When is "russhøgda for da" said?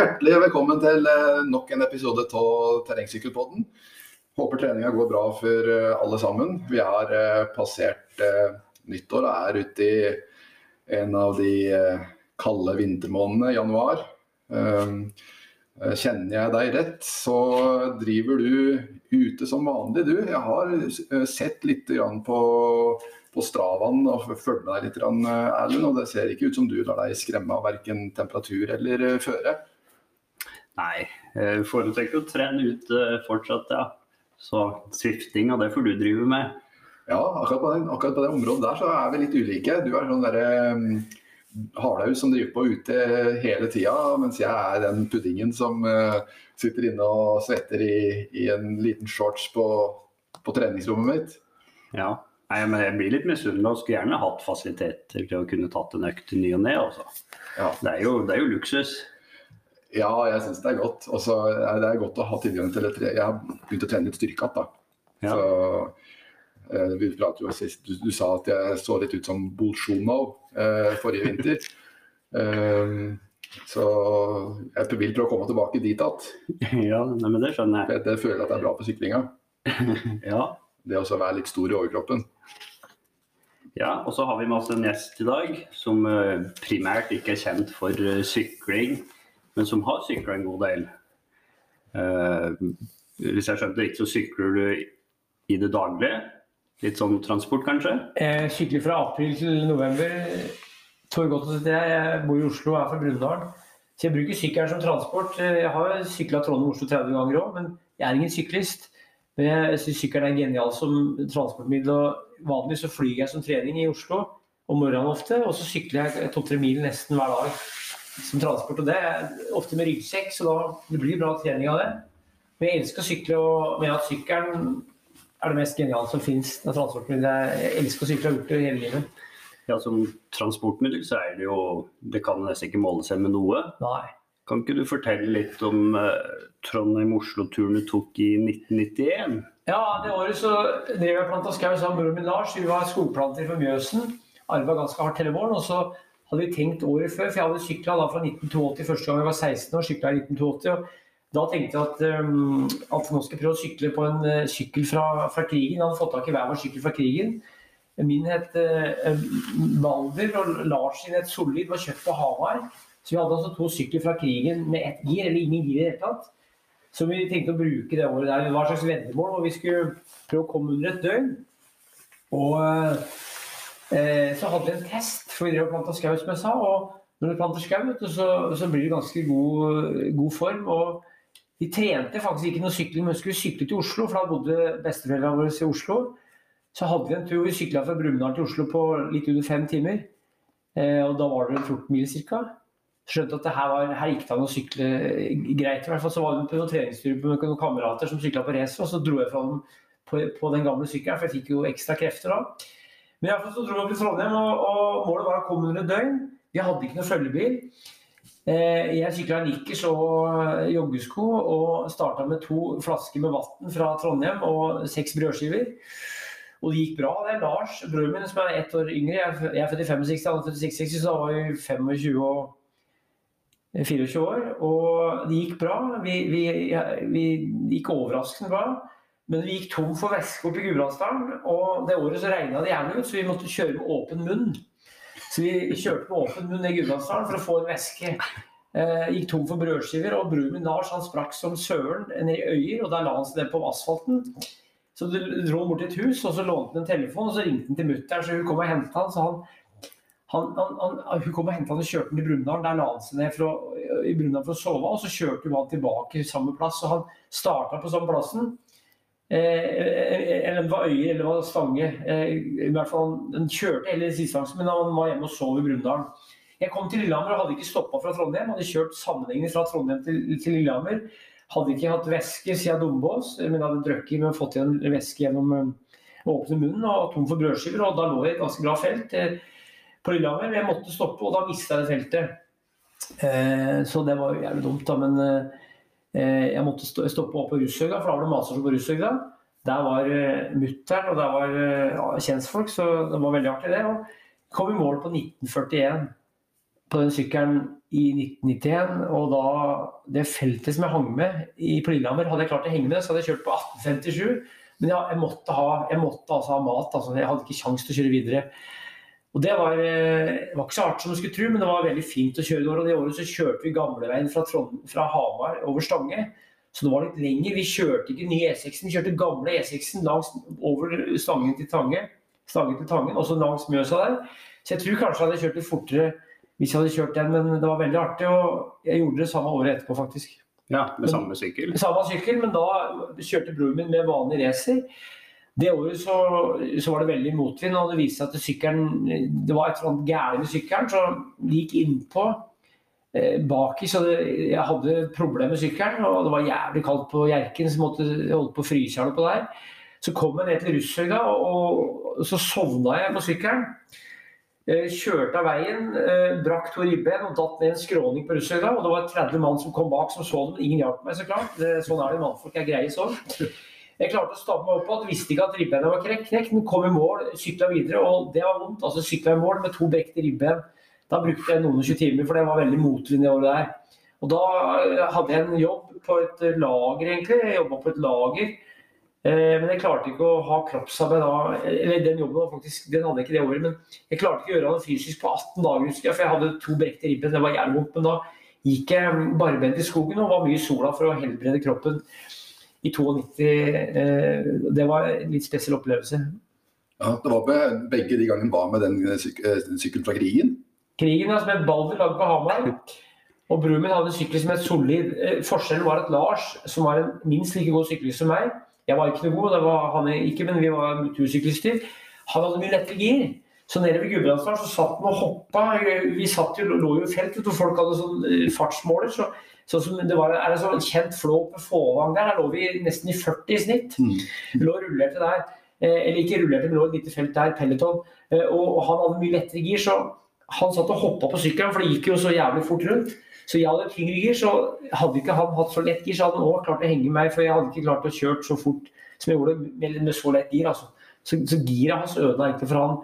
287.60-288.14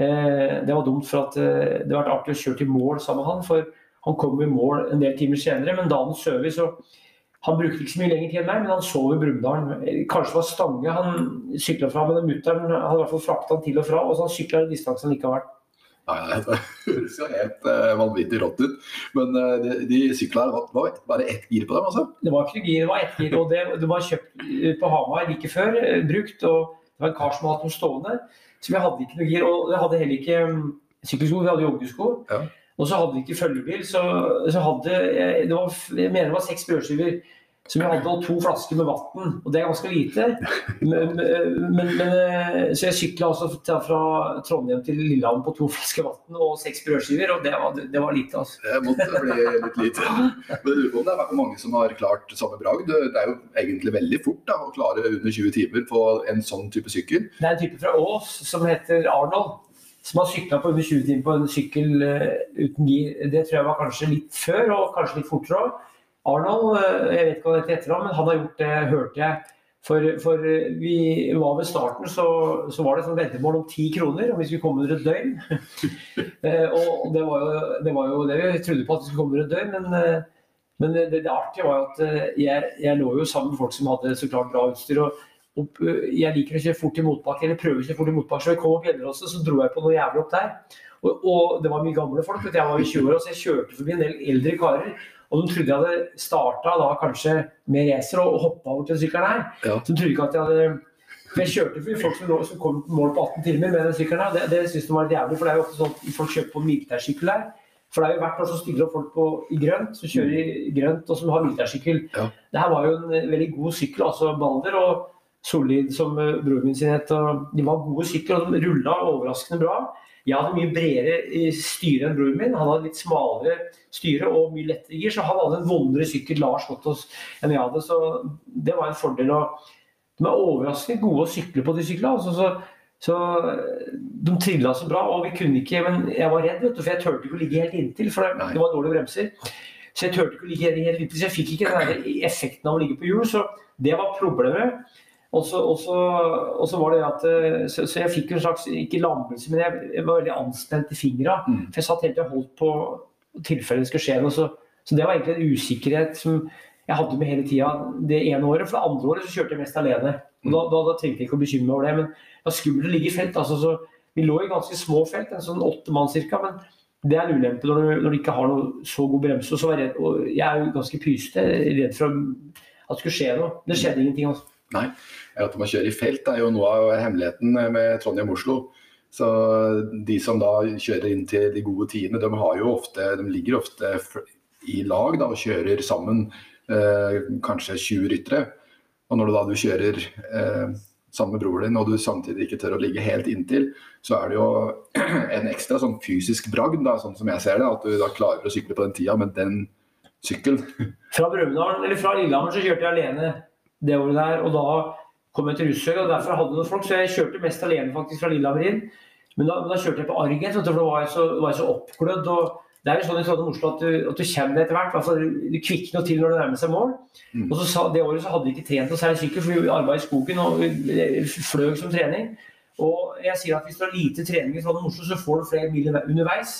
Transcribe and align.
Eh, 0.00 0.58
det 0.64 0.72
var 0.72 0.84
dumt, 0.88 1.06
for 1.08 1.26
at 1.26 1.38
eh, 1.40 1.78
det 1.84 1.92
hadde 1.92 2.00
vært 2.00 2.12
artig 2.16 2.36
å 2.36 2.42
kjøre 2.42 2.60
til 2.62 2.72
mål 2.72 3.00
sammen 3.04 3.22
med 3.22 3.30
han. 3.30 3.46
For 3.46 3.70
han 4.06 4.18
kom 4.18 4.40
i 4.42 4.50
mål 4.50 4.88
en 4.92 5.02
del 5.02 5.14
timer 5.18 5.40
senere, 5.40 5.76
men 5.78 5.90
da 5.90 6.00
han 6.02 6.16
sov 6.18 6.46
så 6.50 6.72
han 7.42 7.58
brukte 7.58 7.82
ikke 7.82 7.90
så 7.90 8.00
mye 8.00 8.10
lenger 8.12 8.28
tid 8.30 8.40
enn 8.40 8.46
meg, 8.46 8.60
men 8.62 8.70
han 8.70 8.84
sov 8.86 9.14
i 9.14 9.18
Brumunddal. 9.18 9.64
Kanskje 10.10 10.30
det 10.30 10.36
var 10.36 10.44
Stange 10.46 10.92
han 10.94 11.24
sykla 11.58 11.88
fra, 11.90 12.04
men 12.06 12.28
mutter'n 12.28 12.68
hadde 12.70 12.92
i 12.94 13.00
hvert 13.00 13.10
fall 13.10 13.24
frakta 13.24 13.56
han 13.56 13.64
til 13.64 13.80
og 13.82 13.88
fra. 13.88 14.02
Og 14.06 14.14
så 14.14 14.28
han 14.28 14.30
sykla 14.36 14.60
distansen 14.70 15.10
likevel. 15.10 15.42
Nei, 16.10 16.38
Det 16.46 16.58
høres 16.84 17.18
jo 17.18 17.28
helt 17.32 17.66
uh, 17.66 17.90
vanvittig 17.98 18.40
rått 18.42 18.62
ut. 18.62 18.78
Men 19.18 19.34
uh, 19.34 19.56
de, 19.62 19.74
de 19.90 20.00
sykla 20.18 20.46
var, 20.54 20.94
bare 21.10 21.26
ett 21.34 21.50
gir 21.50 21.66
på 21.66 21.74
dem? 21.74 21.90
altså? 21.90 22.06
Det 22.22 22.34
var 22.34 22.46
ikke 22.46 22.62
gir, 22.62 22.84
det 22.84 22.90
var 22.92 23.04
ett 23.08 23.18
gir. 23.18 23.36
Og 23.40 23.50
det, 23.50 23.66
det, 23.82 23.90
var 23.90 24.06
kjøpt 24.06 24.48
på 24.78 24.94
Hamar 24.94 25.28
like 25.32 25.50
før, 25.50 25.82
brukt. 26.14 26.46
Og 26.46 26.78
det 26.78 27.06
var 27.06 27.10
en 27.10 27.18
kar 27.18 27.36
som 27.38 27.50
hadde 27.50 27.66
dem 27.66 27.74
stående. 27.74 28.16
Så 28.62 28.70
vi 28.70 28.86
hadde 28.86 29.06
ikke 29.06 29.18
noe 29.18 29.30
gir. 29.34 29.50
Og 29.50 29.70
vi 29.72 29.82
hadde 29.82 30.02
heller 30.04 30.18
ikke 30.20 30.42
um, 30.46 30.66
sykkelsko, 31.02 31.42
vi 31.42 31.54
hadde 31.56 31.66
joggesko. 31.66 32.12
Ja. 32.30 32.44
Og 32.78 32.88
så 32.88 32.98
hadde 32.98 33.14
vi 33.14 33.22
ikke 33.24 33.38
følgebil. 33.42 33.86
Så, 33.86 34.02
så 34.50 34.64
hadde 34.64 34.98
det 35.48 35.54
var, 35.54 35.70
Jeg 35.96 36.12
mener 36.12 36.30
det 36.30 36.36
var 36.38 36.46
seks 36.48 36.66
brødskiver 36.68 37.20
som 37.70 37.78
jeg 37.78 37.90
hadde, 37.92 38.10
og 38.10 38.24
to 38.26 38.34
flasker 38.42 38.76
med 38.76 38.88
vann. 38.88 39.36
Og 39.46 39.52
det 39.54 39.60
er 39.60 39.68
ganske 39.68 39.90
lite. 39.92 40.24
Men, 40.82 41.12
men, 41.14 41.76
men, 41.76 42.00
eh, 42.02 42.72
så 42.74 42.88
jeg 42.88 42.96
sykla 42.98 43.28
altså 43.30 43.76
fra 43.86 44.00
Trondheim 44.42 44.82
til 44.84 44.98
Lillehammer 44.98 45.44
på 45.46 45.54
to 45.60 45.68
flasker 45.70 46.08
vann 46.08 46.40
og 46.42 46.56
seks 46.60 46.82
brødskiver, 46.86 47.30
og 47.36 47.46
det 47.46 47.54
var, 47.54 47.78
det 47.78 48.02
var 48.02 48.16
lite. 48.16 48.42
altså. 48.42 48.58
Det 48.66 48.82
måtte 48.88 49.22
bli 49.22 49.38
litt 49.62 49.78
lite. 49.78 50.08
Men 50.50 50.66
lurer 50.66 50.90
på 50.90 51.02
om 51.04 51.06
det 51.06 51.14
er 51.14 51.34
mange 51.38 51.62
som 51.62 51.78
har 51.78 51.94
klart 52.00 52.34
samme 52.36 52.58
bragd. 52.60 52.90
Det 52.90 53.22
er 53.22 53.30
jo 53.30 53.38
egentlig 53.62 53.94
veldig 54.00 54.22
fort 54.26 54.42
da, 54.50 54.58
å 54.58 54.72
klare 54.74 55.06
under 55.06 55.30
20 55.30 55.54
timer 55.60 55.86
på 55.88 56.06
en 56.32 56.42
sånn 56.44 56.66
type 56.74 56.92
sykkel. 56.92 57.30
Det 57.38 57.46
er 57.46 57.54
en 57.54 57.62
type 57.62 57.78
fra 57.84 57.94
Ås 58.02 58.40
som 58.50 58.66
heter 58.66 59.06
Arnold. 59.12 59.60
Som 60.02 60.22
har 60.22 60.30
sykla 60.32 60.58
på 60.58 60.72
under 60.72 60.82
20 60.82 61.06
timer 61.06 61.22
på 61.26 61.34
en 61.38 61.48
sykkel 61.50 62.02
uh, 62.02 62.28
uten 62.58 62.88
gir. 62.90 63.16
Det 63.30 63.44
tror 63.46 63.58
jeg 63.60 63.68
var 63.68 63.80
kanskje 63.80 64.10
litt 64.10 64.34
før, 64.34 64.72
og 64.74 64.94
kanskje 64.96 65.20
litt 65.20 65.30
fortere 65.30 65.60
òg. 65.62 65.80
Arnold, 66.28 66.76
eh, 66.78 67.16
jeg 67.16 67.26
vet 67.26 67.36
ikke 67.36 67.48
hva 67.48 67.58
det 67.58 67.74
heter, 67.74 67.92
men 67.98 68.14
han 68.14 68.28
har 68.28 68.38
gjort 68.38 68.62
det, 68.62 68.70
hørte 68.92 69.22
jeg. 69.22 69.58
For, 69.82 70.04
for 70.22 70.44
vi 70.78 70.96
var 71.34 71.56
ved 71.58 71.66
starten, 71.66 72.06
så, 72.06 72.26
så 72.70 72.84
var 72.86 72.98
det 72.98 73.08
et 73.08 73.16
veddemål 73.18 73.56
om 73.58 73.64
ti 73.70 73.88
kroner 73.90 74.30
om 74.30 74.38
vi 74.38 74.46
skulle 74.46 74.62
komme 74.62 74.84
under 74.84 74.98
et 74.98 75.06
døgn. 75.06 75.34
Eh, 76.42 76.72
og 76.74 77.12
det 77.14 77.20
var, 77.22 77.38
jo, 77.38 77.58
det 77.86 77.92
var, 77.94 78.06
jo, 78.10 78.22
det 78.26 78.36
vi 78.40 78.62
trodde 78.66 78.84
på 78.86 78.94
at 78.96 79.02
vi 79.04 79.08
skulle 79.08 79.18
komme 79.20 79.36
under 79.36 79.44
et 79.44 79.52
døgn, 79.52 79.68
men, 79.76 79.92
eh, 79.94 80.24
men 80.82 80.94
det, 80.96 81.04
det, 81.12 81.20
artige 81.30 81.66
var 81.68 81.76
jo 81.78 81.84
at 81.86 82.00
jeg, 82.42 82.70
jeg, 82.82 82.98
lå 82.98 83.12
jo 83.20 83.26
sammen 83.30 83.52
med 83.52 83.60
folk 83.60 83.74
som 83.76 83.90
hadde 83.92 84.16
så 84.18 84.28
klart 84.30 84.50
bra 84.50 84.64
utstyr. 84.72 84.98
og, 85.04 85.20
og 85.60 85.82
jeg 85.84 86.32
liker 86.32 86.56
å 86.56 86.62
kjøre 86.64 86.78
fort 86.78 86.98
i 86.98 87.04
motbakke, 87.04 87.44
eller 87.46 87.58
prøve 87.60 87.82
å 87.82 87.84
kjøre 87.84 87.98
fort 87.98 88.08
i 88.08 88.14
motbakke. 88.16 88.44
Så 88.44 88.54
jeg 88.54 88.60
kom 88.62 88.76
opp 88.76 88.86
Gjelleråsen, 88.88 89.28
så 89.28 89.40
dro 89.44 89.58
jeg 89.60 89.72
på 89.74 89.82
noe 89.84 89.96
jævlig 89.96 90.22
opp 90.22 90.30
der. 90.32 90.52
Og, 91.02 91.26
og, 91.26 91.56
det 91.64 91.72
var 91.72 91.82
mye 91.84 91.96
gamle 91.96 92.24
folk. 92.24 92.46
Jeg 92.46 92.68
var 92.68 92.80
i 92.80 92.86
20 92.88 93.10
år, 93.10 93.18
så 93.20 93.32
jeg 93.32 93.40
kjørte 93.40 93.76
forbi 93.76 93.96
en 93.96 94.04
del 94.04 94.14
eldre 94.32 94.54
karer. 94.60 94.94
Og 95.32 95.42
de 95.42 95.52
trodde 95.54 95.72
jeg 95.72 95.82
hadde 95.82 96.20
starta 96.20 96.76
da 96.80 96.88
kanskje 97.00 97.34
med 97.72 97.88
racer 97.88 98.20
og 98.20 98.40
hoppa 98.40 98.72
over 98.74 98.88
til 98.88 99.00
sykkelen 99.02 99.28
her. 99.28 99.44
Ja. 99.64 99.76
Så 99.78 99.92
de 99.92 99.96
trodde 99.98 100.12
ikke 100.12 100.26
at 100.28 100.36
jeg 100.36 100.48
hadde 100.48 100.64
Jeg 101.32 101.48
kjørte 101.48 101.80
forbi 101.80 101.94
folk 102.00 102.16
som, 102.18 102.32
som 102.44 102.58
kom 102.60 102.82
på 102.84 102.96
mål 102.96 103.14
på 103.16 103.22
18 103.24 103.44
timer 103.46 103.72
med 103.72 103.80
den 103.88 103.94
sykkelen. 103.96 104.24
her. 104.24 104.34
Det, 104.36 104.48
det 104.52 104.70
syns 104.72 104.88
de 104.88 104.96
var 104.96 105.08
litt 105.08 105.16
jævlig, 105.16 105.38
for 105.40 105.48
det 105.48 105.52
er 105.52 105.60
jo 105.60 105.64
ofte 105.66 105.78
sånn 105.80 106.16
folk 106.16 106.34
kjøper 106.36 106.52
på 106.52 106.64
militærsykkel 106.66 107.32
her. 107.32 107.46
For 107.92 108.00
det 108.00 108.08
er 108.08 108.16
jo 108.16 108.22
hvert 108.24 108.40
år 108.40 108.48
så 108.48 108.58
stiller 108.60 108.84
opp 108.86 108.94
folk 108.96 109.08
på, 109.12 109.24
i 109.52 109.58
grønt, 109.60 109.96
som 109.96 110.08
kjører 110.08 110.52
i 110.68 110.74
grønt 110.76 111.10
og 111.12 111.18
som 111.20 111.32
har 111.32 111.42
militærsykkel. 111.44 112.04
Ja. 112.16 112.28
Det 112.52 112.60
her 112.60 112.70
var 112.72 112.86
jo 112.88 112.94
en 113.00 113.32
veldig 113.32 113.48
god 113.56 113.74
sykkel, 113.76 114.04
altså 114.06 114.30
Balder 114.40 114.78
og 114.80 115.02
Solid, 115.42 115.90
som 115.94 116.14
uh, 116.18 116.38
broren 116.44 116.68
min 116.68 116.78
sin 116.78 116.92
het. 116.92 117.10
De 117.10 117.66
var 117.66 117.84
gode 117.84 118.06
sykler, 118.06 118.44
og 118.46 118.54
de 118.54 118.62
rulla 118.62 118.96
overraskende 119.10 119.62
bra. 119.64 119.78
Jeg 120.22 120.38
hadde 120.38 120.54
mye 120.54 120.70
bredere 120.70 121.46
styre 121.58 122.08
enn 122.08 122.18
broren 122.18 122.36
min. 122.38 122.52
Han 122.54 122.68
hadde 122.70 122.86
litt 122.86 123.00
smalere 123.00 123.56
styre 123.92 124.28
og 124.30 124.52
mye 124.54 124.68
lettere 124.70 125.00
gir, 125.00 125.14
så 125.14 125.24
han 125.26 125.40
hadde 125.40 125.58
en 125.60 125.68
vondere 125.68 126.06
sykkel 126.08 126.38
Lars 126.42 126.68
Gottås 126.68 127.08
enn 127.42 127.54
jeg 127.54 127.60
hadde. 127.60 127.82
Så 127.82 127.98
det 128.46 128.76
var 128.78 128.90
en 128.90 129.00
fordel. 129.00 129.32
De 130.20 130.28
er 130.28 130.44
overraskende 130.44 131.02
gode 131.02 131.26
å 131.26 131.32
sykle 131.32 131.66
på 131.66 131.74
de 131.74 131.88
syklene. 131.88 132.14
Altså, 132.14 132.36
så, 132.38 132.78
så, 133.02 133.18
de 134.28 134.38
trilla 134.44 134.76
så 134.78 134.86
bra. 134.90 135.02
Og 135.10 135.26
vi 135.26 135.34
kunne 135.42 135.62
ikke 135.64 135.82
Men 135.88 136.06
jeg 136.14 136.30
var 136.30 136.46
redd, 136.46 136.62
vet 136.62 136.78
du, 136.78 136.82
for 136.84 136.94
jeg 136.94 137.02
turte 137.02 137.26
ikke 137.26 137.40
å 137.40 137.42
ligge 137.42 137.66
helt 137.66 137.78
inntil, 137.82 138.14
for 138.14 138.28
det, 138.28 138.50
det 138.54 138.62
var 138.62 138.76
dårlige 138.76 138.98
bremser. 138.98 139.54
Så 139.92 140.06
jeg 140.06 140.14
turte 140.14 140.38
ikke 140.38 140.46
å 140.46 140.52
ligge 140.52 140.86
helt 140.86 141.02
inntil, 141.02 141.18
så 141.18 141.26
jeg 141.26 141.36
fikk 141.40 141.56
ikke 141.56 141.72
den 141.90 142.06
effekten 142.30 142.70
av 142.70 142.78
å 142.78 142.84
ligge 142.84 143.00
på 143.02 143.10
hjul. 143.10 143.26
Så 143.28 143.42
det 143.82 143.98
var 143.98 144.14
problemet. 144.20 144.86
Og 145.32 145.46
så 145.48 146.78
var 146.80 146.92
det 146.92 147.04
at 147.06 147.22
eh, 147.24 147.62
så, 147.72 147.86
så, 147.86 148.02
jeg 148.02 148.12
fikk 148.12 148.34
en 148.34 148.42
slags, 148.44 148.66
ikke 148.68 149.00
lammelse, 149.00 149.48
men 149.50 149.62
jeg, 149.62 149.78
jeg 149.96 150.04
var 150.06 150.18
veldig 150.20 150.34
anspent 150.34 150.92
i 150.92 150.98
fingra. 150.98 151.38
Mm. 151.46 151.62
For 151.70 151.80
jeg 151.80 151.86
satt 151.88 152.04
helt 152.04 152.20
og 152.20 152.34
holdt 152.34 152.52
på 152.58 152.72
tilfelle 153.48 153.80
det 153.80 153.88
skulle 153.88 154.04
skje 154.04 154.18
noe. 154.20 154.34
Så, 154.34 154.50
så, 154.84 154.98
det 154.98 155.06
var 155.06 155.16
egentlig 155.16 155.38
en 155.38 155.56
usikkerhet 155.56 156.20
som 156.20 156.42
jeg 156.88 156.98
hadde 156.98 157.16
med 157.16 157.30
hele 157.30 157.46
tida 157.48 157.70
det 158.10 158.20
ene 158.28 158.44
året. 158.50 158.68
For 158.68 158.76
det 158.76 158.90
andre 158.90 159.14
året 159.14 159.24
så 159.24 159.32
kjørte 159.38 159.56
jeg 159.56 159.62
mest 159.62 159.80
alene. 159.80 160.12
Og 160.44 160.52
da, 160.52 160.62
da, 160.74 160.84
da 160.90 160.94
trengte 161.00 161.22
jeg 161.22 161.30
ikke 161.30 161.38
å 161.38 161.42
bekymre 161.42 161.68
meg 161.68 161.74
over 161.78 161.88
det. 161.88 161.96
Men 161.96 162.12
det 162.12 162.50
var 162.50 162.58
skummelt 162.58 162.90
å 162.90 162.92
ligge 162.92 163.08
i 163.08 163.16
felt. 163.16 163.40
altså 163.40 163.58
så 163.62 163.74
Vi 164.18 164.28
lå 164.28 164.38
i 164.42 164.52
ganske 164.52 164.76
små 164.76 165.06
felt, 165.08 165.32
en 165.32 165.44
sånn 165.44 165.64
åtte 165.64 165.94
mann 165.94 166.12
ca. 166.12 166.44
Men 166.44 166.60
det 167.08 167.18
er 167.18 167.24
en 167.30 167.40
ulempe 167.40 167.66
når 167.66 167.80
du, 167.80 167.90
når 168.04 168.10
du, 168.10 168.18
ikke 168.20 168.36
har 168.36 168.50
noe 168.50 168.86
så 168.86 169.08
god 169.08 169.24
bremse. 169.24 169.54
Og, 169.54 169.62
så 169.62 169.72
var 169.72 169.80
jeg, 169.80 169.94
og 169.96 170.26
jeg 170.28 170.44
er 170.46 170.60
jo 170.60 170.72
ganske 170.76 171.00
pysete, 171.02 171.46
redd 171.78 171.96
for 171.96 172.12
at 172.12 172.98
det 172.98 173.00
skulle 173.00 173.16
skje 173.16 173.36
noe. 173.40 173.54
Det 173.64 173.78
skjedde 173.80 174.04
ingenting. 174.04 174.28
altså. 174.34 174.50
Nei, 174.72 174.86
at 175.40 175.56
man 175.58 175.70
kjører 175.70 175.88
i 175.88 175.96
felt 175.96 176.28
er 176.28 176.42
jo 176.42 176.52
noe 176.52 176.70
av 176.70 176.92
hemmeligheten 177.00 177.56
med 177.74 178.02
Trondheim-Oslo. 178.02 178.58
Så 179.12 179.26
De 180.08 180.16
som 180.24 180.40
da 180.40 180.54
kjører 180.80 181.10
inn 181.12 181.26
til 181.28 181.50
de 181.52 181.64
gode 181.64 181.90
tidene, 181.92 182.20
de, 182.20 182.30
ofte, 182.64 183.10
de 183.20 183.26
ligger 183.28 183.58
ofte 183.60 183.98
i 184.68 184.82
lag 184.88 185.18
da, 185.20 185.28
og 185.28 185.40
kjører 185.40 185.82
sammen 185.84 186.26
eh, 186.70 187.18
kanskje 187.44 187.76
20 187.76 188.08
ryttere. 188.12 188.46
Og 189.12 189.20
når 189.20 189.28
du 189.28 189.34
da 189.34 189.44
du 189.44 189.58
kjører 189.58 190.00
eh, 190.00 190.72
sammen 191.12 191.36
med 191.36 191.42
broren 191.44 191.68
din 191.68 191.76
og 191.76 191.90
du 191.90 191.98
samtidig 192.00 192.46
ikke 192.46 192.62
tør 192.62 192.78
å 192.78 192.80
ligge 192.80 193.04
helt 193.04 193.28
inntil, 193.28 193.68
så 194.00 194.16
er 194.22 194.32
det 194.32 194.38
jo 194.38 194.48
en 195.36 195.50
ekstra 195.52 195.80
sånn 195.82 195.98
fysisk 196.04 196.48
bragd, 196.54 196.80
da, 196.86 196.96
sånn 197.02 197.18
som 197.18 197.28
jeg 197.28 197.44
ser 197.44 197.60
det. 197.60 197.68
At 197.68 197.84
du 197.84 198.00
da 198.00 198.08
klarer 198.16 198.48
å 198.48 198.54
sykle 198.54 198.76
på 198.78 198.86
den 198.86 198.96
tida 198.96 199.18
med 199.20 199.36
den 199.36 199.66
sykkelen. 200.24 200.64
Fra 201.16 201.28
Brumunddal, 201.28 201.82
eller 201.84 202.00
fra 202.00 202.16
Lillehammer 202.16 202.54
så 202.54 202.64
kjørte 202.64 202.86
jeg 202.86 202.94
alene 202.94 203.32
det 203.84 203.98
året 203.98 204.16
der. 204.16 204.44
Og 204.46 204.54
da 204.56 204.66
kom 205.32 205.48
jeg 205.48 205.58
til 205.58 205.70
Russøy, 205.70 205.94
og 206.02 206.10
derfor 206.10 206.36
hadde 206.36 206.58
noen 206.58 206.68
folk, 206.68 206.84
så 206.84 207.00
jeg 207.00 207.14
kjørte 207.14 207.40
mest 207.42 207.64
alene 207.64 207.94
faktisk 207.94 208.20
fra 208.20 208.32
Lillehammer 208.32 208.68
inn. 208.68 208.82
Men 209.38 209.48
da, 209.48 209.62
da, 209.64 209.78
kjørte 209.80 210.02
jeg 210.02 210.10
på 210.10 210.18
Arget, 210.20 210.52
for 210.52 210.66
da 210.66 210.74
var 210.76 211.04
jeg 211.04 211.12
så, 211.14 211.24
var 211.40 211.52
jeg 211.52 211.60
så 211.62 211.68
oppglødd. 211.72 212.28
og 212.28 212.60
det 212.82 212.90
er 212.90 212.98
jo 212.98 213.06
sånn 213.06 213.20
i 213.20 213.26
Trondheim 213.26 213.50
Oslo 213.52 213.68
at 213.70 213.82
du, 213.82 213.90
at 214.10 214.18
du 214.18 214.24
kommer 214.26 214.60
etter 214.60 214.74
hvert. 214.76 214.94
Altså, 214.98 215.12
du 215.54 215.58
kvikner 215.62 216.06
til 216.06 216.18
når 216.18 216.32
det 216.32 216.38
nærmer 216.40 216.58
seg 216.58 216.72
mål. 216.72 216.96
Mm. 217.30 217.44
Og 217.46 217.60
så 217.60 217.66
sa, 217.70 217.84
Det 217.94 218.02
året 218.02 218.24
så 218.24 218.32
hadde 218.32 218.48
vi 218.48 218.54
ikke 218.56 218.66
trent 218.68 218.90
noe 218.90 218.98
særlig 218.98 219.20
sykkel, 219.20 219.44
for 219.44 219.54
vi 219.54 219.70
arbeidet 219.70 220.02
i 220.02 220.06
skogen 220.08 220.40
og 220.42 220.64
fløy 221.52 221.76
som 221.78 221.92
trening. 221.94 222.32
Og 222.82 223.22
jeg 223.22 223.38
sier 223.38 223.60
at 223.60 223.68
Hvis 223.68 223.78
du 223.78 223.84
har 223.86 223.94
lite 223.94 224.26
trening 224.26 224.58
i 224.58 224.64
Trondheim 224.64 224.90
Oslo, 224.90 225.06
så 225.06 225.20
får 225.20 225.38
du 225.38 225.50
flere 225.52 225.70
mil 225.70 225.94
underveis. 225.94 226.56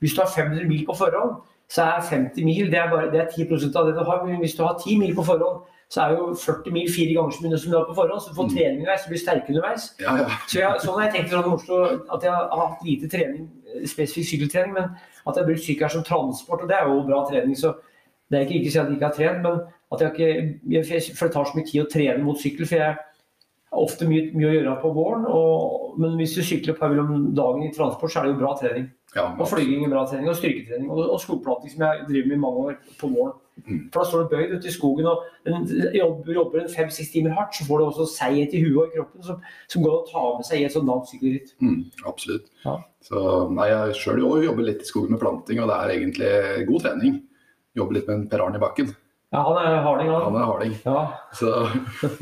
Hvis 0.00 0.16
du 0.16 0.22
har 0.24 0.32
500 0.32 0.64
mil 0.70 0.86
på 0.88 0.96
forhånd, 0.96 1.36
så 1.68 1.84
er 1.84 2.00
50 2.00 2.44
mil 2.48 2.70
det 2.72 2.78
er, 2.80 2.88
bare, 2.88 3.10
det 3.12 3.20
er 3.20 3.28
10% 3.28 3.76
av 3.76 3.90
det 3.90 3.96
du 3.98 4.04
har. 4.08 4.24
Men 4.24 4.40
hvis 4.40 4.56
du 4.56 4.64
har 4.64 4.78
10 4.80 4.96
mil 5.02 5.12
på 5.14 5.26
forhånd, 5.28 5.68
så 5.88 6.02
er 6.04 6.16
jo 6.18 6.32
40 6.36 6.72
mil 6.74 6.88
fire 6.92 7.14
ganger 7.16 7.32
så 7.32 7.44
mye 7.44 7.58
som 7.58 7.72
du 7.72 7.76
har 7.78 7.86
på 7.88 7.94
forhånd. 7.96 8.20
Så 8.20 8.32
du 8.32 8.36
får 8.36 8.48
mm. 8.48 8.54
trening 8.54 8.80
underveis, 8.82 9.04
du 9.04 9.12
blir 9.12 9.22
sterk 9.22 9.48
underveis. 9.48 9.86
Ja, 10.02 10.16
ja. 10.20 10.26
Så 10.44 10.60
jeg, 10.60 10.82
sånn 10.84 10.98
har 10.98 11.06
jeg 11.06 11.14
tenkt 11.14 11.32
sånn 11.32 11.52
Oslo, 11.54 11.78
at 12.12 12.26
jeg 12.26 12.34
har 12.34 12.60
hatt 12.60 12.84
lite 12.84 13.08
trening, 13.14 13.46
spesifikk 13.88 14.28
sykkeltrening, 14.32 14.74
men 14.76 14.90
at 14.92 15.32
jeg 15.32 15.40
har 15.40 15.48
brukt 15.48 15.64
sykkel 15.64 15.94
som 15.94 16.04
transport, 16.04 16.64
og 16.64 16.68
det 16.68 16.76
er 16.76 16.90
jo 16.90 17.06
bra 17.08 17.22
trening. 17.30 17.56
så 17.56 17.72
det 18.28 18.36
er 18.36 18.44
ikke, 18.44 18.58
ikke 18.58 18.68
å 18.68 18.74
si 18.74 18.80
at 18.82 18.90
jeg 18.90 18.98
ikke 18.98 19.08
har 19.08 19.16
trent, 19.16 19.44
men 19.46 19.60
at 19.94 20.04
jeg 20.04 20.12
ikke, 20.12 21.00
for 21.16 21.24
det 21.24 21.34
tar 21.38 21.48
så 21.48 21.56
mye 21.56 21.68
tid 21.70 21.80
å 21.80 21.90
trene 21.94 22.24
mot 22.26 22.40
sykkel. 22.40 22.68
for 22.68 22.76
jeg 22.76 22.98
har 23.72 23.84
ofte 23.86 24.08
mye, 24.08 24.28
mye 24.36 24.50
å 24.50 24.54
gjøre 24.58 24.76
på 24.82 24.92
våren, 24.96 25.24
og, 25.32 25.96
men 26.02 26.20
hvis 26.20 26.36
du 26.36 26.42
sykler 26.44 26.74
et 26.74 26.82
par 26.82 26.92
mellom 26.92 27.30
dagen 27.36 27.64
i 27.64 27.72
transport, 27.72 28.12
så 28.12 28.20
er 28.20 28.28
det 28.28 28.34
jo 28.34 28.42
bra 28.42 28.52
trening. 28.60 28.90
Ja, 29.18 29.26
og 29.34 29.50
flyging 29.50 29.84
er 29.84 29.92
bra 29.92 30.04
trening, 30.06 30.30
og 30.30 30.38
styrketrening, 30.38 30.88
og, 30.94 31.04
og 31.16 31.20
skogplanting, 31.22 31.72
som 31.74 31.84
jeg 31.86 32.06
driver 32.08 32.30
med 32.30 32.36
i 32.36 32.42
mange 32.44 32.64
år 32.64 32.96
på 33.00 33.10
våren. 33.12 33.36
Mm. 33.66 33.80
For 33.90 34.00
da 34.00 34.04
står 34.06 34.20
du 34.22 34.34
bøyd 34.36 34.52
ute 34.54 34.68
i 34.70 34.72
skogen 34.72 35.08
og 35.10 35.24
jobber, 35.96 36.30
jobber 36.36 36.60
en 36.62 36.70
fem-seks 36.70 37.10
timer 37.10 37.34
hardt, 37.34 37.56
så 37.56 37.66
får 37.66 37.80
du 37.80 37.86
også 37.88 38.06
seighet 38.12 38.54
i 38.54 38.60
huet 38.62 38.78
og 38.78 38.86
i 38.86 38.94
kroppen 38.94 39.26
som, 39.26 39.40
som, 39.66 39.82
går 39.82 39.96
å 39.96 40.04
ta 40.06 40.22
med 40.36 40.46
seg 40.46 40.62
i 40.62 40.68
et 40.68 40.76
sånt 40.76 40.86
langt 40.86 41.10
sykkelritt. 41.10 41.56
Mm, 41.64 41.80
absolutt. 42.06 42.46
Ja. 42.62 42.76
Så, 43.08 43.24
nei, 43.56 43.66
jeg 43.72 43.98
sjøl 43.98 44.22
jobber 44.22 44.62
litt 44.66 44.86
i 44.86 44.88
skogen 44.88 45.16
med 45.16 45.22
planting, 45.22 45.62
og 45.62 45.72
det 45.72 45.80
er 45.80 45.96
egentlig 45.96 46.32
god 46.70 46.86
trening. 46.86 47.20
Jobber 47.78 47.98
litt 47.98 48.08
med 48.10 48.16
en 48.20 48.26
Per 48.30 48.46
Arne 48.46 48.60
i 48.60 48.62
bakken. 48.62 48.94
Ja, 49.28 49.42
han 49.44 49.58
er 49.60 49.82
harding, 49.84 50.08
han. 50.08 50.22
han 50.24 50.36
er 50.40 50.46
harding. 50.48 50.70
Ja. 50.86 51.00
Så, 51.36 51.50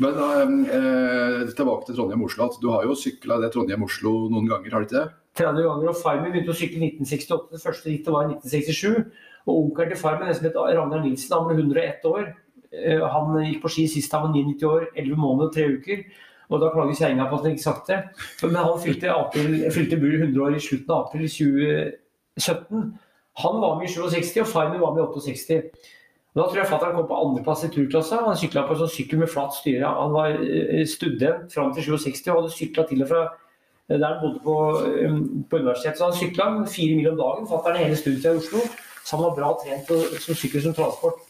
men 0.03 0.65
eh, 0.67 1.45
tilbake 1.55 1.87
til 1.87 1.95
Trondheim-Oslo. 1.95 2.49
Du 2.59 2.67
har 2.73 2.83
jo 2.83 2.97
sykla 2.99 3.37
det 3.39 3.53
Trondheim-Oslo 3.53 4.25
noen 4.33 4.49
ganger, 4.49 4.73
har 4.73 4.83
du 4.83 4.89
ikke 4.89 4.97
det? 4.97 5.07
30 5.37 5.63
ganger, 5.67 5.89
og 5.91 5.99
Farmen 6.01 6.33
begynte 6.33 6.53
å 6.53 6.57
sykle 6.57 6.81
i 6.81 6.91
1968. 6.91 7.49
Det 7.53 7.63
første 7.63 7.91
rittet 7.91 8.13
var 8.13 8.27
i 8.27 8.35
1967. 8.35 9.25
Og 9.47 9.59
onkelen 9.61 9.93
til 9.93 10.01
Farmen, 10.01 10.27
en 10.27 10.37
som 10.37 10.47
het 10.47 10.57
Ragnar 10.57 11.03
Nilsen, 11.03 11.35
han 11.35 11.47
ble 11.47 11.57
101 11.61 12.07
år. 12.09 12.31
Eh, 12.73 13.03
han 13.15 13.37
gikk 13.45 13.61
på 13.63 13.71
ski 13.71 13.85
sist 13.91 14.13
han 14.15 14.27
var 14.27 14.33
99 14.35 14.67
år, 14.67 14.87
11 14.95 15.21
måneder 15.21 15.49
og 15.49 15.55
3 15.55 15.67
uker. 15.77 16.05
Og 16.47 16.63
da 16.63 16.71
klager 16.71 16.95
kjerringa 16.95 17.27
på 17.27 17.37
at 17.37 17.45
han 17.45 17.55
ikke 17.55 17.65
sagt 17.65 17.91
det. 17.91 17.99
Men 18.43 18.59
han 18.61 18.81
fylte, 18.83 19.11
april, 19.11 19.55
fylte 19.75 19.99
100 19.99 20.43
år 20.45 20.55
i 20.55 20.63
slutten 20.63 20.95
av 20.95 21.07
april 21.07 21.27
2017. 21.27 22.87
Han 23.43 23.61
var 23.61 23.77
med 23.77 23.89
i 23.89 23.93
67, 23.93 24.41
og 24.41 24.51
Farmen 24.51 24.81
var 24.81 24.95
med 24.95 25.03
i 25.03 25.31
68. 25.35 25.57
Og 26.37 26.43
da 26.43 26.45
tror 26.51 26.61
jeg 26.61 26.69
fatter'n 26.69 26.93
kom 26.93 27.07
på 27.09 27.17
andreplass 27.17 27.65
i 27.65 27.71
turklassa. 27.73 28.21
Han 28.27 28.37
sykla 28.37 28.67
på 28.67 28.75
en 28.75 28.81
sånn 28.83 28.93
sykkel 28.93 29.23
med 29.23 29.31
flatt 29.31 29.55
styre. 29.57 29.89
Han 29.89 30.13
var 30.13 30.35
eh, 30.37 30.83
student 30.85 31.53
fram 31.53 31.71
til 31.73 31.87
67 31.97 32.27
og 32.29 32.35
hadde 32.35 32.53
sykla 32.53 32.85
til 32.87 33.01
og 33.01 33.09
fra 33.09 33.23
der 33.87 34.07
han 34.07 34.19
bodde 34.21 34.39
på, 34.43 34.55
på 35.49 35.57
universitetet. 35.61 35.97
Så 35.97 36.09
han 36.09 36.17
sykla 36.19 36.49
fire 36.67 36.95
mil 36.99 37.11
om 37.13 37.21
dagen. 37.21 37.47
Fatter'n 37.47 37.79
hele 37.79 37.95
studiet 37.95 38.27
i 38.27 38.35
Oslo. 38.41 38.63
Så 39.03 39.15
han 39.15 39.23
var 39.23 39.37
bra 39.37 39.53
trent 39.61 39.91
som 40.23 40.35
sykkel 40.35 40.65
som 40.65 40.75
transport. 40.75 41.23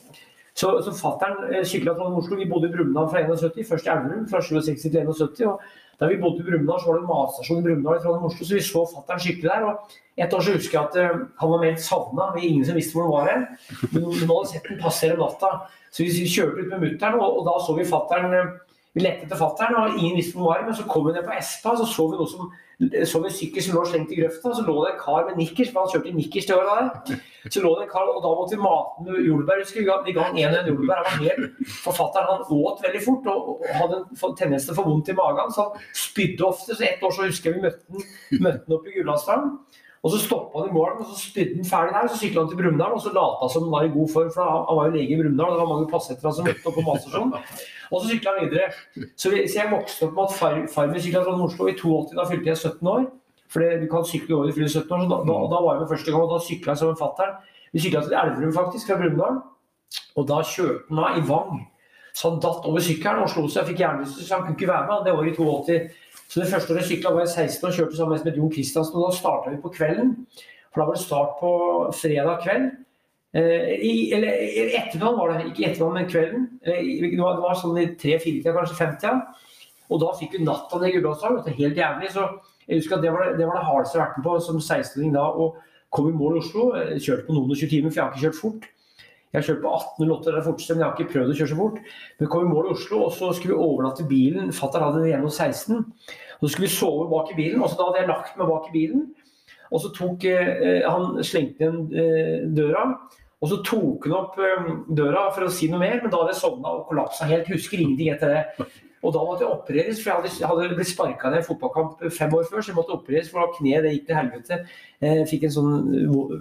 Så, 0.57 0.71
så 0.81 0.93
fatter'n 0.97 1.51
eh, 1.51 1.65
sykla 1.69 1.93
fra 1.97 2.07
Oslo. 2.17 2.37
Vi 2.39 2.47
bodde 2.49 2.71
i 2.71 2.73
Brumunddal 2.73 3.11
fra 3.11 3.21
71, 3.21 3.67
først 3.69 3.85
i 3.85 3.91
Elverum 3.93 4.25
fra 4.31 4.41
67 4.41 4.87
til 4.87 4.95
71. 5.03 5.43
og 5.45 5.61
Da 6.01 6.09
vi 6.09 6.17
bodde 6.21 6.41
i 6.41 6.47
Brumunddal, 6.47 6.81
så 6.81 6.89
var 6.89 6.97
det 6.97 7.09
matstasjon 7.11 7.59
i 7.61 7.65
Brumunddal 7.67 8.01
fra 8.01 8.15
Oslo, 8.17 8.45
så 8.45 8.57
vi 8.57 8.63
så 8.65 8.81
fatter'n 8.89 9.21
sykle 9.21 9.51
der. 9.51 9.67
og 9.69 9.97
Et 10.17 10.33
år 10.33 10.41
så 10.41 10.55
husker 10.55 10.79
jeg 10.79 10.87
at 10.87 10.97
uh, 10.97 11.19
han 11.41 11.51
var 11.51 11.61
meldt 11.61 11.83
savna, 11.85 12.31
ingen 12.41 12.65
som 12.65 12.77
visste 12.77 12.97
hvor 12.97 13.05
han 13.05 13.13
var 13.13 13.29
hen. 13.29 13.45
Men 13.91 14.07
nå 14.07 14.31
hadde 14.31 14.49
sett 14.49 14.69
den 14.71 14.81
passere 14.81 15.17
natta, 15.19 15.51
så 15.93 16.05
vi 16.07 16.25
kjørte 16.25 16.63
ut 16.63 16.71
med 16.73 16.85
mutter'n, 16.87 17.19
og, 17.21 17.37
og, 17.37 17.43
da 17.45 17.57
så 17.61 17.77
vi 17.77 17.85
fatter'n 17.85 18.33
uh, 18.33 18.55
vi 18.97 19.05
lette 19.05 19.27
etter 19.27 19.39
fatter'n, 19.39 19.77
og 19.77 19.99
ingen 19.99 20.17
visste 20.19 20.37
hvor 20.37 20.51
han 20.51 20.63
var. 20.63 20.71
Men 20.71 20.79
så 20.79 20.87
kom 20.89 21.07
vi 21.07 21.15
ned 21.15 21.27
på 21.27 21.35
Espa, 21.37 21.77
så 21.77 21.87
så 21.87 22.09
vi 22.11 22.19
noe 22.19 22.31
som 22.31 22.49
så 22.77 23.19
vi 23.23 23.25
en 23.25 23.33
sykkel 23.33 23.63
som 23.65 23.73
lå 23.73 23.83
slengt 23.89 24.11
i 24.13 24.19
grøfta. 24.19 24.51
Så 24.53 24.61
lå 24.61 24.75
det 24.85 24.91
en 24.91 24.99
kar 25.01 25.23
med 25.25 25.39
nikkers, 25.39 25.71
for 25.73 25.81
han 25.81 25.89
kjørte 25.95 26.11
nikkers 26.13 26.45
til 26.45 26.59
året 26.59 26.91
der. 27.07 27.21
Så 27.49 27.63
lå 27.63 27.71
det 27.73 27.87
en 27.87 27.89
kar, 27.89 28.11
og 28.11 28.19
da 28.21 28.33
måtte 28.37 28.53
vi 28.53 28.61
mate 28.61 29.05
med 29.07 29.25
jordbær. 29.25 29.63
husker 29.63 29.81
Vi 30.05 30.13
ga 30.13 30.27
han 30.27 30.37
én 30.37 30.53
en 30.59 30.69
jordbær. 30.69 31.01
Han 31.01 31.07
var 31.07 31.23
helt 31.25 31.73
Forfatteren 31.87 32.29
han 32.29 32.45
åt 32.59 32.83
veldig 32.85 33.01
fort 33.05 33.31
og 33.33 33.65
hadde 33.79 34.03
en 34.03 34.37
tendens 34.37 34.67
til 34.67 34.75
å 34.75 34.77
få 34.77 34.85
vondt 34.91 35.09
i 35.09 35.17
magen, 35.17 35.49
så 35.55 35.65
han 35.65 35.89
spydde 36.05 36.45
ofte. 36.45 36.77
Så 36.77 36.85
ett 36.85 37.01
år 37.01 37.17
så 37.17 37.25
husker 37.25 37.49
jeg 37.49 37.57
vi 37.57 37.65
møtte 38.45 38.61
han 38.67 38.77
oppe 38.77 38.93
i 38.93 38.97
Gudlandsdalen. 38.99 39.57
Og 40.07 40.13
så 40.13 40.21
stoppa 40.23 40.61
han 40.61 40.69
i 40.69 40.75
mål, 40.75 41.01
og 41.01 41.09
så 41.09 41.17
spydde 41.19 41.57
han 41.59 41.67
ferdig 41.67 41.95
der. 41.95 42.05
Så 42.07 42.19
sykla 42.21 42.43
han 42.43 42.51
til 42.51 42.59
Brumunddal, 42.61 42.93
og 42.95 43.01
så 43.03 43.11
lata 43.11 43.49
som 43.51 43.65
han 43.65 43.73
var 43.73 43.87
i 43.87 43.91
god 43.91 44.13
form, 44.13 44.29
for 44.31 44.47
han 44.47 44.77
var 44.79 44.87
jo 44.87 44.93
lege 44.93 45.15
i 45.15 45.17
Brumunddal. 45.19 45.51
Det 45.51 45.59
var 45.59 45.71
mange 45.73 45.89
passettere 45.91 46.31
som 46.37 46.47
møtte 46.47 46.71
opp 46.71 46.77
på 46.79 46.85
matstasjonen. 46.87 47.33
Og 47.91 47.97
så 47.99 48.11
sykla 48.13 48.35
han 48.37 48.47
videre. 48.47 48.69
Så, 49.19 49.33
vi, 49.33 49.43
så, 49.43 49.59
jeg 49.59 49.73
vokste 49.73 50.07
opp 50.07 50.15
med 50.15 50.23
at 50.23 50.37
far, 50.39 50.57
far 50.71 50.87
min 50.93 51.03
sykla 51.03 51.25
fra 51.25 51.35
Oslo 51.49 51.67
i 51.67 51.75
82. 51.75 52.15
Da 52.15 52.27
fylte 52.31 52.53
jeg 52.53 52.61
17 52.63 52.93
år. 52.93 53.05
For 53.51 53.75
du 53.83 53.85
kan 53.91 54.07
sykle 54.07 54.35
over 54.39 54.49
i 54.49 54.55
fyller 54.55 54.71
17 54.71 54.95
år, 54.95 55.03
så 55.03 55.11
da, 55.11 55.19
da, 55.27 55.37
da, 55.51 55.61
var 55.65 55.75
jeg 55.75 55.83
med 55.83 55.91
første 55.91 56.15
gang. 56.15 56.23
Og 56.23 56.31
da 56.31 56.41
sykla 56.47 56.73
jeg 56.73 56.83
som 56.83 56.93
en 56.95 57.01
fatter'n. 57.03 57.37
Vi 57.75 57.83
sykla 57.83 58.05
til 58.07 58.19
Elverum, 58.23 58.55
faktisk, 58.55 58.87
fra 58.87 59.01
Brumunddal. 59.01 59.41
Og 60.15 60.29
da 60.31 60.39
kjørte 60.55 60.87
han 60.87 61.03
av 61.03 61.19
i 61.19 61.27
Vang. 61.27 61.67
Så 62.17 62.31
han 62.31 62.39
datt 62.41 62.65
over 62.65 62.81
sykkelen 62.81 63.21
og 63.21 63.29
slo 63.29 63.43
seg. 63.45 63.61
Jeg 63.61 63.73
fikk 63.73 63.81
hjernerystelse, 63.83 64.25
så 64.25 64.37
han 64.37 64.47
kunne 64.47 64.57
ikke 64.57 64.71
være 64.71 64.87
med. 64.89 65.03
Det 65.05 65.13
var 65.13 65.27
i 65.27 65.33
82. 65.37 65.75
Så 66.27 66.41
det 66.41 66.49
første 66.51 66.73
året 66.75 66.87
sykla 66.87 67.13
var 67.15 67.23
jeg 67.23 67.47
16 67.47 67.69
og 67.69 67.77
kjørte 67.77 67.97
sammen 67.97 68.25
med 68.25 68.37
Jon 68.39 68.51
Kristiansen. 68.51 68.97
Og 68.99 69.07
da 69.07 69.15
starta 69.15 69.53
vi 69.53 69.61
på 69.63 69.71
kvelden. 69.75 70.13
For 70.73 70.81
da 70.81 70.87
var 70.89 70.97
det 70.97 71.03
start 71.05 71.37
på 71.39 71.51
fredag 71.95 72.43
kveld. 72.43 72.67
Eh, 73.37 73.71
I, 73.83 73.93
eller 74.15 74.33
ettermiddag 74.79 75.17
var 75.17 75.31
det, 75.33 75.45
ikke 75.51 75.69
ettermiddag, 75.69 75.93
men 75.95 76.09
kvelden. 76.11 76.47
Eh, 76.67 76.83
det 77.03 77.21
var, 77.21 77.37
det 77.37 77.45
var 77.45 77.59
sånn 77.61 77.79
i 77.79 77.87
tre-fire-tida, 77.99 78.55
kanskje 78.55 78.79
fem-tida. 78.79 79.15
Og 79.87 80.03
da 80.03 80.11
fikk 80.19 80.35
vi 80.35 80.43
natta 80.43 80.81
ned 80.81 80.91
i 80.91 80.97
Gudbrandsdalen. 80.97 81.59
Helt 81.61 81.79
jævlig. 81.79 82.11
Så 82.11 82.27
jeg 82.67 82.81
husker 82.81 82.97
at 82.97 83.05
det 83.05 83.13
var 83.15 83.23
det, 83.23 83.37
det, 83.39 83.47
det 83.47 83.67
hardeste 83.69 83.95
jeg 83.95 84.03
har 84.03 84.09
vært 84.09 84.19
med 84.19 84.27
på 84.27 84.39
som 84.43 84.59
16-åring 84.59 85.15
da. 85.15 85.27
Og 85.31 85.61
kom 85.95 86.09
i 86.11 86.17
mål 86.17 86.39
i 86.39 86.43
Oslo. 86.43 86.71
Kjørte 86.99 87.27
på 87.29 87.37
noen 87.37 87.55
og 87.55 87.61
20 87.61 87.71
timer, 87.71 87.93
for 87.93 88.01
jeg 88.01 88.03
har 88.03 88.15
ikke 88.15 88.25
kjørt 88.27 88.41
fort. 88.41 88.67
Jeg 89.33 89.41
har 89.41 89.45
kjørt 89.49 89.63
på 89.65 89.71
1808, 89.75 90.31
det 90.31 90.39
er 90.39 90.45
fortest, 90.45 90.69
men 90.71 90.81
jeg 90.81 90.87
har 90.87 90.95
ikke 90.95 91.13
prøvd 91.13 91.31
å 91.33 91.35
kjøre 91.35 91.51
så 91.51 91.57
fort. 91.59 91.79
Men 92.17 92.29
kom 92.31 92.45
i 92.45 92.51
mål 92.51 92.69
i 92.69 92.73
Oslo, 92.77 93.01
og 93.09 93.11
så 93.17 93.33
skulle 93.35 93.57
vi 93.57 93.65
overnatte 93.65 94.07
bilen. 94.07 94.53
Fatter 94.55 94.85
hadde 94.85 95.03
den 95.03 95.27
16. 95.27 95.81
Og 96.37 96.45
så 96.45 96.51
skulle 96.53 96.69
vi 96.69 96.77
sove 96.77 97.07
bak 97.11 97.33
i 97.33 97.37
bilen, 97.37 97.61
og 97.61 97.69
så 97.69 97.79
da 97.79 97.89
hadde 97.89 98.03
jeg 98.03 98.11
lagt 98.13 98.39
meg 98.39 98.51
bak 98.53 98.69
i 98.69 98.75
bilen. 98.77 99.05
Og 99.67 99.83
så 99.83 99.91
tok 99.91 100.23
eh, 100.31 100.87
han 100.87 101.19
slengte 101.27 101.65
igjen 101.65 101.79
eh, 101.91 102.47
døra, 102.55 102.87
og 103.43 103.51
så 103.51 103.59
tok 103.67 104.07
han 104.07 104.15
opp 104.15 104.39
eh, 104.39 104.73
døra 104.95 105.27
for 105.35 105.49
å 105.49 105.51
si 105.53 105.67
noe 105.71 105.81
mer, 105.83 105.99
men 105.99 106.13
da 106.13 106.21
hadde 106.21 106.31
jeg 106.31 106.41
sovna 106.45 106.77
og 106.77 106.87
kollapsa 106.87 107.27
helt. 107.27 107.51
Husker 107.51 107.83
ingenting 107.83 108.13
etter 108.15 108.31
det. 108.31 108.69
Og 109.05 109.11
da 109.13 109.21
måtte 109.21 109.43
jeg 109.43 109.53
opereres, 109.53 109.99
for 110.01 110.09
jeg 110.09 110.31
hadde, 110.31 110.47
hadde 110.49 110.77
blitt 110.79 110.89
sparka 110.89 111.29
ned 111.29 111.43
i 111.43 111.45
fotballkamp 111.45 112.07
fem 112.15 112.31
år 112.33 112.47
før. 112.47 112.63
Så 112.63 112.71
jeg 112.71 112.79
måtte 112.79 112.95
opereres, 112.95 113.27
for 113.29 113.43
da 113.43 113.59
kneet 113.59 113.83
det 113.85 113.91
gikk 113.93 114.07
til 114.07 114.17
helvete. 114.17 114.61
Jeg 115.03 115.27
fikk 115.29 115.45
en 115.47 115.57
sånn 115.59 115.75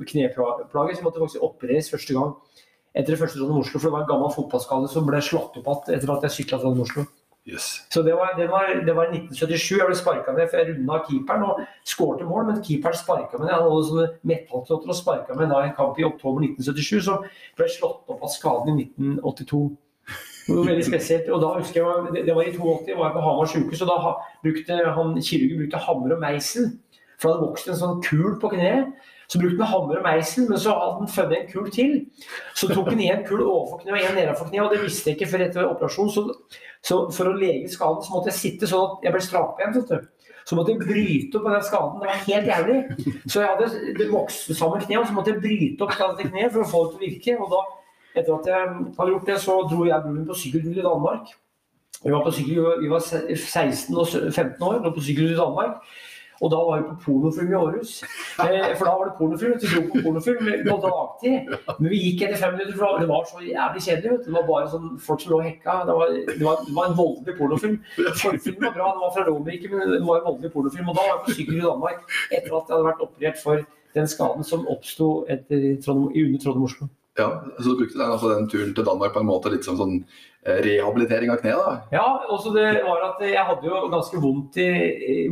kneplage, 0.09 0.71
så 0.71 1.01
jeg 1.03 1.05
måtte 1.05 1.21
faktisk 1.21 1.45
opereres 1.51 1.91
første 1.93 2.17
gang 2.17 2.37
etter 2.97 3.21
første 3.21 3.39
Trondheim 3.39 3.63
Oslo. 3.63 3.79
For 3.79 3.89
det 3.89 3.95
var 3.95 4.05
en 4.07 4.11
gammel 4.11 4.35
fotballskade 4.35 4.91
som 4.93 5.07
ble 5.09 5.21
slått 5.25 5.61
opp 5.61 5.71
igjen 5.71 5.99
etter 5.99 6.13
at 6.17 6.27
jeg 6.29 6.37
sykla 6.41 6.61
Trondheim 6.63 6.85
Oslo. 6.87 7.07
Yes. 7.47 7.87
Så 7.95 8.03
det 8.03 8.17
var, 8.19 8.33
det 8.35 8.49
var, 8.51 8.73
det 8.87 8.95
var 8.97 9.13
1977. 9.13 9.77
Jeg 9.79 9.87
ble 9.87 9.97
sparka 9.99 10.33
ned 10.35 10.49
for 10.51 10.59
jeg 10.59 10.73
runda 10.73 10.97
keeperen 11.07 11.45
og 11.47 11.61
skårte 11.87 12.27
mål, 12.27 12.49
men 12.49 12.63
keeperen 12.67 12.99
sparka 12.99 13.39
meg 13.39 13.47
ned. 13.47 13.55
Han 13.55 13.69
hadde 13.69 13.85
sånne 13.91 14.07
metallklotter 14.27 14.91
og 14.91 14.99
sparka 14.99 15.37
meg 15.39 15.53
da 15.53 15.61
i 15.63 15.69
en 15.69 15.77
kamp 15.77 16.01
i 16.01 16.07
oktober 16.09 16.43
1977, 16.49 17.05
så 17.07 17.21
ble 17.23 17.69
jeg 17.69 17.77
slått 17.77 18.11
opp 18.11 18.25
av 18.27 18.33
skaden 18.35 18.81
i 18.83 18.89
1982. 18.89 19.63
Det 20.47 20.57
var 20.57 20.69
veldig 20.73 20.89
spesielt. 20.89 21.31
Og 21.35 21.43
da 21.43 21.53
husker 21.61 21.81
jeg, 21.83 22.25
Det 22.27 22.35
var 22.35 22.43
i 22.43 22.57
82, 22.57 22.99
var 22.99 23.07
jeg 23.07 23.15
på 23.15 23.25
Hamar 23.29 23.53
sykehus, 23.53 23.83
og 23.87 23.93
da 23.93 24.17
brukte 24.43 24.83
han 24.99 25.17
kirurgen 25.29 25.63
brukte 25.63 25.85
hammer 25.87 26.17
og 26.17 26.23
meisel. 26.27 26.73
For 27.17 27.29
det 27.29 27.37
hadde 27.37 27.47
vokst 27.47 27.71
en 27.71 27.79
sånn 27.81 28.03
kul 28.05 28.35
på 28.43 28.51
kneet. 28.53 28.91
Så 29.27 29.41
brukte 29.43 29.65
han 29.65 29.73
hammer 29.73 29.99
og 29.99 30.05
meisel, 30.07 30.47
men 30.51 30.61
så 30.63 30.75
hadde 30.77 30.99
han 31.01 31.09
funnet 31.11 31.39
en 31.39 31.49
kul 31.51 31.71
til. 31.75 31.95
Så 32.55 32.69
tok 32.71 32.91
han 32.93 33.03
én 33.03 33.25
kul 33.27 33.43
overfor 33.43 33.81
kneet 33.83 33.97
og 33.97 34.05
én 34.05 34.19
nedenfor 34.21 34.51
kneet, 34.51 34.63
og 34.63 34.75
det 34.75 34.83
visste 34.85 35.11
jeg 35.11 35.19
ikke 35.19 35.31
før 35.33 35.47
etter 35.47 35.71
operasjonen. 35.71 36.13
Så, 36.15 36.27
så, 36.87 37.01
for 37.17 37.31
å 37.33 37.39
lege 37.39 37.71
skaden 37.73 38.05
så 38.07 38.15
måtte 38.15 38.31
jeg 38.31 38.39
sitte 38.39 38.71
sånn 38.71 38.87
at 38.87 39.09
jeg 39.09 39.17
ble 39.17 39.25
strakbent. 39.25 39.97
Så 40.47 40.55
måtte 40.55 40.77
jeg 40.77 40.85
bryte 40.85 41.41
opp 41.41 41.49
den 41.51 41.65
skaden. 41.67 41.97
Det 42.03 42.11
var 42.13 42.21
helt 42.29 42.53
jævlig. 42.53 42.77
Så 43.27 43.41
jeg 43.43 43.49
hadde 43.51 43.97
det 43.99 44.07
vokste 44.13 44.55
sammen 44.55 44.85
kneet, 44.85 45.01
og 45.01 45.09
så 45.09 45.17
måtte 45.17 45.35
jeg 45.35 45.43
bryte 45.43 45.89
opp 45.89 45.97
dette 45.97 46.29
kneet 46.31 46.55
for 46.55 46.63
å 46.63 46.71
få 46.71 46.85
det 46.85 46.93
til 46.93 47.01
å 47.01 47.07
virke. 47.07 47.35
Og 47.43 47.51
da, 47.57 47.65
etter 48.15 48.37
at 48.37 48.47
jeg 48.53 48.69
hadde 49.01 49.11
gjort 49.17 49.33
det, 49.33 49.41
så 49.43 49.59
dro 49.67 49.89
jeg 49.89 50.07
broren 50.07 50.29
på 50.29 50.39
sykkeltur 50.39 50.79
i 50.79 50.87
Danmark. 50.87 51.35
Vi 52.05 52.13
var, 52.13 52.23
på 52.23 52.31
sykkel, 52.37 52.69
vi 52.79 52.93
var 52.93 53.03
16 53.03 53.97
og 53.97 54.07
15 54.31 54.63
år, 54.63 54.79
og 54.85 54.95
på 54.95 55.03
sykkeltur 55.03 55.35
i 55.35 55.41
Danmark. 55.41 55.83
Og 56.43 56.51
da 56.53 56.59
var 56.69 56.81
vi 56.83 56.89
på 56.91 56.97
pornofilm 57.05 57.53
i 57.53 57.59
Århus. 57.59 57.93
Eh, 58.45 58.73
for 58.77 58.85
da 58.85 58.95
var 58.99 59.09
det 59.09 59.15
pornofilm. 59.19 59.55
Vi 59.61 59.71
dro 59.73 59.83
på 59.93 60.03
pornofilm 60.05 60.51
på 60.67 60.77
dagtid. 60.85 61.55
Men 61.79 61.89
vi 61.93 62.03
gikk 62.03 62.27
etter 62.27 62.41
fem 62.43 62.57
minutter, 62.57 62.77
for 62.81 63.01
det 63.01 63.09
var 63.09 63.25
så 63.31 63.41
jævlig 63.45 63.85
kjedelig. 63.87 64.19
Det 64.27 64.35
var 64.35 64.51
bare 64.51 64.73
sånn 64.75 64.91
folk 65.07 65.25
som 65.25 65.33
lå 65.33 65.41
hekka. 65.47 65.79
Det 65.89 65.97
var, 66.01 66.13
det, 66.17 66.43
var, 66.43 66.61
det 66.67 66.77
var, 66.77 66.91
en 66.91 66.99
voldelig 67.01 67.39
pornofilm. 67.39 67.79
Forfilmen 68.21 68.69
var 68.69 68.77
bra, 68.77 68.91
det 68.93 69.05
var 69.07 69.17
fra 69.17 69.27
Romerike, 69.31 69.73
men 69.73 69.97
det 69.97 70.03
var 70.05 70.21
en 70.21 70.29
voldelig 70.29 70.53
pornofilm. 70.53 70.93
Og 70.93 71.01
da 71.01 71.07
var 71.07 71.15
jeg 71.15 71.25
på 71.25 71.39
sykkel 71.41 71.63
i 71.63 71.65
Danmark 71.65 72.05
etter 72.29 72.53
at 72.53 72.69
jeg 72.69 72.77
hadde 72.77 72.91
vært 72.91 73.09
operert 73.09 73.43
for 73.43 73.65
den 73.97 74.13
skaden 74.13 74.45
som 74.45 74.69
oppsto 74.69 75.11
under 75.25 75.67
Trondheim-Oslo. 75.83 76.91
Ja, 77.17 77.45
Så 77.59 77.71
du 77.71 77.77
brukte 77.77 77.99
den, 77.99 78.11
altså 78.13 78.29
den 78.29 78.49
turen 78.49 78.75
til 78.75 78.85
Danmark 78.85 79.13
på 79.15 79.23
en 79.23 79.31
måte 79.31 79.49
litt 79.49 79.65
som 79.65 79.79
sånn 79.81 79.95
eh, 80.45 80.59
rehabilitering 80.67 81.33
av 81.33 81.41
kneet? 81.41 81.57
da? 81.57 81.79
Ja, 81.97 82.05
også 82.29 82.53
det 82.53 82.67
var 82.85 83.07
at 83.07 83.23
jeg 83.25 83.45
hadde 83.51 83.71
jo 83.71 83.87
ganske 83.93 84.21
vondt 84.21 84.59
i, 84.61 84.69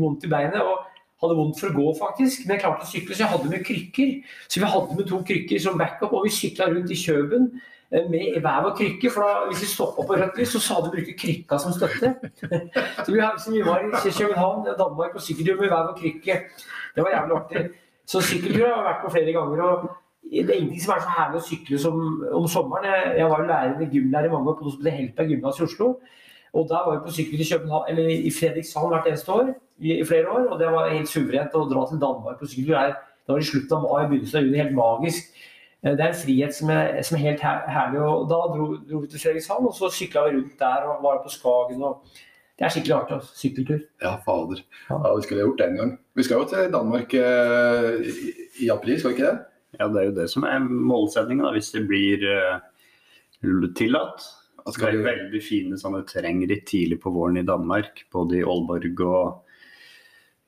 vondt 0.01 0.25
i 0.25 0.31
beinet. 0.33 0.63
og 0.65 0.94
hadde 1.23 1.37
vondt 1.39 1.61
for 1.61 1.71
å 1.71 1.77
gå, 1.77 1.93
faktisk. 1.99 2.45
Men 2.45 2.57
jeg 2.57 2.65
klarte 2.65 2.87
å 2.87 2.91
sykle, 2.91 3.15
så 3.15 3.25
jeg 3.25 3.33
hadde 3.35 3.53
med 3.53 3.65
krykker. 3.67 4.11
Så 4.49 4.61
vi 4.61 4.73
hadde 4.75 4.99
med 4.99 5.09
to 5.11 5.21
krykker 5.31 5.63
som 5.63 5.79
backup, 5.81 6.13
og 6.13 6.27
vi 6.27 6.35
sykla 6.35 6.69
rundt 6.73 6.93
i 6.93 6.99
Kjøben 6.99 7.49
eh, 7.55 8.07
med 8.11 8.39
hver 8.45 8.67
vår 8.67 8.77
krykke. 8.81 9.13
For 9.15 9.25
da, 9.25 9.49
hvis 9.51 9.65
vi 9.65 9.73
stoppa 9.73 10.07
på 10.09 10.21
rødt 10.21 10.41
lys, 10.41 10.55
så 10.57 10.63
sa 10.67 10.79
de 10.83 10.91
å 10.91 10.95
bruke 10.95 11.17
krykka 11.25 11.61
som 11.63 11.75
støtte. 11.77 12.15
så, 13.05 13.09
vi, 13.11 13.25
så 13.45 13.55
vi 13.55 13.65
var 13.67 13.85
i 13.85 13.91
København, 14.05 14.71
Danmark, 14.81 15.15
på 15.17 15.27
sykkeltur 15.27 15.61
med 15.63 15.71
hver 15.73 15.91
vår 15.91 15.99
krykke. 16.01 16.41
Det 16.95 17.05
var 17.05 17.19
jævlig 17.19 17.39
artig. 17.41 17.67
Så 18.09 18.21
sykkeltur 18.25 18.67
har 18.67 18.75
jeg 18.75 18.89
vært 18.91 19.05
på 19.05 19.15
flere 19.15 19.37
ganger. 19.37 19.69
og 19.69 19.93
det 20.25 20.51
er 20.51 20.59
ingenting 20.59 20.83
som 20.83 20.95
er 20.95 21.03
så 21.05 21.15
herlig 21.15 21.41
å 21.41 21.47
sykle 21.47 21.79
som 21.81 21.99
om 22.35 22.47
sommeren. 22.51 22.87
Jeg, 23.19 23.27
var 23.31 23.43
jo 23.43 23.49
lærer 23.49 23.91
gymlærer 23.93 24.29
i 24.31 24.33
mange 24.33 24.51
år 24.51 24.57
på 24.59 24.73
Helpa 24.89 25.27
gymnas 25.29 25.61
i 25.61 25.65
Oslo. 25.67 25.89
Og 26.55 26.69
da 26.71 26.85
var 26.87 26.99
vi 26.99 27.07
på 27.07 27.15
sykkel 27.15 27.41
i 27.43 27.49
København, 27.49 27.89
eller 27.91 28.11
i 28.15 28.31
Fredrikshavn 28.31 28.93
hvert 28.93 29.09
eneste 29.11 29.33
år 29.33 29.49
i, 29.79 29.97
i, 29.99 30.05
flere 30.07 30.31
år. 30.31 30.47
Og 30.53 30.61
det 30.61 30.69
var 30.71 30.93
helt 30.93 31.11
suverent 31.11 31.57
å 31.59 31.65
dra 31.71 31.83
til 31.91 32.03
Danmark 32.03 32.39
på 32.39 32.51
sykkel. 32.51 32.93
Det 33.25 33.33
var 33.33 33.43
i 33.43 33.49
slutten 33.49 33.77
av 33.79 33.87
mai, 33.87 34.05
begynnelsen 34.11 34.39
av 34.39 34.47
juni. 34.47 34.61
Helt 34.61 34.77
magisk. 34.77 35.41
Eh, 35.83 35.97
det 35.97 36.05
er 36.05 36.13
en 36.13 36.21
frihet 36.21 36.55
som 36.55 36.71
er, 36.75 37.01
som 37.07 37.19
er 37.19 37.25
helt 37.25 37.43
her, 37.43 37.65
herlig. 37.77 38.05
og 38.05 38.29
Da 38.31 38.39
dro, 38.53 38.69
dro, 38.77 39.01
vi 39.03 39.11
til 39.11 39.25
Fredrikshavn, 39.25 39.67
og 39.71 39.75
så 39.79 39.91
sykla 39.93 40.29
vi 40.29 40.37
rundt 40.37 40.55
der 40.61 40.87
og 40.91 41.03
var 41.07 41.19
på 41.25 41.33
Skagen. 41.35 41.83
og 41.83 42.07
Det 42.55 42.69
er 42.69 42.77
skikkelig 42.77 42.97
artig. 43.01 43.19
Sykkeltur. 43.41 43.83
Ja, 44.05 44.15
fader. 44.27 44.63
Ja. 44.91 45.01
Vi 45.17 45.27
skulle 45.27 45.43
gjort 45.43 45.59
det 45.59 45.69
en 45.73 45.81
gang. 45.83 45.93
Vi 46.15 46.23
skal 46.23 46.39
jo 46.39 46.47
til 46.53 46.71
Danmark 46.73 47.19
eh, 47.19 47.91
i, 48.13 48.37
i 48.67 48.71
april, 48.71 49.01
skal 49.01 49.11
vi 49.11 49.19
ikke 49.19 49.33
det? 49.33 49.39
Ja, 49.81 49.89
det 49.91 50.01
er 50.01 50.07
jo 50.07 50.15
det 50.21 50.29
som 50.31 50.47
er 50.47 50.63
målsettinga, 50.63 51.51
hvis 51.51 51.73
det 51.75 51.83
blir 51.89 52.23
eh, 52.31 52.59
tillatt. 53.75 54.23
Det 54.65 54.89
er 54.89 55.03
veldig 55.05 55.41
fine 55.45 55.77
sånne 55.81 56.05
terrengritt 56.09 56.65
tidlig 56.71 57.01
på 57.03 57.13
våren 57.13 57.37
i 57.37 57.47
Danmark, 57.47 58.07
både 58.13 58.39
i 58.39 58.45
Aalborg 58.47 59.03
og 59.05 59.45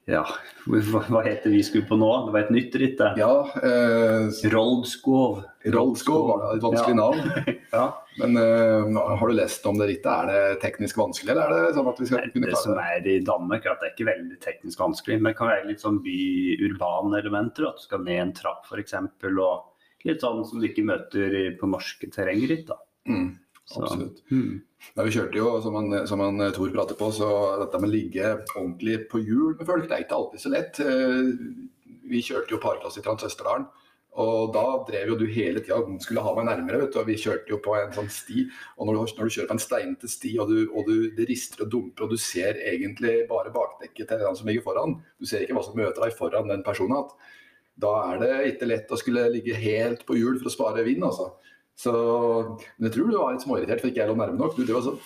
ja, 0.07 0.23
hva 0.71 1.21
heter 1.25 1.51
vi 1.51 1.65
skulle 1.67 1.87
på 1.89 1.97
nå? 1.99 2.09
Det 2.29 2.35
var 2.37 2.45
et 2.45 2.51
nytt 2.55 2.77
ritt, 2.79 2.93
det. 3.01 3.09
Ja, 3.19 3.33
eh, 3.59 4.29
Roldskov. 4.53 5.41
Roldskov 5.75 6.29
var 6.29 6.45
et 6.53 6.63
vanskelig 6.63 6.95
ja. 6.95 6.99
navn. 7.01 7.49
ja. 7.75 7.87
Men 8.21 8.39
eh, 8.39 9.01
har 9.03 9.27
du 9.27 9.35
lest 9.35 9.67
om 9.67 9.81
det 9.81 9.89
rittet? 9.91 10.07
Er 10.13 10.31
det 10.31 10.61
teknisk 10.63 11.01
vanskelig, 11.01 11.33
eller 11.35 11.51
er 11.57 11.67
det 11.67 11.75
sånn 11.75 11.91
at 11.91 11.99
vi 11.99 12.07
skal 12.07 12.31
kunne 12.31 12.31
klare 12.31 12.47
det? 12.47 12.53
Det 12.55 12.63
som 12.63 12.83
er 12.85 13.09
i 13.11 13.17
Danmark, 13.27 13.67
er 13.67 13.75
at 13.75 13.83
det 13.83 13.89
er 13.89 13.97
ikke 13.97 14.09
veldig 14.13 14.39
teknisk 14.47 14.85
vanskelig. 14.85 15.19
Men 15.19 15.33
det 15.33 15.41
kan 15.41 15.51
være 15.51 15.67
litt 15.73 15.83
sånn 15.83 15.99
by-urbane 16.07 17.23
elementer. 17.25 17.67
At 17.67 17.83
du 17.83 17.89
skal 17.89 18.07
ned 18.07 18.23
en 18.29 18.33
trapp 18.39 18.71
f.eks. 18.71 18.95
Og 19.33 20.07
litt 20.07 20.23
sånn 20.23 20.47
som 20.47 20.63
du 20.63 20.71
ikke 20.71 20.87
møter 20.87 21.35
på 21.59 21.73
norske 21.73 22.15
terrengritt. 22.15 22.71
da. 22.71 22.79
Mm. 23.11 23.33
Absolutt. 23.75 24.23
Mm. 24.31 24.61
Ja, 24.95 25.03
vi 25.03 25.15
kjørte 25.17 25.41
jo, 25.41 25.49
som 25.65 25.75
han, 25.75 25.95
som 26.07 26.23
han 26.23 26.39
eh, 26.45 26.53
Tor 26.55 26.71
prater 26.75 26.99
på, 26.99 27.09
så 27.15 27.31
dette 27.65 27.81
med 27.83 27.91
å 27.91 27.95
ligge 27.95 28.35
ordentlig 28.55 29.01
på 29.11 29.23
hjul 29.25 29.57
med 29.57 29.67
folk, 29.67 29.89
det 29.89 29.97
er 29.97 30.05
ikke 30.05 30.21
alltid 30.21 30.45
så 30.45 30.53
lett. 30.53 30.79
Eh, 30.85 31.33
vi 32.07 32.23
kjørte 32.23 32.55
jo 32.55 32.63
parklasse 32.63 33.03
i 33.03 33.07
Transøsterdalen. 33.07 33.67
Og 34.17 34.53
da 34.55 34.63
drev 34.89 35.11
jo 35.11 35.17
du 35.21 35.27
hele 35.29 35.61
tida 35.61 35.77
og 35.77 35.99
skulle 36.01 36.23
ha 36.25 36.31
meg 36.39 36.47
nærmere. 36.49 36.79
vet 36.81 36.95
du, 36.95 37.01
og 37.03 37.09
Vi 37.11 37.19
kjørte 37.21 37.53
jo 37.53 37.59
på 37.61 37.75
en 37.77 37.93
sånn 37.93 38.09
sti. 38.09 38.47
Og 38.79 38.89
når 38.89 38.97
du, 38.97 39.01
når 39.19 39.29
du 39.29 39.35
kjører 39.35 39.51
på 39.51 39.57
en 39.59 39.65
steinete 39.67 40.09
sti 40.09 40.31
og, 40.41 40.53
du, 40.53 40.61
og 40.73 40.89
du, 40.89 40.95
det 41.19 41.27
rister 41.29 41.67
og 41.67 41.73
dumper, 41.75 42.07
og 42.07 42.15
du 42.15 42.17
ser 42.17 42.57
egentlig 42.57 43.27
bare 43.29 43.53
bakdekket 43.53 44.09
til 44.09 44.23
den 44.23 44.39
som 44.39 44.49
ligger 44.49 44.65
foran, 44.65 44.97
du 45.21 45.29
ser 45.29 45.45
ikke 45.45 45.59
hva 45.59 45.67
som 45.67 45.77
møter 45.77 46.01
deg 46.01 46.17
foran 46.17 46.49
den 46.49 46.65
personen, 46.65 47.11
da 47.77 47.93
er 48.07 48.23
det 48.23 48.33
ikke 48.55 48.71
lett 48.71 48.95
å 48.95 48.97
skulle 48.97 49.27
ligge 49.35 49.59
helt 49.61 50.07
på 50.09 50.17
hjul 50.17 50.39
for 50.41 50.49
å 50.49 50.55
spare 50.55 50.87
vind. 50.87 51.05
altså. 51.05 51.35
Så, 51.77 51.93
men 52.79 52.89
jeg 52.89 52.95
tror 52.95 53.11
du 53.11 53.19
var 53.21 53.35
litt 53.35 53.45
småirritert 53.45 53.83
for 53.83 53.91
ikke 53.91 54.01
jeg 54.01 54.11
lå 54.11 54.17
nærme 54.17 54.41
nok. 54.41 54.57
Du 54.57 54.65
drev 54.65 54.81
altså 54.81 54.97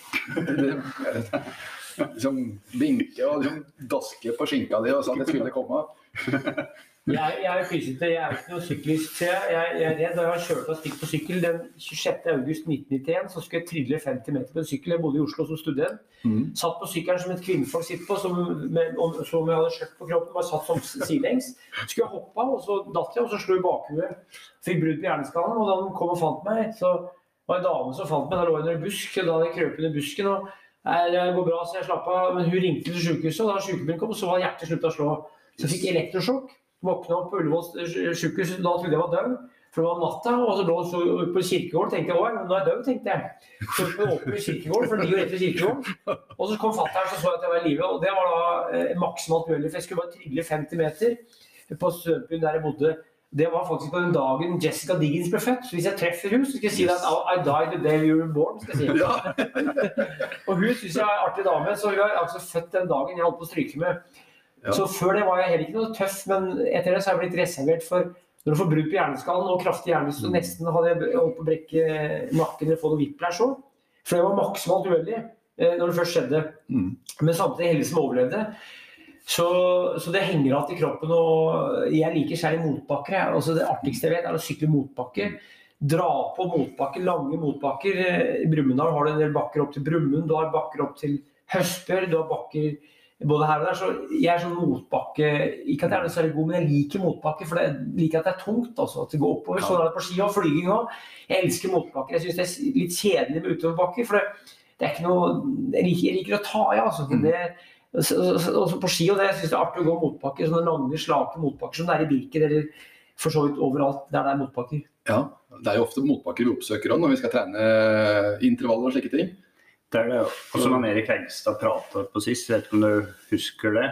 liksom 2.14 2.38
vinke 2.78 3.26
og 3.26 3.42
liksom 3.42 3.64
daske 3.90 4.36
på 4.38 4.46
skinka 4.48 4.78
di 4.84 4.94
og 4.94 5.02
sa 5.04 5.16
at 5.16 5.24
jeg 5.24 5.32
skulle 5.34 5.54
komme. 5.54 5.82
Jeg, 7.14 7.38
jeg 7.44 7.50
er 7.60 7.66
fysete, 7.68 8.08
jeg 8.10 8.20
er 8.24 8.36
ikke 8.36 8.52
noen 8.52 8.64
syklist. 8.66 9.20
Jeg, 9.22 9.48
jeg, 9.54 9.72
jeg 9.80 9.86
er 9.88 9.96
redd. 9.98 10.14
Da 10.16 10.24
jeg 10.26 10.32
har 10.32 10.44
kjørt 10.46 10.70
av 10.72 10.78
stikk 10.80 10.96
på 11.00 11.08
sykkel 11.10 11.42
den 11.44 11.58
26.8.1991, 11.86 13.32
så 13.32 13.42
skulle 13.44 13.60
jeg 13.60 13.68
trille 13.70 14.00
50 14.04 14.36
meter 14.36 14.54
på 14.54 14.62
en 14.62 14.68
sykkel. 14.70 14.94
Jeg 14.94 15.02
bodde 15.04 15.20
i 15.20 15.24
Oslo 15.24 15.46
som 15.48 15.60
student. 15.60 16.00
Mm. 16.24 16.42
Satt 16.60 16.76
på 16.80 16.88
sykkelen 16.92 17.22
som 17.22 17.32
et 17.34 17.42
kvinnfolk 17.44 17.86
sitter 17.88 18.06
på, 18.08 18.18
som, 18.20 18.36
med, 18.76 19.00
som 19.30 19.48
jeg 19.48 19.60
hadde 19.60 19.74
skjørt 19.76 19.96
på 19.98 20.10
kroppen. 20.10 20.34
Bare 20.36 20.48
satt 20.50 20.68
som 20.68 20.82
sidelengs. 21.06 21.52
Skulle 21.86 22.04
jeg 22.04 22.12
hoppe 22.12 22.44
av, 22.44 22.54
og 22.56 22.62
så 22.66 22.78
datt 22.92 23.16
jeg, 23.16 23.26
og 23.26 23.34
så 23.34 23.40
slo 23.40 23.58
jeg 23.58 23.66
bakhuet. 23.66 24.40
Fikk 24.66 24.80
brudd 24.84 25.00
på 25.00 25.08
hjerneskallen, 25.08 25.60
og 25.60 25.70
da 25.70 25.76
de 25.80 25.92
kom 25.98 26.14
og 26.14 26.20
fant 26.20 26.48
meg, 26.48 26.72
så 26.76 26.94
var 27.50 27.58
det 27.58 27.62
en 27.64 27.68
dame 27.70 27.98
som 27.98 28.10
fant 28.10 28.28
meg. 28.28 28.38
Da 28.38 28.46
lå 28.48 28.56
jeg 28.56 28.66
under 28.66 28.76
en 28.76 28.84
busk, 28.84 29.20
da 29.20 29.36
hadde 29.36 29.48
jeg 29.48 29.56
krøpet 29.58 29.84
under 29.84 29.96
busken. 29.96 30.32
og 30.34 30.50
det 31.12 31.34
går 31.36 31.44
bra, 31.44 31.60
så 31.66 31.80
jeg 31.80 31.88
slapp 31.88 32.08
av. 32.08 32.34
Men 32.36 32.48
hun 32.48 32.64
ringte 32.64 32.88
til 32.88 33.04
sykehuset, 33.04 33.44
og 33.44 33.52
da 33.52 33.64
sykebilen 33.64 34.00
kom, 34.00 34.14
så 34.16 34.30
var 34.30 34.44
hjertet 34.44 34.70
slutta 34.70 34.88
å 34.88 34.96
slå. 34.96 35.12
Så 35.56 35.66
jeg 35.66 35.72
fikk 35.74 35.88
elektrosjokk. 35.92 36.52
Våkna 36.86 37.16
opp 37.16 37.32
på 37.32 37.40
Ullevål 37.42 37.88
sykehus, 38.16 38.56
da 38.56 38.76
trodde 38.76 38.94
jeg 38.94 39.02
var 39.02 39.16
død. 39.16 39.34
For 39.70 39.84
det 39.84 39.90
var 39.90 39.98
natta, 40.02 40.30
og 40.42 40.56
så 40.58 40.62
lå 40.66 40.76
så 40.90 41.00
på 41.34 41.42
kirkegården 41.46 41.92
tenkte 41.92 42.10
jeg 42.10 42.18
nå 42.18 42.54
er 42.56 42.56
jeg 42.56 42.66
død, 42.68 42.80
tenkte 42.88 43.12
jeg. 43.12 43.28
Så 43.76 43.84
vi 43.86 44.06
åpne 44.06 44.40
kirkegården, 44.46 44.88
for 44.88 44.96
det 44.96 45.04
ligger 45.04 45.20
rett 45.20 45.34
ved 45.34 45.42
kirkegården. 45.44 46.16
Og 46.38 46.48
så 46.50 46.56
kom 46.58 46.72
fatter'n 46.74 47.12
og 47.12 47.20
så 47.20 47.34
at 47.36 47.44
jeg 47.46 47.52
var 47.52 47.60
i 47.60 47.68
live. 47.68 47.84
Og 47.86 48.00
det 48.02 48.14
var 48.16 48.32
da 48.32 48.80
eh, 48.80 48.96
maksimalt 48.98 49.52
mulig, 49.52 49.68
for 49.70 49.78
jeg 49.78 49.86
skulle 49.86 50.02
bare 50.02 50.14
trygle 50.16 50.46
50 50.48 50.82
meter 50.82 51.14
på 51.78 51.90
Sørbyen 52.00 52.42
der 52.42 52.58
jeg 52.58 52.64
bodde. 52.66 52.96
Det 53.38 53.46
var 53.52 53.62
faktisk 53.68 53.92
på 53.94 54.00
den 54.02 54.14
dagen 54.14 54.58
Jessica 54.64 54.96
Diggins 54.98 55.30
ble 55.30 55.40
født. 55.40 55.62
Så 55.68 55.76
hvis 55.76 55.86
jeg 55.86 55.98
treffer 56.00 56.34
hun, 56.34 56.46
så 56.46 56.56
skal 56.56 56.66
jeg 56.66 56.76
si 56.80 56.88
at 56.90 57.06
I 57.30 57.36
died 57.50 57.70
the 57.76 57.80
day 57.84 58.00
you 58.08 58.16
were 58.18 58.32
born. 58.34 58.58
skal 58.60 58.74
jeg 58.74 58.90
si. 58.90 59.06
og 60.48 60.56
hun 60.56 60.74
syns 60.80 60.96
jeg 60.98 61.06
er 61.06 61.14
en 61.14 61.22
artig 61.28 61.46
dame, 61.46 61.76
så 61.78 61.94
hun 61.94 62.02
er 62.08 62.18
altså 62.24 62.42
født 62.42 62.74
den 62.74 62.90
dagen 62.90 63.14
jeg 63.14 63.26
holdt 63.28 63.38
på 63.38 63.46
å 63.46 63.52
stryke 63.52 63.84
med. 63.84 64.02
Ja. 64.64 64.74
Så 64.76 64.86
før 64.92 65.16
det 65.16 65.24
var 65.28 65.40
jeg 65.40 65.52
heller 65.54 65.66
ikke 65.68 65.78
noe 65.78 65.94
tøff, 65.96 66.18
men 66.28 66.50
etter 66.68 66.92
det 66.92 67.00
så 67.00 67.10
har 67.10 67.16
jeg 67.16 67.22
blitt 67.24 67.40
reservert 67.40 67.86
for 67.86 68.10
når 68.40 68.54
du 68.54 68.56
får 68.56 68.68
brudd 68.70 68.86
på 68.88 68.96
hjerneskallen 68.96 69.52
og 69.52 69.60
kraftig 69.60 69.92
hjerne, 69.92 70.12
så 70.16 70.28
mm. 70.28 70.34
nesten 70.36 70.68
hadde 70.72 70.92
jeg 70.92 71.12
holdt 71.12 71.34
på 71.36 71.42
å 71.42 71.48
brekke 71.48 71.82
nakken 72.32 72.68
eller 72.70 72.80
få 72.80 72.92
noe 72.92 73.00
whiplash 73.02 73.42
òg. 73.44 73.58
For 74.00 74.16
det 74.16 74.24
var 74.24 74.38
maksimalt 74.38 74.88
uheldig 74.88 75.16
eh, 75.18 75.74
når 75.76 75.90
det 75.90 75.96
først 75.98 76.16
skjedde. 76.16 76.40
Mm. 76.72 76.86
Men 77.20 77.36
samtidig 77.36 77.72
heldig 77.74 77.88
som 77.90 78.00
overlevde. 78.00 78.44
Så, 79.30 79.46
så, 80.00 80.12
det 80.14 80.24
henger 80.24 80.48
igjen 80.48 80.72
i 80.72 80.78
kroppen. 80.80 81.12
og 81.12 81.90
Jeg 81.92 82.14
liker 82.16 82.40
særlig 82.40 82.64
motbakker. 82.64 83.34
Altså 83.36 83.54
det 83.58 83.68
artigste 83.68 84.08
jeg 84.08 84.16
vet, 84.16 84.28
er 84.30 84.38
å 84.38 84.42
sykle 84.42 84.70
motbakker. 84.72 85.36
Dra 85.92 86.08
på 86.36 86.46
motbakker, 86.48 87.04
lange 87.04 87.36
motbakker. 87.40 88.00
I 88.40 88.48
Brumunddal 88.50 88.94
har 88.96 89.04
du 89.04 89.12
en 89.12 89.20
del 89.20 89.36
bakker 89.36 89.64
opp 89.64 89.76
til 89.76 89.84
Brumund, 89.84 90.26
du 90.28 90.34
har 90.36 90.48
bakker 90.52 90.82
opp 90.84 90.96
til 91.00 91.20
Høstbjørg. 91.52 92.08
du 92.08 92.16
har 92.18 92.26
bakker 92.30 92.72
både 93.28 93.48
her 93.48 93.60
og 93.60 93.66
der. 93.66 93.78
Så 93.78 93.88
jeg 94.16 94.30
er 94.32 94.42
sånn 94.42 94.56
motbakke 94.56 95.32
Ikke 95.72 95.86
at 95.86 95.92
jeg 95.92 95.98
er 95.98 96.06
noe 96.06 96.12
særlig 96.14 96.32
god, 96.36 96.46
men 96.48 96.56
jeg 96.58 96.68
liker 96.70 97.02
motbakke. 97.04 97.48
For 97.48 97.60
jeg 97.60 97.74
liker 97.98 98.20
at 98.20 98.28
det 98.28 98.32
er 98.34 98.44
tungt. 98.44 98.78
også, 98.78 99.04
at 99.04 99.12
det 99.14 99.20
går 99.22 99.34
oppover. 99.38 99.64
Sånn 99.64 99.80
er 99.80 99.90
det 99.90 99.96
på 99.96 100.06
ski 100.06 100.22
og 100.24 100.32
flyging 100.36 100.70
òg. 100.76 100.94
Jeg 101.28 101.44
elsker 101.44 101.74
motbakker. 101.74 102.16
Jeg 102.16 102.24
syns 102.26 102.38
det 102.38 102.46
er 102.46 102.78
litt 102.80 102.96
kjedelig 102.96 103.42
med 103.42 103.50
utoverbakker. 103.56 104.08
For 104.08 104.20
det, 104.20 104.54
det 104.78 104.86
er 104.86 104.94
ikke 104.94 105.08
noe 105.08 105.28
Jeg 105.74 105.88
liker, 105.88 106.06
jeg 106.06 106.16
liker 106.20 106.38
å 106.38 106.46
ta 106.46 106.64
i, 106.76 106.80
altså. 106.84 107.08
Mm. 107.10 107.26
Det, 107.26 107.42
også 107.90 108.78
på 108.80 108.92
ski 108.92 109.10
og 109.10 109.18
det, 109.18 109.26
jeg 109.32 109.40
synes 109.40 109.52
det 109.52 109.58
er 109.58 109.64
artig 109.64 109.82
å 109.82 109.90
gå 109.90 109.98
motbakker. 110.06 110.48
Sånne 110.48 110.64
lange, 110.68 111.02
slake 111.02 111.42
motbakker 111.42 111.80
som 111.80 111.90
det 111.90 111.98
er 111.98 112.06
i 112.06 112.10
Birken 112.14 112.46
eller 112.48 112.88
for 113.20 113.34
så 113.34 113.44
vidt 113.44 113.60
overalt 113.60 114.06
der 114.14 114.24
det 114.24 114.32
er 114.32 114.40
motbakker. 114.40 114.82
Ja, 115.10 115.20
det 115.60 115.72
er 115.72 115.80
jo 115.80 115.84
ofte 115.84 116.04
motbakker 116.04 116.46
vi 116.46 116.52
oppsøker 116.54 116.94
òg 116.94 117.02
når 117.02 117.14
vi 117.14 117.20
skal 117.20 117.32
trene 117.34 117.64
intervaller 118.46 118.88
og 118.88 118.94
slike 118.94 119.12
ting. 119.12 119.32
Det 119.90 120.00
er 120.00 120.12
det. 120.12 120.20
Og 120.54 120.62
som 120.62 120.84
Erik 120.86 121.08
Hegstad 121.10 121.58
prata 121.60 122.04
på 122.12 122.22
sist, 122.22 122.48
jeg 122.48 122.60
vet 122.60 122.68
ikke 122.68 122.78
om 122.78 122.84
du 122.84 123.08
husker 123.32 123.74
det? 123.74 123.88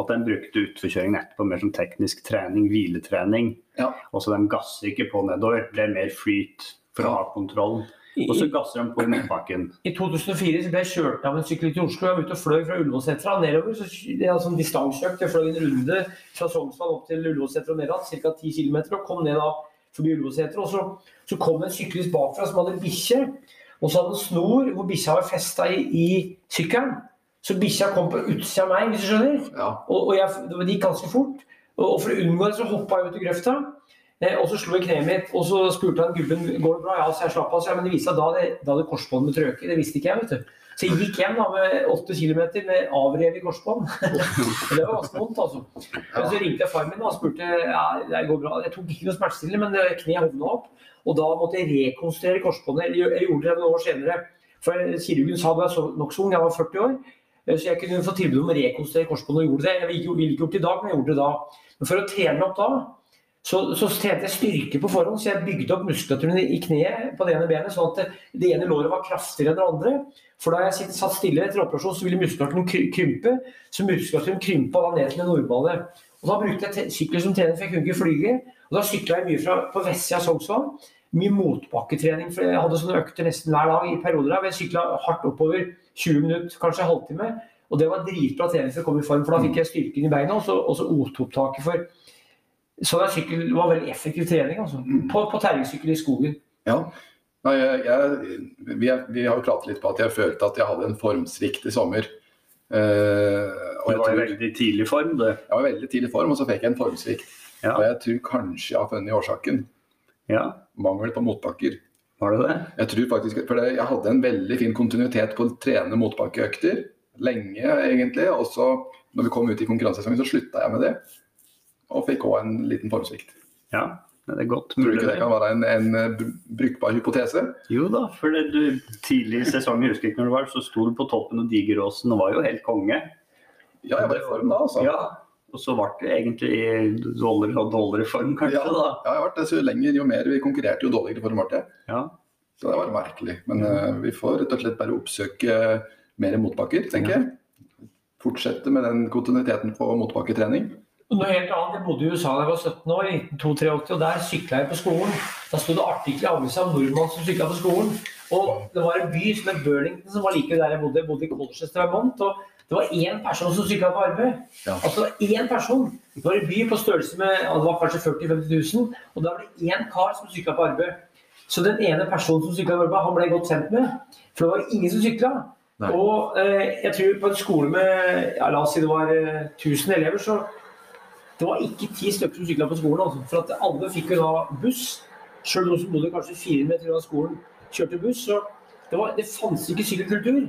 At 0.00 0.08
de 0.08 0.24
brukte 0.24 0.62
utforkjøringen 0.68 1.18
etterpå 1.18 1.44
mer 1.44 1.60
som 1.60 1.72
teknisk 1.74 2.22
trening, 2.24 2.68
hviletrening. 2.72 3.56
Ja. 3.78 3.90
Og 4.12 4.22
så 4.22 4.32
de 4.32 4.46
gasser 4.52 4.92
ikke 4.92 5.10
på 5.10 5.24
nedover, 5.26 5.66
det 5.74 5.82
er 5.84 5.96
mer 5.96 6.14
flyt 6.14 6.70
for 6.96 7.08
å 7.08 7.16
ha 7.16 7.26
kontroll. 7.34 7.82
Og 8.28 8.34
så 8.36 8.46
gasser 8.52 8.82
de 8.82 8.92
på 8.92 9.04
motbakken. 9.08 9.66
I 9.88 9.94
2004 9.96 10.64
så 10.66 10.72
ble 10.72 10.82
jeg 10.82 10.90
kjørt 10.90 11.22
av 11.28 11.36
en 11.38 11.46
syklist 11.48 11.78
til 11.78 11.86
Oslo. 11.86 12.08
Jeg 12.08 12.16
var 12.18 12.26
ute 12.26 12.36
og 12.36 12.40
fløy 12.42 12.58
fra 12.68 12.76
Ullevålsetra 12.80 13.36
nedover. 13.40 13.76
så 13.78 13.86
Det 13.88 14.26
er 14.26 14.32
altså 14.34 14.50
en 14.52 14.58
distanseøkt. 14.60 15.22
Jeg 15.24 15.32
fløy 15.32 15.48
en 15.48 15.60
runde 15.64 16.00
fra 16.36 16.48
Sognsvann 16.52 16.92
opp 16.92 17.06
til 17.08 17.24
Ullevålsetra 17.24 17.72
og 17.72 17.80
ned 17.80 17.88
igjen, 17.88 18.22
ca. 18.22 18.34
10 18.42 18.52
km. 18.58 18.78
Og 18.98 19.06
kom 19.08 19.24
ned 19.24 19.40
da 19.40 19.48
forbi 19.96 20.12
Ullevålsetra. 20.12 20.60
Og 20.60 20.68
så, 20.68 20.84
så 21.32 21.40
kom 21.40 21.64
en 21.64 21.72
syklist 21.72 22.12
bakfra 22.12 22.50
som 22.50 22.60
hadde 22.60 22.82
bikkje. 22.84 23.22
Og 23.82 23.90
så 23.90 23.98
hadde 23.98 24.14
han 24.14 24.22
snor 24.22 24.68
hvor 24.76 24.86
bikkja 24.86 25.16
var 25.18 25.26
festa 25.26 25.66
i, 25.70 25.82
i 25.82 26.06
sykkelen. 26.52 26.94
Så 27.42 27.56
bikkja 27.58 27.90
kom 27.96 28.10
på 28.12 28.20
utsida 28.30 28.68
av 28.68 28.70
meg, 28.70 28.92
hvis 28.92 29.02
du 29.02 29.08
skjønner. 29.10 29.38
Ja. 29.58 29.70
Og, 29.90 30.12
og 30.12 30.12
jeg, 30.14 30.44
det 30.52 30.68
gikk 30.70 30.84
ganske 30.84 31.10
fort. 31.10 31.42
Og, 31.74 31.86
og 31.88 31.96
for 32.04 32.14
å 32.14 32.18
unngå 32.22 32.48
det, 32.48 32.58
så 32.60 32.68
hoppa 32.70 33.00
jeg 33.00 33.10
ut 33.10 33.18
i 33.18 33.24
grøfta. 33.24 33.56
Eh, 34.22 34.36
og 34.38 34.46
så 34.50 34.60
slo 34.62 34.78
jeg 34.78 34.86
kneet 34.86 35.08
mitt, 35.08 35.32
og 35.34 35.46
så 35.48 35.64
spurte 35.74 36.06
han 36.06 36.14
gubben 36.14 36.44
går 36.62 36.76
det 36.78 36.84
bra. 36.84 36.98
Ja, 37.00 37.08
så 37.10 37.26
jeg 37.26 37.34
slapp 37.34 37.54
av. 37.56 37.64
Ja, 37.66 37.74
men 37.74 37.88
det 37.88 37.96
viste 37.96 38.12
seg 38.12 38.20
da 38.20 38.28
det, 38.36 38.44
da 38.62 38.76
hadde 38.76 38.86
korsbånd 38.92 39.26
med 39.26 39.38
trøke. 39.38 39.66
Det 39.66 39.78
visste 39.80 39.98
ikke 39.98 40.12
jeg, 40.12 40.22
vet 40.22 40.34
du. 40.36 40.58
Så 40.82 40.88
jeg 40.90 40.98
gikk 40.98 41.18
hjem 41.22 41.36
da 41.38 41.44
med 41.52 41.84
åtte 41.92 42.14
kilometer 42.18 42.64
med 42.66 42.88
avrevet 42.98 43.38
korsbånd. 43.44 43.84
Og 44.02 44.72
det 44.74 44.82
var 44.82 44.96
ganske 44.96 45.20
vondt, 45.20 45.38
altså. 45.38 45.60
Men 45.94 46.26
så 46.26 46.40
ringte 46.42 46.64
jeg 46.64 46.72
far 46.72 46.88
min 46.90 47.04
og 47.06 47.14
spurte 47.14 47.46
ja, 47.46 47.82
det 48.08 48.22
går 48.26 48.40
bra. 48.42 48.56
Jeg 48.64 48.72
tok 48.74 48.90
ikke 48.90 49.06
noe 49.06 49.14
smertestillende, 49.14 49.60
men 49.62 49.96
kneet 50.00 50.24
hovna 50.26 50.48
opp. 50.56 50.64
Og 51.06 51.16
da 51.18 51.28
måtte 51.38 51.60
jeg 51.60 51.70
rekonstruere 51.70 52.42
korsbåndet. 52.42 52.96
Jeg 52.98 53.28
gjorde 53.28 53.46
det 53.46 53.54
noen 53.60 53.76
år 53.76 53.84
senere. 53.86 54.16
For 54.62 54.82
kirurgen 55.06 55.38
sa 55.38 55.54
da 55.58 55.68
jeg 55.70 55.78
var 55.78 55.94
nokså 56.02 56.26
ung, 56.26 56.34
jeg 56.34 56.42
var 56.42 56.56
40 56.58 56.82
år. 56.88 56.92
eh, 57.46 57.56
Så 57.58 57.64
jeg 57.70 57.78
kunne 57.80 58.02
få 58.06 58.16
tilbud 58.18 58.42
om 58.42 58.50
å 58.50 58.58
rekonstruere 58.58 59.06
korsbåndet 59.10 59.44
og 59.44 59.48
gjorde 59.52 59.68
det. 59.68 59.76
Jeg 59.80 59.88
ville 59.88 60.32
ikke 60.34 60.42
gjort 60.42 60.52
det 60.58 60.60
i 60.60 60.66
dag, 60.66 60.82
men 60.82 60.90
jeg 60.90 60.98
gjorde 60.98 61.14
det 61.14 61.22
da. 61.22 61.30
Men 61.78 61.90
for 61.92 62.02
å 62.02 62.08
trene 62.10 62.44
opp 62.50 62.58
da, 62.58 62.68
så, 63.42 63.58
så 63.74 63.88
trente 63.90 64.28
jeg 64.28 64.32
styrke 64.36 64.78
på 64.78 64.88
forhånd, 64.90 65.18
så 65.18 65.32
jeg 65.32 65.42
bygde 65.42 65.74
opp 65.74 65.82
muskulaturen 65.88 66.38
i 66.38 66.60
kneet 66.62 67.16
på 67.18 67.26
det 67.26 67.34
ene 67.34 67.48
benet, 67.50 67.74
sånn 67.74 67.90
at 67.90 68.12
det, 68.30 68.52
ene 68.54 68.68
låret 68.70 68.92
var 68.92 69.02
kraftigere 69.02 69.50
enn 69.50 69.58
det 69.58 69.66
andre. 69.66 69.94
For 70.42 70.54
da 70.54 70.68
jeg 70.68 70.92
satt 70.94 71.16
stille 71.16 71.42
etter 71.42 71.64
operasjon, 71.64 71.96
så 71.98 72.06
ville 72.06 72.20
muskulaturen 72.20 72.68
krympe. 72.94 73.34
Så 73.74 73.86
muskulaturen 73.88 74.38
krympa 74.42 74.84
da 74.86 74.92
ned 74.94 75.10
til 75.10 75.24
det 75.24 75.26
normale. 75.26 75.76
Og 76.22 76.30
da 76.30 76.38
brukte 76.38 76.70
jeg 76.70 76.94
sykkel 76.94 77.24
som 77.24 77.34
trening, 77.34 77.56
for 77.58 77.66
jeg 77.66 77.72
kunne 77.72 77.82
ikke 77.82 77.98
flyge. 77.98 78.34
Og 78.70 78.78
da 78.78 78.82
sykla 78.86 79.18
jeg 79.18 79.28
mye 79.32 79.42
fra, 79.42 79.56
på 79.74 79.82
vestsida 79.88 80.20
av 80.20 80.26
Sognsvann. 80.28 80.68
Mye 81.18 81.34
motbakketrening, 81.34 82.30
for 82.32 82.46
jeg 82.46 82.62
hadde 82.62 82.78
sånne 82.78 83.00
økter 83.02 83.26
nesten 83.26 83.56
hver 83.56 83.72
dag 83.72 83.88
i 83.90 83.98
perioder. 84.04 84.46
Jeg 84.46 84.58
sykla 84.60 84.84
hardt 85.02 85.26
oppover 85.28 85.66
20 85.98 86.22
minutter, 86.28 86.60
kanskje 86.62 86.86
halvtime. 86.86 87.32
Og 87.72 87.80
det 87.80 87.90
var 87.90 88.06
dritbra 88.06 88.46
trening 88.52 88.70
for 88.70 88.84
å 88.84 88.86
komme 88.86 89.02
i 89.02 89.06
form, 89.06 89.26
for 89.26 89.34
da 89.34 89.42
fikk 89.48 89.58
jeg 89.58 89.70
styrken 89.70 90.06
i 90.06 90.12
beina 90.12 90.38
og 90.38 90.46
så 90.46 90.86
O2-opptaket. 90.86 91.66
for 91.66 91.86
så 92.82 92.98
det, 92.98 93.12
sykkel 93.14 93.46
var 93.54 93.70
veldig 93.70 93.90
effektiv 93.92 94.26
trening 94.26 94.58
altså. 94.62 94.82
på, 95.12 95.24
på 95.30 95.40
terrengsykkel 95.42 95.92
i 95.92 95.98
skogen. 95.98 96.34
Ja. 96.66 96.78
Nei, 97.46 97.52
jeg, 97.58 97.78
jeg, 97.86 98.40
vi, 98.78 98.88
er, 98.90 99.04
vi 99.10 99.26
har 99.26 99.38
jo 99.38 99.44
pratet 99.46 99.70
litt 99.70 99.82
på 99.82 99.92
at 99.92 100.02
jeg 100.02 100.14
følte 100.14 100.46
at 100.46 100.58
jeg 100.58 100.68
hadde 100.68 100.88
en 100.90 100.98
formsvikt 100.98 101.66
i 101.66 101.74
sommer. 101.74 102.06
Eh, 102.72 103.62
og 103.82 103.88
Det 103.90 103.98
var 103.98 104.02
i 104.02 104.02
tror, 104.02 104.20
veldig 104.22 104.50
tidlig 104.56 104.88
form, 104.88 105.14
det. 105.18 105.36
var 105.50 105.66
veldig 105.66 105.88
tidlig 105.90 106.10
form, 106.12 106.34
og 106.34 106.38
så 106.38 106.46
fikk 106.48 106.62
jeg 106.62 106.72
en 106.72 106.78
formsvikt. 106.78 107.38
Ja. 107.62 107.76
Og 107.76 107.86
jeg 107.86 107.96
tror 108.04 108.20
kanskje 108.28 108.74
jeg 108.74 108.80
har 108.80 108.90
funnet 108.90 109.16
årsaken. 109.18 109.62
Ja, 110.30 110.44
Mangel 110.82 111.14
på 111.14 111.22
motbakker. 111.22 111.78
var 112.22 112.36
det 112.36 112.46
det? 112.46 112.56
Jeg 112.78 112.88
tror 112.94 113.08
faktisk, 113.16 113.42
for 113.48 113.58
det, 113.58 113.74
jeg 113.76 113.88
hadde 113.90 114.10
en 114.10 114.22
veldig 114.22 114.58
fin 114.58 114.74
kontinuitet 114.74 115.34
på 115.38 115.46
å 115.46 115.56
trene 115.62 115.98
motbakkeøkter. 115.98 116.84
Lenge, 117.22 117.62
egentlig. 117.62 118.28
Og 118.30 118.46
så, 118.54 118.68
når 119.12 119.26
vi 119.26 119.34
kom 119.34 119.50
ut 119.50 119.60
i 119.60 119.68
konkurransesesongen, 119.68 120.22
så 120.22 120.30
slutta 120.30 120.62
jeg 120.62 120.74
med 120.74 120.86
det. 120.86 120.94
Og 121.92 122.08
fikk 122.08 122.26
òg 122.28 122.40
en 122.40 122.56
liten 122.70 122.92
formsvikt. 122.92 123.34
Ja, 123.72 123.86
det 124.30 124.44
er 124.44 124.50
godt 124.50 124.74
Tror 124.76 124.86
du 124.86 124.92
ikke 124.94 125.08
det 125.08 125.18
kan 125.18 125.32
være 125.32 125.48
en, 125.56 125.64
en 125.66 125.96
eh, 125.98 126.20
brukbar 126.58 126.94
hypotese? 126.94 127.42
Jo 127.72 127.88
da, 127.90 128.04
for 128.20 128.34
det, 128.34 128.44
du, 128.54 128.92
tidlig 129.02 129.42
i 129.42 129.48
sesongen, 129.50 129.90
husker 129.90 130.10
ikke 130.10 130.22
når 130.22 130.30
du 130.30 130.34
var, 130.36 130.46
så 130.52 130.62
sto 130.62 130.86
du 130.86 130.94
på 130.98 131.08
toppen 131.10 131.42
av 131.42 131.50
Digeråsen 131.50 132.14
og 132.14 132.22
var 132.22 132.36
jo 132.36 132.44
helt 132.44 132.62
konge. 132.66 133.00
Ja, 133.82 133.98
jeg 133.98 134.12
var 134.12 134.20
i 134.20 134.28
form 134.28 134.52
da, 134.52 134.60
altså. 134.62 134.84
Ja, 134.86 134.98
og 135.52 135.60
så 135.60 135.74
ble 135.76 135.88
det 136.00 136.12
egentlig 136.14 136.50
i 136.54 136.66
dårligere 137.18 137.64
og 137.64 137.72
dårligere 137.74 138.08
form, 138.08 138.36
kanskje. 138.38 138.60
Ja, 138.60 138.72
da. 138.72 138.86
Ja, 139.04 139.16
jeg 139.16 139.24
ble 139.24 139.32
det 139.40 139.48
så 139.50 139.64
lenger, 139.66 139.98
jo 139.98 140.06
mer 140.08 140.30
vi 140.30 140.42
konkurrerte, 140.44 140.86
jo 140.86 140.92
dårligere 140.94 141.24
form 141.24 141.42
ble 141.42 141.58
jeg. 141.58 141.66
Ja. 141.90 142.02
Så 142.62 142.70
det 142.70 142.78
var 142.78 142.94
merkelig. 142.94 143.36
Men 143.50 143.66
eh, 143.66 143.90
vi 144.04 144.14
får 144.14 144.38
rett 144.44 144.54
og 144.54 144.62
slett 144.62 144.78
bare 144.78 144.94
oppsøke 144.94 145.58
mer 146.22 146.38
motbakker, 146.38 146.86
tenker 146.92 147.16
jeg. 147.16 147.88
Fortsette 148.22 148.70
med 148.70 148.86
den 148.86 149.08
kontinuiteten 149.10 149.74
på 149.74 149.88
motbakketrening. 149.98 150.70
Noe 151.12 151.28
helt 151.28 151.50
annet, 151.52 151.74
Jeg 151.76 151.84
bodde 151.84 152.06
i 152.06 152.10
USA 152.10 152.30
da 152.32 152.44
jeg 152.44 152.48
var 152.48 152.60
17 152.60 152.92
år, 152.92 153.08
i 153.10 153.16
1982, 153.36 153.90
og 153.92 154.00
der 154.00 154.22
sykla 154.30 154.60
jeg 154.62 154.68
på 154.70 154.78
skolen. 154.80 155.12
Da 155.50 155.58
sto 155.60 155.74
det 155.76 155.84
artikler 155.84 156.28
i 156.28 156.32
avisa 156.32 156.64
om 156.64 156.72
nordmann 156.72 157.10
som 157.12 157.26
sykla 157.26 157.48
på 157.50 157.58
skolen. 157.58 157.90
Og 158.32 158.70
det 158.72 158.84
var 158.86 158.96
en 158.96 159.12
by 159.12 159.34
som 159.36 159.50
het 159.52 159.64
Burlington 159.66 160.12
som 160.14 160.24
var 160.24 160.32
like 160.32 160.56
der 160.56 160.72
jeg 160.72 160.80
bodde. 160.80 161.00
Jeg 161.02 161.08
bodde 161.10 161.26
i 161.26 161.28
Colchester, 161.28 161.90
Mont, 161.92 162.20
Og 162.20 162.34
det 162.68 162.76
var 162.78 162.86
én 162.96 163.22
person 163.28 163.54
som 163.54 163.68
sykla 163.68 163.90
på 163.92 164.04
arbeid. 164.08 164.32
Ja. 164.66 164.74
Altså 164.80 165.06
én 165.20 165.48
person. 165.48 166.00
Det 166.14 166.24
var 166.24 166.32
en 166.32 166.48
by 166.48 166.68
på 166.70 166.76
størrelse 166.76 167.18
med 167.18 167.28
det 167.28 167.64
var 167.64 167.78
kanskje 167.80 168.00
40 168.00 168.26
000-50 168.32 168.76
000, 168.76 168.94
og 169.14 169.22
da 169.22 169.28
var 169.28 169.42
det 169.42 169.68
én 169.68 169.82
kar 169.92 170.14
som 170.16 170.30
sykla 170.32 170.56
på 170.56 170.64
arbeid. 170.64 170.92
Så 171.48 171.62
den 171.62 171.76
ene 171.80 172.08
personen 172.08 172.42
som 172.42 172.54
sykla 172.56 172.76
på 172.76 172.86
arbeid, 172.86 173.04
han 173.04 173.14
ble 173.14 173.24
jeg 173.24 173.32
godt 173.32 173.50
kjent 173.50 173.70
med. 173.76 173.88
For 174.34 174.44
det 174.44 174.50
var 174.52 174.72
ingen 174.72 174.90
som 174.90 175.04
sykla. 175.04 175.32
Og 175.92 176.38
eh, 176.40 176.66
jeg 176.84 176.92
tror 176.96 177.20
på 177.20 177.28
en 177.28 177.36
skole 177.36 177.68
med 177.70 177.88
ja, 178.38 178.48
la 178.48 178.62
oss 178.62 178.74
si 178.74 178.80
det 178.80 178.88
var 178.88 179.12
eh, 179.12 179.40
1000 179.58 179.94
elever, 179.96 180.18
så 180.18 180.38
det 181.42 181.48
var 181.48 181.62
ikke 181.66 181.88
ti 181.98 182.10
stykker 182.14 182.36
som 182.36 182.46
sykla 182.46 182.66
på 182.70 182.76
skolen. 182.78 183.00
Altså, 183.02 183.22
for 183.30 183.64
alle 183.66 183.88
fikk 183.90 184.12
jo 184.14 184.18
da 184.22 184.58
buss. 184.62 184.82
Selv 185.42 185.66
noen 185.66 185.80
som 185.82 185.88
bodde 185.90 186.10
kanskje 186.12 186.36
fire 186.38 186.66
meter 186.68 186.90
unna 186.90 187.00
skolen, 187.02 187.32
kjørte 187.74 187.98
buss. 187.98 188.20
Så 188.28 188.36
det, 188.90 188.98
var, 188.98 189.16
det 189.16 189.24
fantes 189.26 189.64
ikke 189.72 189.86
sykkelkultur. 189.88 190.44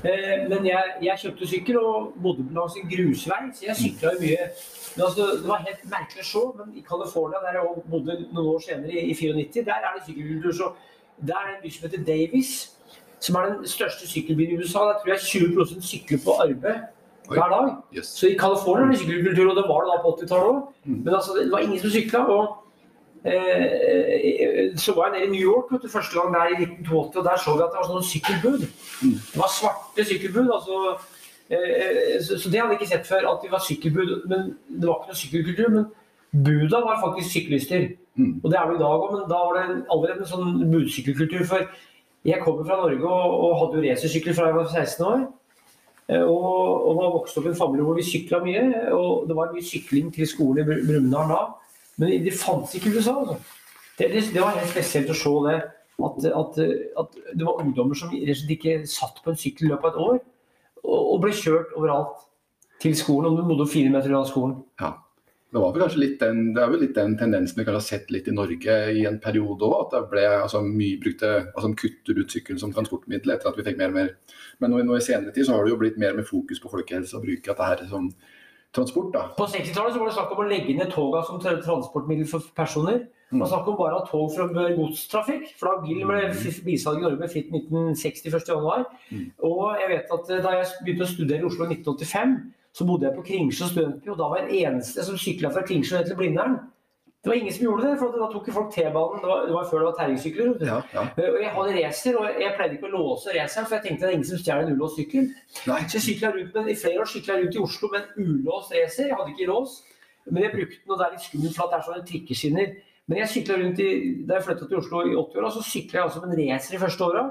Eh, 0.00 0.46
men 0.48 0.64
jeg, 0.64 0.94
jeg 1.04 1.20
kjøpte 1.22 1.48
sykkel 1.50 1.76
og 1.76 2.14
bodde 2.24 2.46
langs 2.56 2.78
en 2.80 2.88
grusvei, 2.88 3.40
så 3.52 3.66
jeg 3.66 3.76
sykla 3.82 4.14
jo 4.14 4.22
mye. 4.22 4.46
Men 4.94 5.04
altså, 5.10 5.26
Det 5.42 5.50
var 5.50 5.66
helt 5.66 5.82
merkelig 5.92 6.24
å 6.24 6.28
se, 6.30 6.44
men 6.62 6.70
i 6.80 6.84
California, 6.86 7.42
der 7.44 7.58
jeg 7.58 7.84
bodde 7.92 8.16
noen 8.30 8.48
år 8.54 8.64
senere, 8.64 8.94
i, 8.94 9.10
i 9.12 9.18
94, 9.18 9.66
der 9.66 9.76
er 9.90 9.98
det 9.98 10.06
sykkelkultur. 10.06 10.56
Så 10.62 10.70
der 11.20 11.36
er 11.42 11.50
det 11.50 11.58
en 11.58 11.66
by 11.66 11.74
som 11.74 11.84
heter 11.88 12.06
Davis, 12.08 12.54
som 13.20 13.36
er 13.36 13.52
den 13.52 13.68
største 13.68 14.08
sykkelbyen 14.08 14.56
i 14.56 14.62
USA. 14.62 14.86
Der 14.88 15.04
tror 15.04 15.12
jeg 15.12 15.28
20% 15.28 15.84
sykler 15.90 16.24
på 16.24 16.38
arbeid. 16.46 16.88
Hver 17.34 17.48
dag. 17.54 17.68
Yes. 17.96 18.06
Så 18.06 18.26
i 18.26 18.38
California 18.38 18.84
var 18.84 18.92
det 18.92 18.98
sykkelkultur, 19.00 19.50
og 19.50 19.56
det 19.56 19.66
var 19.68 19.84
det 19.84 19.92
da 19.92 20.00
på 20.02 20.14
80-tallet 20.16 20.50
òg. 20.50 20.58
Mm. 20.84 20.98
Men 21.04 21.14
altså, 21.14 21.36
det 21.36 21.52
var 21.52 21.64
ingen 21.64 21.80
som 21.82 21.92
sykla. 21.94 22.20
Og 22.34 22.42
eh, 23.30 24.76
så 24.84 24.94
var 24.96 25.08
jeg 25.08 25.14
nede 25.14 25.28
i 25.28 25.32
New 25.34 25.44
York 25.50 25.72
vet 25.72 25.82
du, 25.84 25.88
første 25.96 26.14
gang 26.18 26.34
der 26.34 26.52
i 26.54 26.58
1982, 26.62 27.16
og 27.16 27.24
der 27.28 27.38
så 27.44 27.56
vi 27.56 27.64
at 27.66 27.72
det 27.72 27.80
var 27.80 27.88
sånne 27.90 28.10
sykkelbud. 28.12 28.66
Mm. 29.04 29.16
Det 29.32 29.38
var 29.42 29.50
svarte 29.58 30.06
sykkelbud. 30.10 30.48
altså 30.56 30.76
eh, 31.54 32.18
så, 32.24 32.38
så 32.40 32.46
det 32.50 32.60
hadde 32.60 32.72
jeg 32.74 32.80
ikke 32.80 32.92
sett 32.94 33.10
før, 33.12 33.22
at 33.32 33.42
de 33.44 33.54
var 33.54 33.66
sykkelbud. 33.68 34.14
Men 34.30 34.40
det 34.80 34.86
var 34.88 34.98
ikke 34.98 35.12
noe 35.12 35.22
sykkelkultur. 35.22 35.68
Men 35.76 35.84
buda 36.46 36.84
var 36.86 37.04
faktisk 37.06 37.28
syklister. 37.36 37.88
Mm. 38.18 38.40
Og 38.42 38.50
det 38.50 38.58
er 38.58 38.66
det 38.66 38.80
i 38.80 38.82
dag 38.82 39.04
òg, 39.04 39.12
men 39.14 39.28
da 39.30 39.44
var 39.46 39.54
det 39.58 39.66
allerede 39.92 40.24
en 40.24 40.32
sånn 40.34 40.64
budsykkelkultur. 40.72 41.44
For 41.48 41.70
jeg 42.26 42.42
kommer 42.44 42.66
fra 42.68 42.80
Norge 42.82 43.06
og, 43.08 43.36
og 43.44 43.60
hadde 43.60 43.78
jo 43.78 43.84
racersykkel 43.86 44.34
fra 44.36 44.50
jeg 44.50 44.58
var 44.58 44.72
16 44.74 45.06
år. 45.06 45.22
Eh, 46.10 46.22
Og, 46.26 46.88
og 46.90 46.96
var 46.98 47.12
vokst 47.14 47.38
opp 47.38 47.46
i 47.46 47.52
en 47.52 47.58
familie 47.58 47.86
hvor 47.86 47.98
vi 47.98 48.02
sykla 48.06 48.40
mye. 48.42 48.62
Og 48.96 49.28
det 49.28 49.36
var 49.38 49.52
mye 49.54 49.62
sykling 49.66 50.10
til 50.14 50.26
skolen 50.26 50.62
i 50.62 50.66
Br- 50.68 50.84
Brumunddal 50.88 51.30
da. 51.30 51.40
Men 52.00 52.14
det 52.24 52.32
fantes 52.34 52.74
ikke 52.78 52.90
i 52.90 52.96
USA. 52.98 53.14
Altså. 53.20 53.36
Det, 53.98 54.08
det, 54.14 54.24
det 54.34 54.40
var 54.42 54.56
helt 54.56 54.72
spesielt 54.72 55.12
å 55.12 55.18
se 55.20 55.34
det. 55.46 55.58
At, 56.00 56.24
at, 56.32 56.58
at 57.02 57.16
det 57.36 57.44
var 57.44 57.58
ungdommer 57.60 57.94
som 57.98 58.12
ikke 58.14 58.78
satt 58.88 59.18
på 59.22 59.34
en 59.34 59.36
sykkel 59.38 59.66
i 59.68 59.70
løpet 59.74 59.84
av 59.84 59.92
et 59.92 60.02
år. 60.06 60.20
Og, 60.80 61.00
og 61.12 61.20
ble 61.26 61.34
kjørt 61.36 61.74
overalt 61.76 62.22
til 62.80 62.94
skolen. 62.96 63.28
Og 63.34 63.42
de 63.42 63.48
bodde 63.50 63.68
fire 63.70 63.92
meter 63.92 64.14
unna 64.14 64.24
skolen. 64.28 64.56
Ja. 64.80 64.94
Det, 65.50 65.58
var 65.58 65.72
vel 65.74 65.82
kanskje 65.82 66.00
litt 66.02 66.20
den, 66.22 66.42
det 66.54 66.62
er 66.62 66.70
vel 66.70 66.82
litt 66.84 66.94
den 66.94 67.16
tendensen 67.18 67.58
vi 67.58 67.64
kanskje 67.66 67.80
har 67.80 67.86
sett 67.86 68.12
litt 68.14 68.28
i 68.30 68.34
Norge 68.34 68.76
i 68.94 69.04
en 69.08 69.18
periode 69.22 69.66
òg. 69.66 69.76
At 69.86 69.96
det 69.96 70.02
ble 70.12 70.26
altså, 70.30 70.62
mye 70.66 70.98
brukte 71.02 71.30
altså, 71.42 71.72
kutter 71.82 72.20
ut 72.20 72.36
sykkelen 72.36 72.60
som 72.62 72.74
transportmiddel 72.76 73.34
etter 73.34 73.50
at 73.50 73.58
vi 73.58 73.66
fikk 73.66 73.80
mer 73.80 73.90
og 73.90 73.98
mer. 73.98 74.12
Men 74.62 74.74
nå, 74.74 74.82
nå 74.86 74.98
i 74.98 75.04
senere 75.04 75.34
tid 75.34 75.48
så 75.48 75.56
har 75.56 75.66
det 75.66 75.74
jo 75.74 75.80
blitt 75.80 75.98
mer 76.00 76.14
med 76.18 76.28
fokus 76.28 76.62
på 76.62 76.70
folkehelse 76.70 77.18
og 77.18 77.26
bruke 77.26 77.50
dette 77.50 77.70
her 77.72 77.82
som 77.90 78.10
transport. 78.76 79.10
da. 79.14 79.24
På 79.38 79.48
60-tallet 79.50 79.96
så 79.96 80.02
var 80.02 80.10
det 80.10 80.18
snakk 80.18 80.36
om 80.36 80.44
å 80.44 80.50
legge 80.50 80.76
ned 80.78 80.92
toga 80.94 81.24
som 81.26 81.42
transportmiddel 81.42 82.30
for 82.30 82.46
personer. 82.54 83.08
Man 83.30 83.46
snakker 83.46 83.70
om 83.70 83.78
bare 83.78 83.94
å 83.94 84.00
ha 84.00 84.06
tog 84.08 84.32
for 84.34 84.54
godstrafikk. 84.74 85.52
For 85.58 85.70
da 85.70 85.82
bilen 85.84 86.08
ble 86.10 86.30
bilsalget 86.66 86.98
i 86.98 87.04
Norge 87.04 87.20
ble 87.20 87.28
fritt 87.30 87.52
1960 87.54 88.34
1.1. 88.34 88.88
Mm. 89.10 89.26
Og 89.46 89.60
jeg 89.78 89.90
vet 89.92 90.16
at 90.16 90.32
eh, 90.34 90.42
da 90.46 90.54
jeg 90.56 90.72
begynte 90.86 91.06
å 91.06 91.10
studere 91.12 91.44
i 91.44 91.46
Oslo 91.46 91.68
i 91.68 91.76
1985, 91.76 92.34
så 92.76 92.86
bodde 92.86 93.08
jeg 93.08 93.16
på 93.16 93.24
Kringsjå 93.26 93.70
studentby, 93.70 94.12
og 94.12 94.18
da 94.20 94.28
var 94.30 94.44
jeg 94.44 94.66
eneste 94.68 95.04
som 95.06 95.18
sykla 95.18 95.50
fra 95.54 95.64
Kringsjå 95.66 95.98
ned 95.98 96.10
til 96.10 96.18
Blindern. 96.18 96.58
Det 97.20 97.28
var 97.28 97.36
ingen 97.36 97.52
som 97.52 97.64
gjorde 97.66 97.84
det, 97.84 97.96
for 98.00 98.14
da 98.16 98.26
tok 98.32 98.46
jo 98.48 98.52
folk 98.54 98.70
T-banen. 98.72 99.18
Det, 99.20 99.34
det 99.48 99.52
var 99.52 99.66
før 99.68 99.82
det 99.82 99.88
var 99.90 99.96
terrengsykler. 99.98 100.52
Ja, 100.64 100.76
ja. 100.94 101.02
Og 101.20 101.42
jeg 101.42 101.50
hadde 101.56 101.74
racer, 101.76 102.14
og 102.16 102.38
jeg 102.40 102.52
pleide 102.56 102.78
ikke 102.78 102.88
å 102.88 102.92
låse 102.94 103.34
raceren, 103.34 103.66
for 103.68 103.76
jeg 103.76 103.84
tenkte 103.84 104.06
det 104.06 104.08
er 104.08 104.16
ingen 104.16 104.28
som 104.30 104.40
stjeler 104.40 104.64
en 104.64 104.78
ulåst 104.78 104.96
sykkel. 104.96 105.26
Nei. 105.68 105.82
Så 105.84 105.98
jeg 105.98 106.06
sykla 106.06 106.30
rundt 106.32 106.56
med, 106.56 106.70
I 106.72 106.76
flere 106.80 107.02
år 107.02 107.10
sykla 107.12 107.36
rundt 107.42 107.58
i 107.58 107.60
Oslo 107.66 107.90
med 107.92 108.06
en 108.06 108.30
ulåst 108.30 108.72
racer. 108.72 109.10
Jeg 109.10 109.18
hadde 109.18 109.34
ikke 109.34 109.50
lås, 109.50 109.74
men 110.30 110.46
jeg 110.46 110.54
brukte 110.54 110.80
den, 110.80 110.94
og 110.94 110.96
det 111.02 111.06
er 111.06 111.12
litt 111.18 111.26
skummelt, 111.26 111.58
for 111.58 111.66
at 111.66 111.74
det 111.74 111.78
er 111.80 111.86
sånne 111.90 112.08
trikkeskinner. 112.08 112.72
Men 113.10 113.20
jeg 113.20 113.32
sykla 113.34 113.60
rundt 113.60 113.84
i, 113.84 113.90
da 114.24 114.38
jeg 114.38 114.46
flytta 114.48 114.70
til 114.70 114.80
Oslo 114.80 115.04
i 115.04 115.12
80-åra, 115.12 115.52
så 115.58 115.66
sykla 115.66 116.00
jeg 116.00 116.08
også 116.08 116.24
med 116.24 116.32
en 116.38 116.54
racer 116.54 116.78
de 116.78 116.82
første 116.86 117.08
åra. 117.10 117.26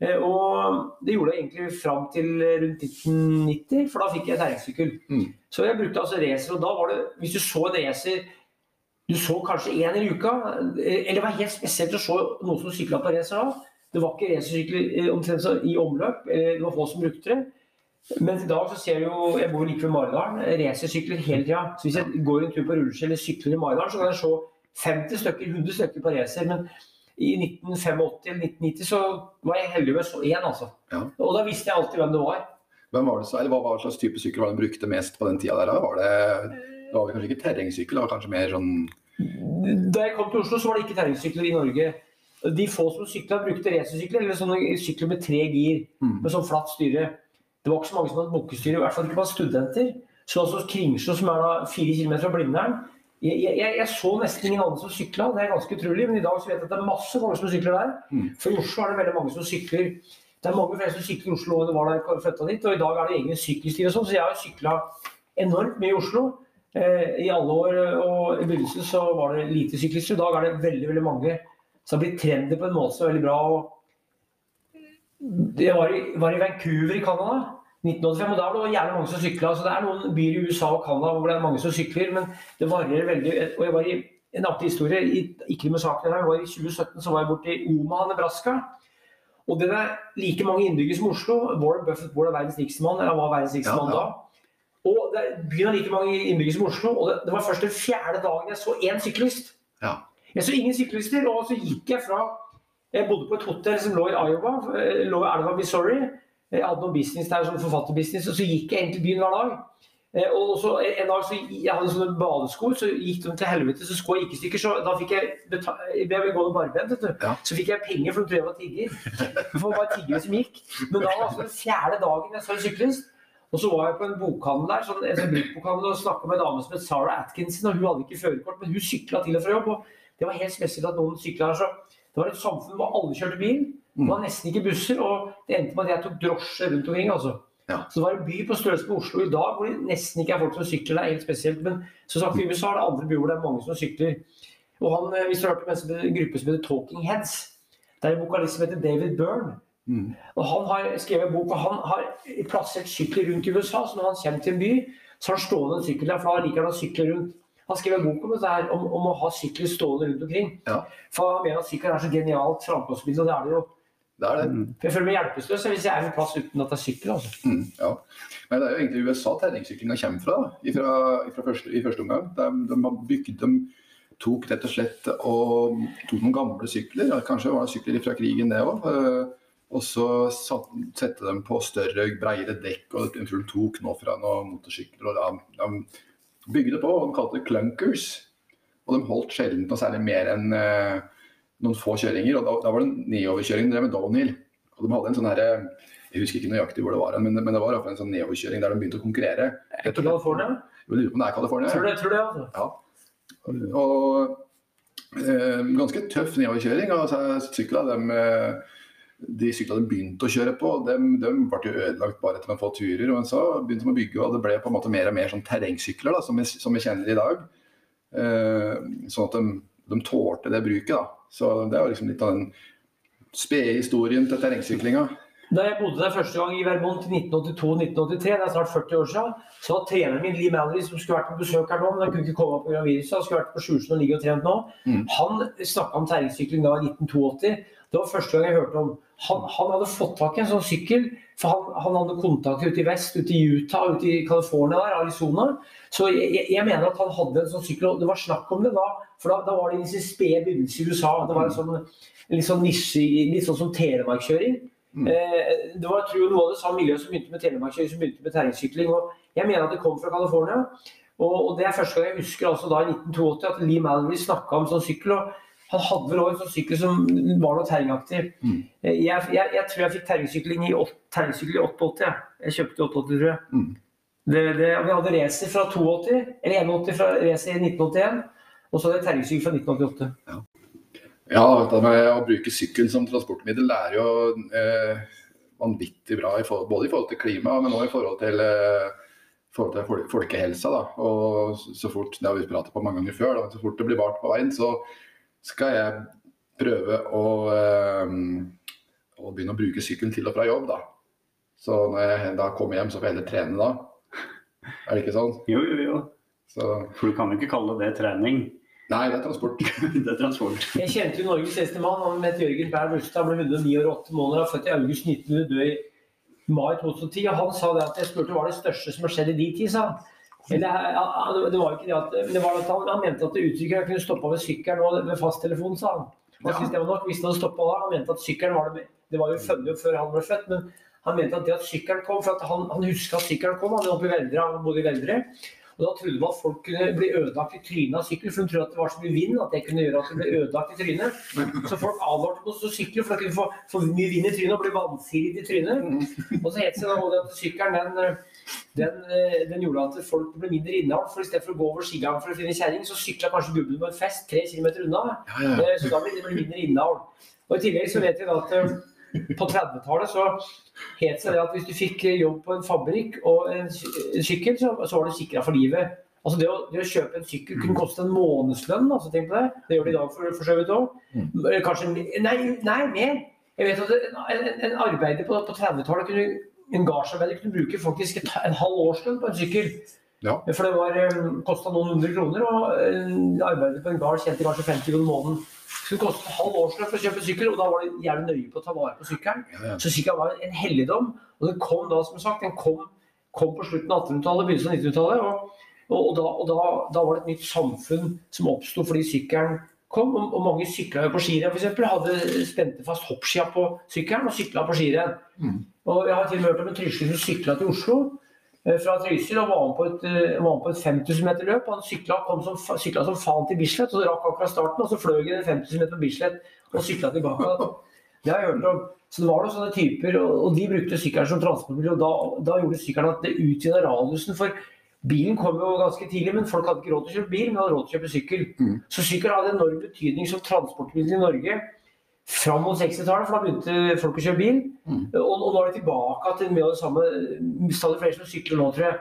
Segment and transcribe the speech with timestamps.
[0.00, 2.28] Eh, Og det gjorde jeg egentlig fram til
[2.62, 4.92] rundt 1990, for da fikk jeg terrengsykkel.
[5.10, 5.24] Mm.
[5.50, 8.18] Så jeg brukte altså racer, og da var det Hvis du så en racer
[9.08, 10.30] du så kanskje én i uka,
[10.78, 12.12] eh, eller det var helt spesielt å se
[12.44, 13.54] noen som sykla på racer da.
[13.92, 17.38] Det var ikke racersykler eh, omtrent så i omløp, det var få som brukte det.
[18.20, 21.64] Men i dag så ser du jo, jeg bor like ved Maridalen, racersykler hele tida.
[21.76, 24.20] Så hvis jeg går en tur på rulleski eller sykler i Maridalen, så kan jeg
[24.20, 24.30] se
[24.84, 26.46] 50 stykker, 100 stykker på racer.
[26.48, 26.68] Men
[27.18, 28.98] i 1985 eller 1990 så
[29.42, 30.68] var jeg heldig med så én, altså.
[30.92, 31.00] Ja.
[31.18, 32.44] Og da visste jeg alltid hvem det var.
[32.94, 35.18] Hvem var det, så- eller hva, hva slags type sykkel var det de brukte mest
[35.18, 35.72] på den tida der?
[35.82, 36.12] Var det,
[36.88, 38.88] det var kanskje ikke terrengsykkel, det var kanskje mer sånn
[39.92, 41.86] Da jeg kom til Oslo, så var det ikke terrengsykler i Norge.
[42.54, 45.80] De få som sykla, brukte racersykler eller sånne sykler med tre gir.
[46.00, 46.20] Mm.
[46.22, 47.08] Med sånn flatt styre.
[47.64, 49.88] Det var ikke så mange som hadde bukkestyre, i hvert fall ikke blant studenter.
[50.28, 52.76] Så altså Kringsjå, som er da fire kilometer fra Blindern
[53.22, 56.06] jeg, jeg, jeg så nesten ingen andre som sykla, det er ganske utrolig.
[56.08, 57.92] Men i dag så vet jeg at det er masse mange som sykler der.
[58.14, 58.28] Mm.
[58.38, 59.88] For i Oslo er det veldig mange som sykler.
[60.38, 62.68] Det er mange flere som sykler i Oslo enn det var da jeg flytta dit.
[62.68, 64.72] Og i dag er det egne sykkelstier og sånn, så jeg har sykla
[65.46, 66.22] enormt mye i Oslo.
[66.78, 67.72] Eh, I alle år,
[68.04, 70.14] og i begynnelsen så var det lite syklister.
[70.14, 71.32] I dag er det veldig veldig mange.
[71.82, 73.38] Så det har blitt trendy på en måte som er veldig bra.
[73.50, 73.58] Og
[75.58, 79.10] jeg var i, var i Vancouver i Canada 1985, og da var det gjerne mange
[79.12, 79.50] som sykla.
[79.54, 82.14] Så det er noen byer i USA og Canada hvor det er mange som sykler,
[82.14, 83.34] men det varierer veldig.
[83.58, 83.98] Og jeg var i
[84.38, 87.54] en artig historie, i, ikke med saken jeg var i 2017 så var jeg borte
[87.54, 88.58] i Oma, Nebraska.
[89.48, 91.36] Og det er like mange innbyggere som Oslo.
[91.62, 93.94] Warren Buffett er verdens rikeste eller var verdens rikeste Ja, ja.
[93.96, 94.04] da.
[94.90, 97.70] Og det, byen har like mange innbyggere som Oslo, og det, det var først den
[97.70, 99.54] fjerde dagen jeg så én syklist.
[99.82, 99.94] Ja.
[100.34, 102.20] Jeg så ingen syklister, og så gikk jeg fra
[102.92, 105.98] Jeg bodde på et hotell som lå i Iowa, eh, lå i elva Missouri.
[106.50, 109.34] Jeg hadde noen business der, sånn forfatterbusiness, og så gikk jeg inn til byen hver
[109.36, 109.50] dag.
[110.16, 113.84] Eh, Og så en dag så jeg hadde sånne badesko, så gikk de til helvete,
[113.84, 114.58] så sko jeg gikk i stykker.
[114.62, 117.10] Så da fikk jeg beta- jeg ble gående barbent, vet du.
[117.26, 117.34] Ja.
[117.44, 118.88] Så fikk jeg penger for å prøve å tigge.
[119.60, 120.62] For det var tiggere som gikk.
[120.90, 123.04] Men da var altså den fjerde dagen jeg så en syklist.
[123.52, 126.44] Og så var jeg på en bokhandel der, sånn, en sånn og snakka med en
[126.44, 127.68] dame som het Sarah Atkinson.
[127.70, 129.68] og Hun hadde ikke førerkort, men hun sykla til og fra jobb.
[129.68, 129.84] og
[130.18, 131.54] Det var helt spesielt at noen sykla her.
[131.54, 131.68] så
[132.12, 133.72] Det var et samfunn hvor alle kjørte bil.
[133.98, 135.00] Det var nesten ikke busser.
[135.02, 137.10] Og det endte med at jeg tok drosje rundt omkring.
[137.12, 137.36] altså.
[137.68, 137.78] Ja.
[137.90, 140.32] Så det var en by på størrelse med Oslo i dag hvor det nesten ikke
[140.32, 140.96] er folk som sykler.
[140.96, 141.62] Det er helt spesielt.
[141.62, 144.14] Men som sagt, i USA er det andre byer hvor det er mange som sykler.
[144.80, 147.32] Og han, eh, Hvis du har hørt om en gruppe som heter Talking Heads,
[148.02, 149.52] det er en vokalist som heter David Byrne.
[149.86, 150.14] Mm.
[150.36, 152.00] Og Han har skrevet en bok, og han har
[152.48, 153.80] plassert sykler rundt i USA.
[153.88, 154.72] Så når han kommer til en by,
[155.20, 157.34] så har han stående en sykkel der, for da liker han å sykle rundt.
[157.68, 158.32] Han skrev en bok om,
[158.72, 160.60] om, om å ha sykler stående rundt omkring.
[160.68, 160.78] Ja.
[161.12, 163.64] For han mener at sykkelen er så genialt framkomstmiddel, og det er det jo.
[164.18, 164.46] Det er det.
[164.50, 164.62] Mm.
[164.82, 167.12] Jeg føler meg hjelpeløs hvis jeg er en plass uten at det er sykkel.
[167.14, 167.34] altså.
[167.46, 167.90] Mm, ja.
[168.50, 170.94] Men det er jo egentlig USA terrengsyklinga kommer fra, ifra,
[171.30, 172.32] ifra første, i første omgang.
[172.38, 173.58] De, de har bygd dem
[174.22, 178.50] tok rett og slett og tok noen gamle sykler, kanskje var det sykler fra krigen
[178.50, 178.88] det òg.
[179.68, 184.16] Og så sette dem på større, bredere dekk, og jeg tror de tok nå fra
[184.20, 185.10] noen motorsykler.
[185.10, 185.82] og de,
[186.46, 188.06] de bygde på, og de kalte det clunkers.
[188.88, 191.02] Og de holdt sjelden noe særlig mer enn eh,
[191.64, 192.38] noen få kjøringer.
[192.38, 194.34] Og da, da var det nedoverkjøring, de drev med downhill.
[194.78, 195.46] Og de hadde en sånn herre
[196.08, 198.72] Jeg husker ikke nøyaktig hvor det var, men, men det var en sånn nedoverkjøring der
[198.72, 199.48] de begynte å konkurrere.
[199.76, 200.54] Er ikke California?
[200.86, 201.72] Jeg lurer på om det er California.
[201.74, 202.44] Tror det, tror det, altså.
[202.54, 202.68] Ja.
[203.76, 206.94] Og eh, ganske tøff nedoverkjøring.
[206.94, 207.20] Altså,
[207.52, 208.78] sykla, dem, eh,
[209.42, 212.62] de sykla de begynte å kjøre på, de, de ble jo ødelagt bare etter noen
[212.62, 213.04] få turer.
[213.12, 215.28] Men så begynte de å bygge, og det ble på en måte mer og mer
[215.34, 217.44] sånn terrengsykler da, som, vi, som vi kjenner i dag.
[218.16, 218.74] Eh,
[219.12, 219.60] sånn at de,
[219.92, 220.96] de tålte det bruket.
[220.96, 221.17] da.
[221.30, 222.52] Så det var liksom litt av den
[223.36, 225.08] spede historien til terrengsyklinga.
[225.48, 229.06] Da jeg bodde der første gang i Vermont i 1982-1983, det er snart 40 år
[229.08, 229.30] siden,
[229.64, 232.10] så var treneren min Lee Mallory, som skulle vært på besøk her nå, men han
[232.12, 232.82] kunne ikke komme pga.
[232.84, 235.06] viruset, han skulle vært på Sjursen og ligge og trent nå, Mm.
[235.16, 237.54] han snakka om terrengsykling da i 1982.
[237.92, 238.90] Det var første gang jeg hørte om.
[239.28, 242.80] Han, han hadde fått tak i en sånn sykkel, for han, han hadde kontakter ute
[242.82, 245.44] i vest, ute i Utah, ute i California, der, Arizona.
[245.94, 248.64] Så jeg, jeg- mener at han hadde en sånn sykkel, og det var snakk om
[248.66, 248.86] det da.
[249.22, 251.12] For da, da var det i disse spede begynnelser i USA.
[251.28, 251.70] Det var en sånn,
[252.30, 254.58] en litt sånn nisje, litt sånn som telemarkkjøring.
[254.98, 258.00] Eh, det var tror jeg, noe av det samme miljøet som begynte med telemarkkjøring, som
[258.02, 258.88] begynte med terrengsykling.
[258.90, 260.64] Og jeg mener at det kom fra California.
[261.18, 264.18] Og, og det er første gang jeg husker altså da i 1982 at Lee Mallory
[264.18, 265.12] snakka om sånn sykkel.
[265.18, 265.30] og
[265.68, 267.02] han hadde vel òg en sånn sykkel som
[267.42, 268.22] var noe terrengaktig.
[268.40, 268.60] Mm.
[268.86, 270.72] Jeg, jeg, jeg, tror jeg fikk terrengsykkel i,
[271.12, 272.06] terrengsykkel i 88.
[272.06, 272.22] Jeg.
[272.46, 273.40] jeg kjøpte i 88, tror jeg.
[273.52, 273.66] Mm.
[274.28, 278.22] Det, det, vi hadde racer fra 82, eller 81 fra racer i 1981.
[278.68, 280.08] Og så hadde jeg terrengsykkel fra 1988.
[281.28, 281.44] Ja,
[281.84, 284.06] med å bruke sykkel som transportmiddel det er jo
[284.56, 285.02] eh,
[285.60, 289.18] vanvittig bra, i forhold, både i forhold til klima, men også i forhold til, eh,
[289.56, 290.72] forhold til folkehelsa.
[290.72, 290.80] Da.
[291.04, 293.88] Og så fort, det har vi pratet på mange ganger før, da, så fort det
[293.90, 294.72] blir bart på veien, så
[295.44, 296.04] skal jeg
[296.58, 297.24] prøve å,
[297.54, 298.14] øh,
[299.18, 300.68] å begynne å bruke sykkelen til og fra jobb.
[300.70, 300.78] Da.
[301.58, 303.70] Så når jeg da kommer hjem, så får jeg heller trene da.
[304.86, 305.34] Er det ikke sånn?
[305.50, 305.98] Jo, jo, jo.
[306.48, 306.64] Så,
[306.96, 308.40] For du kan jo ikke kalle det trening.
[308.88, 309.60] nei, det er transport.
[309.94, 310.64] det er transport.
[310.80, 312.04] Jeg kjente jo Norges eldste mann.
[312.04, 313.26] Han het Jørgen Berr Brustad.
[313.26, 314.44] Han ble 109 år og 8 måneder.
[314.44, 317.26] Er født i august 1900, død i mai 2010.
[317.28, 319.50] Og han sa det at jeg spurte hva det største som har skjedd i de
[319.58, 320.14] tid, sa han.
[320.50, 324.00] Eller, det var ikke det at, det var at han, han mente at utvikleren kunne
[324.00, 326.06] stoppe ved sykkelen og ved fasttelefonen, sa han.
[326.44, 327.76] Han syntes det var nok, hvis han stoppet da.
[327.82, 330.64] Han mente at sykkelen var det Det var jo funnet før han ble født, men
[331.08, 333.76] han mente at det at sykkelen kom For han, han huska at sykkelen kom.
[333.78, 335.22] Han oppe i Veldre, han bodde i Veldre.
[335.78, 338.50] Og da trodde man at folk kunne bli ødelagt i trynet av sykkel, for de
[338.50, 340.72] trodde at det var så mye vind at det kunne gjøre at de ble ødelagt
[340.74, 341.20] i trynet.
[341.70, 344.32] Så folk advarte mot å sykle, for da kunne de få for mye vind i
[344.34, 345.86] trynet og bli vansiret i trynet.
[346.42, 348.18] Og så het det seg da at sykkelen den,
[348.78, 351.08] den, eh, den gjorde at folk ble mindre innhold.
[351.14, 353.54] For i stedet for å gå over skigangen for å finne kjerring, så sykla kanskje
[353.58, 355.18] gubben på en fest tre kilometer unna.
[355.28, 355.56] Ja, ja.
[355.74, 357.00] Eh, Så da ble det mindre innhold.
[357.48, 358.76] Og I tillegg så vet vi da at eh,
[359.38, 360.26] på 30-tallet så
[361.00, 364.74] het det at hvis du fikk jobb på en fabrikk og en en sykkel, så,
[364.86, 365.96] så var du sikra for livet.
[366.26, 368.90] Altså det å, det å kjøpe en sykkel kunne koste en månedslønn.
[368.92, 370.88] altså tenk på Det Det gjør det i dag for, for så vidt òg.
[371.64, 373.20] Kanskje Nei, nei, mer.
[373.58, 376.26] Jeg vet at en, en, en arbeider på, på 30-tallet kunne
[376.74, 379.70] en gardsarbeider kunne bruke faktisk et, en halv årslønn på en sykkel.
[380.26, 380.34] Ja.
[380.50, 380.96] For det var
[381.46, 385.38] kosta noen hundre kroner, og arbeidet arbeider på en gard tjente kanskje 50 kroner måneden.
[385.68, 388.50] Så det kostet halv årslønn for å kjøpe sykkel, og da var de jævlig nøye
[388.52, 389.46] på å ta vare på sykkelen.
[389.54, 389.78] Ja, ja.
[389.80, 391.12] Så sykkelen var en helligdom.
[391.38, 392.82] Og den kom da, som sagt, den kom,
[393.36, 395.24] kom på slutten av 1800-tallet, begynnelsen av 1900-tallet.
[395.24, 399.06] Og, og, og, da, og da, da var det et nytt samfunn som oppsto fordi
[399.06, 399.60] sykkelen
[399.92, 400.14] kom.
[400.20, 401.80] Og, mange sykla jo på skirenn, f.eks.
[401.92, 405.16] Hadde spente fast hoppskia på sykkelen og sykla på skirenn.
[405.40, 405.58] Mm.
[405.88, 407.96] Og jeg har til og med hørt om en trysler som sykla til Oslo
[408.66, 411.72] eh, fra Trysil og var med på et, eh, med på et 5000 meter løp.
[411.72, 414.84] Han sykla, som, sykla som faen til Bislett og rakk akkurat starten.
[414.84, 416.40] Og så fløy han 5000 meter på Bislett
[416.74, 417.52] og sykla tilbake.
[418.24, 418.80] Det har jeg hørt om.
[419.08, 421.94] Så det var noen sånne typer, og, og de brukte sykkelen som transportmiddel.
[421.94, 422.08] Og da,
[422.44, 424.36] da gjorde sykkelen at det utvida radiusen.
[424.36, 424.52] For
[425.08, 427.60] bilen kom jo ganske tidlig, men folk hadde ikke råd til å kjøpe bil, men
[427.60, 428.46] hadde råd til å kjøpe sykkel.
[428.58, 428.78] Mm.
[428.94, 431.58] Så sykkel hadde enorm betydning som transportmiddel i Norge.
[432.28, 434.58] Fram mot 60-tallet, for da begynte folk å kjøre bil.
[434.88, 435.04] Mm.
[435.20, 437.06] Og, og nå er det tilbake til mye av det samme.
[437.78, 438.98] Stadig flere som sykler nå, tror jeg.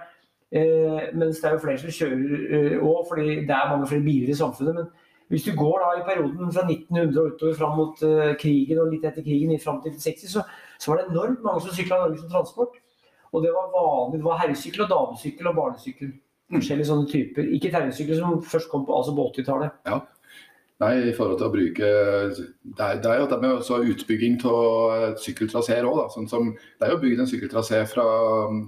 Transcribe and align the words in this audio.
Eh, 0.56 1.10
mens 1.20 1.42
det 1.42 1.50
er 1.50 1.58
jo 1.58 1.64
flere 1.66 1.82
som 1.82 1.92
kjører 1.92 2.78
òg, 2.80 3.02
fordi 3.10 3.28
det 3.50 3.56
er 3.58 3.72
mange 3.74 3.90
flere 3.90 4.06
biler 4.06 4.32
i 4.32 4.40
samfunnet. 4.40 4.80
Men 4.80 4.88
hvis 5.28 5.44
du 5.44 5.52
går 5.60 5.82
da 5.84 5.90
i 5.98 6.06
perioden 6.08 6.54
fra 6.56 6.64
1900 6.64 7.20
og 7.20 7.34
utover 7.34 7.58
fram 7.58 7.76
mot 7.76 8.04
eh, 8.08 8.34
krigen 8.40 8.80
og 8.80 8.94
litt 8.94 9.04
etter 9.10 9.26
krigen 9.26 9.60
fram 9.60 9.82
til 9.84 9.98
60, 10.00 10.32
så, 10.32 10.46
så 10.80 10.92
var 10.92 11.02
det 11.02 11.10
enormt 11.12 11.44
mange 11.44 11.66
som 11.66 11.76
sykla 11.76 12.00
Norge 12.00 12.22
som 12.22 12.32
transport. 12.32 12.80
Og 13.34 13.44
det 13.44 13.52
var 13.56 13.72
vanlig. 13.74 14.20
Det 14.22 14.28
var 14.28 14.40
herresykkel 14.44 14.86
og 14.86 14.92
damesykkel 14.94 15.50
og 15.52 15.58
barnesykkel. 15.58 16.14
Forskjellige 16.54 16.88
sånne 16.88 17.10
typer. 17.12 17.50
Ikke 17.58 17.72
terrengsykkel 17.74 18.22
som 18.22 18.38
først 18.44 18.70
kom 18.72 18.86
på, 18.88 18.96
altså 18.96 19.16
på 19.16 19.26
80-tallet. 19.34 19.82
Nei, 20.78 20.92
i 21.10 21.14
forhold 21.18 21.40
til 21.40 21.48
å 21.48 21.54
bruke 21.54 21.88
Det 21.90 22.84
er, 22.86 23.00
det 23.02 23.10
er 23.10 23.22
jo 23.24 23.30
det 23.32 23.40
med 23.42 23.56
også 23.56 23.80
utbygging 23.82 24.36
av 24.46 25.16
sykkeltraseer 25.24 25.88
òg. 25.90 26.04
Sånn 26.14 26.30
som, 26.30 26.52
det 26.54 26.86
er 26.86 26.94
jo 26.94 27.00
bygd 27.02 27.24
en 27.24 27.30
sykkeltrasé 27.32 27.82
fra, 27.90 28.06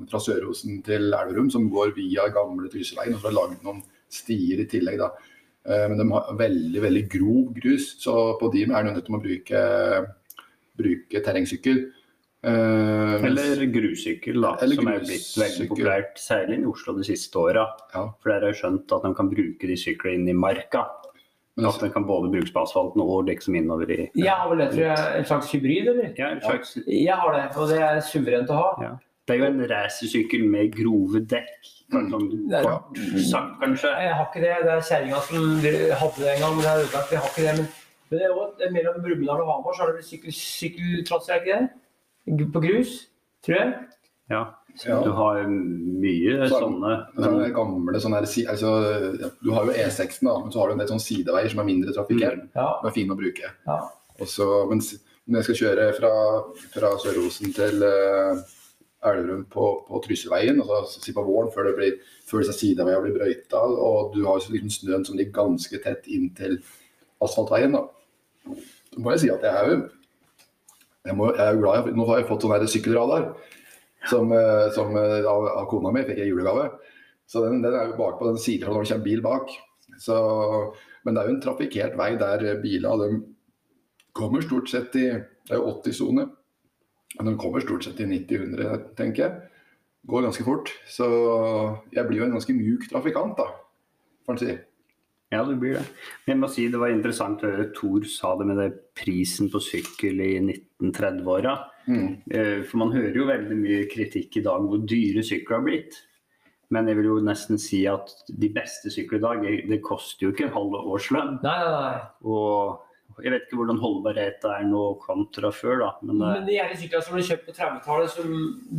fra 0.10 0.22
Sørosen 0.26 0.82
til 0.86 1.06
Elverum 1.14 1.52
som 1.54 1.70
går 1.70 1.94
via 2.00 2.26
gamle 2.34 2.72
Trysilveien. 2.74 3.14
Og 3.14 3.22
så 3.22 3.30
er 3.30 3.36
det 3.36 3.38
lagd 3.38 3.68
noen 3.68 3.84
stier 4.10 4.64
i 4.64 4.68
tillegg. 4.72 5.04
da. 5.04 5.12
Eh, 5.70 5.86
Men 5.92 6.02
de 6.02 6.08
har 6.12 6.34
veldig 6.40 6.82
veldig 6.88 7.06
grov 7.14 7.54
grus, 7.62 7.92
så 8.02 8.16
på 8.42 8.50
de 8.56 8.66
er 8.66 8.74
det 8.74 8.96
nødt 8.96 9.06
til 9.06 9.16
å 9.20 9.24
bruke, 9.24 9.64
bruke 10.82 11.24
terrengsykkel. 11.26 11.84
Mens- 12.44 13.26
Eller 13.26 13.66
grusykkel, 13.68 14.42
da, 14.42 14.54
Eller 14.64 14.76
som 14.80 14.88
er 14.88 15.00
blitt 15.04 15.36
veldig 15.42 15.66
populært, 15.70 16.16
særlig 16.18 16.62
i 16.62 16.66
Oslo 16.70 16.94
de 16.96 17.04
siste 17.04 17.36
åra. 17.36 17.66
Ja. 17.94 18.06
For 18.22 18.30
der 18.32 18.40
har 18.40 18.54
jeg 18.54 18.62
skjønt 18.62 18.94
at 18.96 19.04
de 19.04 19.14
kan 19.18 19.30
bruke 19.30 19.68
de 19.68 19.76
syklene 19.76 20.16
inn 20.22 20.30
i 20.30 20.34
marka. 20.34 20.86
Men 21.58 21.66
At 21.68 21.80
de 21.82 21.90
kan 21.92 22.06
både 22.08 22.32
brukes 22.32 22.52
på 22.56 22.62
asfalten 22.64 23.02
og 23.04 23.26
liksom 23.28 23.56
innover 23.60 23.90
i 23.92 24.10
Jeg 24.16 24.32
har 24.32 24.48
vel 24.48 24.60
det, 24.64 24.70
tror 24.72 24.86
jeg, 24.96 25.18
en 25.20 25.26
slags 25.26 25.52
hybrid, 25.52 25.88
eller? 25.92 26.14
ja, 26.18 26.30
en 26.32 26.40
slags, 26.42 26.78
Jeg 26.88 27.16
har 27.16 27.34
det, 27.36 27.58
og 27.58 27.68
det 27.68 27.80
er 27.82 28.00
suverent 28.00 28.50
å 28.50 28.54
ha. 28.56 28.70
ja. 28.84 28.98
Det 29.28 29.36
er 29.36 29.44
jo 29.44 29.46
en 29.54 29.68
racersykkel 29.70 30.44
med 30.50 30.72
grove 30.74 31.20
dekk. 31.28 31.68
Kanskje 31.92 32.10
sånn 32.10 32.54
er- 32.54 32.64
kort 32.64 32.98
sagt, 33.30 33.60
kanskje. 33.62 33.92
Jeg 34.02 34.14
har 34.16 34.26
ikke 34.26 34.42
det. 34.42 34.56
Det 34.64 34.72
er 34.74 34.82
kjerringa 34.82 35.20
som 35.22 35.38
hadde 36.00 36.18
det 36.18 36.30
en 36.34 36.42
gang, 36.42 36.56
men 36.56 36.64
det 36.64 36.72
er 36.72 36.80
ødelagt. 36.82 37.12
Jeg 37.12 37.20
har 37.20 37.30
ikke 37.30 37.46
det. 37.46 37.58
Men, 37.60 37.68
men 38.10 38.20
det 38.20 38.26
er 38.26 38.34
også, 38.34 38.72
mellom 38.74 39.04
Brumunddal 39.04 39.42
og 39.44 39.48
Hamar 39.52 39.74
så 39.76 39.80
har 39.84 39.88
det 39.92 39.96
vel 40.00 40.34
sykkel, 40.34 41.04
er 41.30 41.40
ikke 41.44 41.60
det? 41.60 41.70
På 42.54 42.62
grus, 42.62 43.08
tror 43.46 43.56
jeg. 43.58 43.74
Ja. 44.30 44.44
Ja. 44.86 45.00
du 45.04 45.10
har 45.12 45.40
mye 45.50 46.48
Så- 46.48 46.60
sånne 46.62 46.92
Sånne 47.18 47.48
gamle 47.52 48.00
sånne 48.00 48.20
her, 48.22 48.28
altså, 48.52 48.70
ja, 49.20 49.30
Du 49.44 49.52
har 49.52 49.66
jo 49.66 49.72
E6, 49.72 50.20
da, 50.22 50.40
men 50.40 50.52
så 50.52 50.60
har 50.60 50.68
du 50.68 50.74
en 50.74 50.78
del 50.78 50.88
sånne 50.88 51.04
sideveier 51.04 51.50
som 51.50 51.60
er 51.60 51.66
mindre 51.66 51.92
trafikkert. 51.92 52.50
Ja. 52.56 52.68
Som 52.80 52.88
er 52.88 52.94
fine 52.94 53.10
å 53.16 53.18
bruke. 53.18 53.50
ja. 53.68 53.80
Også, 54.22 54.70
mens 54.70 55.00
når 55.28 55.40
jeg 55.42 55.44
skal 55.44 55.56
kjøre 55.56 55.94
fra, 55.98 56.12
fra 56.74 56.90
Sør-Osen 57.00 57.54
til 57.56 57.84
uh, 57.84 58.40
Elverum 59.10 59.46
på, 59.46 59.66
på 59.88 60.02
Trysilveien, 60.04 60.60
altså 60.62 61.00
si 61.02 61.14
på 61.14 61.24
våren 61.24 61.52
før, 61.54 61.70
det 61.70 61.76
blir, 61.78 61.94
før 62.28 62.40
disse 62.44 62.58
sideveiene 62.60 63.02
blir 63.06 63.16
brøyta, 63.18 63.62
og 63.62 64.14
du 64.14 64.26
har 64.26 64.40
liksom 64.40 64.70
snøen 64.70 65.06
som 65.06 65.16
ligger 65.16 65.32
ganske 65.38 65.82
tett 65.84 66.08
inntil 66.08 66.60
asfaltveien, 67.22 67.72
da. 67.72 67.86
Så 68.94 69.00
må 69.00 69.12
jeg 69.12 69.20
si 69.20 69.30
at 69.32 69.42
jeg 69.42 69.54
er 69.56 69.70
jo 69.72 69.78
jeg, 71.08 71.16
må, 71.16 71.32
jeg 71.34 71.46
er 71.46 71.56
jo 71.56 71.64
glad 71.64 71.80
jeg, 71.80 71.96
Nå 71.96 72.06
har 72.10 72.22
jeg 72.22 72.28
fått 72.30 72.46
sånn 72.46 72.70
sykkelradar 72.74 73.30
som, 74.10 74.32
eh, 74.36 74.68
som 74.76 74.96
eh, 75.00 75.26
av, 75.28 75.48
av 75.62 75.68
kona 75.72 75.94
mi 75.96 76.06
fikk 76.08 76.22
jeg 76.22 76.30
i 76.30 76.34
julegave. 76.34 76.70
Så 77.30 77.44
den, 77.46 77.62
den 77.64 77.76
er 77.76 77.92
jo 77.92 78.00
bakpå 78.00 78.30
den 78.30 78.40
sida 78.42 78.70
når 78.70 78.86
det 78.86 78.92
kommer 78.92 79.06
bil 79.06 79.24
bak. 79.26 79.52
Så, 80.00 80.16
men 81.04 81.16
det 81.16 81.22
er 81.22 81.30
jo 81.30 81.36
en 81.36 81.44
trafikkert 81.44 81.98
vei 82.00 82.14
der 82.20 82.62
biler 82.64 83.04
de 83.04 83.10
kommer 84.16 84.44
stort 84.44 84.72
sett 84.72 84.96
i 85.00 85.08
Det 85.10 85.56
er 85.56 85.62
jo 85.62 85.72
80-sone. 85.80 86.26
Men 87.18 87.26
de 87.32 87.38
kommer 87.42 87.64
stort 87.64 87.86
sett 87.86 88.00
i 88.04 88.06
90-100, 88.06 88.92
tenker 88.98 89.24
jeg. 89.24 89.38
går 90.10 90.28
ganske 90.28 90.46
fort. 90.46 90.70
Så 90.88 91.08
jeg 91.94 92.06
blir 92.08 92.22
jo 92.22 92.28
en 92.28 92.36
ganske 92.38 92.54
mjuk 92.54 92.86
trafikant, 92.92 93.38
da, 93.38 93.48
får 94.26 94.36
en 94.36 94.42
si. 94.44 94.58
Ja, 95.30 95.44
det 95.46 95.60
blir 95.62 95.76
det. 95.78 95.86
Men 96.26 96.34
jeg 96.34 96.42
må 96.42 96.50
si 96.50 96.68
det 96.74 96.80
var 96.82 96.90
interessant 96.90 97.44
å 97.46 97.52
høre 97.52 97.68
Thor 97.78 98.06
sa 98.10 98.32
det 98.40 98.48
med 98.50 98.58
det 98.58 98.70
prisen 98.98 99.50
på 99.54 99.62
sykkel 99.62 100.24
i 100.26 100.32
1930-åra. 100.42 101.54
Mm. 101.86 102.08
Eh, 102.34 102.56
For 102.66 102.82
man 102.82 102.94
hører 102.96 103.18
jo 103.18 103.28
veldig 103.30 103.58
mye 103.60 103.84
kritikk 103.92 104.40
i 104.42 104.46
dag 104.46 104.66
hvor 104.66 104.82
dyre 104.90 105.22
sykler 105.26 105.60
har 105.60 105.66
blitt. 105.68 106.00
Men 106.74 106.90
jeg 106.90 107.00
vil 107.00 107.10
jo 107.10 107.22
nesten 107.26 107.58
si 107.62 107.84
at 107.90 108.12
de 108.30 108.50
beste 108.54 108.92
sykler 108.94 109.18
i 109.22 109.26
dag, 109.26 109.48
det 109.70 109.82
koster 109.86 110.28
jo 110.28 110.34
ikke 110.34 110.48
en 110.50 110.54
halv 110.58 110.78
årslønn. 110.82 111.40
Nei, 111.46 111.58
nei, 111.66 111.80
nei. 111.86 112.02
Og 112.30 113.24
jeg 113.26 113.34
vet 113.34 113.48
ikke 113.48 113.58
hvordan 113.60 113.80
holdbarheten 113.82 114.52
er 114.54 114.68
nå 114.70 114.84
kontra 115.02 115.50
før, 115.54 115.82
da. 115.82 115.90
Men, 116.06 116.22
eh, 116.22 116.36
Men 116.40 116.46
de 116.50 116.58
gjerne 116.58 116.78
syklene 116.82 117.06
som 117.06 117.18
ble 117.18 117.26
kjøpt 117.30 117.48
på 117.50 117.58
30-tallet, 117.58 118.20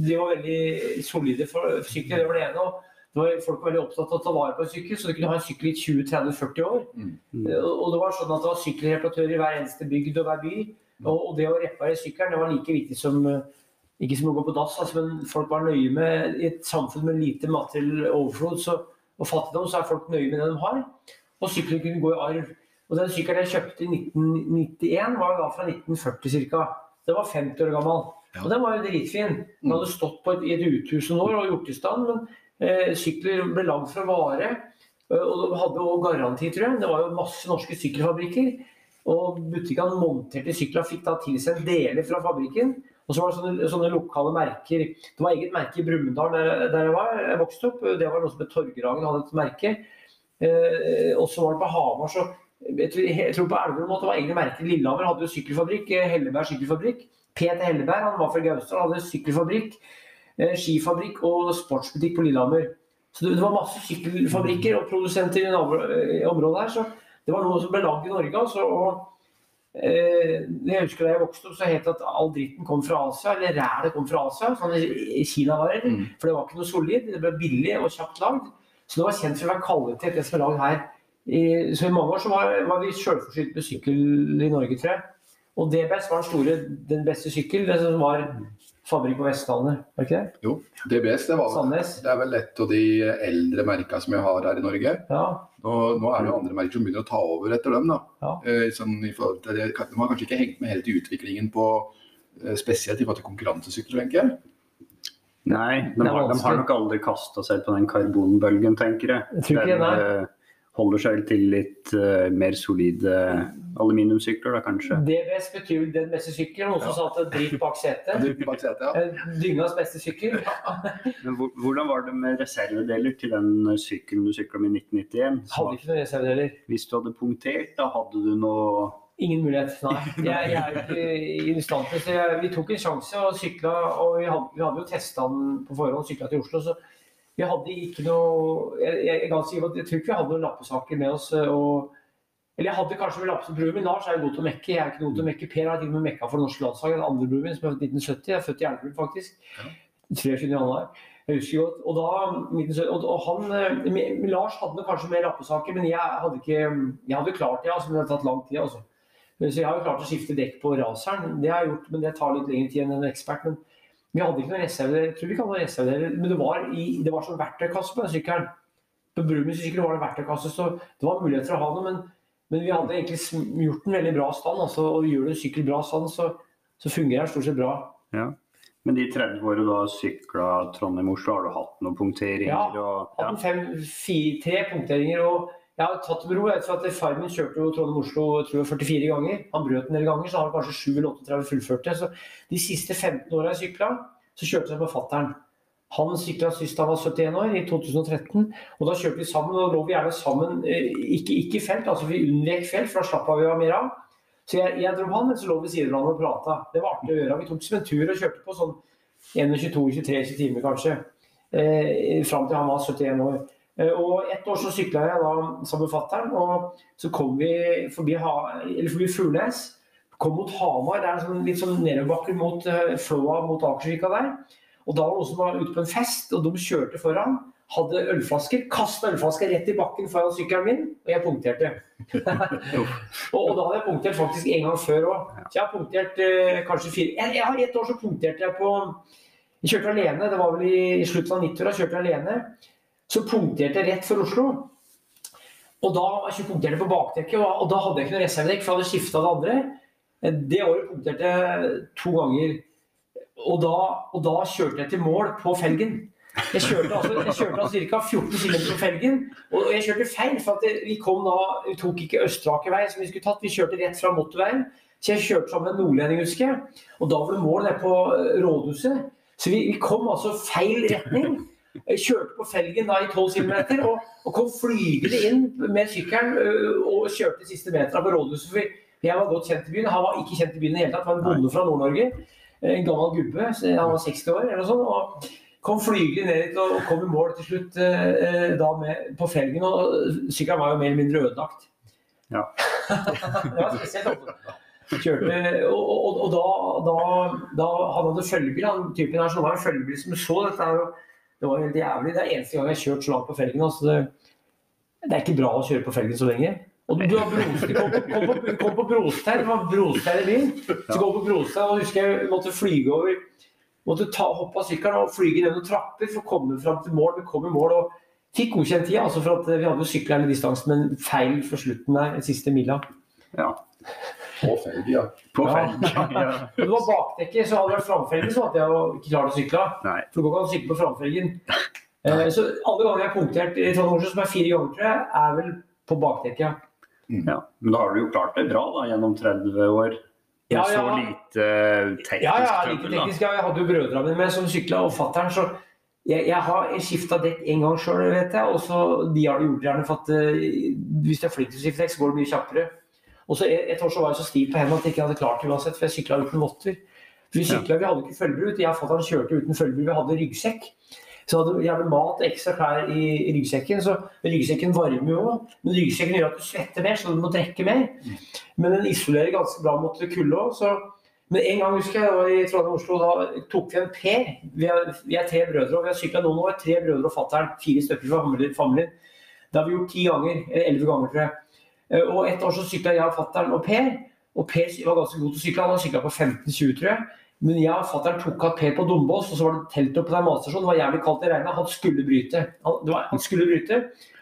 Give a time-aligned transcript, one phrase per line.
[0.07, 0.61] de var veldig
[1.07, 2.23] solide for sykler.
[2.23, 2.71] Det var det ene.
[3.11, 5.17] Det var, folk var veldig opptatt av å ta vare på en sykkel, så du
[5.17, 6.85] kunne ha en sykkel i 20-30-40 år.
[6.95, 7.15] Mm.
[7.43, 10.45] Eh, Og det var sånn at det var sykkelreparatører i hver eneste bygd og hver
[10.45, 10.61] by.
[11.01, 13.41] Og, og det å reparere sykkelen det var like viktig som eh,
[14.01, 17.05] ikke som å gå på dass, altså, men folk var nøye med I et samfunn
[17.09, 18.79] med lite materiell overflod så,
[19.21, 20.79] og fattigdom, så er folk nøye med det de har.
[21.41, 22.55] Og sykkelen kunne gå i arv.
[22.91, 26.63] Og den sykkelen jeg kjøpte i 1991, var da fra 1940 ca.
[27.07, 28.01] Den var 50 år gammel.
[28.35, 28.45] Ja.
[28.45, 29.37] Og den var jo dritfin.
[29.61, 32.25] Den hadde stått på et, i et uthus noen år og gjort i stand, men
[32.99, 34.51] sykler ble lagd fra vare.
[35.11, 36.81] Eh, Og de hadde òg garanti, tror jeg.
[36.81, 38.53] Det var jo masse norske sykkelfabrikker.
[39.11, 42.75] Og butikkene monterte sykler og fikk da tilsendt deler fra fabrikken.
[43.09, 44.85] Og så var det sånne, sånne lokale merker.
[44.95, 47.17] Det var eget merke i Brumunddal der, der jeg var.
[47.27, 47.81] Jeg vokste opp.
[47.99, 49.73] Det var noe som het Torgerangen hadde et merke.
[50.41, 52.23] Eh, og så var det på Hamar, så
[52.77, 54.69] jeg tror, jeg tror på Elverum at det var egne merker.
[54.69, 55.91] Lillehammer hadde jo sykkelfabrikk.
[55.97, 57.03] eh, Helleberg sykkelfabrikk.
[57.35, 59.75] Peter Helleberg han var fra Gausdal, hadde sykkelfabrikk.
[60.41, 62.71] Eh, Skifabrikk og sportsbutikk på Lillehammer.
[63.13, 66.69] Så det, var masse sykkelfabrikker og produsenter i i området her.
[66.75, 66.85] Så
[67.27, 68.39] det var noe som ble lagd i Norge.
[68.39, 69.01] Altså, og
[69.75, 73.03] eh, jeg husker Da jeg vokste opp, så het det at all dritten kom fra
[73.09, 73.35] Asia.
[73.37, 74.55] Eller rælet kom fra Asia.
[74.57, 74.77] sånn
[75.35, 75.85] kinavarer.
[75.85, 76.07] Mm.
[76.21, 77.13] For det var ikke noe solid.
[77.13, 78.51] Det ble billig og kjapt lagd.
[78.87, 80.81] Så det var kjent for å være kvalitet, det som er lagd her.
[81.31, 81.41] I,
[81.79, 83.99] så i mange år så var, var vi sjølforsynt med sykkel
[84.43, 85.03] i Norge, tror jeg.
[85.61, 86.57] Og DBS var den store,
[86.89, 87.69] den beste sykkel.
[87.69, 88.25] Det som var
[88.91, 90.41] fabrikk på Vestlandet, var det ikke det?
[90.45, 90.57] Jo,
[90.91, 91.95] DBS det, var, Sandnes.
[92.05, 92.83] det er vel et av de
[93.31, 94.95] eldre merka som jeg har her i Norge.
[95.11, 95.25] Ja.
[95.65, 97.89] Nå, nå er det jo andre merker som begynner å ta over etter dem.
[97.93, 97.99] da.
[98.25, 98.35] Ja.
[98.45, 101.51] Eh, sånn, i forhold til det, de har kanskje ikke hengt med helt i utviklingen
[101.55, 101.67] på
[102.43, 104.37] eh, spesielt i forhold til konkurransesykler, tenker jeg.
[105.51, 109.27] Nei, de har, de har nok aldri kasta seg på den karbonbølgen, tenker jeg.
[109.39, 110.29] Jeg tror ikke Den det, eh,
[110.79, 113.17] holder seg til litt uh, mer solide
[113.81, 114.99] aluminiumssykler, da kanskje.
[115.07, 116.73] DBS betyr den beste sykkelen.
[116.73, 118.25] Noen som sa at det er dritt bak setet.
[118.49, 118.93] Bak ja.
[118.99, 120.39] Eh, Dyngas beste sykkel.
[121.25, 125.43] Men hvordan var det med reservedeler til den eh, sykkelen du sykla med i 1991?
[125.51, 126.57] Så Hadde ikke noen reservedeler.
[126.71, 128.91] hvis du hadde punktert, da hadde du noe
[129.21, 129.99] Ingen mulighet, nei.
[130.31, 133.73] Jeg, jeg er ikke i stand til så jeg, Vi tok en sjanse og sykla,
[134.01, 136.63] og vi hadde, vi hadde jo testa den på forhånd, sykla til Oslo.
[136.65, 136.77] så
[137.41, 141.15] vi hadde ikke noe Jeg, jeg, jeg, jeg tror ikke vi hadde noen lappesaker med
[141.15, 141.31] oss.
[141.33, 141.95] Og,
[142.59, 143.59] eller jeg hadde kanskje med lappesaker.
[143.61, 144.73] Broren min Lars er jo god til å mekke.
[144.75, 145.53] Jeg er ikke god til å mekke.
[145.55, 146.99] Per har til og med mekka for det norske landslaget.
[146.99, 148.29] Den andre broren min som er født i 1970.
[148.33, 149.41] Jeg er født i Elverum, faktisk.
[150.11, 150.51] 23.
[150.51, 151.03] januar.
[151.31, 151.81] Jeg husker godt.
[151.87, 156.61] Og, da, og, og han, eh, Lars hadde kanskje mer lappesaker, men jeg hadde ikke
[156.61, 158.61] Jeg hadde klart det, altså, men det hadde tatt lang tid.
[158.67, 158.85] altså.
[159.41, 161.39] Så jeg har jo klart å skifte dekk på raseren.
[161.41, 163.47] Det har jeg gjort, men det tar litt lengre tid enn en ekspert.
[163.49, 163.57] Men
[164.11, 165.11] vi hadde ikke noen reservedeler.
[165.11, 168.13] Jeg tror vi noen reservedeler, men det var, i, det var som verktøykasse på den
[168.15, 168.49] sykkelen.
[169.15, 172.01] På Brumens sykkel var det verktøykasse, så det var mulighet for å ha noe, Men,
[172.51, 173.19] men vi hadde egentlig
[173.67, 176.31] gjort den veldig bra stand, altså, og gjør du en sykkel bra stand, så,
[176.83, 177.75] så fungerer den stort sett bra.
[178.17, 178.31] Ja.
[178.89, 182.51] Men de 30 årene du har sykla Trondheim-Oslo, har du hatt noen punkteringer?
[182.51, 185.27] Ja, og, Hatt fem, fire, tre punkteringer.
[185.27, 185.51] og
[185.81, 186.49] jeg har tatt med ro.
[186.51, 188.25] Jeg at Far min kjørte Trondheim-Oslo
[188.69, 189.45] 44 ganger.
[189.55, 191.95] Han brøt en del ganger, så har han kanskje 7 eller 38 fullførte.
[191.97, 192.11] Så
[192.53, 193.89] de siste 15 åra jeg sykla,
[194.37, 195.31] så kjørte jeg med fatter'n.
[195.97, 198.45] Han sykla sist han var 71 år, i 2013.
[198.79, 200.61] Og da kjørte vi sammen, og lå vi gjerne sammen.
[200.69, 203.89] eh, Ikke, ikke felt, altså vi unngikk felt, for da slappa vi av mer av.
[204.47, 206.59] Så jeg, jeg dro han, men så lå vi siden av han og prata.
[206.75, 207.39] Det var artig å gjøre.
[207.41, 208.77] Vi tok som en tur og kjørte på sånn
[209.35, 210.99] 21-23 timer, kanskje.
[211.51, 213.41] Eh, Fram til han var 71 år.
[213.81, 217.53] Eh, Og ett år så sykla jeg da sammen med fatter'n, og så kom vi
[217.95, 218.63] forbi, ha,
[219.17, 219.77] Fuglenes.
[220.21, 221.01] Kom mot Hamar.
[221.01, 224.27] Det er sånn, litt sånn nedoverbakker mot uh, Flåa, mot Akersvika der.
[224.85, 227.39] Og da var det noen som var ute på en fest, og de kjørte foran.
[227.73, 228.67] Hadde ølflasker.
[228.69, 231.71] Kasta ølflasker rett i bakken foran sykkelen min, og jeg punkterte.
[233.33, 235.33] og, og da hadde jeg punktert faktisk en gang før òg.
[235.55, 238.75] Jeg har punktert uh, kanskje fire jeg, jeg har Ett år så punkterte jeg på
[239.63, 240.29] Jeg kjørte alene.
[240.35, 241.75] Det var vel i, i slutten av 90-åra.
[241.81, 242.37] Kjørte jeg alene.
[243.11, 244.47] Så punkterte jeg rett for Oslo.
[245.81, 246.07] Og da
[246.37, 249.23] punkterte jeg på bakdekket, og, da hadde jeg ikke noe reservedekk, for jeg hadde skifta
[249.25, 249.57] det andre.
[250.23, 252.57] Eh, Det året punkterte jeg to ganger.
[253.41, 253.77] Og da,
[254.15, 255.95] og da kjørte jeg til mål på felgen.
[256.53, 257.99] Jeg kjørte altså, altså ca.
[257.99, 259.17] 14 km på felgen,
[259.51, 260.37] og jeg kjørte feil.
[260.45, 263.81] for det, Vi kom da, vi tok ikke Østrakevei som vi skulle tatt, vi kjørte
[263.81, 264.67] rett fra motorveien.
[265.01, 266.85] Så jeg kjørte sammen med en nordlending, husker jeg.
[267.01, 269.09] Og da var det på eh, rådhuset.
[269.41, 271.41] Så vi, vi kom altså feil retning.
[271.79, 276.81] Kjørte på felgen da i 12 km og, og, kom flygende inn med sykkelen øh,
[276.83, 278.73] og kjørte de siste meterne på rådhuset.
[279.03, 279.87] Jeg var godt kjent i byen.
[279.89, 281.07] Han var ikke kjent i byen i hele tatt.
[281.07, 282.09] Han var en bonde fra Nord-Norge.
[282.61, 283.47] En gammel gubbe.
[283.63, 284.83] Han var 60 år eller noe sånt.
[284.91, 285.31] Og
[285.65, 289.65] kom flygende ned dit og kom i mål til slutt eh, da med, på felgen.
[289.65, 291.69] Og sykkelen var jo mer eller mindre ødelagt.
[292.35, 292.45] Ja.
[293.55, 294.27] det var spesielt.
[294.91, 295.37] Kjørte,
[295.71, 296.45] og, og, og da,
[296.89, 296.95] da,
[297.61, 298.67] da, Han hadde følgebil.
[298.67, 300.67] Han typen her som var en følgebil som så dette.
[300.67, 300.83] her,
[301.41, 302.15] det var helt jævlig.
[302.15, 303.63] Det er eneste gang jeg har kjørt så langt på felgen.
[303.65, 303.97] Altså det,
[305.07, 306.51] det, er ikke bra å kjøre på felgen så lenge.
[306.91, 310.49] Og du, har broster, kom, kom, på, kom på Brostein, det var Brostein i byen.
[310.67, 313.19] Så kom på Brostein, og husker jeg måtte flyge over
[313.89, 316.93] Måtte ta, hoppe av sykkelen og flyge ned noen trapper for å komme fram til
[316.95, 317.15] mål.
[317.17, 317.95] Vi kom i mål og
[318.37, 321.63] fikk godkjent tida, altså for at vi hadde jo sykkelen hele distansen, men feil for
[321.63, 322.77] slutten der, siste mila.
[323.39, 323.51] Ja.
[324.41, 325.05] På felg, ja.
[325.37, 325.77] På felg.
[325.95, 326.33] Ja.
[326.57, 329.63] det var bakdekket, så hadde det vært framfelgen, så hadde jeg ikke klart å sykle.
[329.87, 330.01] Nei.
[330.11, 331.31] For du går ikke sykle på framfelgen.
[332.09, 334.87] Eh, så alle ganger jeg har punktert i Trondheim Oslo, som er fire ganger, tror
[334.89, 335.51] jeg, er vel
[335.91, 336.69] på bakdekket.
[337.11, 337.41] Ja.
[337.59, 339.99] Men da har du jo klart det bra da, gjennom 30 år.
[340.51, 341.45] Med Ja, så lite
[342.07, 342.95] teknisk Ja, ja, lite da.
[342.97, 343.21] teknisk.
[343.23, 345.47] Ja, jeg hadde jo brødrene mine med som sykla, og fattern, så
[346.09, 348.45] jeg, jeg har skifta dekk en gang sjøl, vet jeg.
[348.49, 348.81] Og så
[349.15, 350.45] de har det gjort gjerne for at uh,
[351.05, 352.67] hvis du er flink til å skifte dekk, så går det mye kjappere.
[353.31, 355.19] Og så et, år så var jeg så stiv på hendene at jeg ikke hadde
[355.21, 356.81] klart det uansett, for jeg sykla uten votter.
[357.31, 358.55] Vi sykla, vi hadde ikke følgebru.
[358.59, 360.65] Jeg og fatter'n kjørte uten følgebru, vi hadde ryggsekk.
[361.31, 363.05] Så hadde vi hadde mat og ekstra klær i,
[363.37, 363.83] ryggsekken.
[363.87, 363.95] Så
[364.27, 367.67] ryggsekken varmer jo òg, men ryggsekken gjør at du svetter mer, så du må trekke
[367.69, 367.85] mer.
[368.59, 370.57] Men den isolerer ganske bra mot kulde òg.
[370.59, 370.73] Så
[371.31, 374.25] men en gang husker jeg, jeg var i Trondheim Oslo, da tok vi en Per.
[374.59, 376.57] Vi er, vi er tre brødre, og vi har sykla noen år.
[376.59, 377.53] Tre brødre og fatter'n.
[377.63, 378.91] Fire stykker fra familien- familien.
[379.53, 380.41] Det har vi gjort ti ganger.
[380.51, 381.31] Eller elleve ganger, tror jeg.
[381.91, 383.91] Eh, Og et år så sykla jeg, fatter'n og Per.
[384.37, 385.67] Og Per var ganske god til å sykle.
[385.71, 386.99] Han sykla på 15-20, tror jeg.
[387.41, 390.13] Men jeg og fatter'n tok av Per på Dombås, og så var det telt oppe
[390.13, 390.65] på matstasjonen.
[390.67, 391.55] Det var jævlig kaldt i regnet.
[391.57, 392.43] Han skulle bryte.
[392.67, 393.79] Han, det var, han skulle bryte,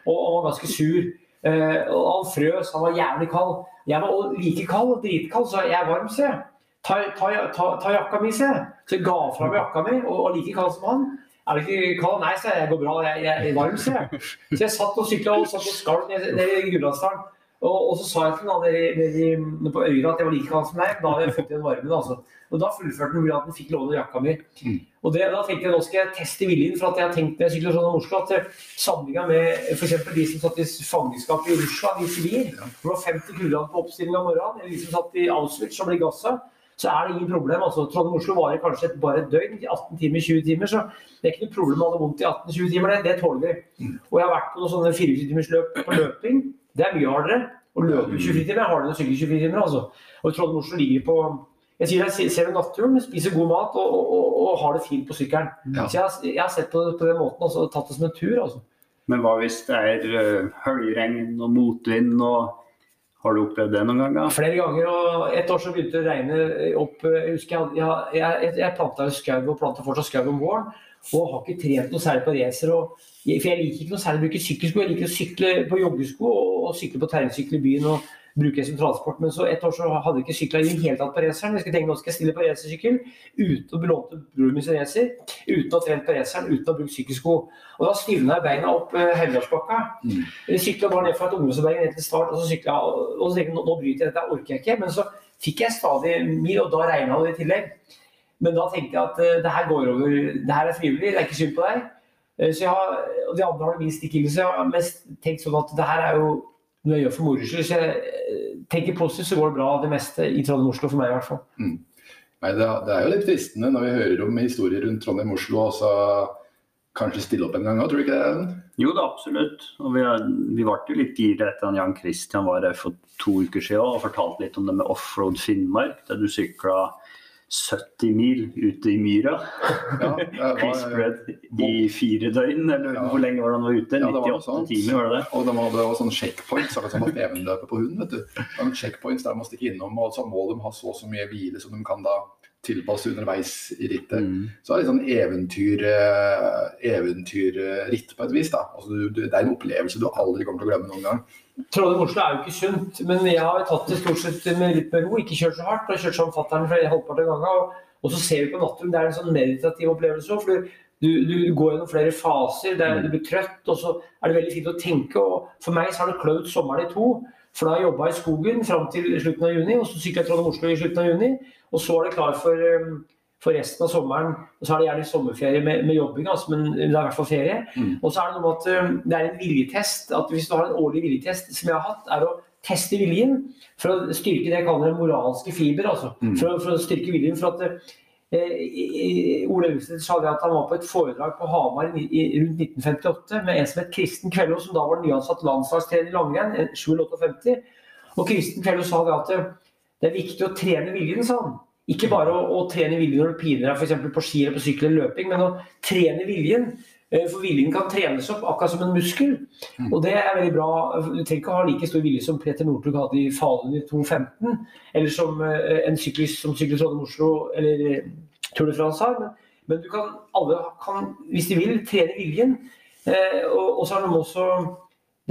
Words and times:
og 0.07 0.21
han 0.25 0.37
var 0.37 0.47
ganske 0.51 0.71
sur. 0.75 1.09
Uh, 1.47 1.81
og 1.95 2.07
han 2.11 2.31
frøs, 2.35 2.71
han 2.75 2.83
var 2.83 2.97
jævlig 2.99 3.29
kald. 3.31 3.53
Jeg 3.87 4.01
var 4.03 4.33
like 4.39 4.67
kald, 4.67 4.95
dritkald, 5.03 5.47
så 5.51 5.63
jeg 5.67 5.77
er 5.81 5.87
varm, 5.91 6.09
se. 6.11 6.31
Ta, 6.87 6.97
ta, 7.19 7.29
ta, 7.55 7.67
ta 7.83 7.93
jakka 7.95 8.21
mi, 8.23 8.31
se. 8.35 8.49
Så 8.89 8.97
jeg 8.97 9.05
ga 9.07 9.17
fra 9.37 9.47
meg 9.51 9.59
jakka 9.61 9.83
mi, 9.87 9.97
og 10.07 10.19
og 10.25 10.37
like 10.37 10.55
kald 10.57 10.73
som 10.75 10.87
han. 10.89 11.05
Er 11.49 11.59
du 11.59 11.61
ikke 11.67 12.01
kald? 12.03 12.21
Nei, 12.23 12.33
sa 12.43 12.53
jeg. 12.55 12.65
Jeg 12.65 12.71
går 12.73 12.81
bra, 12.85 12.97
jeg, 13.07 13.23
jeg 13.25 13.51
er 13.51 13.55
varm, 13.59 13.77
se. 13.77 13.93
Så 14.55 14.61
jeg 14.65 14.71
satt 14.75 14.99
og 14.99 15.07
sykla 15.11 15.37
og 15.39 15.47
satt 15.51 15.67
og 15.67 15.75
skalv 15.79 16.11
ned 16.11 16.43
i 16.45 16.71
Gudbrandsdalen. 16.75 17.27
Og, 17.59 17.79
og 17.91 17.95
så 17.99 18.05
sa 18.07 18.25
jeg 18.29 18.35
til 18.39 18.51
han 18.53 18.61
nede 18.63 19.71
på 19.75 19.83
Øyre 19.83 20.13
at 20.13 20.21
jeg 20.21 20.27
var 20.29 20.35
like 20.35 20.51
kald 20.51 20.67
som 20.69 20.79
deg. 20.79 20.99
Da 21.03 21.11
hadde 21.11 21.25
jeg 21.27 21.35
fått 21.35 21.49
igjen 21.51 21.65
varmen. 21.65 21.95
altså. 21.97 22.21
Og 22.49 22.61
da 22.63 22.69
fullførte 22.73 23.19
han 23.19 23.31
at 23.35 23.49
han 23.49 23.57
fikk 23.57 23.73
låne 23.75 23.97
jakka 23.97 24.21
mi. 24.25 24.35
Og 25.03 25.13
det, 25.15 25.25
da 25.33 25.41
tenkte 25.47 25.67
jeg 25.67 25.75
nå 25.75 25.81
skal 25.85 25.99
jeg 26.01 26.13
teste 26.17 26.47
viljen, 26.49 26.77
for 26.79 26.91
at 26.91 27.01
jeg 27.01 27.07
har 27.09 27.17
tenkt 27.17 27.41
når 27.41 27.49
jeg 27.49 27.55
sykler 27.57 27.75
sånn 27.75 27.89
om 27.89 27.99
Oslo, 27.99 28.21
at 28.23 28.53
sammenligna 28.79 29.25
med 29.29 29.73
f.eks. 29.75 29.97
de 30.15 30.27
som 30.31 30.45
satt 30.45 30.61
i 30.63 30.69
fangenskap 30.89 31.51
i 31.51 31.59
Russland, 31.59 32.05
i 32.05 32.13
Sibir, 32.15 32.55
hvor 32.57 32.95
det 32.95 32.95
var 32.95 33.03
50 33.05 33.35
kuldegrader 33.35 33.73
på 33.75 33.83
oppstilling 33.83 34.17
om 34.17 34.31
morgenen, 34.31 34.63
eller 34.63 34.73
de 34.73 34.81
som 34.85 34.95
satt 34.97 35.19
i 35.19 35.27
Auschwitz 35.35 35.83
og 35.83 35.91
ble 35.91 35.99
gassa, 36.01 36.35
så 36.79 36.93
er 36.95 37.09
det 37.09 37.17
ingen 37.17 37.33
problem. 37.35 37.63
altså. 37.67 37.89
Trondheim-Oslo 37.93 38.39
varer 38.39 38.63
kanskje 38.63 38.93
et, 38.93 39.01
bare 39.03 39.25
et 39.25 39.33
døgn, 39.35 39.59
18 39.67 39.99
timer, 39.99 40.23
20 40.31 40.47
timer, 40.47 40.71
så 40.71 40.85
det 41.19 41.27
er 41.27 41.35
ikke 41.35 41.49
noe 41.49 41.57
problem 41.59 41.83
å 41.83 41.89
ha 41.89 41.97
det 41.97 42.03
vondt 42.05 42.23
i 42.23 42.29
18-20 42.31 42.73
timer, 42.75 42.95
det, 42.95 43.01
det 43.09 43.17
tåler 43.23 43.43
vi. 43.45 43.91
Og 44.13 44.21
jeg 44.21 44.29
har 44.29 44.35
vært 44.37 44.53
på 44.55 44.63
noen 44.63 44.73
sånne 44.77 44.95
24-timersløp 44.95 45.81
på 45.83 45.99
løping, 45.99 46.41
det 46.77 46.87
er 46.87 46.97
mye 46.97 47.13
hardere. 47.13 47.39
Å 47.79 47.85
løpe 47.85 48.19
24 48.19 48.45
timer 48.49 48.63
er 48.65 48.73
hardere 48.73 48.89
enn 48.89 48.97
å 48.97 48.99
sykle 48.99 49.17
24 49.21 49.39
timer, 49.45 49.61
altså. 49.63 49.85
Og 50.25 50.35
Trondheim-Oslo 50.35 50.81
ligger 50.81 51.05
på 51.07 51.19
jeg 51.79 51.89
sier 51.93 52.01
jeg 52.03 52.11
ser- 52.11 52.31
ser 52.35 52.49
en 52.51 53.01
spiser 53.01 53.31
god 53.31 53.49
mat 53.53 53.77
og, 53.79 53.93
og, 53.95 54.07
og, 54.13 54.39
og 54.49 54.59
har 54.59 54.73
det 54.75 54.83
fint 54.83 55.07
på 55.07 55.15
sykkelen. 55.15 55.47
Ja. 55.77 55.87
Så 55.87 55.99
jeg, 56.01 56.35
jeg 56.35 56.43
har 56.43 56.51
sett 56.51 56.73
på 56.73 56.83
det 56.83 56.99
på 56.99 57.07
den 57.07 57.21
måten 57.21 57.45
altså, 57.47 57.61
og 57.69 57.73
tatt 57.73 57.87
det 57.87 57.95
som 57.97 58.09
en 58.09 58.17
tur. 58.17 58.41
altså. 58.43 58.59
Men 59.07 59.21
hva 59.23 59.37
hvis 59.39 59.61
det 59.69 59.77
er 59.79 60.09
uh, 60.11 60.49
høljregn 60.67 61.39
og 61.41 61.51
motvind 61.55 62.19
og 62.21 62.55
Har 63.19 63.35
du 63.35 63.41
opplevd 63.43 63.73
det 63.75 63.81
noen 63.83 63.99
ganger? 63.99 64.29
Flere 64.31 64.55
ganger. 64.55 64.87
og 64.87 65.33
Et 65.35 65.49
år 65.51 65.59
så 65.59 65.73
begynte 65.75 65.99
det 65.99 66.05
å 66.05 66.11
regne 66.11 66.75
opp 66.79 67.01
Jeg 67.03 67.33
husker 67.35 67.57
jeg, 67.75 67.87
jeg, 68.15 68.43
jeg, 68.45 68.53
jeg 68.61 68.77
planta 68.77 69.09
skau 69.11 69.41
og 69.43 69.59
planta 69.59 69.83
fortsatt 69.87 70.07
skau 70.07 70.29
om 70.31 70.39
våren. 70.39 70.69
Og 71.15 71.33
har 71.33 71.45
ikke 71.47 71.63
trent 71.63 71.91
noe 71.95 72.01
særlig 72.01 72.25
på 72.25 72.37
racer. 72.37 72.73
og- 72.75 72.99
For 73.25 73.49
jeg 73.49 73.59
liker 73.59 73.81
ikke 73.85 73.91
noe 73.91 74.05
særlig 74.05 74.19
å 74.19 74.25
bruke 74.27 74.45
sykkelsko. 74.47 74.81
Jeg 74.81 74.91
liker 74.91 75.07
å 75.07 75.17
sykle 75.17 75.69
på 75.69 75.81
joggesko 75.81 76.25
og, 76.25 76.69
og 76.69 76.75
sykle 76.77 77.01
på 77.01 77.11
terrengsykkel 77.11 77.59
i 77.59 77.65
byen. 77.67 77.85
og 77.85 78.01
bruke 78.39 78.57
det 78.57 78.67
som 78.67 78.77
transport. 78.77 79.21
Men 79.21 79.31
så 79.31 79.47
et 79.51 79.65
år 79.65 79.73
så 79.75 79.89
hadde 79.89 80.21
jeg 80.21 80.27
ikke 80.27 80.39
sykla 80.39 80.61
i 80.61 80.69
det 80.69 80.83
hele 80.83 80.97
tatt 80.97 81.15
på 81.15 81.23
raceren. 81.25 81.57
Jeg 81.57 81.65
skulle 81.65 81.77
tenke 81.77 81.91
nå 81.91 81.97
skal 81.99 82.11
jeg 82.13 82.17
stille 82.19 82.35
på 82.37 82.45
racersykkel 82.47 82.99
uten 83.39 83.75
å 83.75 83.81
belåne 83.83 84.21
broren 84.37 84.55
min 84.55 84.63
sin 84.63 84.79
racer. 84.79 85.09
Uten 85.49 85.73
å 85.73 85.81
ha 85.81 85.85
trent 85.87 86.07
på 86.07 86.17
raceren, 86.17 86.51
uten 86.53 86.67
å 86.67 86.73
ha 86.73 86.79
brukt 86.79 86.95
sykkelsko. 86.95 87.37
Og 87.79 87.87
da 87.87 87.95
stivna 87.99 88.39
jeg 88.39 88.47
beina 88.47 88.75
opp 88.75 88.95
uh, 88.95 89.15
Helgelandsbakka. 89.19 89.79
Mm. 90.05 90.59
Sykla 90.67 90.93
bare 90.93 91.09
ned 91.09 91.19
fra 91.19 91.31
et 91.31 91.39
ungdomsarbeid 91.39 91.81
ned 91.83 91.97
til 91.97 92.07
start, 92.07 92.35
og 92.35 92.43
så 92.43 92.51
sykla 92.53 92.77
jeg, 92.77 93.07
og 93.19 93.25
så 93.25 93.33
tenkte 93.35 93.49
jeg 93.49 93.57
nå, 93.59 93.65
nå 93.67 93.79
bryter 93.83 94.07
jeg, 94.07 94.13
dette 94.13 94.27
orker 94.37 94.55
jeg 94.55 94.63
ikke. 94.63 94.79
Men 94.85 94.95
så 94.95 95.07
fikk 95.43 95.65
jeg 95.65 95.77
stadig 95.79 96.15
mil, 96.29 96.61
og 96.63 96.71
da 96.75 96.87
regna 96.93 97.23
det 97.25 97.35
i 97.35 97.39
tillegg. 97.43 97.73
Men 98.45 98.55
da 98.55 98.69
tenkte 98.73 98.95
jeg 98.95 99.03
at 99.03 99.23
uh, 99.23 99.39
det 99.45 99.55
her 99.55 99.71
går 99.71 99.93
over, 99.95 100.19
det 100.47 100.55
her 100.55 100.71
er 100.71 100.77
frivillig, 100.77 101.11
det 101.11 101.19
er 101.19 101.27
ikke 101.27 101.41
synd 101.41 101.57
på 101.57 101.67
deg. 101.67 101.83
Uh, 102.39 102.51
så 102.53 102.65
jeg 102.65 102.71
har, 102.71 102.95
og 103.29 103.35
de 103.39 103.45
andre 103.47 103.67
har 103.67 103.75
det 103.75 103.87
minst 103.87 104.05
ikke 104.07 104.21
ille, 104.21 104.31
så 104.31 104.45
jeg 104.45 104.55
har 104.61 104.71
mest 104.71 105.05
tenkt 105.25 105.45
sånn 105.45 105.59
at 105.59 105.75
det 105.79 105.91
her 105.91 106.05
er 106.07 106.21
jo 106.21 106.31
noe 106.87 106.97
jeg 106.97 107.07
gjør 107.07 107.15
for 107.17 107.29
moro 107.29 107.51
skyld. 107.51 107.67
Så 107.67 107.77
jeg 107.77 107.91
eh, 107.91 108.49
tenker 108.73 108.99
positivt, 108.99 109.31
så 109.31 109.39
går 109.39 109.51
det 109.51 109.59
bra 109.59 109.69
det 109.83 109.93
meste 109.93 110.27
i 110.29 110.45
Trondheim-Oslo 110.47 110.91
for 110.91 111.01
meg 111.01 111.11
i 111.11 111.17
hvert 111.17 111.27
fall. 111.27 111.43
Nei, 111.59 112.53
det, 112.55 112.69
det 112.87 112.95
er 112.95 113.05
jo 113.05 113.13
litt 113.13 113.27
fristende 113.27 113.73
når 113.75 113.85
vi 113.85 113.97
hører 113.97 114.25
om 114.29 114.41
historier 114.41 114.87
rundt 114.87 115.03
Trondheim-Oslo, 115.05 115.65
og 115.67 115.75
så 115.75 115.93
kanskje 116.99 117.25
stille 117.25 117.47
opp 117.47 117.59
en 117.59 117.67
gang 117.67 117.83
òg, 117.83 117.91
tror 117.91 118.01
du 118.01 118.05
ikke 118.07 118.19
det? 118.19 118.57
Jo 118.79 118.95
da, 118.95 119.05
absolutt. 119.09 119.65
Og 119.83 119.95
vi, 119.95 120.03
er, 120.07 120.25
vi 120.55 120.67
ble 120.67 120.79
jo 120.89 120.99
litt 120.99 121.19
gira 121.19 121.51
etter 121.51 121.69
at 121.69 121.79
Jan 121.79 121.97
Christian 121.99 122.47
var 122.47 122.67
her 122.67 122.79
for 122.79 122.95
to 123.19 123.41
uker 123.47 123.63
siden 123.63 123.83
og 123.83 124.03
fortalte 124.07 124.45
litt 124.45 124.59
om 124.59 124.69
det 124.71 124.77
med 124.79 124.91
offroad 124.91 125.39
Finnmark, 125.43 126.05
der 126.11 126.21
du 126.21 126.29
sykla 126.31 126.89
70 127.49 128.15
mil 128.15 128.41
ute 128.57 128.91
i 128.93 128.97
myra. 129.01 129.35
Ja, 130.01 130.09
var- 130.19 130.59
Chris 130.61 130.83
Bread 130.93 131.31
i 131.65 131.89
fire 131.89 132.31
døgn, 132.33 132.69
eller 132.75 132.95
Ja. 132.95 133.09
hvor 133.09 133.19
lenge 133.23 133.41
var 133.41 133.51
det 133.53 133.57
han 133.61 133.65
var 133.69 133.73
ute? 133.81 133.99
Ja, 133.99 134.07
det 134.07 134.21
var 134.21 134.39
98 134.39 134.67
timer, 134.69 134.95
var 134.95 135.09
det 135.09 135.17
det? 135.19 135.27
Og 135.33 135.47
de 135.47 135.53
hadde 135.57 135.85
også 135.89 136.03
sånne 136.03 136.17
checkpoints, 136.19 136.77
akkurat 136.77 136.91
som 136.93 137.01
på 137.07 137.13
Fevenløpet 137.17 137.69
på 137.69 137.77
hund. 137.81 137.99
vet 137.99 138.11
du. 138.11 138.25
Noen 138.61 138.75
checkpoints 138.75 139.23
der 139.25 139.35
man 139.35 139.45
stikker 139.49 139.73
innom, 139.73 139.99
og 139.99 140.13
så 140.13 140.27
må 140.29 140.49
de 140.53 140.61
ha 140.61 140.71
så 140.71 140.89
og 140.93 140.95
så 141.01 141.09
mye 141.09 141.27
hvile 141.29 141.61
som 141.61 141.73
de 141.73 141.83
kan 141.85 142.03
da 142.03 142.19
tilpasse 142.63 143.07
underveis 143.09 143.73
i 143.81 143.87
rittet. 143.89 144.21
Mm. 144.21 144.49
Så 144.63 144.75
det 144.75 144.75
er 144.75 144.81
litt 144.83 144.91
sånn 144.93 145.09
eventyr, 145.09 145.83
eh, 145.89 146.93
eventyrritt 146.99 148.17
på 148.17 148.25
et 148.25 148.33
vis. 148.35 148.51
da. 148.51 148.65
Altså, 148.77 149.09
det 149.15 149.33
er 149.33 149.39
en 149.45 149.55
opplevelse 149.57 149.99
du 150.01 150.09
aldri 150.11 150.45
kommer 150.45 150.61
til 150.61 150.69
å 150.69 150.73
glemme 150.73 150.89
noen 150.91 151.03
gang. 151.07 151.25
Trondheim-Oslo 151.75 152.23
er 152.23 152.35
jo 152.35 152.43
ikke 152.45 152.55
sunt, 152.55 153.01
men 153.07 153.25
jeg 153.27 153.43
har 153.43 153.65
tatt 153.67 153.89
det 153.91 153.99
stort 153.99 154.21
sett 154.23 154.45
med 154.61 154.77
litt 154.77 154.93
med 154.95 155.07
ro. 155.09 155.19
Ikke 155.19 155.39
kjørt 155.39 155.57
så 155.59 155.67
hardt. 155.67 155.89
og 155.91 156.03
kjørt 156.03 156.19
som 156.19 156.35
fatter'n 156.35 156.69
flere 156.71 156.91
halvparten 156.93 157.25
av 157.25 157.33
gangen. 157.33 157.63
Og, 157.63 157.89
og 158.07 158.13
så 158.15 158.21
ser 158.23 158.45
vi 158.45 158.53
på 158.53 158.61
naturen. 158.63 158.93
Det 158.95 159.01
er 159.01 159.09
en 159.09 159.17
sånn 159.17 159.35
meditativ 159.35 159.91
opplevelse 159.95 160.37
òg. 160.37 160.45
For 160.47 160.69
du, 161.03 161.09
du 161.27 161.35
går 161.59 161.75
gjennom 161.75 161.91
flere 161.91 162.15
faser. 162.15 162.79
Er, 162.79 163.03
du 163.03 163.11
blir 163.11 163.25
trøtt, 163.27 163.59
og 163.67 163.81
så 163.81 163.97
er 163.99 164.31
det 164.31 164.39
veldig 164.39 164.55
fint 164.55 164.71
å 164.71 164.79
tenke. 164.79 165.25
Og 165.25 165.51
for 165.65 165.75
meg 165.75 165.91
så 165.91 166.05
har 166.05 166.13
det 166.13 166.23
kløvd 166.23 166.49
sommeren 166.53 166.87
i 166.87 166.93
to. 166.95 167.11
For 167.59 167.67
da 167.67 167.75
har 167.75 167.83
jeg 167.83 167.89
jobba 167.89 168.09
i 168.09 168.19
skogen 168.21 168.65
fram 168.67 168.89
til 168.95 169.13
slutten 169.19 169.49
av 169.49 169.55
juni, 169.57 169.79
og 169.81 169.87
så 169.89 169.99
sykla 169.99 170.23
jeg 170.23 170.31
Trondheim-Oslo 170.31 170.71
i 170.71 170.79
slutten 170.79 171.03
av 171.03 171.11
juni. 171.11 171.31
Og 171.75 171.83
så 171.83 171.97
var 171.97 172.07
det 172.07 172.15
klar 172.15 172.39
for 172.39 172.67
um, 172.79 172.99
for 173.43 173.55
resten 173.55 173.85
av 173.87 173.93
sommeren. 173.93 174.35
Og 174.59 174.67
så 174.67 174.75
er 174.75 174.81
det 174.81 174.89
gjerne 174.89 175.07
sommerferie 175.13 175.63
med, 175.63 175.85
med 175.87 175.99
jobbing, 175.99 176.27
altså, 176.31 176.51
men 176.55 176.67
det 176.73 176.89
er 176.89 176.91
i 176.91 176.97
hvert 176.97 177.17
fall 177.19 177.31
ferie. 177.31 177.61
Mm. 177.77 177.95
Og 178.03 178.11
så 178.11 178.23
er 178.23 178.33
det 178.33 178.41
noe 178.41 178.49
med 178.49 178.57
at 178.57 178.69
uh, 178.73 178.91
det 179.05 179.19
er 179.19 179.29
en 179.29 179.41
viljetest. 179.43 180.13
at 180.19 180.35
Hvis 180.35 180.51
du 180.51 180.57
har 180.57 180.67
en 180.67 180.81
årlig 180.83 181.05
viljetest, 181.07 181.55
som 181.55 181.71
jeg 181.71 181.77
har 181.77 181.87
hatt, 181.87 182.11
er 182.17 182.27
å 182.27 182.35
teste 182.67 182.99
viljen 182.99 183.39
for 183.79 183.95
å 183.95 184.17
styrke 184.17 184.51
det 184.51 184.59
jeg 184.59 184.67
kaller 184.67 184.91
den 184.91 184.99
moralske 184.99 185.55
fiber. 185.55 185.93
altså. 185.93 186.13
Mm. 186.21 186.35
For, 186.41 186.59
for 186.65 186.75
å 186.75 186.83
styrke 186.83 187.15
viljen. 187.15 187.39
for 187.39 187.55
at 187.55 187.79
eh, 188.35 189.47
Ole 189.47 189.71
Elvestad 189.71 190.03
sa 190.05 190.19
det 190.23 190.33
at 190.33 190.43
han 190.45 190.57
var 190.57 190.67
på 190.69 190.81
et 190.81 190.89
foredrag 190.89 191.39
på 191.39 191.49
Hamar 191.53 191.95
i, 191.95 192.25
rundt 192.41 192.61
1958 192.67 193.45
med 193.47 193.61
en 193.61 193.71
som 193.71 193.83
het 193.85 193.95
Kristen 193.95 194.35
Kvello, 194.35 194.59
som 194.61 194.75
da 194.77 194.85
var 194.91 195.05
nyansatt 195.05 195.47
landslagstrener 195.47 196.11
i 196.11 196.19
langrenn, 196.19 196.59
en 196.59 196.75
57. 196.75 197.55
Og 198.19 198.27
Kristen 198.27 198.67
Kvello 198.67 198.85
sa 198.87 199.05
det 199.07 199.17
at 199.17 199.33
eh, 199.37 199.49
det 200.03 200.11
er 200.11 200.19
viktig 200.19 200.47
å 200.47 200.55
trene 200.59 200.95
viljen, 200.95 201.25
sa 201.27 201.39
han. 201.43 201.57
Ikke 201.89 202.11
bare 202.13 202.33
å, 202.35 202.45
å 202.59 202.67
trene 202.69 202.99
viljen 203.01 203.23
når 203.23 203.33
du 203.33 203.41
piner 203.41 203.71
deg 203.71 203.81
f.eks. 203.81 204.13
på 204.15 204.25
ski 204.25 204.45
eller 204.45 204.59
på 204.59 204.65
sykkel 204.67 204.91
eller 204.91 205.09
løping, 205.09 205.31
men 205.31 205.45
å 205.45 205.51
trene 205.85 206.27
viljen. 206.29 206.71
Eh, 207.11 207.25
For 207.33 207.41
viljen 207.41 207.73
kan 207.73 207.89
trenes 207.89 208.29
opp 208.35 208.43
akkurat 208.45 208.75
som 208.75 208.83
en 208.85 208.93
muskel. 208.93 209.31
Mm. 209.79 209.89
Og 209.89 210.03
det 210.05 210.13
er 210.21 210.35
veldig 210.37 210.53
bra. 210.53 210.71
Du 211.07 211.23
trenger 211.23 211.39
ikke 211.41 211.55
å 211.55 211.61
ha 211.63 211.67
like 211.69 211.89
stor 211.89 212.05
vilje 212.05 212.25
som 212.27 212.41
Peter 212.43 212.69
Northug 212.69 212.99
hadde 213.01 213.21
i 213.23 213.31
Falun 213.33 213.79
i 213.79 213.85
2015, 213.89 214.59
eller 215.01 215.15
som 215.15 215.41
eh, 215.45 215.87
en 215.89 215.97
syklist 216.01 216.43
som 216.45 216.57
sykler 216.59 216.81
Trondheim-Oslo 216.83 217.31
eller 217.57 217.87
eh, 217.95 218.11
Tour 218.53 218.69
de 218.69 218.77
France 218.77 219.05
har. 219.05 219.17
Men, 219.23 219.33
men 219.69 219.81
du 219.85 219.89
kan, 219.93 220.13
alle 220.37 220.61
kan, 220.85 221.15
hvis 221.33 221.49
de 221.49 221.57
vil, 221.63 221.81
trene 221.89 222.19
viljen. 222.19 222.59
Eh, 223.09 223.41
og, 223.49 223.81
og 223.81 223.89
så 223.89 223.97
har 223.97 224.05
de 224.05 224.21
også 224.21 224.51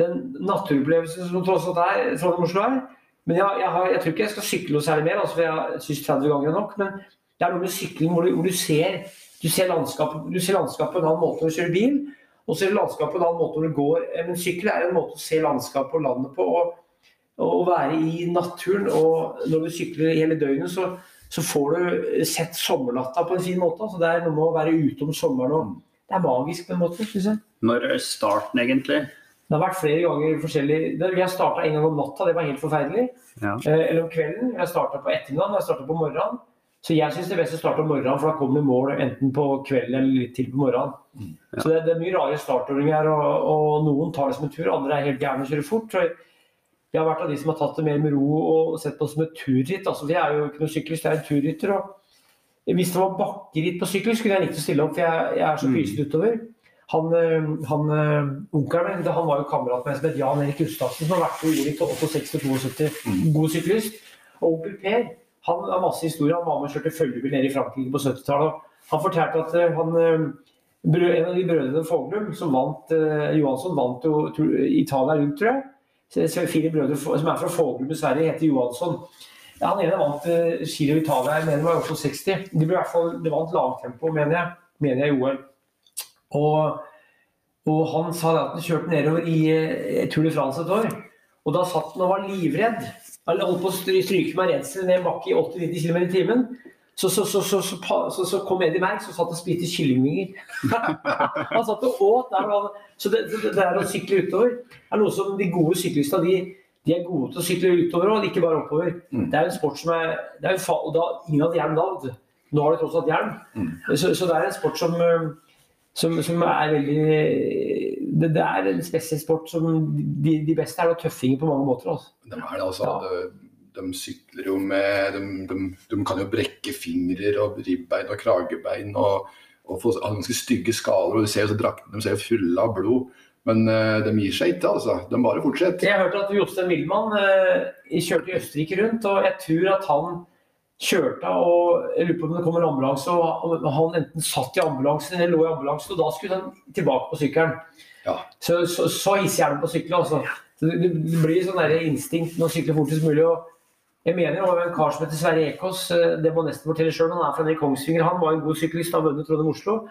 den 0.01 0.19
naturopplevelsen 0.45 1.29
som 1.29 1.45
tross 1.45 1.69
alt 1.69 1.83
er 1.85 2.15
Trondheim-Oslo 2.17 2.65
er. 2.65 2.81
Men 3.27 3.41
jeg, 3.41 3.61
jeg, 3.61 3.71
har, 3.75 3.87
jeg 3.91 4.01
tror 4.01 4.13
ikke 4.13 4.23
jeg 4.23 4.33
skal 4.33 4.45
sykle 4.47 4.75
noe 4.77 4.85
særlig 4.85 5.07
mer, 5.09 5.21
altså, 5.21 5.35
for 5.35 5.43
jeg 5.43 5.81
syns 5.83 6.03
30 6.05 6.29
ganger 6.31 6.49
er 6.51 6.55
nok. 6.55 6.77
Men 6.79 6.93
det 7.37 7.45
er 7.45 7.53
noe 7.53 7.63
med 7.63 7.73
sykling 7.75 8.13
hvor 8.13 8.23
du, 8.25 8.31
hvor 8.37 8.47
du 8.47 8.55
ser 8.55 9.01
du 9.37 9.49
ser 9.53 9.67
landskapet 9.69 10.31
du 10.33 10.39
ser 10.41 10.57
landskapet 10.57 10.95
på 10.95 11.01
en 11.03 11.09
annen 11.11 11.21
måte 11.21 11.43
når 11.43 11.51
du 11.51 11.57
kjører 11.59 11.75
bil. 11.75 11.97
Og 12.47 12.55
så 12.55 12.61
ser 12.63 12.71
du 12.71 12.77
landskapet 12.79 13.13
på 13.13 13.19
en 13.19 13.27
annen 13.27 13.41
måte 13.41 13.61
når 13.61 13.67
du 13.67 13.75
går. 13.77 14.05
Eh, 14.15 14.25
Men 14.29 14.39
sykkel 14.39 14.71
er 14.71 14.87
en 14.87 14.95
måte 14.95 15.17
å 15.17 15.21
se 15.21 15.41
landskapet 15.43 15.99
og 15.99 16.05
landet 16.07 16.33
på. 16.37 16.47
Og, 16.61 16.71
og 17.43 17.67
være 17.67 17.99
i 17.99 18.25
naturen. 18.31 18.87
Og 18.89 19.43
når 19.51 19.67
du 19.67 19.75
sykler 19.75 20.15
hele 20.17 20.39
døgnet, 20.39 20.71
så, 20.73 20.93
så 21.29 21.43
får 21.45 21.75
du 21.75 22.25
sett 22.25 22.57
sommernatta 22.57 23.27
på 23.27 23.37
en 23.37 23.45
fin 23.45 23.59
måte. 23.61 23.83
Altså, 23.83 24.01
det 24.01 24.09
er 24.09 24.25
noe 24.25 24.33
med 24.39 24.45
å 24.47 24.55
være 24.55 24.73
ute 24.79 25.05
om 25.05 25.13
sommeren. 25.13 25.53
og 25.59 26.07
Det 26.07 26.17
er 26.17 26.25
magisk 26.25 26.69
på 26.69 26.77
en 26.77 26.83
måte. 26.85 27.05
synes 27.05 27.29
jeg. 27.33 27.43
Når 27.67 27.89
er 27.91 28.01
starten, 28.01 28.63
egentlig? 28.63 29.03
Det 29.47 29.55
har 29.55 29.63
vært 29.63 29.79
flere 29.79 30.01
ganger 30.03 30.39
forskjellig. 30.43 30.77
Vi 30.99 31.21
har 31.23 31.29
starta 31.31 31.63
en 31.63 31.73
gang 31.77 31.85
om 31.87 31.95
natta, 32.01 32.25
det 32.27 32.35
var 32.35 32.43
helt 32.49 32.59
forferdelig. 32.59 33.07
Ja. 33.41 33.53
Eh, 33.63 33.83
eller 33.89 34.03
om 34.03 34.09
kvelden. 34.11 34.53
Jeg 34.57 34.67
starta 34.67 34.99
på 34.99 35.13
ettermiddagen, 35.13 35.55
jeg 35.55 35.63
starta 35.69 35.85
på 35.87 35.95
morgenen. 35.95 36.39
Så 36.83 36.93
jeg 36.93 37.11
syns 37.15 37.27
det 37.27 37.33
er 37.37 37.39
best 37.41 37.55
å 37.55 37.59
starte 37.61 37.81
om 37.81 37.87
morgenen, 37.89 38.19
for 38.21 38.29
da 38.29 38.37
kommer 38.37 38.61
mål 38.63 38.91
enten 39.01 39.31
på 39.33 39.45
kvelden 39.67 39.95
eller 39.97 40.13
litt 40.21 40.35
til 40.37 40.51
på 40.51 40.59
morgenen. 40.61 40.93
Ja. 41.55 41.61
Så 41.63 41.71
det, 41.71 41.79
det 41.87 41.95
er 41.95 41.99
mye 42.03 42.13
rare 42.13 42.37
startordninger, 42.39 43.07
og, 43.09 43.47
og 43.53 43.87
noen 43.87 44.11
tar 44.15 44.29
det 44.29 44.37
som 44.37 44.45
en 44.47 44.53
tur, 44.53 44.69
andre 44.75 44.99
er 44.99 45.07
helt 45.09 45.23
gærne 45.23 45.43
og 45.47 45.49
kjører 45.51 45.65
fort. 45.67 45.89
Så 45.95 46.03
jeg 46.93 47.01
har 47.01 47.07
vært 47.09 47.23
av 47.25 47.31
de 47.33 47.37
som 47.41 47.49
har 47.51 47.57
tatt 47.59 47.79
det 47.79 47.85
mer 47.87 47.97
med 48.03 48.13
ro 48.15 48.27
og 48.51 48.77
sett 48.83 48.95
på 48.99 49.07
det 49.07 49.13
som 49.15 49.23
et 49.25 49.33
turritt. 49.41 49.87
Altså, 49.89 50.07
jeg 50.11 50.19
er 50.21 50.37
jo 50.37 50.45
ikke 50.51 50.61
noen 50.63 50.75
syklist, 50.75 51.07
jeg 51.07 51.15
er 51.15 51.19
en 51.19 51.27
turrytter. 51.27 51.73
Og 51.77 52.77
hvis 52.77 52.93
det 52.93 52.99
var 53.01 53.17
bakkeritt 53.19 53.79
på 53.81 53.89
sykkel, 53.95 54.15
skulle 54.19 54.37
jeg 54.37 54.45
likt 54.47 54.59
å 54.59 54.63
stille 54.67 54.85
opp, 54.85 54.93
for 54.95 55.03
jeg, 55.07 55.39
jeg 55.39 55.47
er 55.49 55.59
så 55.63 55.67
Mm. 55.71 55.75
pysete 55.79 56.05
utover. 56.07 56.37
Han, 56.93 57.05
øh, 57.21 57.47
han 57.67 57.81
øh, 57.99 58.27
onkelen 58.55 58.97
min, 58.97 59.07
han 59.17 59.27
var 59.27 59.37
jo 59.41 59.47
kamerat 59.51 59.85
med 59.85 59.93
en 59.93 59.99
som 59.99 60.09
het 60.09 60.19
Jan 60.19 60.41
Erik 60.43 60.57
Gustavsen, 60.61 61.07
som 61.07 61.15
har 61.17 61.25
vært 61.25 61.39
på 61.41 61.49
Ulrik 61.51 61.77
til 61.77 61.87
68 61.87 62.35
og 62.35 62.41
72. 62.41 63.33
God 63.35 63.49
syklist. 63.55 63.93
Og 64.41 64.53
onkel 64.53 64.77
Per 64.83 65.01
han 65.47 65.59
har 65.71 65.81
masse 65.83 66.03
historier. 66.07 66.35
Han 66.39 66.47
var 66.47 66.59
med 66.61 66.69
og 66.69 66.73
kjørte 66.75 66.97
følgebil 66.97 67.31
nede 67.31 67.49
i 67.49 67.53
Frankrike 67.53 67.91
på 67.91 68.01
70-tallet. 68.03 68.51
Han 68.91 69.03
fortalte 69.03 69.43
at 69.43 69.55
øh, 69.61 69.75
han, 69.79 69.89
en 70.87 71.25
av 71.29 71.35
de 71.35 71.47
brødrene 71.49 71.83
Foglum, 71.89 72.33
som 72.33 72.53
vant, 72.55 72.91
Johansson, 73.39 73.75
vant 73.75 74.05
jo 74.07 74.27
Italia 74.81 75.15
rundt, 75.19 75.39
tror 75.39 75.51
jeg. 75.51 75.63
Så- 76.31 76.45
Fire 76.47 76.71
brødre 76.71 76.95
som 76.95 77.27
er 77.27 77.35
fra 77.41 77.47
Foglum 77.51 77.91
i 77.91 77.95
Sverige, 77.95 78.31
heter 78.31 78.47
Johansson. 78.47 78.95
Ja, 79.61 79.73
han 79.73 79.81
ene 79.83 79.97
vant 79.99 80.25
uh, 80.29 80.63
Giro 80.69 80.99
Italia, 81.01 81.33
jeg 81.39 81.45
mener 81.45 81.57
det 81.57 81.65
var 81.65 81.81
68. 81.89 82.49
De 82.53 82.65
ble 82.65 82.75
i 82.75 82.77
hvert 82.77 82.91
fall, 82.93 83.09
det 83.23 83.31
vant 83.33 83.53
lagtempo, 83.57 84.11
mener 84.13 84.35
jeg, 84.37 84.51
mener 84.79 85.05
jeg 85.05 85.15
i 85.15 85.21
OL. 85.21 85.37
Og, 86.35 86.79
og 87.67 87.81
han 87.93 88.13
sa 88.15 88.33
at 88.35 88.55
han 88.57 88.63
kjørte 88.65 88.91
nedover 88.91 89.27
i 89.27 89.37
eh, 89.53 90.07
Tour 90.11 90.27
de 90.27 90.31
France 90.35 90.61
et 90.63 90.71
år. 90.71 90.89
Og 91.47 91.53
da 91.55 91.61
satt 91.63 91.93
han 91.95 92.03
og 92.03 92.11
var 92.11 92.25
livredd. 92.27 92.81
Han 93.27 93.39
holdt 93.43 93.61
på 93.63 93.69
å 93.71 93.75
stryke 93.75 94.35
med 94.35 94.51
rensel 94.51 94.87
ned 94.87 95.03
bakke 95.05 95.31
i 95.31 95.37
80-90 95.37 95.85
km 95.85 96.01
i 96.03 96.09
timen. 96.11 96.43
Så, 96.97 97.11
så, 97.13 97.23
så, 97.29 97.43
så, 97.45 97.59
så, 97.61 97.77
så, 98.09 98.23
så 98.25 98.39
kom 98.47 98.63
Eddie 98.65 98.81
Merck 98.81 99.05
og 99.05 99.13
satt 99.13 99.29
og 99.31 99.37
spiste 99.37 99.67
kyllingvinger. 99.69 100.31
han 101.53 101.65
satt 101.67 101.83
og 101.85 101.99
åt 102.01 102.31
der. 102.33 102.47
han- 102.49 102.71
Så 102.97 103.11
det, 103.13 103.27
det, 103.31 103.41
det 103.45 103.55
der 103.59 103.77
å 103.77 103.83
sykle 103.85 104.23
utover 104.25 104.55
er 104.91 104.97
noe 105.03 105.11
som 105.13 105.35
de 105.37 105.45
gode 105.53 105.77
syklistene 105.77 106.25
de, 106.25 106.37
de 106.87 106.95
er 106.95 107.03
gode 107.05 107.29
til 107.35 107.43
å 107.43 107.45
sykle 107.45 107.73
utover 107.83 108.15
og 108.15 108.25
ikke 108.25 108.41
bare 108.41 108.63
oppover. 108.63 108.95
Mm. 109.13 109.27
Det 109.29 109.37
er 109.39 109.45
en 109.51 109.53
sport 109.59 109.77
som 109.77 109.93
er 109.93 110.15
det 110.41 110.49
er 110.49 110.55
en 110.57 110.63
fa 110.63 110.73
og 110.87 110.95
da, 110.97 111.05
Ingen 111.29 111.43
hadde 111.45 111.59
hjelm 111.61 111.77
da. 111.77 112.15
Nå 112.57 112.63
har 112.65 112.73
de 112.73 112.81
tross 112.81 112.95
alt 112.97 113.11
hjelm. 113.11 113.31
Mm. 113.59 113.69
Så, 113.93 114.13
så 114.17 114.27
det 114.31 114.35
er 114.39 114.47
en 114.49 114.55
sport 114.57 114.81
som, 114.81 114.95
eh, 114.97 115.27
som, 115.97 116.13
som 116.25 116.43
er 116.45 116.75
veldig 116.75 117.01
det, 118.21 118.29
det 118.35 118.43
er 118.43 118.69
en 118.71 118.85
spesiell 118.85 119.19
sport 119.21 119.49
som 119.49 119.65
de, 119.97 120.37
de 120.45 120.55
beste 120.57 120.81
er 120.81 120.95
tøffinger 121.01 121.41
på 121.41 121.49
mange 121.49 121.67
måter. 121.67 121.91
Altså. 121.93 122.13
De 122.25 122.37
er 122.37 122.53
det, 122.53 122.63
altså. 122.65 122.87
Ja. 122.87 122.95
De, 123.03 123.47
de 123.77 123.93
sykler 123.97 124.49
jo 124.49 124.57
med 124.61 125.13
de, 125.13 125.21
de, 125.49 125.59
de 125.91 125.99
kan 126.05 126.21
jo 126.21 126.29
brekke 126.31 126.73
fingrer 126.73 127.37
og 127.43 127.59
ribbein 127.65 128.09
og 128.13 128.17
kragebein 128.21 128.95
og, 128.97 129.27
og 129.69 129.81
få 129.83 129.93
ganske 130.01 130.33
stygge 130.33 130.73
skaler. 130.73 131.17
og 131.19 131.27
du 131.27 131.31
ser 131.31 131.45
jo 131.45 131.53
så 131.53 131.59
Draktene 131.61 131.97
de 131.97 132.05
ser 132.05 132.21
fulle 132.21 132.61
av 132.61 132.73
blod. 132.77 133.09
Men 133.47 133.63
uh, 133.69 134.03
de 134.03 134.11
gir 134.19 134.33
seg 134.35 134.57
ikke, 134.57 134.73
altså. 134.75 134.97
De 135.07 135.19
bare 135.23 135.41
fortsetter. 135.43 135.87
Jeg 135.87 136.01
hørte 136.01 136.25
at 136.25 136.33
Jostein 136.35 136.67
Milman 136.67 137.13
uh, 137.15 137.69
kjørte 137.87 138.33
i 138.33 138.39
Østerrike 138.41 138.79
rundt, 138.81 139.05
og 139.07 139.23
jeg 139.23 139.37
tror 139.45 139.69
at 139.77 139.87
han 139.87 140.17
kjørte 140.77 141.29
og 141.41 141.93
jeg 141.97 142.05
lurer 142.05 142.19
på 142.19 142.27
om 142.27 142.33
det 142.35 142.43
kommer 142.45 142.61
en 142.61 142.69
ambulanse, 142.69 143.09
og 143.09 143.65
han 143.65 143.95
enten 143.97 144.25
satt 144.25 144.57
i 144.59 144.61
ambulansen 144.61 145.17
eller 145.17 145.33
lå 145.33 145.45
i 145.45 145.51
ambulansen, 145.51 145.95
og 145.95 146.01
da 146.03 146.09
skulle 146.13 146.37
han 146.37 146.51
tilbake 146.77 147.09
på 147.11 147.21
sykkelen. 147.23 147.55
Ja. 148.05 148.19
Så, 148.39 148.59
så, 148.69 148.85
så 148.93 149.15
hisser 149.23 149.43
jeg 149.43 149.55
den 149.55 149.63
på 149.63 149.71
sykkelen, 149.73 150.03
altså. 150.03 150.21
Det, 150.61 150.73
det 150.81 151.21
blir 151.21 151.43
sånn 151.45 151.59
der 151.59 151.75
instinkt 151.85 152.37
med 152.37 152.47
å 152.47 152.53
sykle 152.53 152.73
fortest 152.77 153.05
mulig. 153.05 153.25
og 153.25 153.49
jeg 154.07 154.15
mener 154.15 154.37
det 154.37 154.45
var 154.47 154.61
en 154.63 154.75
kar 154.75 154.93
som 154.95 155.03
heter 155.03 155.19
Sverre 155.19 155.47
Ekås, 155.49 155.81
eh, 155.91 156.13
det 156.23 156.31
må 156.33 156.45
nesten 156.45 156.69
fortelle 156.69 156.93
selv, 156.95 157.11
han 157.17 157.25
er 157.25 157.33
fra 157.35 157.43
nede 157.43 157.57
i 157.57 157.59
Kongsvinger, 157.59 158.05
han 158.07 158.21
var 158.21 158.37
en 158.37 158.45
god 158.45 158.59
syklist, 158.61 158.93
har 158.95 159.03
vunnet 159.03 159.27
Trondheim-Oslo. 159.27 159.81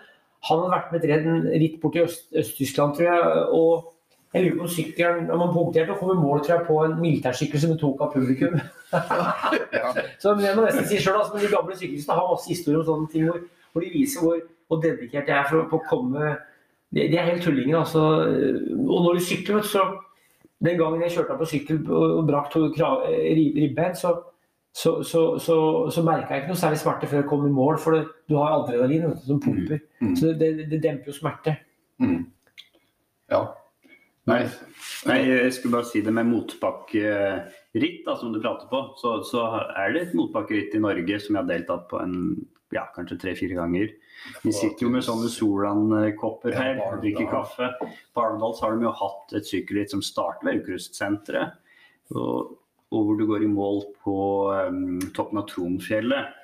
Han 0.47 0.63
hadde 0.63 0.73
vært 0.73 0.95
med 0.95 1.05
et 1.05 1.61
ritt 1.61 1.77
bort 1.83 1.97
til 1.97 2.07
Øst- 2.07 2.33
Øst-Tyskland, 2.33 2.95
tror 2.97 3.11
jeg, 3.11 3.45
og 3.59 3.91
jeg 4.37 4.45
lurer 4.45 4.57
på 4.59 4.67
om 4.67 4.73
sykkelen 4.73 5.31
om 5.33 5.43
han 5.45 5.55
punkterte 5.55 5.95
og 5.95 6.01
kom 6.01 6.11
i 6.13 6.19
mål 6.21 6.43
tror 6.45 6.53
jeg, 6.55 6.65
på 6.67 6.75
en 6.85 6.99
militærsykkel 7.01 7.63
som 7.63 7.73
han 7.73 7.79
tok 7.81 8.03
av 8.05 8.13
publikum. 8.13 8.59
Ja. 8.93 9.93
Så 10.23 10.35
men 10.35 10.45
jeg 10.45 10.59
må 10.59 10.67
nesten 10.67 10.89
si 10.91 10.99
selv, 11.01 11.23
altså, 11.23 11.33
men 11.35 11.47
De 11.47 11.55
gamle 11.55 11.79
syklistene 11.79 12.19
har 12.19 12.29
masse 12.29 12.51
historier 12.51 12.83
om 12.83 12.89
sånne 12.91 13.09
ting 13.13 13.25
hvor, 13.31 13.41
hvor 13.73 13.85
de 13.85 13.95
viser 13.95 14.21
hvor, 14.23 14.43
hvor 14.69 14.83
dedikert 14.85 15.31
de 15.31 15.35
er 15.39 15.49
for, 15.49 15.65
for 15.71 15.81
å 15.81 15.89
komme 15.89 16.37
de, 16.95 17.09
de 17.11 17.17
er 17.17 17.31
helt 17.31 17.43
tullinger. 17.43 17.79
altså. 17.79 18.03
Og 18.87 19.03
når 19.03 19.19
du 19.19 19.25
sykler, 19.25 19.59
vet 19.59 19.65
du, 19.65 19.69
så 19.69 19.87
Den 20.65 20.79
gangen 20.79 21.03
jeg 21.05 21.13
kjørte 21.13 21.35
av 21.35 21.41
på 21.43 21.47
sykkel 21.51 21.83
og 21.93 22.23
brakk 22.31 22.47
to 22.49 22.63
ribbein, 22.73 23.93
så, 23.95 24.15
så, 24.73 25.03
så, 25.05 25.25
så, 25.39 25.57
så 25.93 26.05
merka 26.05 26.33
jeg 26.33 26.43
ikke 26.43 26.55
noe 26.55 26.61
særlig 26.63 26.79
smerte 26.81 27.11
før 27.11 27.21
jeg 27.21 27.27
kom 27.29 27.45
i 27.45 27.51
mål, 27.53 27.77
for 27.83 27.93
det, 27.93 28.07
du 28.25 28.39
har 28.41 28.55
adrenalin 28.55 29.05
vet 29.11 29.19
du, 29.21 29.27
som 29.27 29.43
pumper. 29.45 29.83
Mm. 30.01 30.15
Så 30.17 30.31
det, 30.33 30.49
det, 30.57 30.65
det 30.71 30.81
demper 30.81 31.13
jo 31.13 31.17
smerte. 31.19 31.59
Mm. 32.01 32.23
Ja. 33.35 33.43
Nei, 34.27 34.41
nei, 35.07 35.21
jeg 35.29 35.53
skulle 35.55 35.77
bare 35.77 35.87
si 35.87 36.01
det 36.03 36.13
med 36.15 36.27
motbakkeritt, 36.27 38.01
da, 38.07 38.17
som 38.19 38.33
du 38.35 38.41
prater 38.43 38.67
på. 38.71 38.81
Så, 38.99 39.21
så 39.29 39.45
er 39.79 39.95
det 39.95 40.03
et 40.09 40.17
motbakkeritt 40.19 40.75
i 40.75 40.83
Norge 40.83 41.21
som 41.23 41.37
jeg 41.37 41.45
har 41.45 41.51
deltatt 41.53 41.87
på 41.93 42.01
en, 42.03 42.17
ja, 42.75 42.89
kanskje 42.97 43.21
tre-fire 43.23 43.59
ganger. 43.59 43.93
Vi 44.43 44.55
sitter 44.55 44.89
jo 44.89 44.91
med 44.91 45.07
sånne 45.07 45.31
Solan-kopper 45.31 46.57
her, 46.59 46.81
ja, 46.81 46.89
drikker 46.99 47.31
kaffe. 47.31 47.71
På 48.11 48.25
Arendal 48.25 48.57
har 48.59 48.75
de 48.75 48.89
jo 48.89 48.95
hatt 48.99 49.37
et 49.39 49.47
sykkelritt 49.47 49.95
som 49.95 50.03
starter 50.03 50.49
ved 50.49 50.59
Aukrustsenteret. 50.59 51.63
Og, 52.17 52.57
og 52.91 53.07
hvor 53.07 53.21
du 53.21 53.27
går 53.31 53.47
i 53.47 53.51
mål 53.51 53.85
på 54.03 54.19
um, 54.67 54.99
toppen 55.15 55.43
av 55.43 55.47
Tronfjellet. 55.53 56.35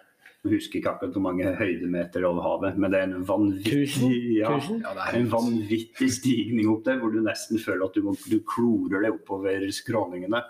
Jeg 0.43 0.57
husker 0.59 0.81
ikke 0.81 0.91
akkurat 0.91 1.13
hvor 1.15 1.23
mange 1.23 1.51
høydemeter 1.55 2.25
over 2.27 2.43
havet, 2.43 2.79
men 2.83 2.91
det 2.91 2.99
er 2.99 3.05
en 3.15 3.27
vanvittig 3.29 4.41
ja, 4.41 4.49
ja, 4.59 4.91
er 5.05 5.15
en 5.21 5.29
vanvittig 5.31 6.09
stigning 6.17 6.67
opp 6.73 6.83
der, 6.89 6.97
hvor 6.99 7.13
du 7.15 7.21
nesten 7.23 7.61
føler 7.63 7.85
at 7.87 7.95
du, 7.95 8.01
må, 8.03 8.17
du 8.27 8.41
klorer 8.51 9.05
deg 9.05 9.15
oppover 9.21 9.63
skråningene. 9.71 10.41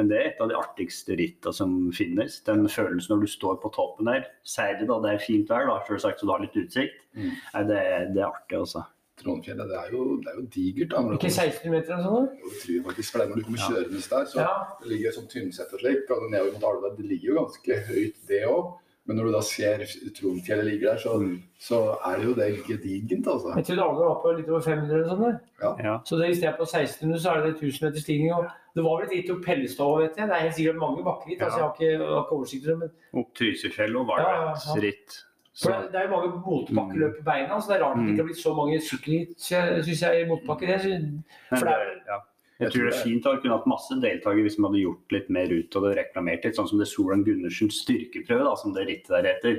Men 0.00 0.08
det 0.08 0.16
er 0.16 0.30
et 0.30 0.40
av 0.40 0.48
de 0.48 0.56
artigste 0.56 1.12
ritta 1.20 1.52
som 1.52 1.76
finnes. 1.92 2.38
Den 2.48 2.64
følelsen 2.72 3.12
når 3.18 3.26
du 3.26 3.32
står 3.34 3.60
på 3.60 3.68
toppen 3.76 4.08
der, 4.08 4.24
særlig 4.48 4.88
da 4.88 4.96
det 5.04 5.12
er 5.12 5.22
fint 5.26 5.52
vær, 5.52 5.68
da, 5.68 5.76
selvsagt 5.90 6.20
så 6.24 6.30
du 6.30 6.32
har 6.36 6.44
litt 6.46 6.56
utsikt, 6.64 7.00
Mm. 7.14 7.28
Nei, 7.54 7.60
det, 7.68 7.76
er- 7.78 8.08
det 8.10 8.18
er 8.24 8.26
artig, 8.26 8.56
altså. 8.58 8.80
Trondfjellet, 9.22 9.68
det 9.70 9.76
er 9.78 9.90
jo, 9.94 10.16
det 10.18 10.32
er 10.32 10.38
jo 10.40 10.46
digert. 10.50 10.88
da. 10.90 11.02
Ikke 11.14 11.28
kommer- 11.28 11.36
16 11.36 11.70
meter 11.70 11.92
eller 11.94 12.08
sånn? 12.08 12.24
da? 12.26 12.32
Jo, 12.34 12.48
Jeg 12.50 12.62
tror 12.64 12.88
faktisk 12.88 13.10
for 13.12 13.18
det 13.22 13.28
når 13.30 13.36
du 13.36 13.42
kommer 13.44 13.58
Ja. 13.60 13.68
kjørende 13.68 14.08
der, 14.08 14.24
så 14.32 14.34
Ja. 14.40 14.54
det 14.80 14.88
ligger 14.90 15.12
sånn 15.14 15.28
Tynset 15.30 15.72
og 15.76 15.78
slik, 15.84 16.10
og 16.10 16.24
nedover 16.32 16.52
mot 16.56 16.64
Alvdal, 16.72 16.96
det 16.96 17.06
ligger 17.06 17.28
jo 17.28 17.36
ganske 17.38 17.74
høyt 17.86 18.16
det 18.26 18.42
òg. 18.50 18.74
Men 19.06 19.18
når 19.18 19.24
du 19.28 19.32
da 19.34 19.40
ser 19.44 19.82
Tronfjellet 20.16 20.64
ligger 20.64 20.94
der, 20.94 20.98
så, 21.02 21.18
Mm. 21.20 21.42
så 21.60 21.78
er 22.08 22.16
det 22.18 22.24
jo 22.24 22.34
det 22.34 22.46
gedigent, 22.64 23.26
altså. 23.28 23.52
Jeg 23.56 23.64
tror 23.66 23.82
Alvor 23.84 24.06
var 24.08 24.20
på 24.22 24.32
litt 24.38 24.48
over 24.48 24.60
500 24.64 24.94
eller 24.94 25.08
sånn 25.10 25.40
Ja. 25.60 25.72
Ja. 25.84 25.98
Så 26.04 26.16
det, 26.16 26.28
hvis 26.30 26.40
det 26.40 26.48
er 26.48 26.56
på 26.56 26.64
1600, 26.64 27.20
så 27.20 27.30
er 27.34 27.42
det 27.44 27.56
1000 27.60 27.84
meter 27.88 28.00
stigning. 28.00 28.32
Og 28.32 28.46
det 28.74 28.84
var 28.84 28.96
vel 29.00 29.06
et 29.08 29.16
lite 29.18 29.36
Pellestad, 29.44 29.92
vet 30.00 30.16
jeg. 30.16 30.28
Det 30.28 30.34
er 30.36 30.44
helt 30.46 30.56
sikkert 30.56 30.80
mange 30.80 31.04
bakker 31.04 31.28
hit. 31.28 31.42
Altså, 31.42 31.58
jeg 31.58 31.64
har 31.66 31.74
ikke, 31.76 31.90
jeg 31.92 32.08
har 32.16 32.24
ikke 32.24 32.36
oversikt 32.38 32.64
over 32.68 32.80
det. 32.80 32.90
Men 33.12 33.20
Opp 33.20 33.30
Trysilfjellet 33.36 34.06
var 34.08 34.16
det 34.16 34.24
Ja, 34.24 34.34
ja, 34.34 34.48
ja. 34.48 34.76
et 34.76 34.82
ritt. 34.88 35.10
for 35.62 35.70
det, 35.70 35.92
det 35.92 35.98
er 36.00 36.04
jo 36.08 36.12
mange 36.16 36.30
motbakkeløp 36.48 37.14
på 37.20 37.24
beina. 37.30 37.60
Så 37.60 37.66
det 37.70 37.76
er 37.76 37.84
rart 37.84 37.96
mm. 37.96 38.04
det 38.04 38.10
ikke 38.12 38.22
har 38.24 38.28
blitt 38.30 38.42
så 38.48 38.52
mange 38.56 38.76
sykkelritt, 38.80 39.36
syns 39.38 40.02
jeg, 40.02 40.12
i 40.24 40.28
motbakke. 40.32 40.64
Det, 40.66 40.80
men 41.50 41.58
for 41.60 41.66
det 41.68 41.76
det, 41.76 42.00
ja. 42.08 42.18
Jeg 42.62 42.70
tror 42.70 42.84
det 42.86 42.92
er 42.94 43.02
fint 43.02 43.24
å 43.26 43.32
kunne 43.42 43.56
hatt 43.56 43.66
masse 43.66 43.96
deltakere 43.98 44.44
hvis 44.46 44.56
man 44.62 44.70
hadde 44.70 44.84
gjort 44.84 45.14
litt 45.16 45.30
mer 45.34 45.50
ut 45.50 45.74
og 45.80 45.88
reklamert 45.98 46.44
litt, 46.46 46.54
sånn 46.54 46.68
som 46.70 46.78
det 46.78 46.86
Solan 46.86 47.24
Gundersen 47.26 47.72
styrkeprøve, 47.74 48.44
da, 48.46 48.52
som 48.60 48.72
det 48.76 48.84
rittet 48.86 49.10
der 49.10 49.26
heter. 49.32 49.56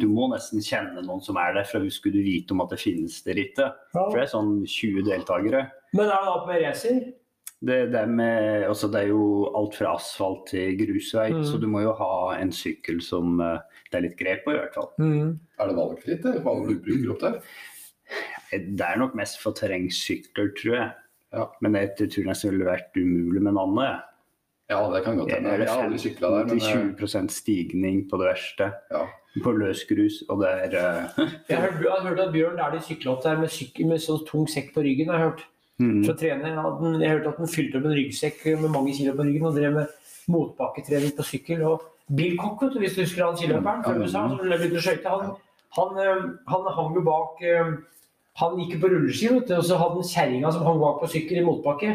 Du 0.00 0.06
må 0.08 0.30
nesten 0.32 0.64
kjenne 0.64 1.02
noen 1.04 1.20
som 1.24 1.36
er 1.36 1.52
der, 1.58 1.68
for 1.68 1.84
da 1.84 1.92
skulle 1.92 2.22
du 2.22 2.24
vite 2.24 2.56
om 2.56 2.62
at 2.64 2.72
det 2.72 2.80
finnes 2.80 3.18
det 3.26 3.36
rittet. 3.36 3.76
For 3.92 4.16
det 4.16 4.24
er 4.24 4.32
sånn 4.32 4.54
20 4.64 5.04
deltakere. 5.10 5.66
Men 5.92 6.08
er 6.08 6.22
det 6.24 6.30
da 6.32 6.36
på 6.46 6.60
racer? 6.64 7.00
Det, 7.58 7.76
det, 7.90 7.98
er 7.98 8.06
med, 8.06 8.64
altså 8.68 8.86
det 8.94 9.00
er 9.02 9.08
jo 9.10 9.22
alt 9.58 9.74
fra 9.74 9.96
asfalt 9.98 10.44
til 10.52 10.76
grusvei, 10.78 11.32
Mm. 11.34 11.42
så 11.44 11.58
du 11.58 11.66
må 11.66 11.80
jo 11.82 11.92
ha 11.98 12.36
en 12.38 12.52
sykkel 12.54 13.00
som 13.02 13.40
eh, 13.42 13.58
det 13.90 13.98
er 13.98 14.04
litt 14.06 14.16
grep 14.20 14.44
på, 14.46 14.54
i 14.54 14.60
hvert 14.60 14.76
fall. 14.78 14.92
Er 15.58 15.66
det 15.72 15.76
valgfritt, 15.76 16.22
det? 16.22 16.36
Hva 16.44 16.54
du 16.64 16.76
bruker 16.78 17.10
opp 17.16 17.20
der? 17.24 17.40
Det 18.54 18.86
er 18.86 18.96
nok 19.02 19.16
mest 19.18 19.40
for 19.42 19.52
terrengsykler, 19.58 20.52
tror 20.56 20.76
jeg. 20.78 20.88
Ja. 21.34 21.46
Men 21.60 21.74
jeg, 21.76 21.90
jeg 21.98 22.10
tror 22.14 22.28
nesten 22.30 22.50
det 22.50 22.54
ville 22.58 22.70
vært 22.70 22.96
umulig 22.96 23.42
med 23.42 23.52
en 23.52 23.58
annen. 23.64 23.98
Ja, 24.68 24.78
det 24.92 25.02
kan 25.04 25.16
godt 25.16 25.30
hende. 25.32 25.54
Jeg 25.60 25.68
har 25.68 25.82
aldri 25.86 25.98
sykla 26.02 26.28
der, 26.34 26.48
men 26.50 26.58
eh, 26.60 26.80
20% 26.98 27.32
stigning 27.32 28.02
på 28.10 28.20
det 28.20 28.30
verste. 28.34 28.72
ja. 28.92 29.06
På 29.44 29.52
løs 29.54 29.84
grus, 29.86 30.22
og 30.32 30.40
det 30.40 30.48
er 30.50 30.72
uh... 30.74 31.18
Jeg 31.50 31.58
har 31.60 31.68
hørt, 31.70 31.82
jeg 31.84 31.92
har 31.92 32.06
hørt 32.08 32.20
at 32.24 32.32
Bjørn 32.32 32.56
der 32.58 32.72
de 32.74 32.80
sykla 32.82 33.12
opp 33.12 33.20
der 33.22 33.36
med, 33.38 33.52
sykkel, 33.54 33.86
med 33.86 34.00
sånn 34.02 34.24
tung 34.26 34.48
sekk 34.50 34.72
på 34.74 34.82
ryggen. 34.82 35.12
jeg 35.12 35.14
har 35.14 35.28
hørt 35.28 35.44
mm, 35.78 36.00
fra 36.08 36.14
trener. 36.18 36.56
Den- 36.80 37.00
Jeg 37.04 37.12
hørte 37.12 37.28
at 37.34 37.38
han 37.44 37.52
fylte 37.52 37.78
opp 37.78 37.86
en 37.86 37.94
ryggsekk 38.00 38.40
med 38.64 38.72
mange 38.74 38.94
kilo 38.96 39.12
på 39.14 39.26
ryggen 39.28 39.46
og 39.46 39.54
drev 39.60 39.76
med 39.76 39.92
motbakketrening 40.32 41.14
på 41.16 41.26
sykkel. 41.28 41.62
Og 41.68 41.84
Bill 42.16 42.34
Cock, 42.40 42.64
hvis 42.80 42.96
du 42.96 43.02
husker 43.04 43.24
han 43.28 43.38
skiløperen 43.38 43.84
fra 43.84 43.94
USA 44.00 44.24
som 44.32 44.40
begynte 44.42 44.80
å 44.80 44.86
skøyte, 44.88 45.14
han, 45.14 45.36
han, 45.78 46.02
eh, 46.02 46.26
han 46.50 46.68
hang 46.80 46.98
jo 46.98 47.04
bak 47.06 47.44
eh, 47.44 47.72
Han 48.38 48.58
gikk 48.60 48.78
på 48.80 48.90
rulleski, 48.92 49.30
og 49.34 49.64
så 49.66 49.78
hadde 49.80 49.98
han 49.98 50.08
kjerringa 50.12 50.52
som 50.54 50.66
hang 50.66 50.78
bak 50.80 51.00
på 51.02 51.10
sykkel 51.10 51.40
i 51.40 51.46
motbakke. 51.46 51.94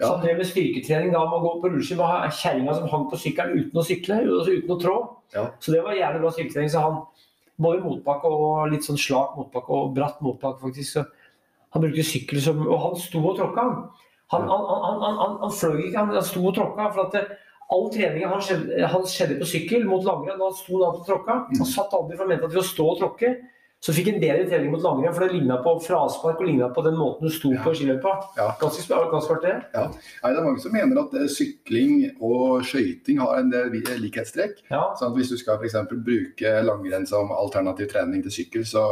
Så 0.00 0.08
Ja. 0.08 0.14
han 0.14 0.22
drev 0.24 0.38
med 0.38 0.46
styrketrening 0.48 1.12
da 1.12 1.24
med 1.28 1.36
å 1.36 1.42
gå 1.44 1.50
på 1.62 1.70
rulleski 1.70 1.96
med 1.98 2.32
kjerringa 2.32 2.74
som 2.74 2.88
hang 2.88 3.10
på 3.10 3.18
sykkelen 3.20 3.58
uten 3.58 3.80
å 3.80 3.84
sykle, 3.84 4.22
altså 4.24 4.56
uten 4.56 4.72
å 4.72 4.80
trå. 4.80 4.96
Ja. 5.34 5.50
Så 5.60 5.72
det 5.72 5.82
var 5.84 5.92
jævlig 5.92 6.22
bra 6.22 6.30
styrketrening. 6.32 6.70
Så 6.72 6.80
han 6.80 7.02
både 7.60 7.82
motbakke 7.84 8.24
og 8.24 8.72
litt 8.72 8.86
sånn 8.86 8.98
slak 8.98 9.36
motbakke 9.36 9.70
og 9.76 9.94
bratt 9.94 10.20
motbakke, 10.24 10.60
faktisk. 10.64 10.96
Så 10.96 11.04
han 11.72 11.82
brukte 11.84 12.04
sykkel 12.04 12.40
som 12.40 12.66
Og 12.66 12.80
han 12.80 12.96
sto 12.96 13.20
og 13.20 13.36
tråkka. 13.36 13.62
Han, 14.32 14.48
han, 14.48 14.48
han, 14.48 15.00
han, 15.20 15.38
han, 15.44 15.50
fløy 15.52 15.88
ikke, 15.88 15.98
han, 15.98 16.22
sto 16.24 16.46
og 16.48 16.54
tråkka. 16.56 16.88
For 16.94 17.06
at 17.06 17.12
det, 17.12 17.38
all 17.72 17.88
treninga 17.92 18.28
hans 18.32 18.48
skjedde, 18.48 18.88
skjedde 19.12 19.38
på 19.40 19.48
sykkel 19.48 19.84
mot 19.88 20.04
langrenn. 20.04 20.40
Han 20.40 20.56
sto 20.56 20.80
da 20.80 20.90
og 20.92 21.04
tråkka. 21.06 21.38
Han 21.52 21.68
satt 21.68 21.92
aldri 21.92 22.16
for 22.16 22.24
å 22.24 22.32
mente 22.32 22.48
at 22.48 22.54
ved 22.54 22.64
å 22.64 22.68
stå 22.72 22.88
og 22.94 22.98
tråkke, 23.00 23.34
så 23.82 23.90
fikk 23.90 24.12
en 24.12 24.20
bedre 24.22 24.44
trening 24.46 24.70
mot 24.70 24.82
langrenn. 24.84 25.10
For 25.14 25.24
det 25.26 25.34
ligna 25.34 25.56
på 25.64 25.72
fraspark 25.82 26.38
og 26.38 26.46
ligna 26.46 26.68
på 26.74 26.84
den 26.86 26.94
måten 26.94 27.26
du 27.26 27.34
sto 27.34 27.50
på 27.64 27.72
i 27.72 27.78
skiløypa. 27.80 28.12
Ja. 28.38 28.52
Ganske, 28.60 28.84
sp- 28.84 29.08
ganske 29.10 29.54
Ja. 29.74 29.88
Nei, 30.22 30.30
det 30.30 30.38
er 30.38 30.46
mange 30.46 30.62
som 30.62 30.72
mener 30.76 31.00
at 31.02 31.16
eh, 31.18 31.26
sykling 31.26 31.96
og 32.22 32.62
skøyting 32.68 33.18
har 33.18 33.40
en 33.40 33.50
del 33.50 33.74
likhetstrekk. 34.04 34.62
Ja. 34.70 34.84
Sånn 35.00 35.16
hvis 35.16 35.32
du 35.34 35.36
skal 35.40 35.58
for 35.58 35.66
eksempel 35.66 35.98
bruke 35.98 36.54
langrenn 36.62 37.08
som 37.10 37.34
alternativ 37.34 37.90
trening 37.90 38.22
til 38.22 38.36
sykkel, 38.38 38.64
så, 38.68 38.86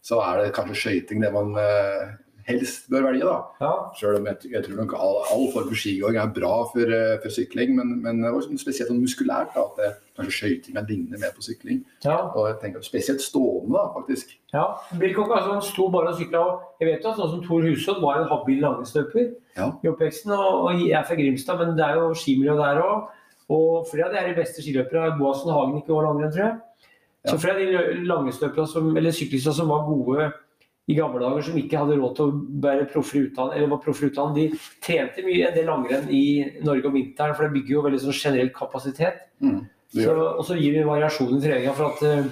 så 0.00 0.22
er 0.28 0.44
det 0.44 0.54
kanskje 0.54 0.78
skøyting 0.84 1.26
det 1.26 1.32
man 1.34 1.50
eh, 1.58 2.14
helst 2.46 2.88
bør 2.92 3.08
velge. 3.08 3.26
da. 3.26 3.36
ja. 3.60 3.70
Selv 3.98 4.20
om 4.20 4.26
jeg, 4.30 4.50
jeg 4.52 4.64
tror 4.64 4.76
nok 4.80 4.92
all, 4.96 5.16
all 5.34 5.46
form 5.54 5.68
for 5.70 5.78
skigåing 5.78 6.18
er 6.20 6.32
bra 6.34 6.52
for, 6.72 6.92
eh, 6.98 7.16
for 7.22 7.34
sykling, 7.34 7.74
men, 7.78 7.96
men 8.04 8.22
spesielt 8.58 8.90
sånn 8.90 9.02
muskulært 9.02 9.54
da, 9.56 9.64
at 9.66 9.80
det, 9.80 9.90
kanskje 10.16 10.36
skøytinga 10.38 10.84
ligner 10.88 11.20
mer 11.20 11.34
på 11.36 11.44
sykling. 11.44 11.82
ja. 12.06 12.16
Og 12.36 12.46
jeg 12.48 12.58
tenker 12.62 12.84
Spesielt 12.86 13.20
stående, 13.24 13.74
da, 13.76 13.84
faktisk. 13.96 14.32
Ja, 14.54 14.64
Bilcock 15.00 15.34
altså, 15.34 15.52
han 15.56 15.62
sto 15.66 15.88
bare 15.92 16.14
og 16.14 16.20
sykla. 16.20 16.44
Jeg 16.80 16.88
vet 16.92 17.04
jo 17.04 17.12
sånn 17.18 17.34
som 17.34 17.42
Tor 17.44 17.66
Hushovd 17.66 18.00
var 18.04 18.22
en 18.22 18.30
habil 18.30 18.62
langrennsløper 18.64 19.28
Ja. 19.56 19.70
i 19.82 19.90
oppveksten. 19.90 20.32
Og, 20.32 20.62
og 20.68 20.80
jeg 20.80 20.94
er 20.96 21.04
fra 21.08 21.18
Grimstad, 21.18 21.60
men 21.60 21.76
det 21.76 21.84
er 21.84 21.98
jo 22.00 22.14
skimiljø 22.16 22.56
der 22.60 22.80
òg. 22.84 23.10
Og 23.52 23.84
flere 23.90 24.08
av 24.08 24.14
de 24.14 24.18
er 24.22 24.30
de 24.32 24.38
beste 24.40 24.62
skiløpere. 24.64 25.12
Boasen 25.20 25.52
Hagen 25.54 25.76
ikke 25.78 25.94
var 25.94 26.08
langrenn, 26.08 26.32
tror 26.34 26.44
jeg. 26.46 26.56
Så 27.26 27.36
flere 27.42 27.58
av 27.58 27.92
de 27.92 28.06
langrennsløpere 28.06 28.66
som, 28.70 28.88
eller 28.96 29.14
syklister 29.14 29.54
som 29.54 29.68
var 29.70 29.84
gode 29.88 30.30
i 30.86 30.94
gamle 30.94 31.18
dager, 31.18 31.42
som 31.42 31.56
ikke 31.58 31.80
hadde 31.80 31.96
råd 31.98 32.12
til 32.14 32.28
å 32.28 32.40
være 32.62 32.86
proffer 32.92 33.18
i 33.18 33.22
utlandet, 33.26 33.56
eller 33.56 33.70
var 33.72 33.80
proffer 33.82 34.06
i 34.06 34.10
utlandet, 34.12 34.36
de 34.52 34.82
trente 34.86 35.24
mye 35.26 35.48
en 35.48 35.56
del 35.56 35.66
langrenn 35.66 36.12
i 36.14 36.26
Norge 36.62 36.86
om 36.86 36.94
vinteren, 36.94 37.34
for 37.34 37.46
det 37.46 37.56
bygger 37.56 37.74
jo 37.74 37.82
veldig 37.88 38.02
sånn 38.04 38.20
generell 38.20 38.52
kapasitet. 38.54 39.24
Mm, 39.42 39.64
Så, 39.96 40.12
og 40.12 40.44
så 40.46 40.56
gir 40.58 40.76
vi 40.76 40.84
variasjon 40.86 41.36
i 41.38 41.42
treninga. 41.42 41.72
for 41.74 41.94
at 41.94 42.02
eh, 42.06 42.30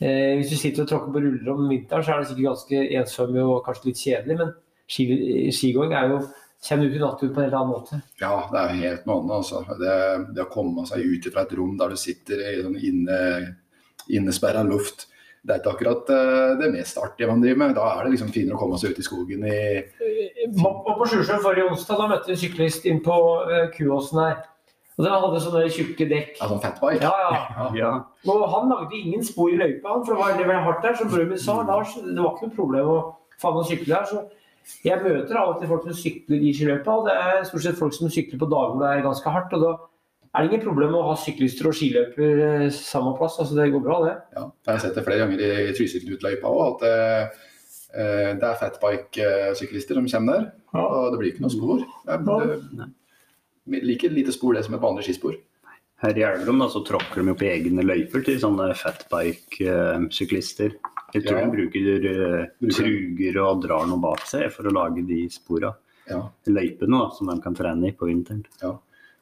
eh, 0.00 0.34
Hvis 0.38 0.50
du 0.50 0.56
sitter 0.56 0.82
og 0.82 0.90
tråkker 0.90 1.14
på 1.14 1.22
ruller 1.22 1.52
om 1.54 1.68
vinteren, 1.68 2.04
så 2.04 2.14
er 2.14 2.20
det 2.20 2.30
sikkert 2.30 2.50
ganske 2.50 2.82
ensomme 3.00 3.46
og 3.46 3.64
kanskje 3.66 3.86
litt 3.90 4.02
kjedelig. 4.02 4.36
Men 4.38 4.52
ski, 4.90 5.06
skigåing 5.54 5.94
er 5.94 6.14
jo 6.14 6.20
Kjenner 6.60 6.90
ut 6.90 6.96
i 6.96 6.98
naturen 7.00 7.30
på 7.32 7.40
en 7.40 7.46
helt 7.46 7.54
annen 7.56 7.70
måte. 7.72 7.98
Ja, 8.20 8.34
det 8.52 8.58
er 8.60 8.80
helt 8.82 9.06
noe 9.08 9.22
annet. 9.22 9.30
Altså. 9.38 9.62
Det, 9.80 9.94
det 10.36 10.42
å 10.44 10.50
komme 10.52 10.82
seg 10.84 11.06
ut 11.08 11.28
fra 11.32 11.46
et 11.46 11.54
rom 11.56 11.78
der 11.80 11.94
du 11.94 11.96
sitter 11.96 12.42
i 12.50 12.58
sånn 12.60 12.76
inne, 12.76 13.20
innesperra 14.12 14.60
luft, 14.68 15.06
det 15.40 15.54
er 15.54 15.60
ikke 15.62 15.72
akkurat 15.72 16.10
eh, 16.12 16.50
det 16.60 16.68
mest 16.74 16.98
artige 17.00 17.28
man 17.30 17.40
driver 17.40 17.60
med. 17.62 17.74
Da 17.78 17.86
er 17.94 18.04
det 18.04 18.12
liksom 18.14 18.32
finere 18.34 18.58
å 18.58 18.60
komme 18.60 18.78
seg 18.80 18.92
ut 18.92 19.00
i 19.00 19.06
skogen 19.06 19.46
i 19.48 19.60
Og 20.50 20.90
på 20.98 21.08
Sjusjøen 21.08 21.40
forrige 21.40 21.70
onsdag 21.70 22.00
da 22.02 22.08
møtte 22.10 22.28
vi 22.28 22.36
en 22.36 22.42
syklist 22.42 22.88
inn 22.90 23.00
på 23.04 23.16
uh, 23.48 23.68
Kuåsen 23.72 24.20
her. 24.20 24.42
Og 24.98 25.06
Den 25.06 25.14
hadde 25.14 25.40
sånne 25.40 25.62
tjukke 25.72 26.06
dekk. 26.10 26.34
ja, 26.36 26.48
sånn 26.50 26.60
fatbike. 26.60 27.08
Ja, 27.08 27.30
ja. 27.32 27.68
ja. 27.78 27.92
Og 28.28 28.42
han 28.52 28.68
lagde 28.68 28.98
ingen 28.98 29.24
spor 29.24 29.48
i 29.48 29.56
løypa, 29.56 29.94
for 30.04 30.12
det 30.12 30.18
var 30.18 30.36
det 30.36 30.48
var 30.50 30.60
hardt 30.66 30.84
der. 30.84 30.98
Som 30.98 31.08
broren 31.08 31.30
min 31.32 31.40
sa, 31.40 31.56
Lars, 31.64 31.94
det 31.96 32.18
var 32.20 32.34
ikke 32.34 32.50
noe 32.50 32.58
problem 32.58 32.90
å 32.92 32.98
få 33.40 33.54
han 33.54 33.62
å 33.62 33.68
sykle 33.70 33.96
her. 33.96 34.10
Så 34.10 34.26
jeg 34.84 35.00
møter 35.00 35.38
av 35.40 35.54
og 35.54 35.62
til 35.62 35.72
folk 35.72 35.86
som 35.88 35.96
sykler 35.96 36.44
i 36.44 36.52
skiløypa, 36.52 36.98
og 36.98 37.08
det 37.08 37.16
er 37.16 37.48
stort 37.48 37.64
sett 37.64 37.80
folk 37.80 37.96
som 37.96 38.12
sykler 38.12 38.42
på 38.42 38.50
dager 38.52 38.74
hvor 38.74 38.84
det 38.84 38.92
er 38.92 39.06
ganske 39.08 39.32
hardt. 39.38 39.56
og 39.56 39.64
da 39.64 39.72
er 40.34 40.44
det 40.44 40.50
ingen 40.52 40.62
problem 40.66 40.94
å 40.94 41.02
ha 41.08 41.14
syklister 41.18 41.66
og 41.70 41.74
skiløper 41.74 42.42
eh, 42.46 42.66
samme 42.74 43.12
plass. 43.18 43.38
altså 43.42 43.56
Det 43.58 43.70
går 43.74 43.82
bra, 43.84 43.96
det. 44.06 44.14
Ja, 44.36 44.44
jeg 44.66 44.72
har 44.76 44.82
sett 44.84 44.94
det 44.98 45.04
flere 45.06 45.24
ganger 45.24 45.42
i 45.42 45.72
Trysil-utløypa 45.74 46.46
òg, 46.54 46.62
at 46.70 46.86
eh, 46.86 47.42
eh, 47.98 48.30
det 48.38 48.46
er 48.50 48.60
fatbike-syklister 48.62 49.98
som 49.98 50.06
kommer 50.12 50.38
der. 50.38 50.48
Ja. 50.74 50.84
Og 50.86 51.12
det 51.12 51.18
blir 51.22 51.32
ikke 51.32 51.42
noe 51.46 51.54
spor. 51.54 51.82
Det 52.06 52.14
er, 52.14 52.56
det, 52.78 53.82
like 53.90 54.10
lite 54.14 54.32
spor 54.34 54.54
det 54.54 54.64
som 54.66 54.74
et 54.78 54.82
vanlig 54.84 55.08
skispor. 55.08 55.34
Her 56.00 56.16
i 56.16 56.22
Elverum 56.24 56.62
så 56.72 56.80
tråkker 56.86 57.20
de 57.20 57.28
opp 57.34 57.42
på 57.42 57.48
egne 57.50 57.82
løyper 57.84 58.22
til 58.24 58.38
sånne 58.40 58.70
fatbike-syklister. 59.60 60.78
Jeg 61.12 61.24
tror 61.26 61.38
Ja. 61.40 61.44
de 61.44 61.50
bruker 61.56 62.06
eh, 62.06 62.46
Bruker. 62.62 62.76
truger 62.78 63.40
og 63.42 63.62
drar 63.64 63.86
noe 63.90 63.98
bak 64.00 64.22
seg 64.26 64.46
for 64.54 64.64
å 64.64 64.72
lage 64.72 65.02
de 65.06 65.24
spora. 65.28 65.74
Ja. 66.08 66.22
Løypene 66.46 66.98
da, 67.02 67.10
som 67.18 67.26
de 67.26 67.40
kan 67.42 67.54
trene 67.54 67.88
i 67.90 67.92
på 67.92 68.06
vinteren. 68.08 68.44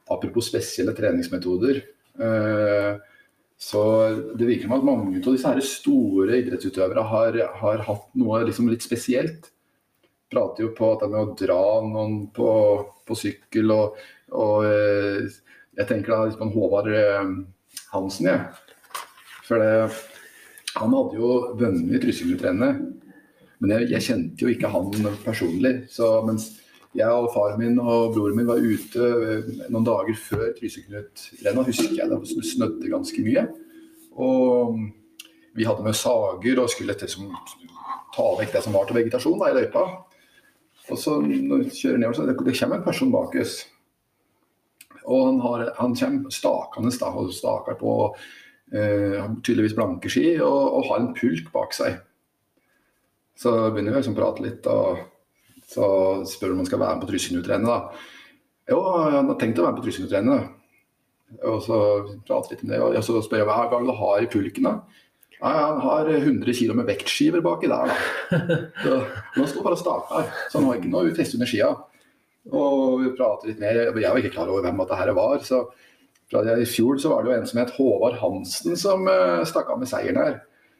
Apropos 0.09 0.49
spesielle 0.49 0.95
treningsmetoder. 0.97 1.83
eh, 2.19 2.97
så 3.59 3.81
det 4.39 4.47
virker 4.47 4.69
som 4.69 4.77
at 4.77 4.85
mange 4.87 5.19
av 5.19 5.33
disse 5.35 5.63
store 5.67 6.37
idrettsutøvere 6.39 7.01
har, 7.11 7.37
har 7.59 7.81
hatt 7.83 8.05
noe 8.15 8.45
liksom 8.47 8.69
litt 8.71 8.85
spesielt. 8.85 9.49
Prater 10.31 10.63
jo 10.63 10.69
på 10.77 10.93
at 10.93 11.03
det 11.03 11.09
med 11.11 11.19
å 11.25 11.35
dra 11.35 11.63
noen 11.83 12.15
på, 12.31 12.49
på 13.03 13.17
sykkel 13.19 13.73
og, 13.75 13.99
og 14.31 14.63
eh, 14.69 15.27
Jeg 15.79 15.87
tenker 15.89 16.13
da 16.13 16.45
en 16.45 16.53
Håvard 16.53 16.87
eh, 16.93 17.33
Hansen, 17.91 18.29
jeg. 18.31 19.03
For 19.47 19.59
det, 19.59 19.89
han 20.77 20.95
hadde 20.95 21.19
jo 21.19 21.35
vunnet 21.59 22.03
Trysilutrennet. 22.03 22.81
Men 23.59 23.75
jeg, 23.75 23.89
jeg 23.91 24.05
kjente 24.07 24.45
jo 24.45 24.53
ikke 24.53 24.71
han 24.71 25.11
personlig. 25.25 25.73
Så 25.91 26.13
mens 26.23 26.51
jeg 26.97 27.09
og 27.13 27.29
faren 27.33 27.59
min 27.61 27.77
og 27.81 28.15
broren 28.15 28.37
min 28.37 28.47
var 28.49 28.61
ute 28.63 29.07
eh, 29.07 29.49
noen 29.69 29.85
dager 29.85 30.15
før 30.17 30.47
Trysil-Knut-rennet, 30.57 31.69
husker 31.69 31.99
jeg 31.99 32.09
det 32.09 32.45
snødde 32.49 32.89
ganske 32.91 33.25
mye. 33.25 33.45
Og 34.19 34.79
vi 35.57 35.67
hadde 35.67 35.85
med 35.85 35.97
sager 35.97 36.61
og 36.61 36.71
skulle 36.73 36.95
liksom 36.97 37.29
ta 38.15 38.25
vekk 38.39 38.55
det 38.55 38.63
som 38.65 38.75
var 38.75 38.89
til 38.89 38.97
vegetasjon 38.97 39.37
da, 39.41 39.51
i 39.51 39.59
løypa. 39.59 39.85
Og 40.89 40.97
så 40.97 41.19
når 41.21 41.65
vi 41.67 41.75
kjører 41.75 42.01
nedover, 42.01 42.17
så 42.17 42.25
det, 42.25 42.37
det 42.47 42.57
kommer 42.57 42.79
en 42.79 42.87
person 42.87 43.13
bak 43.13 43.37
oss. 43.37 43.59
Og 45.05 45.25
han, 45.27 45.39
har, 45.45 45.65
han 45.77 45.95
kommer 45.97 46.33
stakende 46.33 46.93
da, 46.97 47.13
og 47.13 47.33
staker 47.33 47.77
på 47.77 47.93
eh, 48.73 49.29
tydeligvis 49.45 49.77
blanke 49.77 50.09
ski 50.11 50.25
og, 50.41 50.59
og 50.79 50.89
har 50.89 51.03
en 51.03 51.13
pulk 51.17 51.53
bak 51.53 51.77
seg. 51.77 52.01
Så 53.39 53.53
begynner 53.69 53.93
vi 53.93 54.01
liksom 54.01 54.17
å 54.17 54.19
prate 54.19 54.43
litt, 54.43 54.67
og 54.67 55.05
så 55.69 55.89
spør 56.27 56.51
han 56.51 56.57
om 56.57 56.63
han 56.63 56.69
skal 56.69 56.81
være 56.81 56.97
med 56.97 57.03
på 57.03 57.11
Trysil-utrennet. 57.11 57.69
da. 57.69 58.05
Jo, 58.69 58.79
han 59.05 59.29
har 59.29 59.37
tenkt 59.41 59.59
å 59.61 59.67
være 59.67 59.75
med 59.75 59.83
på 59.83 59.89
Trysil-utrennet. 59.89 60.55
Og 61.45 61.59
så 61.61 61.77
prater 62.25 62.55
litt 62.55 62.63
om 62.65 62.71
det, 62.73 62.79
og 62.81 63.03
så 63.05 63.21
spør 63.21 63.43
jeg 63.43 63.49
hva 63.49 63.59
er 63.67 63.85
du 63.85 63.93
har 63.99 64.25
i 64.25 64.31
pulken. 64.31 64.65
da? 64.65 64.79
Nei, 65.39 65.53
Han 65.55 65.79
har 65.83 66.09
100 66.09 66.53
kg 66.57 66.73
med 66.75 66.89
vektskiver 66.89 67.43
baki 67.45 67.69
der. 67.69 67.93
da. 67.93 68.57
Så, 68.83 68.97
han 69.35 69.47
står 69.47 69.63
bare 69.67 69.77
og 69.77 69.83
staker, 69.83 70.33
så 70.49 70.59
han 70.59 70.67
har 70.67 70.79
ikke 70.79 70.91
noe 70.91 71.13
feste 71.15 71.37
under 71.37 71.49
skia. 71.49 71.69
Og 72.49 73.03
vi 73.03 73.13
prater 73.15 73.51
litt 73.51 73.61
mer. 73.61 73.77
Jeg 73.93 74.09
var 74.09 74.19
ikke 74.19 74.33
klar 74.35 74.49
over 74.49 74.65
hvem 74.65 74.81
dette 74.81 74.99
her 74.99 75.13
var. 75.13 75.39
så 75.45 75.63
I 76.33 76.65
fjor 76.65 76.99
så 76.99 77.13
var 77.13 77.23
det 77.23 77.31
jo 77.31 77.37
en 77.37 77.47
som 77.47 77.61
het 77.61 77.73
Håvard 77.77 78.19
Hansen 78.19 78.77
som 78.77 79.07
uh, 79.07 79.45
stakk 79.45 79.69
av 79.69 79.79
med 79.79 79.91
seieren 79.91 80.19
her. 80.19 80.39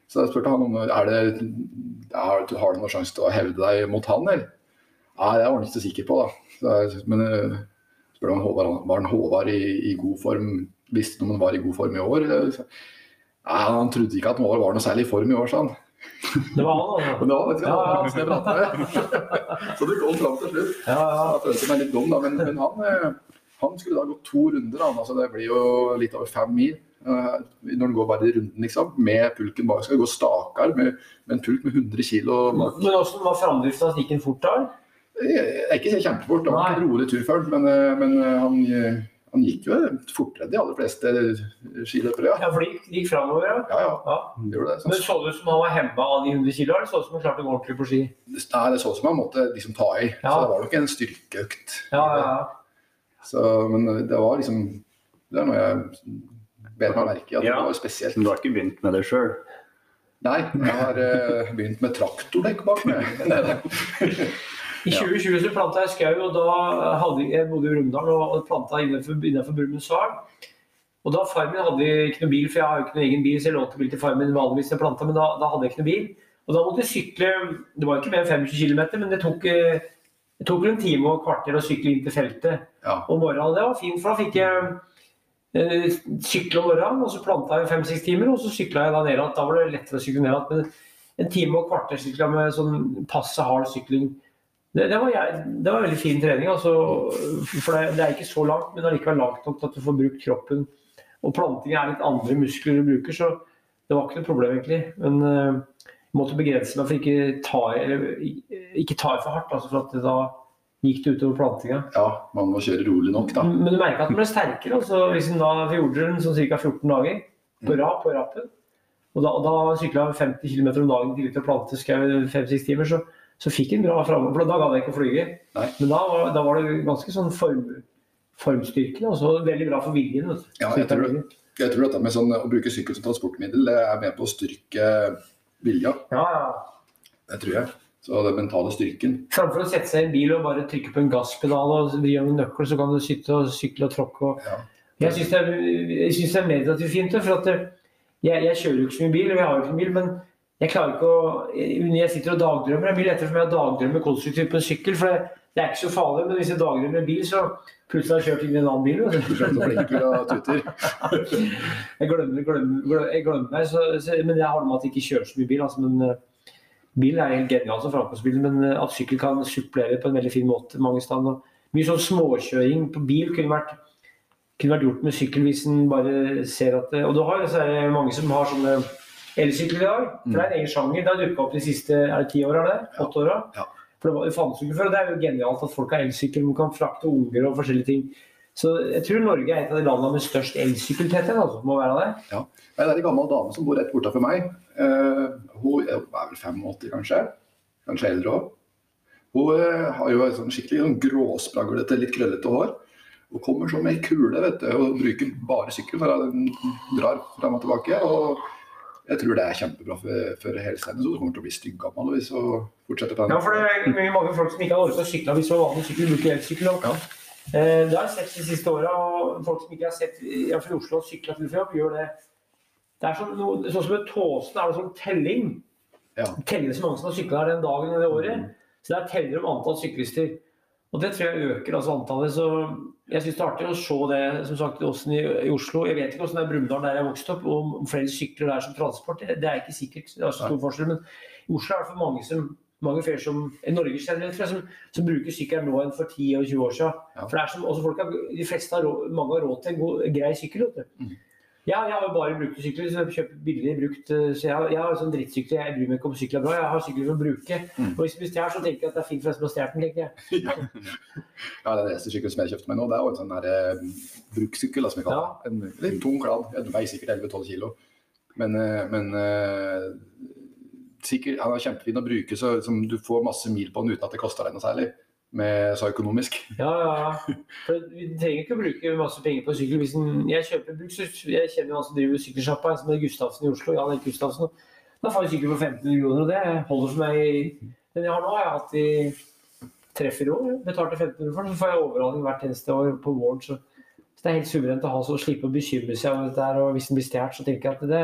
Så 0.09 0.23
jeg 0.23 0.31
spurte 0.31 0.49
han 0.49 0.65
om 0.65 0.75
er 0.81 1.05
det, 1.05 1.19
er, 2.09 2.15
har 2.17 2.47
du 2.49 2.55
noen 2.57 2.89
sjanse 2.89 3.13
til 3.13 3.27
å 3.27 3.33
hevde 3.33 3.61
deg 3.61 3.85
mot 3.91 4.05
han, 4.09 4.25
eller? 4.25 4.47
Nei, 5.20 5.34
det 5.36 5.45
var 5.45 5.57
han 5.57 5.65
ikke 5.65 5.76
så 5.76 5.84
sikker 5.84 6.07
på, 6.07 6.22
da. 6.22 6.30
Så, 6.59 7.03
men 7.11 7.26
uh, 7.26 7.57
spør 8.15 8.36
om 8.36 8.45
Håvard, 8.45 8.72
var 8.88 9.01
han 9.01 9.11
Håvard 9.11 9.51
i, 9.51 9.59
i, 9.91 9.97
god 9.99 10.15
form? 10.22 10.49
Visste 10.95 11.22
han 11.22 11.30
om 11.30 11.36
han 11.36 11.43
var 11.43 11.57
i 11.57 11.61
god 11.63 11.76
form 11.76 11.97
i 11.97 12.03
år? 12.03 12.26
Nei, 12.30 13.59
han 13.65 13.91
trodde 13.93 14.17
ikke 14.17 14.34
at 14.34 14.41
Håvard 14.41 14.63
var 14.63 14.76
noe 14.78 14.84
særlig 14.84 15.07
i 15.07 15.11
form 15.11 15.32
i 15.32 15.38
år, 15.38 15.51
sa 15.51 15.63
han. 15.65 15.72
Det 16.55 16.63
var 16.63 16.78
han, 16.80 16.91
altså? 16.95 17.26
det 17.28 17.36
var, 17.36 17.55
ja, 17.59 17.74
ja. 17.76 17.95
Han 17.99 18.11
som 18.11 18.20
jeg 18.22 19.78
så 19.80 19.88
det 19.89 19.97
kom 19.99 20.20
fram 20.22 20.38
til 20.39 20.53
slutt. 20.53 20.78
Ja, 20.88 20.99
ja. 20.99 21.26
Jeg 21.34 21.41
følte 21.47 21.72
meg 21.74 21.84
litt 21.84 21.91
dum, 21.97 22.13
da, 22.13 22.22
men, 22.24 22.39
men 22.39 22.61
han 22.63 22.80
uh, 22.80 23.09
han 23.59 23.80
skulle 23.80 23.99
da 23.99 24.07
gå 24.07 24.20
to 24.24 24.45
runder, 24.53 24.78
da. 24.80 24.93
Altså, 24.93 25.15
det 25.17 25.32
blir 25.34 25.49
jo 25.49 25.63
litt 25.99 26.15
over 26.15 26.30
fem 26.32 26.53
mil. 26.55 26.78
Uh, 27.07 27.39
når 27.63 27.86
den 27.86 27.95
går 27.95 28.07
bare 28.07 28.28
i 28.28 28.34
runden, 28.36 28.63
liksom, 28.63 28.93
med 28.97 29.32
pulken 29.38 29.67
bak. 29.67 29.84
Skal 29.84 29.99
gå 29.99 30.07
stakar 30.07 30.76
med, 30.78 30.99
med, 31.26 31.36
en 31.36 31.43
pulk 31.43 31.65
med 31.67 31.76
100 31.76 32.07
kg 32.07 32.30
bak. 32.30 32.80
Men 32.80 32.93
hvordan 32.95 33.26
var 33.26 33.39
framdrifta? 33.41 33.91
Gikk 33.97 34.13
den 34.13 34.24
fort 34.24 34.41
da? 34.43 34.55
Jeg 35.20 35.45
er 35.70 35.80
ikke 35.80 36.01
kjempefort. 36.01 36.43
Det 36.45 36.53
var 36.53 36.76
en 36.76 36.86
rolig 36.88 37.07
tur 37.11 37.24
før, 37.28 37.47
men, 37.51 37.65
eh, 37.67 37.95
men 37.99 38.13
eh, 38.24 38.36
han, 38.43 38.59
han, 39.34 39.43
gikk 39.43 39.67
jo 39.67 39.80
fortere 40.15 40.45
enn 40.45 40.53
de 40.53 40.59
aller 40.61 40.78
fleste 40.78 41.13
skiløpere. 41.89 42.30
Ja. 42.30 42.38
ja, 42.45 42.51
for 42.53 42.63
de 42.63 42.80
gikk 42.95 43.09
framover, 43.11 43.47
ja? 43.49 43.57
Ja, 43.72 43.82
ja. 43.86 43.91
ja. 44.07 44.20
Gjorde 44.53 44.70
det, 44.70 44.78
sånn. 44.84 44.93
Men 44.93 45.03
Så 45.03 45.17
det 45.20 45.34
ut 45.34 45.39
som 45.41 45.51
han 45.53 45.61
var 45.65 45.76
hemma 45.76 46.07
av 46.15 46.24
de 46.28 46.36
100 46.38 46.55
kg, 46.55 46.70
eller 46.78 46.88
så 46.89 46.95
det 46.95 47.03
ut 47.03 47.09
som 47.09 47.20
han 47.20 47.26
klarte 47.26 47.43
å 47.43 47.49
gå 47.49 47.53
ordentlig 47.57 47.78
på 47.82 47.89
ski? 47.91 48.01
Nei, 48.38 48.65
det 48.74 48.82
så 48.84 48.93
ut 48.93 49.01
som 49.01 49.11
han 49.11 49.20
måtte 49.20 49.45
liksom 49.57 49.76
ta 49.78 49.91
i. 49.97 50.07
Ja. 50.13 50.32
Så 50.32 50.39
det 50.45 50.49
var 50.53 50.65
nok 50.65 50.80
en 50.80 50.89
styrkeøkt. 50.95 51.78
Ja, 51.91 52.05
ja, 52.15 52.26
ja. 52.26 52.39
Så, 53.30 53.45
men 53.67 54.07
det 54.07 54.15
var 54.15 54.38
liksom 54.39 54.59
Det 55.30 55.41
er 55.41 55.47
noe 55.49 55.57
jeg 55.59 55.80
ber 56.80 56.93
meg 56.95 57.09
merke 57.09 57.34
i. 57.34 57.38
at 57.38 57.43
ja, 57.43 57.57
det 57.59 57.67
var 57.67 57.76
spesielt. 57.78 58.15
Men 58.15 58.26
du 58.26 58.30
har 58.32 58.39
ikke 58.39 58.53
begynt 58.55 58.80
med 58.86 58.95
det 58.95 59.03
sjøl? 59.05 59.34
Nei, 60.26 60.39
jeg 60.51 60.76
har 60.76 60.97
uh, 60.99 61.51
begynt 61.55 61.84
med 61.84 61.93
traktordekk 61.95 62.63
bak 62.67 62.82
meg. 62.89 63.05
I 64.88 64.93
2020 64.95 65.41
så 65.43 65.51
planta 65.55 65.84
jeg 65.84 65.93
skau, 65.95 66.21
og 66.27 66.36
da 66.38 66.45
hadde 67.01 67.27
jeg 67.27 67.49
bodde 67.49 67.67
i 67.67 67.75
Rumdal 67.75 68.11
og 68.15 68.39
planta 68.47 68.80
innenfor, 68.84 69.19
innenfor 69.19 69.57
Brumunddal. 69.57 70.15
Og 71.07 71.15
da 71.15 71.25
far 71.32 71.51
min 71.51 71.63
hadde 71.63 71.91
ikke 72.09 72.25
noe 72.25 72.32
bil, 72.32 72.49
for 72.49 72.61
jeg 72.61 72.67
har 72.67 72.80
jo 72.80 72.86
ikke 72.86 72.97
noen 72.97 73.05
egen 73.07 73.21
bil, 73.25 73.38
så 73.39 73.49
jeg 73.49 73.55
lånte 73.55 73.80
bil 73.80 73.91
til 73.91 74.01
far 74.01 74.17
min 74.19 74.36
vanligvis 74.36 74.73
jeg 74.73 74.82
planta, 74.82 75.07
men 75.07 75.17
da, 75.17 75.30
da, 75.39 75.51
hadde 75.51 75.67
jeg 75.67 75.73
ikke 75.73 75.84
noe 75.84 75.89
bil. 75.89 76.09
Og 76.49 76.55
da 76.55 76.65
måtte 76.65 76.82
jeg 76.82 76.89
sykle 76.89 77.30
Det 77.77 77.86
var 77.88 77.99
ikke 77.99 78.11
mer 78.13 78.23
enn 78.23 78.45
25 78.47 78.55
km, 78.57 78.82
men 79.03 79.11
det 79.13 79.19
tok 79.21 79.45
det 80.39 80.47
tok 80.47 80.65
en 80.69 80.77
time 80.80 81.03
og 81.03 81.17
et 81.17 81.25
kvarter 81.25 81.57
å 81.59 81.63
sykle 81.63 81.91
inn 81.91 82.03
til 82.05 82.13
feltet 82.15 82.61
ja. 82.86 82.93
om 83.11 83.19
morgenen. 83.19 83.57
Det 83.57 83.65
var 83.65 83.75
fint, 83.75 83.97
for 83.99 84.13
da 84.13 84.21
fikk 84.21 84.38
jeg 84.39 84.69
eh, 85.59 85.97
sykle 86.23 86.61
om 86.61 86.69
morgenen, 86.69 87.01
og 87.03 87.11
så 87.11 87.19
planta 87.25 87.59
jeg 87.59 87.67
fem-seks 87.73 88.05
timer, 88.05 88.32
og 88.32 88.39
så 88.39 88.51
sykla 88.55 88.86
jeg 88.86 88.95
da 88.95 89.01
ned 89.03 89.17
igjen. 89.17 89.34
Da 89.36 89.45
var 89.49 89.59
det 89.59 89.73
lettere 89.73 89.99
å 89.99 90.05
sykle 90.05 90.23
ned 90.23 90.32
igjen. 90.32 90.47
Men 90.53 91.25
en 91.25 91.34
time 91.34 91.59
og 91.59 91.65
et 91.65 91.73
kvarter 91.73 92.01
sykla 92.05 92.30
med 92.32 92.55
sånn 92.55 92.77
passe 93.11 93.43
hard 93.49 93.67
sykling. 93.73 94.07
Det, 94.72 94.86
det, 94.86 94.97
var, 95.01 95.13
det, 95.45 95.72
var, 95.72 95.82
veldig 95.82 95.97
fin 95.97 96.20
trening. 96.22 96.49
Altså, 96.51 96.74
for 97.63 97.74
det, 97.74 97.95
det, 97.97 98.03
er 98.05 98.13
ikke 98.13 98.28
så 98.30 98.43
langt, 98.45 98.76
men 98.76 98.86
allikevel 98.86 99.17
langt 99.17 99.47
nok 99.47 99.57
til 99.57 99.70
at 99.70 99.78
du 99.78 99.86
får 99.86 99.97
brukt 99.97 100.20
kroppen. 100.24 100.65
Og 101.26 101.34
planting 101.36 101.74
er 101.74 101.89
litt 101.89 102.03
andre 102.05 102.38
muskler 102.38 102.78
du 102.80 102.91
bruker, 102.91 103.15
så 103.15 103.32
det 103.89 103.97
var 103.97 104.05
ikke 104.05 104.22
noe 104.22 104.28
problem, 104.28 104.59
egentlig. 104.59 104.82
Men 105.01 105.17
uh, 105.26 105.88
måtte 106.17 106.38
begrense 106.38 106.78
meg 106.78 106.91
for 106.91 106.99
ikke 106.99 107.39
ta, 107.45 107.63
eller, 107.80 108.05
ikke 108.78 108.99
ta 108.99 109.15
for 109.24 109.34
hardt. 109.34 109.55
Altså 109.57 109.72
for 109.72 110.05
da 110.05 110.15
gikk 110.86 111.01
det 111.03 111.15
utover 111.17 111.39
plantinga. 111.41 111.82
Ja, 111.97 112.05
man 112.38 112.53
må 112.53 112.61
kjøre 112.63 112.86
rolig 112.88 113.11
nok, 113.15 113.34
da. 113.36 113.43
Men 113.49 113.74
du 113.74 113.80
merker 113.82 114.05
at 114.05 114.13
den 114.13 114.20
ble 114.20 114.30
sterkere. 114.30 114.80
Altså, 114.80 115.01
hvis 115.15 115.28
den 115.32 115.41
da 115.41 115.67
gjorde 115.74 116.05
den 116.05 116.22
sånn 116.24 116.38
ca. 116.39 116.61
14 116.61 116.93
dager 116.93 117.22
på 117.67 117.76
rad 117.76 118.01
på 118.05 118.13
rappen, 118.15 118.47
og 119.17 119.26
da, 119.26 119.32
da 119.43 119.53
sykla 119.82 120.11
50 120.15 120.53
km 120.53 120.70
om 120.86 120.91
dagen 120.93 121.15
til 121.17 121.41
å 121.41 121.43
plante 121.43 121.80
skau 121.82 122.05
fem-seks 122.32 122.67
timer, 122.70 122.88
så, 122.88 123.01
så 123.39 123.51
fikk 123.53 123.75
han 123.75 123.85
bra 123.85 124.01
framover. 124.07 124.35
For 124.35 124.51
da 124.51 124.59
gadd 124.61 124.75
jeg 124.75 124.83
ikke 124.83 124.93
å 124.93 124.97
flyge. 124.97 125.25
Nei. 125.57 125.67
Men 125.79 125.91
da, 125.93 125.99
da, 126.35 126.45
var 126.45 126.59
det 126.59 126.79
ganske 126.87 127.15
sånn 127.15 127.29
form, 127.35 127.65
formstyrkende, 128.39 129.11
og 129.11 129.19
så 129.19 129.35
veldig 129.47 129.69
bra 129.71 129.81
for 129.83 129.95
viljen. 129.95 130.33
Ja, 130.59 130.73
jeg 130.75 130.89
tror, 130.91 131.21
jeg 131.59 131.73
tror 131.73 131.85
dette 131.85 132.01
med 132.03 132.15
sånn, 132.15 132.33
å 132.35 132.49
bruke 132.51 132.73
sykkel 132.73 132.97
som 132.97 133.05
transportmiddel 133.07 133.69
det 133.69 133.77
er 133.83 134.01
med 134.03 134.17
på 134.17 134.27
å 134.27 134.31
styrke 134.31 134.89
vilja. 135.65 135.95
Ja, 136.11 136.25
ja. 136.35 136.49
Det 137.29 137.39
tror 137.43 137.55
jeg. 137.61 137.77
Så 138.03 138.21
den 138.23 138.37
mentale 138.39 138.71
styrken. 138.71 139.15
Framfor 139.35 139.65
å 139.65 139.69
sette 139.69 139.89
seg 139.89 140.05
i 140.05 140.07
en 140.07 140.13
bil 140.13 140.31
og 140.33 140.45
bare 140.45 140.63
trykke 140.71 140.93
på 140.95 141.01
en 141.01 141.11
gasspedal 141.11 141.73
og 141.75 141.97
vri 141.99 142.15
om 142.19 142.29
en 142.31 142.39
nøkkel, 142.39 142.67
så 142.67 142.77
kan 142.79 142.93
du 142.93 142.99
sitte 143.03 143.35
og 143.35 143.51
sykle 143.53 143.89
og 143.89 143.95
tråkke. 143.95 144.29
Og... 144.31 144.45
Ja. 144.47 144.59
Jeg 144.99 145.15
syns 145.15 145.29
det, 145.31 145.41
det, 145.87 146.39
er 146.41 146.47
meditativt 146.47 146.91
fint. 146.91 147.13
For 147.23 147.37
at 147.37 147.47
jeg, 147.47 148.39
jeg, 148.43 148.55
kjører 148.61 148.79
jo 148.81 148.87
ikke 148.87 148.97
så 148.97 149.05
mye 149.05 149.15
bil, 149.15 149.29
og 149.31 149.37
jeg 149.37 149.45
har 149.45 149.53
jo 149.53 149.61
ikke 149.63 149.75
en 149.75 149.79
bil, 149.79 149.91
men 149.95 150.09
jeg 150.60 150.70
klarer 150.74 150.91
ikke 150.95 151.07
å 151.07 151.10
Når 151.55 152.01
jeg 152.01 152.14
sitter 152.14 152.36
og 152.36 152.41
dagdrømmer, 152.41 152.86
det 152.86 152.91
er 152.91 152.99
mye 152.99 153.10
lettere 153.10 153.30
for 153.30 153.38
meg 153.38 153.47
å 153.47 153.55
dagdrømme 153.55 154.05
konstruktivt 154.05 154.51
på 154.51 154.60
en 154.60 154.70
sykkel. 154.70 154.95
for 154.99 155.05
det, 155.07 155.18
det 155.55 155.62
er 155.64 155.70
ikke 155.72 155.86
så 155.86 155.93
farlig, 155.93 156.24
men 156.28 156.36
hvis 156.38 156.51
jeg 156.53 156.62
dagdrømmer 156.62 157.03
bil, 157.07 157.24
så 157.26 157.39
plutselig 157.89 158.14
har 158.14 158.20
jeg 158.20 158.28
kjørt 158.30 158.43
inn 158.45 158.55
i 158.55 158.60
en 158.60 158.70
annen 158.70 158.86
bil. 158.86 158.99
jeg 161.99 162.07
glemmer, 162.12 162.41
glemmer, 162.49 163.01
jeg 163.14 163.22
glemmer 163.26 163.49
meg, 163.53 163.64
så, 163.72 163.80
så, 164.03 164.10
men 164.24 164.38
jeg 164.38 164.51
har 164.51 164.66
med 164.66 164.76
at 164.78 164.84
jeg 164.86 164.91
ikke 164.93 165.07
kjører 165.07 165.26
så 165.32 165.38
mye 165.39 165.51
bil. 165.53 165.64
Altså, 165.66 165.80
men 165.86 165.93
Bil 166.99 167.20
er 167.20 167.36
helt 167.36 167.51
genial 167.51 167.82
som 167.82 167.93
framkomstmiddel, 167.93 168.41
men 168.43 168.72
eh, 168.72 168.82
at 168.82 168.93
sykkel 168.93 169.20
kan 169.22 169.43
supplere 169.45 169.99
på 170.01 170.10
en 170.10 170.18
veldig 170.18 170.32
fin 170.34 170.47
måte 170.49 170.82
mange 170.82 171.03
steder. 171.05 171.38
Mye 171.78 171.86
sånn 171.86 172.01
småkjøring 172.01 172.88
på 172.93 173.03
bil 173.07 173.34
kunne 173.36 173.53
vært, 173.53 173.76
kunne 174.60 174.76
vært 174.76 174.88
gjort 174.88 175.03
med 175.05 175.16
sykkel 175.16 175.45
hvis 175.45 175.66
en 175.70 175.84
bare 175.91 176.45
ser 176.49 176.80
at 176.80 176.95
Og 177.03 177.14
du 177.16 177.22
har 177.28 177.45
så 177.47 177.68
det 177.70 177.84
mange 177.93 178.16
som 178.16 178.32
har 178.34 178.49
sånne 178.49 178.80
elsykler 179.43 179.83
i 179.83 179.87
dag. 179.87 180.07
For 180.23 180.35
det 180.35 180.45
er 180.45 180.47
en 180.49 180.57
egen 180.59 180.71
sjanger. 180.71 181.03
Det 181.03 181.11
har 181.11 181.21
dukka 181.23 181.43
opp 181.45 181.53
de 181.57 181.65
siste 181.65 181.99
er 182.05 182.15
det 182.15 182.31
ti 182.33 182.45
åra, 182.47 182.63
åtte 182.99 183.21
åra. 183.23 183.37
Ja. 183.57 183.67
For 183.99 184.15
det, 184.15 184.33
fantes 184.35 184.61
jo 184.61 184.69
ikke 184.69 184.79
før. 184.79 184.91
Det 184.93 184.99
er 184.99 185.11
jo 185.11 185.21
genialt 185.23 185.63
at 185.65 185.75
folk 185.75 185.93
har 185.95 186.05
elsykkel. 186.05 186.45
Man 186.47 186.57
kan 186.57 186.75
frakte 186.75 187.09
unger 187.09 187.49
og 187.49 187.57
forskjellige 187.59 187.89
ting. 187.89 188.03
Så 188.59 188.73
jeg 188.91 189.03
tror 189.07 189.23
Norge 189.23 189.55
er 189.55 189.65
et 189.65 189.71
av 189.71 189.79
de 189.79 189.85
landene 189.87 190.15
med 190.15 190.23
størst 190.23 190.57
elsykkeltetthet. 190.59 191.35
Altså, 191.35 191.61
må 191.67 191.79
være 191.79 191.99
det. 191.99 192.09
Ja. 192.31 192.43
Det 192.75 192.85
er 192.85 192.93
en 192.95 193.05
gammel 193.05 193.29
dame 193.31 193.55
som 193.55 193.67
bor 193.67 193.79
rett 193.79 193.91
bortafor 193.93 194.23
meg. 194.23 194.49
Uh, 194.79 195.39
hun 195.63 195.87
er 195.87 196.03
vel 196.03 196.35
85, 196.35 196.89
kanskje. 196.93 197.23
Kanskje 197.87 198.13
eldre 198.13 198.35
òg. 198.35 198.51
Hun 199.37 199.59
uh, 199.61 199.89
har 199.95 200.13
jo 200.13 200.29
sånn 200.35 200.53
skikkelig 200.53 200.83
sånn 200.83 200.99
gråspraglete, 201.03 201.99
litt 201.99 202.15
krøllete 202.15 202.51
hår. 202.51 202.75
Hun 203.29 203.43
kommer 203.45 203.69
som 203.69 203.87
ei 203.87 203.99
kule 204.01 204.41
vet 204.41 204.63
du, 204.63 204.69
og 204.73 204.95
bruker 204.97 205.33
bare 205.47 205.73
sykkel 205.73 206.01
når 206.01 206.31
hun 206.31 206.47
drar 206.97 207.19
fram 207.35 207.59
og 207.59 207.63
tilbake. 207.63 207.99
og 208.01 208.39
jeg 209.10 209.20
tror 209.22 209.38
det 209.38 209.43
er 209.45 209.57
kjempebra 209.57 209.95
for, 209.97 210.34
for 210.41 210.57
helsa 210.62 210.93
Så 210.93 211.01
du 211.01 211.18
kommer 211.18 211.34
til 211.34 211.41
å 211.41 211.45
bli 211.47 211.53
styggammal 211.53 212.12
hvis 212.14 212.30
du 212.30 212.41
fortsetter 212.89 213.18
på 213.18 213.26
den. 213.26 213.34
Ja, 213.34 213.39
for 213.41 213.55
det 213.55 213.64
er 213.66 213.95
mye 213.95 214.14
mange 214.14 214.34
folk 214.38 214.51
som 214.53 214.62
ikke 214.66 214.76
har 214.76 214.84
orket 214.86 215.01
å 215.01 215.07
sykle 215.10 215.36
hvis 215.39 215.49
du 215.49 215.55
har 215.55 215.64
vanlig 215.64 215.86
sykkel, 215.88 216.12
bruker 216.14 216.36
elsykkel. 216.36 216.70
Ja. 216.86 216.93
Eh, 217.49 217.84
det 217.89 217.95
har 217.97 218.05
jeg 218.05 218.16
sett 218.18 218.36
de 218.38 218.45
siste 218.51 218.74
åra, 218.74 218.91
og 218.93 219.39
folk 219.47 219.64
som 219.64 219.74
ikke 219.74 219.88
har 219.88 219.95
sett 219.95 220.20
iallfall 220.22 220.76
i 220.76 220.78
Oslo 220.78 220.99
sykla 221.07 221.38
til 221.39 221.55
jobb, 221.57 221.74
gjør 221.80 221.95
det. 221.97 222.05
Det 222.99 223.10
er 223.10 223.18
sånn, 223.18 223.34
noe, 223.39 223.72
sånn 223.72 223.86
som 223.88 223.95
med 223.95 224.05
Tåsen 224.12 224.60
er 224.60 224.70
det 224.70 224.78
sånn 224.78 224.93
telling. 224.99 225.49
Ja. 226.20 226.28
Teller 226.45 226.76
så 226.76 226.84
mange 226.84 226.99
som 226.99 227.10
har 227.10 227.18
sykla 227.18 227.41
her 227.41 227.51
den 227.53 227.64
dagen 227.64 227.95
eller 227.95 228.14
året. 228.14 228.43
Mm. 228.43 228.78
Så 228.84 228.93
det 228.93 228.99
er 228.99 229.12
teller 229.14 229.41
om 229.41 229.49
antall 229.55 229.80
syklister. 229.80 230.34
Og 230.93 231.01
det 231.01 231.11
tror 231.13 231.27
jeg 231.27 231.49
øker 231.53 231.75
altså 231.75 231.95
antallet. 231.95 232.31
Så 232.33 232.45
jeg 233.11 233.21
syns 233.21 233.35
det 233.35 233.43
er 233.43 233.51
artig 233.51 233.67
å 233.69 233.75
se 233.77 233.97
det 234.11 234.21
som 234.47 234.57
sagt, 234.61 234.81
i, 235.13 235.19
i 235.19 235.51
Oslo. 235.53 235.83
Jeg 235.85 235.97
vet 235.97 236.13
ikke 236.13 236.23
hvordan 236.23 236.39
det 236.39 236.45
er 236.45 236.49
Brumunddal 236.53 236.87
der 236.87 236.97
jeg 236.99 237.09
vokste 237.09 237.35
opp, 237.35 237.45
om 237.45 237.89
flere 237.89 238.09
sykler 238.09 238.53
der 238.53 238.65
som 238.65 238.73
transport. 238.77 239.21
Det, 239.27 239.37
er 239.43 239.61
ikke 239.61 239.77
sikkert. 239.77 240.15
det 240.15 240.25
er 240.25 240.33
så 240.33 240.49
stor 240.49 240.59
forskjell, 240.65 240.91
Men 240.93 241.05
i 241.49 241.59
Oslo 241.59 241.75
er 241.75 241.85
det 241.85 241.91
for 241.91 242.01
mange 242.05 242.25
som 242.25 242.49
mange 242.81 243.03
flere 243.03 243.19
som 243.19 243.39
i 243.67 243.71
Norge 243.75 243.99
generelt, 243.99 244.35
som, 244.35 244.61
som, 244.95 245.05
bruker 245.05 245.35
sykkel 245.35 245.65
nå 245.65 245.81
enn 245.81 245.95
for 245.95 246.07
10 246.07 246.29
og 246.39 246.45
20 246.47 246.61
år 246.63 246.75
siden. 246.77 247.01
Ja. 247.15 247.25
For 247.25 247.35
det 247.35 247.41
er 247.41 247.51
som, 247.53 247.65
også 247.67 247.81
folk 247.83 247.99
har, 247.99 248.13
de 248.37 248.45
fleste 248.47 248.75
har 248.77 248.85
råd, 248.87 249.09
mange 249.17 249.35
har 249.35 249.47
råd 249.47 249.57
til 249.63 249.73
en 249.73 249.81
god, 249.81 250.05
grei 250.15 250.29
sykkel. 250.39 250.63
vet 250.77 250.87
du. 250.87 251.03
Mm. 251.03 251.17
Ja, 251.70 251.84
jeg 251.86 251.93
har 251.93 252.05
jo 252.07 252.13
bare 252.15 252.38
brukte 252.39 252.63
sykler, 252.63 252.88
så 252.89 253.03
jeg 253.03 253.15
kjøper 253.15 253.41
billig 253.45 253.74
brukt. 253.78 254.11
Eh, 254.15 254.30
så 254.34 254.47
jeg, 254.47 254.70
jeg 254.74 254.80
har 254.82 254.95
sånn 254.97 255.11
drittsykler. 255.13 255.59
Jeg 255.61 255.76
bryr 255.76 255.91
meg 255.91 255.99
ikke 255.99 256.09
om 256.09 256.15
sykler 256.17 256.39
er 256.39 256.45
bra, 256.45 256.53
jeg 256.57 256.72
har 256.72 256.86
sykler 256.86 257.11
å 257.13 257.17
bruke. 257.20 257.59
Mm. 257.76 257.91
Og 257.91 258.01
hvis 258.01 258.15
jeg 258.17 258.32
stjeler, 258.32 258.53
så 258.55 258.61
tenker 258.63 258.88
jeg 258.88 258.89
at 258.89 258.97
det 258.97 259.03
er 259.03 259.09
fint 259.09 259.22
for 259.22 259.30
den 259.30 259.38
som 259.38 259.45
har 259.45 259.53
stjålet 259.53 259.76
den, 259.76 259.86
tenker 259.86 260.01
jeg. 260.05 260.47
ja, 261.65 261.76
den 261.76 261.91
eneste 261.91 262.13
sykkelen 262.13 262.34
som 262.34 262.41
jeg 262.43 262.53
kjøpte 262.55 262.72
meg 262.72 262.80
nå, 262.80 262.88
det 262.89 262.97
er 262.97 263.03
jo 263.03 263.11
en 263.11 263.20
sånn 263.20 263.36
der, 263.36 263.49
eh, 263.51 264.15
brukssykkel, 264.39 264.89
som 264.89 265.03
jeg 265.03 265.09
kaller 265.09 265.30
det. 265.30 265.51
En 265.51 265.86
litt 265.86 266.01
tung 266.05 266.17
kladd. 266.24 266.49
Den 266.55 266.74
veier 266.74 266.89
sikkert 266.93 267.13
11-12 267.20 267.45
kilo. 267.51 267.74
Men, 268.39 268.55
eh, 268.55 268.82
men 268.89 269.11
eh, 269.20 269.86
sikkert, 271.05 271.43
han 271.43 271.53
er 271.53 271.67
kjempefin 271.67 272.01
å 272.01 272.05
bruke, 272.05 272.39
så 272.39 272.55
som 272.65 272.82
du 272.88 272.97
får 273.03 273.26
masse 273.28 273.53
mil 273.53 273.70
på 273.76 273.86
den 273.86 273.93
uten 273.93 274.09
at 274.09 274.15
det 274.15 274.22
koster 274.22 274.47
deg 274.47 274.57
noe 274.57 274.63
særlig. 274.63 274.89
Med 275.32 275.75
så 275.77 275.89
økonomisk. 275.91 276.36
Ja, 276.59 276.69
ja. 276.82 277.09
For 277.67 277.77
vi 277.93 278.07
trenger 278.19 278.43
ikke 278.43 278.55
å 278.55 278.61
bruke 278.63 278.93
masse 278.97 279.21
penger 279.25 279.43
på 279.45 279.53
sykkel. 279.59 279.77
Hvis 279.84 279.93
en, 279.99 280.23
jeg 280.30 280.47
kjøper 280.49 280.77
bruk, 280.80 280.91
så 280.95 281.05
jeg 281.30 281.51
kjenner 281.53 281.75
han 281.77 281.86
som 281.86 281.95
driver 281.99 282.17
sykkelsjappa, 282.23 282.75
som 282.80 282.89
heter 282.89 283.03
Gustavsen 283.05 283.45
i 283.47 283.51
Oslo. 283.53 283.75
Jan 283.77 283.93
Erik 283.93 284.07
Gustavsen. 284.09 284.49
Da 285.03 285.11
får 285.13 285.27
jeg 285.27 285.36
sykkel 285.36 285.53
for 285.53 285.61
1500 285.63 286.01
kroner, 286.01 286.21
og 286.25 286.32
det 286.32 286.65
holder 286.71 286.93
for 286.93 286.99
meg. 287.05 287.19
i- 287.19 287.75
Den 287.95 288.03
jeg 288.03 288.11
har 288.13 288.21
nå, 288.21 288.34
har 288.36 288.43
jeg 288.43 288.55
hatt 288.57 288.73
i 288.73 289.69
treffer 289.99 290.25
i 290.25 290.34
år. 290.34 290.49
Betalte 290.65 290.97
1500 290.97 291.34
for 291.36 291.43
den, 291.43 291.53
så 291.53 291.59
får 291.61 291.71
jeg 291.73 291.84
overhaling 291.86 292.21
hvert 292.25 292.43
eneste 292.49 292.73
år 292.73 292.91
på 293.03 293.13
våren. 293.17 293.41
Så, 293.41 293.57
så 294.15 294.23
det 294.23 294.30
er 294.32 294.38
helt 294.39 294.47
suverent 294.51 294.84
å 294.86 294.91
ha 294.93 294.99
så 295.03 295.17
slippe 295.17 295.47
å 295.47 295.53
bekymre 295.53 295.95
seg 295.97 296.13
om 296.17 296.27
dette 296.27 296.43
her. 296.45 296.59
Og 296.61 296.73
hvis 296.75 296.88
den 296.89 296.97
blir 296.99 297.07
stjålet, 297.07 297.36
så 297.39 297.45
tenker 297.47 297.69
jeg 297.69 297.77
at 297.80 297.89
det, 297.89 298.03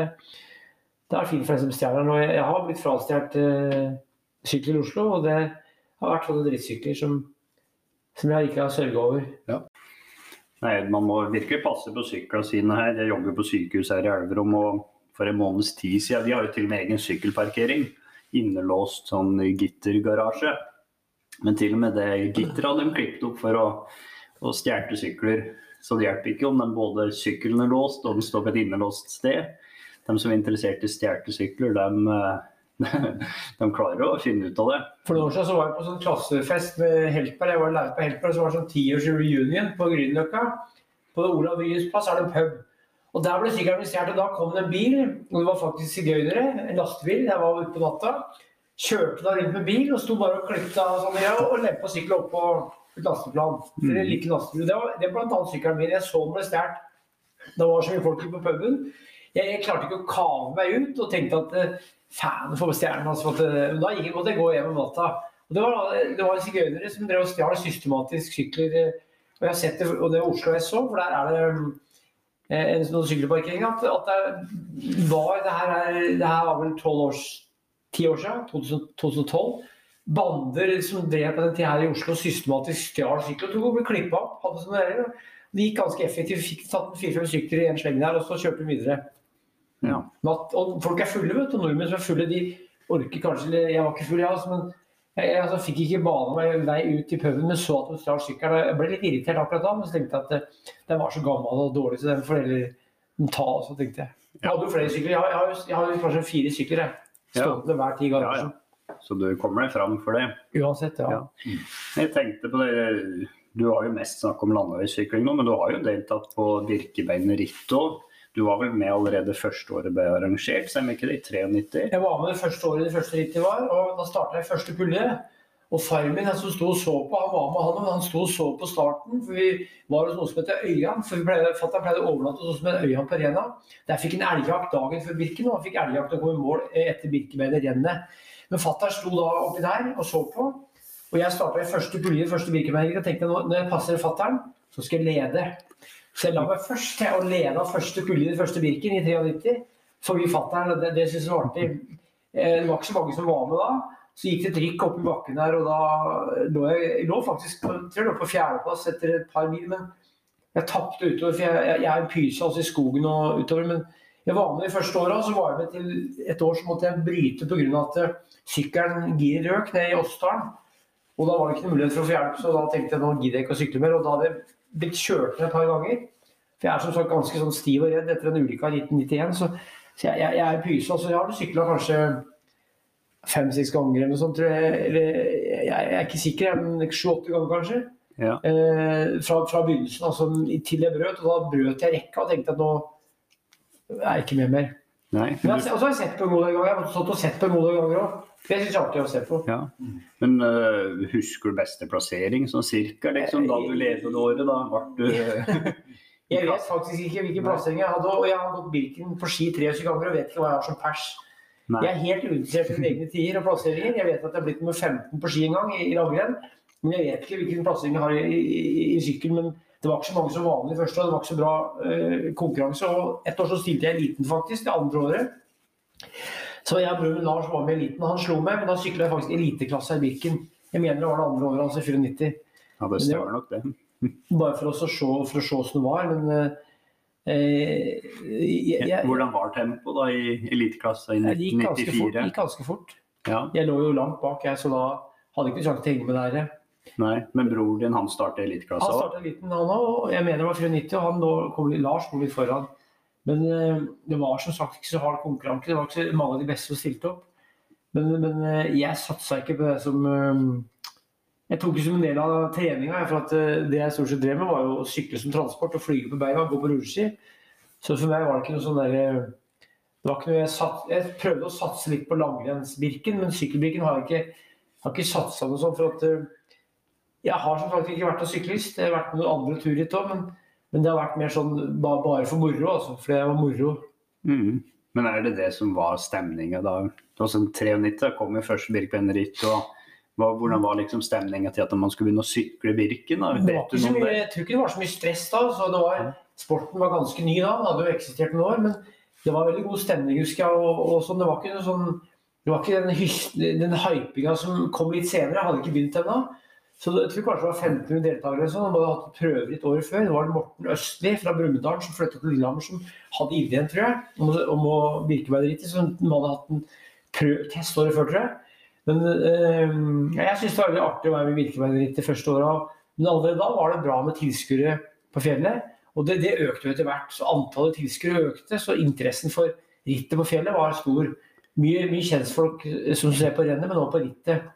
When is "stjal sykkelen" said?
98.02-98.66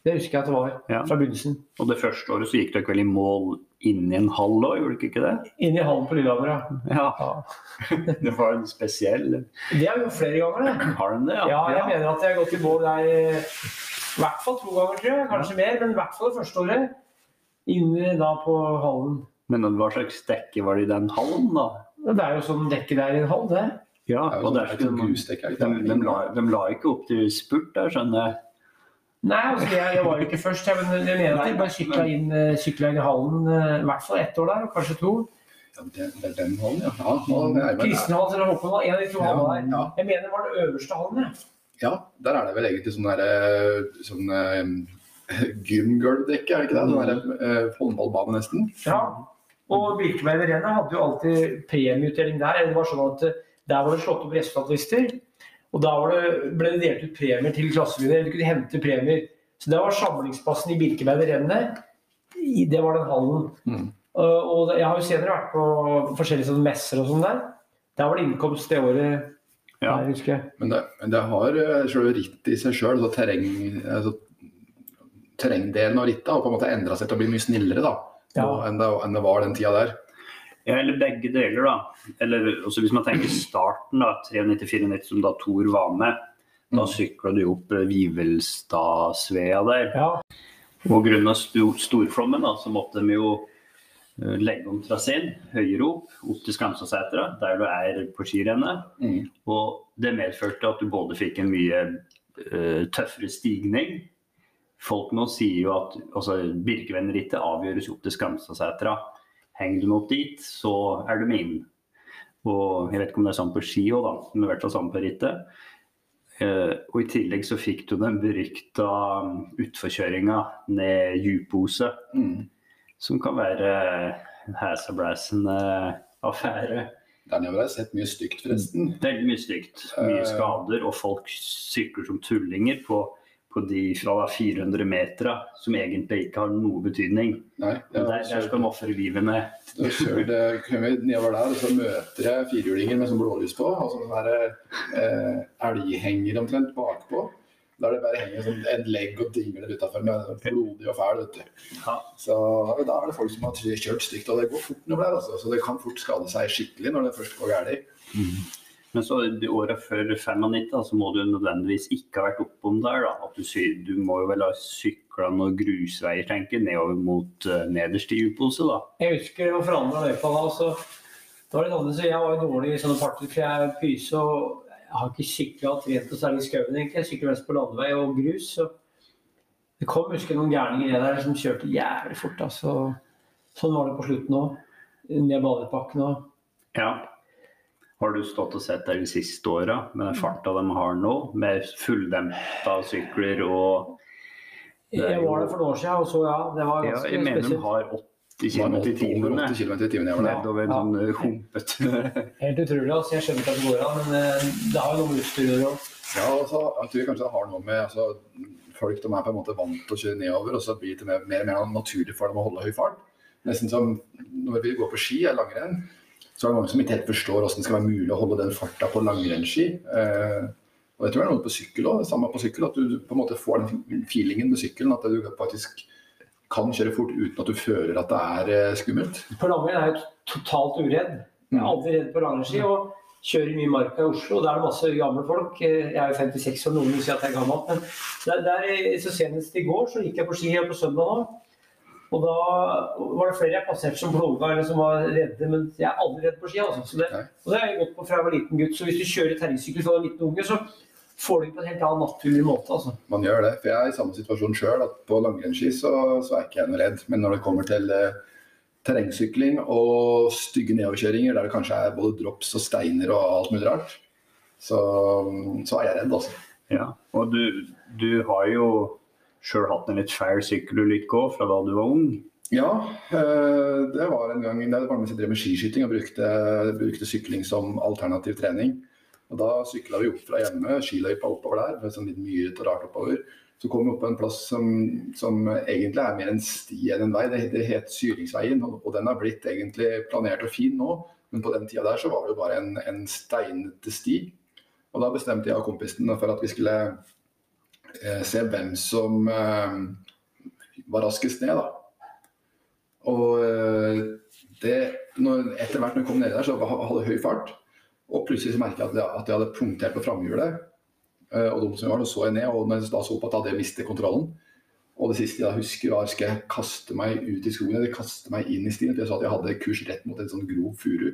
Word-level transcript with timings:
Det 0.00 0.14
husker 0.16 0.38
jeg 0.38 0.40
at 0.40 0.48
det 0.48 0.54
var 0.54 0.70
ja. 0.88 1.00
fra 1.04 1.16
begynnelsen. 1.20 1.58
Og 1.82 1.90
det 1.90 1.98
første 2.00 2.32
året 2.32 2.48
så 2.48 2.56
gikk 2.56 2.72
dere 2.72 2.88
vel 2.88 3.02
i 3.02 3.08
mål 3.08 3.58
inni 3.84 4.16
en 4.16 4.30
hall 4.36 4.64
òg, 4.64 4.78
gjorde 4.78 4.96
dere 4.96 5.08
ikke 5.10 5.24
det? 5.24 5.52
Inni 5.66 5.84
hallen 5.84 6.06
på 6.08 6.16
Lillehammer, 6.16 6.50
ja. 6.52 7.04
ja. 7.20 7.28
det 8.24 8.32
var 8.36 8.56
en 8.56 8.66
spesiell 8.68 9.28
Det 9.32 9.84
har 9.84 9.98
vi 9.98 10.04
gjort 10.06 10.16
flere 10.16 10.40
ganger, 10.40 10.66
det. 10.68 10.94
Har 11.00 11.14
den 11.14 11.28
det, 11.28 11.36
ja? 11.36 11.46
ja 11.52 11.60
jeg 11.76 11.86
mener 11.90 12.08
at 12.12 12.24
jeg 12.24 12.32
har 12.34 12.40
gått 12.40 12.56
i 12.56 12.62
mål 12.64 12.86
der 12.86 13.10
i 13.10 13.18
hvert 14.20 14.42
fall 14.44 14.58
to 14.60 14.72
ganger, 14.74 14.96
tror 15.00 15.12
jeg. 15.14 15.28
Kanskje 15.30 15.58
mer, 15.60 15.76
men 15.80 15.92
i 15.92 15.98
hvert 16.00 16.16
fall 16.16 16.32
det 16.32 16.40
første 16.40 16.64
året. 16.64 16.96
Inn 17.70 18.18
da 18.20 18.32
på 18.44 18.56
hallen. 18.82 19.20
Men 19.52 19.68
hva 19.78 19.88
slags 19.94 20.20
dekke 20.28 20.64
var 20.66 20.78
det 20.78 20.88
i 20.88 20.90
den 20.90 21.08
hallen, 21.14 21.48
da? 21.56 21.68
Det 22.08 22.24
er 22.24 22.36
jo 22.38 22.44
sånn 22.48 22.68
dekke 22.72 22.96
der 22.98 23.16
i 23.16 23.22
en 23.22 23.30
hall, 23.30 23.46
det. 23.52 23.64
Ja, 24.10 24.24
og 24.40 24.54
det 24.56 24.62
er 24.64 24.74
ikke 24.74 24.90
de, 24.90 25.08
de, 25.60 25.68
de, 25.86 25.96
la, 26.02 26.14
de 26.34 26.44
la 26.50 26.62
ikke 26.72 26.88
opp 26.90 27.04
til 27.08 27.28
spurt 27.32 27.70
der, 27.76 27.92
skjønner 27.92 28.24
jeg. 28.24 28.38
Nei, 29.20 29.40
altså, 29.52 29.66
jeg, 29.68 29.96
jeg, 29.96 30.04
var 30.04 30.16
jo 30.16 30.26
ikke 30.26 30.38
først. 30.38 30.66
Jeg, 30.66 30.76
men 30.80 31.08
jeg 31.08 31.18
mener 31.18 31.40
at 31.40 31.48
jeg 31.48 31.58
bare 31.58 31.74
sykla 31.74 32.04
inn, 32.08 32.30
eh, 32.32 32.68
inn, 32.70 32.96
i 32.96 33.04
hallen 33.04 33.50
eh, 33.52 33.74
i 33.82 33.88
hvert 33.90 34.06
fall 34.06 34.20
ett 34.22 34.38
år 34.40 34.48
der, 34.48 34.62
og 34.64 34.72
kanskje 34.76 34.96
to. 35.02 35.12
Ja, 35.76 35.84
det, 35.96 36.06
er 36.24 36.32
den 36.38 36.56
hallen, 36.60 36.80
ja. 36.86 36.92
ja 37.60 37.74
Kristenhall 37.80 38.32
eller 38.34 38.48
Håkon, 38.54 38.78
en 38.80 38.94
av 38.94 39.02
de 39.02 39.10
to 39.12 39.20
hallene 39.24 39.60
der. 39.60 39.76
Ja. 39.76 39.82
Jeg 39.98 40.08
mener 40.08 40.24
det 40.24 40.32
var 40.32 40.48
den 40.48 40.62
øverste 40.64 41.00
hallen, 41.02 41.20
jeg. 41.24 41.44
Ja, 41.82 41.92
der 42.24 42.38
er 42.38 42.48
det 42.48 42.56
vel 42.56 42.70
egentlig 42.70 42.94
sånn 42.96 43.08
derre 43.08 43.28
eh, 43.50 44.00
sånn, 44.08 44.32
uh, 44.32 45.36
gymgulvdekke, 45.68 46.56
er 46.56 46.64
det 46.64 46.70
ikke 46.70 46.78
det? 46.78 46.86
Sånn 46.88 46.98
derre 47.04 47.36
uh, 47.44 47.78
håndballbane, 47.78 48.38
nesten. 48.38 48.66
Ja. 48.86 49.00
Og 49.70 50.00
Birkeberg 50.00 50.42
Verena 50.42 50.78
hadde 50.80 50.96
jo 50.96 51.04
alltid 51.04 51.60
premieutdeling 51.70 52.40
der. 52.40 52.64
Det 52.66 52.76
var 52.76 52.88
sånn 52.88 53.04
at 53.04 53.28
der 53.70 53.84
var 53.84 53.94
det 53.94 54.02
slått 54.02 54.24
opp 54.24 54.32
resultatlister. 54.34 55.12
Og 55.70 55.84
da 55.84 55.92
det, 56.10 56.32
ble 56.58 56.74
det 56.74 56.82
delt 56.82 57.04
ut 57.06 57.16
premier 57.18 57.54
til 57.54 57.70
klassevinner. 57.70 58.26
Du 58.26 58.34
kunne 58.34 58.48
hente 58.48 58.82
premier. 58.82 59.24
Så 59.60 59.70
det 59.70 59.78
var 59.78 59.94
samlingsplassen 59.94 60.74
i 60.74 60.78
Birkebeinerrennet. 60.80 61.80
Det 62.70 62.80
var 62.80 62.96
den 62.96 63.10
hallen. 63.10 63.50
Mm. 63.68 63.88
Og 64.20 64.72
jeg 64.74 64.86
har 64.86 64.98
jo 64.98 65.06
senere 65.06 65.34
vært 65.34 65.52
på 65.52 65.64
forskjellige 66.18 66.48
sånne 66.48 66.64
messer 66.64 67.02
og 67.02 67.10
sånn 67.12 67.22
der. 67.24 67.44
Der 68.00 68.08
var 68.08 68.18
det 68.18 68.24
innkomst 68.26 68.72
det 68.72 68.80
året. 68.82 69.28
Ja. 69.80 69.94
Der, 70.04 70.42
men, 70.60 70.72
det, 70.72 70.80
men 71.00 71.12
det 71.12 71.20
har 71.30 71.56
eh, 71.56 71.86
selve 71.88 72.10
rittet 72.12 72.50
i 72.52 72.56
seg 72.60 72.74
sjøl, 72.76 72.98
altså 72.98 73.08
terreng, 73.14 73.46
altså, 73.88 74.10
terrengdelen 75.40 75.96
av 75.96 76.04
rittet 76.10 76.28
har 76.28 76.42
på 76.44 76.50
en 76.50 76.56
måte 76.58 76.68
endra 76.68 76.98
seg 77.00 77.08
til 77.08 77.16
å 77.16 77.20
bli 77.22 77.28
mye 77.32 77.40
snillere 77.40 77.84
da, 77.86 77.94
ja. 78.36 78.44
enn, 78.68 78.76
det, 78.76 78.90
enn 79.06 79.16
det 79.16 79.22
var 79.24 79.40
den 79.40 79.56
tida 79.56 79.72
der. 79.78 79.94
Ja, 80.64 80.76
eller 80.76 80.96
begge 81.00 81.30
deler, 81.32 81.62
da. 81.64 81.76
Eller 82.20 82.50
også 82.68 82.84
hvis 82.84 82.92
man 82.92 83.04
tenker 83.06 83.30
starten, 83.32 84.02
da, 84.02 84.18
93-94, 84.28 85.02
som 85.08 85.22
da 85.24 85.32
Thor 85.40 85.70
var 85.72 85.94
med. 85.96 86.18
Da 86.70 86.84
mm. 86.84 86.90
sykla 86.92 87.32
du 87.34 87.44
opp 87.50 87.72
eh, 87.74 87.86
Vivelstadsvea 87.90 89.62
der. 89.66 89.88
Ja. 89.96 90.10
Og 90.88 91.04
grunnet 91.04 91.40
storflommen 91.82 92.44
da, 92.44 92.54
så 92.60 92.70
måtte 92.72 93.02
de 93.02 93.16
jo 93.16 93.32
eh, 94.20 94.36
legge 94.40 94.70
om 94.70 94.78
traseen 94.84 95.32
høyere 95.54 95.88
opp, 95.88 96.14
opp 96.22 96.44
til 96.46 96.56
Skamsasetra, 96.56 97.26
der 97.42 97.58
du 97.58 97.66
er 97.66 98.00
på 98.16 98.28
skirennet. 98.28 98.86
Mm. 99.02 99.26
Og 99.50 99.82
det 100.00 100.14
medførte 100.20 100.70
at 100.70 100.80
du 100.80 100.92
både 100.92 101.18
fikk 101.18 101.42
en 101.42 101.50
mye 101.52 101.82
uh, 101.90 102.86
tøffere 102.94 103.28
stigning. 103.28 103.98
Folk 104.80 105.10
nå 105.12 105.26
sier 105.28 105.58
jo 105.66 105.74
at 105.74 105.98
altså, 106.16 106.38
Birkevennrittet 106.64 107.36
avgjøres 107.36 107.90
opp 107.92 108.00
til 108.06 108.14
Skamsasetra. 108.14 108.94
Henger 109.60 109.82
du 109.82 109.90
meg 109.90 109.98
opp 109.98 110.12
dit, 110.12 110.40
så 110.40 110.74
er 111.08 111.20
du 111.20 111.28
med 111.28 111.44
inn. 111.44 111.58
Og 112.48 112.94
jeg 112.94 113.02
vet 113.02 113.10
ikke 113.10 113.20
om 113.20 113.26
det 113.28 113.34
er 113.34 113.40
sånn 113.42 113.52
på 113.52 113.64
ski 113.64 113.82
òg, 113.92 114.06
da, 114.06 114.14
men 114.32 114.46
i 114.46 114.50
hvert 114.50 114.64
fall 114.64 114.72
sånn 114.72 114.92
på 114.92 115.02
rittet. 115.04 115.58
Uh, 116.40 116.72
og 116.94 117.02
i 117.02 117.08
tillegg 117.12 117.44
så 117.44 117.58
fikk 117.60 117.82
du 117.90 117.98
den 118.00 118.16
berykta 118.22 118.86
utforkjøringa 119.60 120.38
ned 120.72 121.20
Djupose. 121.20 121.90
Mm. 122.16 122.48
Som 123.00 123.20
kan 123.20 123.36
være 123.36 123.74
en 124.48 124.56
hesablæsende 124.60 125.58
affære. 126.24 126.88
Den 127.30 127.44
har 127.46 127.60
jeg 127.62 127.72
sett 127.74 127.92
mye 127.94 128.08
stygt, 128.08 128.40
forresten. 128.42 128.94
Veldig 129.02 129.28
mye 129.28 129.40
stygt. 129.40 129.84
Mye 130.00 130.22
eh. 130.22 130.28
skader, 130.28 130.82
og 130.88 130.96
folk 130.96 131.28
sykler 131.30 132.08
som 132.08 132.18
tullinger 132.24 132.80
på 132.86 133.04
på 133.50 133.64
de 133.66 133.82
fra 133.98 134.28
400 134.30 134.84
meter 134.86 135.30
som 135.58 135.74
egentlig 135.74 136.28
ikke 136.28 136.44
har 136.44 136.52
noe 136.54 136.82
betydning. 136.84 137.32
Nei, 137.62 137.74
der, 137.90 138.06
der, 138.06 138.22
skal 138.28 138.46
de 138.52 138.68
ofre 138.68 138.94
livene. 138.94 139.40
Da 139.74 139.90
kjører 139.96 140.60
vi 140.84 140.92
nedover 141.02 141.34
der, 141.34 141.50
og 141.50 141.58
så 141.58 141.72
møter 141.74 142.28
jeg 142.28 142.48
firhjulinger 142.52 143.00
med 143.00 143.10
sånn 143.10 143.20
blålys 143.20 143.56
på. 143.58 143.66
Og 143.66 143.96
sånne 143.96 144.38
eh, 145.02 145.42
elghenger 145.66 146.40
omtrent 146.44 146.72
bakpå. 146.78 147.26
Der 147.80 147.94
det 147.96 148.00
bare 148.04 148.20
henger 148.20 148.44
sånn, 148.44 148.64
en 148.68 148.88
legg 148.92 149.20
og 149.24 149.30
dingler 149.32 149.70
utafor 149.72 150.02
med 150.04 150.26
blodig 150.44 150.88
og 150.92 150.98
fæl. 150.98 151.22
vet 151.22 151.38
du. 151.38 151.68
Ja. 151.80 151.96
Så 152.20 152.34
Da 152.86 152.96
er 153.00 153.06
det 153.08 153.16
folk 153.16 153.32
som 153.32 153.46
har 153.48 153.56
kjørt 153.56 154.04
stygt, 154.04 154.28
og 154.28 154.42
det 154.42 154.50
går 154.52 154.66
fort 154.68 154.82
nedover 154.86 155.08
der. 155.08 155.16
Altså. 155.18 155.38
Så 155.42 155.52
det 155.54 155.62
kan 155.64 155.80
fort 155.80 155.98
skade 155.98 156.28
seg 156.30 156.52
skikkelig 156.52 156.92
når 156.92 157.08
det 157.08 157.16
først 157.18 157.38
går 157.40 157.54
galt. 157.56 157.94
Mm. 158.14 158.36
Men 158.92 159.04
så 159.06 159.20
de 159.38 159.48
åra 159.54 159.76
før 159.78 160.16
95 160.18 160.72
så 160.88 160.96
må 160.98 161.12
du 161.14 161.20
nødvendigvis 161.28 161.86
ikke 161.94 162.18
ha 162.18 162.24
vært 162.30 162.40
oppom 162.42 162.80
der. 162.82 163.04
da, 163.06 163.12
at 163.22 163.36
Du, 163.36 163.44
du 163.86 163.92
må 164.02 164.20
jo 164.22 164.30
vel 164.32 164.42
ha 164.42 164.50
sykla 164.58 165.28
noen 165.30 165.54
grusveier 165.58 166.26
tenker 166.26 166.58
nedover 166.64 166.96
mot 166.98 167.46
uh, 167.46 167.68
nederst 167.70 168.10
i 168.16 168.24
Upose, 168.26 168.66
da? 168.66 168.80
Jeg 169.04 169.20
husker 169.20 169.46
det 169.46 169.54
var 169.54 169.68
forandra 169.68 170.02
løypa 170.08 170.32
da. 170.34 170.42
så 170.56 170.72
det 170.74 171.54
var 171.58 171.66
litt 171.68 171.76
annerledes. 171.76 172.02
Jeg 172.06 172.18
var 172.24 172.34
jo 172.34 172.48
dårlig 172.50 172.74
i 172.74 172.80
sånne 172.82 172.98
parter, 172.98 173.30
for 173.30 173.42
jeg 173.44 173.68
er 173.68 173.78
pyse 173.80 174.18
og 174.18 174.66
jeg 174.90 174.98
har 174.98 175.10
ikke 175.12 175.28
sykla 175.30 175.70
og 175.70 175.84
trent 175.84 176.10
noe 176.10 176.18
særlig 176.18 176.42
i 176.42 176.48
skauen, 176.48 176.76
egentlig. 176.76 176.98
Jeg 176.98 177.08
sykler 177.12 177.30
mest 177.30 177.46
på 177.46 177.54
landevei 177.54 177.92
og 177.94 178.16
grus. 178.18 178.48
så 178.56 178.66
det 179.80 179.86
kom 179.88 180.10
husker 180.12 180.36
noen 180.36 180.50
gærninger 180.52 180.98
der 181.00 181.20
som 181.22 181.36
kjørte 181.38 181.70
jævlig 181.70 182.18
fort. 182.18 182.42
altså. 182.44 182.74
Sånn 183.56 183.72
var 183.72 183.86
det 183.88 183.94
på 184.00 184.08
slutten 184.08 184.36
òg. 184.36 184.58
Ned 185.10 185.42
Badepakken 185.42 186.02
og 186.04 186.26
Ja. 186.76 186.90
Har 188.00 188.14
du 188.16 188.22
stått 188.24 188.54
og 188.56 188.62
sett 188.64 188.86
der 188.88 188.96
de 189.02 189.08
siste 189.08 189.50
åra 189.52 189.74
med 189.92 190.06
den 190.06 190.14
farta 190.16 190.54
de 190.56 190.62
har 190.72 190.94
nå, 190.96 191.14
med 191.36 191.66
fulldempa 191.82 192.78
sykler 192.88 193.42
og 193.44 193.98
Jeg 194.96 195.20
var 195.20 195.42
der 195.42 195.50
for 195.50 195.60
noen 195.60 195.74
år 195.74 195.82
siden 195.82 196.06
og 196.06 196.08
så 196.08 196.22
ja, 196.24 196.38
det 196.56 196.68
var 196.70 196.86
ganske 196.86 197.10
ja, 197.10 197.12
jeg 197.12 197.24
mener 197.26 197.44
spesielt. 197.44 197.60
de 197.60 197.66
har 197.66 197.92
80 198.40 198.54
km 198.56 198.76
i 198.80 198.94
timen 199.92 200.24
nedover 200.24 200.64
en 200.64 200.72
sånn 200.72 200.96
eh, 201.02 201.12
humpete 201.20 201.90
Helt 202.44 202.62
utrolig. 202.64 202.94
altså 202.96 203.18
Jeg 203.18 203.26
skjønner 203.26 203.44
ikke 203.44 203.52
at 203.52 203.60
det 203.60 203.68
går 203.68 203.84
an, 203.90 204.00
men 204.00 204.16
eh, 204.22 204.48
det 204.72 204.80
har 204.86 204.96
jo 204.96 205.02
noe 205.02 205.10
med 205.12 205.20
utstyr 205.20 205.52
å 205.52 205.60
gjøre. 205.60 205.76
Ja, 206.10 206.26
altså, 206.38 206.64
jeg 206.80 206.92
tror 206.94 207.06
kanskje 207.10 207.26
det 207.26 207.32
har 207.36 207.46
noe 207.52 207.62
med 207.68 207.84
altså, 207.84 208.08
Folk 208.80 209.02
de 209.04 209.12
er 209.12 209.24
på 209.28 209.30
en 209.34 209.36
måte 209.36 209.54
vant 209.60 209.76
til 209.84 209.92
å 209.92 210.00
kjøre 210.00 210.18
nedover, 210.24 210.56
og 210.56 210.62
så 210.64 210.72
blir 210.80 210.96
det 210.96 211.04
mer 211.04 211.42
og 211.44 211.48
mer 211.52 211.66
naturlig 211.76 212.16
for 212.16 212.32
dem 212.32 212.40
å 212.40 212.46
holde 212.46 212.64
høy 212.64 212.72
fart. 212.72 212.96
Nesten 213.44 213.68
som 213.68 213.90
når 214.48 214.64
vi 214.64 214.72
går 214.78 214.88
på 214.88 215.00
ski 215.04 215.18
eller 215.28 215.42
langrenn 215.44 215.82
så 216.40 216.46
er 216.46 216.54
det 216.54 216.56
mange 216.56 216.72
som 216.72 216.80
ikke 216.80 216.94
helt 216.94 217.08
forstår 217.10 217.36
hvordan 217.36 217.60
det 217.60 217.66
skal 217.66 217.74
være 217.76 217.84
mulig 217.90 218.12
å 218.14 218.16
holde 218.16 218.36
den 218.40 218.52
farta 218.56 218.86
på 218.88 219.02
langrennsski. 219.04 219.64
Eh, 219.92 220.44
og 220.96 221.04
jeg 221.04 221.12
tror 221.12 221.20
det 221.20 221.26
er 221.26 221.34
noe 221.34 221.44
på 221.44 221.52
sykkel 221.52 221.88
òg. 221.90 221.98
Samme 222.08 222.30
på 222.32 222.40
sykkel, 222.40 222.64
at 222.64 222.78
du 222.80 222.94
på 223.04 223.12
en 223.12 223.20
måte 223.20 223.36
får 223.36 223.66
den 223.66 224.06
feelingen 224.08 224.48
med 224.48 224.60
sykkelen. 224.62 224.94
At 224.96 225.04
du 225.04 225.28
faktisk 225.36 225.82
kan 226.50 226.72
kjøre 226.72 226.94
fort 226.96 227.12
uten 227.12 227.42
at 227.44 227.50
du 227.50 227.60
føler 227.60 228.00
at 228.00 228.08
det 228.08 228.22
er 228.38 228.54
eh, 228.56 228.78
skummelt. 228.80 229.20
På 229.42 229.50
langrenn 229.52 229.82
er 229.82 229.90
jeg 229.90 230.00
totalt 230.32 230.80
uredd. 230.80 231.12
Jeg 231.50 231.60
er 231.60 231.68
aldri 231.74 231.92
redd 231.98 232.08
på 232.14 232.24
langrennsski. 232.24 232.64
og 232.64 232.96
kjører 233.20 233.52
mye 233.58 233.74
marka 233.74 234.00
i 234.00 234.08
Oslo. 234.08 234.38
og 234.38 234.44
Der 234.46 234.50
er 234.50 234.62
det 234.62 234.64
masse 234.64 234.94
gamle 234.96 235.26
folk. 235.28 235.60
Jeg 235.60 235.92
er 235.92 236.08
jo 236.08 236.18
56 236.22 236.66
og 236.70 236.76
noen 236.78 236.94
vil 236.94 237.04
si 237.04 237.12
at 237.12 237.20
jeg 237.20 237.34
er 237.34 237.36
gammel. 237.36 237.60
Men 237.68 237.84
der, 238.24 238.40
der, 238.48 238.98
så 239.04 239.12
senest 239.12 239.60
i 239.60 239.66
går 239.68 239.92
så 239.92 240.04
gikk 240.06 240.22
jeg 240.22 240.30
på 240.30 240.40
ski 240.40 240.56
her 240.56 240.64
på 240.70 240.78
søndag 240.80 241.12
nå. 241.12 241.26
Og 242.10 242.24
da 242.24 242.36
var 242.98 243.28
det 243.30 243.36
flere 243.38 243.54
jeg 243.54 243.66
passerte 243.68 244.00
som 244.00 244.10
blåga 244.14 244.48
eller 244.50 244.64
som 244.66 244.80
var 244.82 245.04
redde, 245.06 245.46
men 245.46 245.68
jeg 245.78 245.86
er 245.86 246.00
aldri 246.02 246.26
redd 246.26 246.40
på 246.40 246.50
ski. 246.50 246.58
Altså. 246.64 246.98
Det, 246.98 247.06
og 247.44 247.52
det 247.52 247.60
har 247.60 247.68
jeg 247.68 247.78
gått 247.84 247.92
på 247.94 248.06
fra 248.08 248.18
jeg 248.18 248.26
var 248.26 248.34
liten 248.34 248.60
gutt. 248.60 248.74
Så 248.74 248.88
hvis 248.88 248.98
du 248.98 249.12
kjører 249.12 249.38
terrengsykkel 249.38 249.86
fra 249.86 249.94
du 249.94 250.00
er 250.00 250.06
liten 250.08 250.26
unge, 250.26 250.46
så 250.48 250.58
får 251.20 251.44
du 251.44 251.54
på 251.54 251.62
en 251.62 251.70
helt 251.70 251.84
annen 251.86 252.02
naturlig 252.02 252.42
måte. 252.48 252.74
Altså. 252.74 252.96
Man 253.14 253.26
gjør 253.28 253.46
det. 253.46 253.52
For 253.62 253.70
jeg 253.70 253.78
er 253.78 253.92
i 253.92 253.96
samme 254.00 254.18
situasjon 254.18 254.58
sjøl, 254.58 254.84
at 254.88 254.98
på 255.06 255.22
langrennsski 255.22 255.70
så, 255.76 255.94
så, 256.26 256.34
er 256.34 256.48
ikke 256.48 256.62
jeg 256.64 256.72
noe 256.72 256.82
redd. 256.82 257.06
Men 257.12 257.22
når 257.22 257.36
det 257.36 257.42
kommer 257.46 257.70
til 257.70 257.86
eh, 257.94 258.20
terrengsykling 258.88 259.60
og 259.62 260.30
stygge 260.34 260.74
nedoverkjøringer 260.80 261.36
der 261.36 261.46
det 261.46 261.54
kanskje 261.54 261.78
er 261.78 261.94
både 261.94 262.18
drops 262.24 262.54
og 262.58 262.64
steiner 262.66 263.14
og 263.14 263.22
alt 263.38 263.54
mulig 263.54 263.68
rart, 263.68 263.98
så, 264.60 264.80
så 265.62 265.78
er 265.78 265.92
jeg 265.92 266.00
redd, 266.02 266.16
altså. 266.18 266.40
Ja, 266.70 266.92
og 267.18 267.32
du, 267.34 267.66
du 267.98 268.10
har 268.26 268.50
jo 268.50 268.66
sjøl 269.40 269.68
hatt 269.70 269.88
en 269.88 270.00
litt 270.00 270.12
fæl 270.12 270.42
sykkelulykke 270.44 271.16
òg, 271.16 271.34
fra 271.36 271.48
da 271.48 271.58
du 271.66 271.72
var 271.76 271.94
ung? 271.94 272.06
Ja, 272.50 272.70
eh, 273.14 273.80
det 273.94 274.06
var 274.10 274.32
en 274.34 274.42
gang 274.42 274.58
det 274.58 274.86
var 274.90 275.02
jeg 275.06 275.16
drev 275.16 275.30
med 275.30 275.38
skiskyting 275.38 275.84
og 275.86 275.92
brukte, 275.92 276.30
brukte, 276.80 277.06
sykling 277.06 277.44
som 277.46 277.78
alternativ 277.78 278.40
trening. 278.40 278.80
Og 279.30 279.38
Da 279.38 279.50
sykla 279.62 280.00
vi 280.02 280.08
opp 280.10 280.24
fra 280.26 280.40
hjemme, 280.42 280.80
skiløypa 280.82 281.28
oppover 281.30 281.60
der, 281.60 281.76
med 281.82 281.94
sånn 281.94 282.08
litt 282.10 282.18
myrete 282.18 282.64
og 282.64 282.66
rart 282.66 282.88
oppover. 282.88 283.20
Så 283.62 283.68
kom 283.70 283.86
vi 283.86 283.92
opp 283.92 284.00
på 284.02 284.08
en 284.08 284.18
plass 284.18 284.40
som, 284.48 284.66
som, 285.14 285.44
egentlig 285.60 286.02
er 286.02 286.16
mer 286.18 286.32
en 286.32 286.42
sti 286.42 286.90
enn 286.90 287.06
en 287.06 287.14
vei. 287.14 287.28
Det, 287.30 287.40
det 287.52 287.68
het 287.68 287.94
Syringsveien, 287.94 288.64
og, 288.66 288.80
og, 288.80 288.90
den 288.96 289.06
har 289.06 289.20
blitt 289.20 289.46
egentlig 289.46 290.08
planert 290.10 290.42
og 290.42 290.50
fin 290.50 290.74
nå. 290.80 290.96
Men 291.30 291.44
på 291.44 291.52
den 291.54 291.68
tida 291.70 291.84
der 291.86 292.02
så 292.02 292.10
var 292.10 292.24
det 292.24 292.32
jo 292.32 292.40
bare 292.40 292.58
en, 292.58 292.72
en 292.82 293.04
steinete 293.06 293.94
sti. 293.94 294.18
Og 294.90 295.04
da 295.04 295.12
bestemte 295.14 295.52
jeg 295.52 295.60
og 295.60 295.68
kompisen 295.68 296.10
for 296.16 296.34
at 296.34 296.42
vi 296.42 296.50
skulle 296.50 296.74
se 298.24 298.42
hvem 298.46 298.74
som 298.78 299.28
eh, 299.28 299.76
var 300.90 301.06
raskest 301.06 301.42
ned. 301.44 301.58
Da. 301.58 301.68
Og 303.10 303.44
eh, 303.44 304.02
det, 304.62 304.76
når, 305.18 305.54
etter 305.60 305.80
hvert 305.80 305.96
når 305.96 306.04
jeg 306.04 306.08
kom 306.10 306.20
ned 306.22 306.34
der, 306.34 306.46
så 306.46 306.58
hadde 306.58 307.00
jeg 307.02 307.14
høy 307.14 307.22
fart. 307.22 307.54
Og 308.10 308.26
plutselig 308.28 308.56
så 308.56 308.60
merket 308.62 308.82
jeg 308.82 308.90
at 308.90 309.00
jeg, 309.00 309.08
at 309.20 309.32
hadde 309.36 309.54
punktert 309.56 309.96
på 309.96 310.04
framhjulet. 310.04 310.66
Og 311.30 311.60
dumt 311.62 311.78
som 311.78 311.86
jeg 311.86 311.92
var, 311.94 312.00
så 312.10 312.24
jeg 312.26 312.34
ned, 312.34 312.46
og 312.50 312.64
når 312.66 312.80
jeg 312.80 312.90
da 312.90 313.00
så 313.06 313.16
på 313.22 313.28
at 313.28 313.36
jeg 313.36 313.44
hadde 313.44 313.58
mistet 313.60 313.86
kontrollen 313.86 314.24
Og 314.98 315.12
det 315.12 315.20
siste 315.20 315.44
jeg 315.44 315.54
husker, 315.60 315.92
var 315.94 316.08
skal 316.10 316.26
jeg 316.26 316.40
kaste 316.50 316.96
meg 316.98 317.20
ut 317.22 317.46
i 317.46 317.52
skogen 317.54 317.76
eller 317.78 317.94
kaste 317.94 318.32
meg 318.34 318.50
inn 318.50 318.66
i 318.66 318.72
stien. 318.74 318.90
For 318.96 319.04
jeg 319.04 319.12
sa 319.12 319.20
at 319.20 319.26
jeg 319.28 319.32
hadde 319.36 319.54
kurs 319.62 319.82
rett 319.86 320.02
mot 320.10 320.18
en 320.18 320.32
sånn 320.32 320.48
grov 320.50 320.74
furu. 320.82 321.12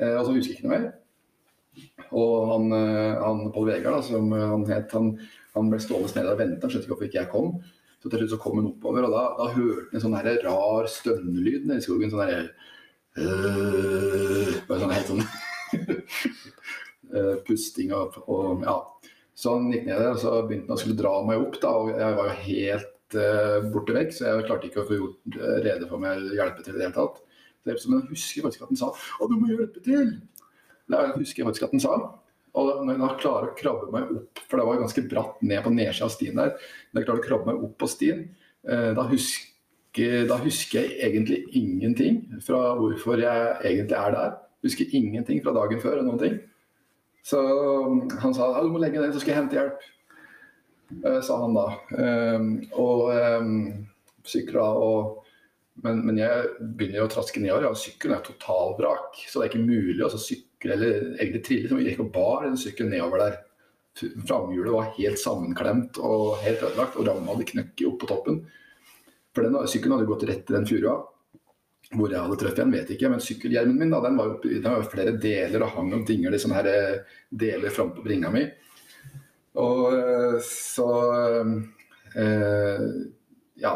Og 0.00 0.22
så 0.24 0.32
husker 0.32 0.54
jeg 0.54 0.56
ikke 0.56 0.70
noe 0.70 0.78
mer. 0.78 0.88
Og 2.16 2.48
han, 2.48 2.72
han 3.20 3.44
Pål 3.52 3.68
Vegard, 3.68 3.98
da, 3.98 4.02
som 4.08 4.32
han 4.32 4.64
het, 4.72 4.96
han 4.96 5.12
han 5.54 5.70
ble 5.70 5.80
stående 5.82 6.10
nede 6.16 6.34
og 6.34 6.40
vente, 6.40 6.68
skjønte 6.68 6.84
ikke 6.84 6.94
hvorfor 6.94 7.08
ikke 7.08 7.20
jeg 7.20 7.32
kom. 7.32 7.50
Så 8.02 8.10
til 8.12 8.20
slutt 8.20 8.34
så 8.34 8.40
kom 8.42 8.58
han 8.60 8.68
oppover, 8.68 9.06
og 9.06 9.14
da, 9.14 9.22
da 9.38 9.50
hørte 9.54 9.86
han 9.88 9.98
en 9.98 10.02
sånn 10.02 10.16
her 10.18 10.40
rar 10.44 10.88
stønnelyd 10.92 11.68
nede 11.68 11.80
i 11.80 11.84
skogen. 11.84 12.10
Sånn 12.12 12.24
derre 12.24 12.40
øh, 13.22 14.50
Bare 14.68 14.80
sånn 14.82 14.92
helt 14.92 15.12
sånn 15.12 15.22
øh, 17.14 17.36
pusting 17.46 17.94
og, 17.96 18.18
og, 18.26 18.66
ja. 18.66 18.76
Så 19.34 19.54
han 19.56 19.70
gikk 19.72 19.86
ned 19.88 19.98
der, 19.98 20.12
og 20.12 20.20
så 20.22 20.34
begynte 20.44 20.68
han 20.68 20.76
å 20.76 20.82
skulle 20.82 20.98
dra 20.98 21.14
meg 21.26 21.42
opp, 21.42 21.56
da, 21.62 21.72
og 21.80 21.94
jeg 21.94 22.18
var 22.18 22.28
jo 22.28 22.36
helt 22.44 23.16
uh, 23.18 23.70
borte 23.74 23.96
vekk, 23.96 24.12
så 24.14 24.28
jeg 24.28 24.44
klarte 24.46 24.68
ikke 24.68 24.84
å 24.84 24.86
få 24.86 24.98
gjort 25.00 25.38
uh, 25.40 25.56
rede 25.64 25.88
for 25.90 26.02
meg 26.02 26.20
eller 26.20 26.36
hjelpe 26.38 26.62
til 26.62 26.76
i 26.76 26.78
det 26.78 26.86
hele 26.86 26.94
tatt. 26.94 27.18
Men 27.64 27.80
jeg 27.80 28.12
husker 28.12 28.44
faktisk 28.44 28.62
at 28.62 28.70
han 28.70 28.78
sa 28.78 28.92
'Å, 28.92 29.26
du 29.26 29.34
må 29.40 29.48
hjelpe 29.50 29.82
til'. 29.82 30.12
Det 30.86 31.00
husker 31.16 31.42
jeg 31.42 31.48
faktisk 31.48 31.66
at 31.66 31.74
han 31.74 31.82
sa. 31.82 31.96
Og 32.54 32.84
når 32.86 33.00
jeg 33.00 33.20
klarer 33.24 33.50
å 33.50 33.56
krabbe 33.58 33.90
meg 33.90 34.12
opp, 34.14 34.40
for 34.46 34.60
det 34.60 34.66
var 34.68 34.80
ganske 34.84 35.04
bratt 35.10 35.42
ned 35.42 35.64
på 35.64 35.72
nedsida 35.74 36.06
av 36.06 36.14
stien 36.14 36.38
der, 36.38 36.54
når 36.92 37.02
jeg 37.02 37.08
klarer 37.08 37.22
å 37.22 37.26
krabbe 37.26 37.50
meg 37.50 37.66
opp 37.66 37.74
på 37.82 37.90
stien, 37.90 38.24
eh, 38.68 38.90
da 38.94 39.06
husker, 39.10 40.26
da 40.30 40.38
husker 40.42 40.84
jeg 40.84 40.98
egentlig 41.08 41.40
ingenting 41.58 42.22
fra 42.46 42.76
hvorfor 42.78 43.22
jeg 43.22 43.56
egentlig 43.72 43.98
er 43.98 44.14
der. 44.14 44.36
Husker 44.64 44.94
ingenting 44.96 45.42
fra 45.42 45.54
dagen 45.56 45.82
før 45.82 45.98
eller 45.98 46.06
noen 46.08 46.22
ting. 46.22 46.38
Så 47.24 47.40
um, 47.40 48.04
han 48.20 48.34
sa 48.36 48.50
du 48.60 48.70
må 48.72 48.80
legge 48.82 49.00
ned, 49.00 49.12
så 49.14 49.22
skal 49.22 49.34
jeg 49.34 49.40
hente 49.42 49.58
hjelp. 49.58 49.84
Uh, 51.02 51.20
sa 51.24 51.40
han 51.40 51.56
da. 51.56 51.66
Um, 51.96 52.48
og 52.76 53.10
um, 53.16 53.54
sykla 54.28 54.66
og 54.78 55.20
men, 55.82 56.04
men, 56.06 56.18
jeg 56.20 56.50
begynner 56.78 57.02
å 57.02 57.10
traske 57.10 57.40
nedover. 57.42 57.66
Ja, 57.66 57.74
sykkelen 57.74 58.14
er 58.14 58.22
totalvrak, 58.22 59.16
så 59.26 59.40
det 59.40 59.48
er 59.48 59.50
ikke 59.50 59.64
mulig 59.66 60.04
å 60.06 60.10
sykle 60.14 60.53
sykkel 60.64 60.72
eller 60.72 61.20
egentlig 61.20 61.44
trille. 61.44 61.68
Så 61.68 61.76
vi 61.76 61.88
gikk 61.88 62.00
og 62.00 62.12
bar 62.12 62.44
den 62.44 62.56
sykkelen 62.56 62.90
nedover 62.90 63.18
der. 63.18 63.40
Framhjulet 64.26 64.72
var 64.72 64.94
helt 64.96 65.18
sammenklemt 65.18 65.98
og 66.02 66.38
helt 66.42 66.62
ødelagt, 66.62 66.96
og 66.96 67.06
ramma 67.06 67.32
hadde 67.32 67.50
knøkket 67.52 67.86
opp 67.86 68.00
på 68.00 68.06
toppen. 68.10 68.40
For 69.34 69.44
den 69.44 69.68
sykkelen 69.68 69.96
hadde 69.96 70.08
gått 70.08 70.26
rett 70.28 70.46
til 70.46 70.56
den 70.56 70.66
furua. 70.66 70.96
Hvor 71.94 72.10
jeg 72.10 72.18
hadde 72.18 72.36
truffet 72.40 72.58
igjen, 72.58 72.72
vet 72.74 72.90
jeg 72.90 72.96
ikke. 72.98 73.10
Men 73.12 73.22
sykkelhjelmen 73.22 73.78
min 73.78 73.92
da, 73.92 74.00
den 74.02 74.18
var 74.18 74.32
jo 74.32 74.38
den 74.42 74.66
var 74.66 74.90
flere 74.90 75.14
deler 75.20 75.62
og 75.62 75.74
hang 75.76 75.92
og 75.94 76.06
dingla 76.08 76.34
i 76.34 76.42
sånne 76.42 76.58
her 76.58 76.70
eh, 76.72 77.16
deler 77.30 77.74
frampå 77.74 78.02
bringa 78.02 78.32
mi. 78.34 78.44
Og 79.62 79.82
eh, 79.94 80.38
så 80.42 80.88
øh, 82.18 82.88
Ja 83.62 83.74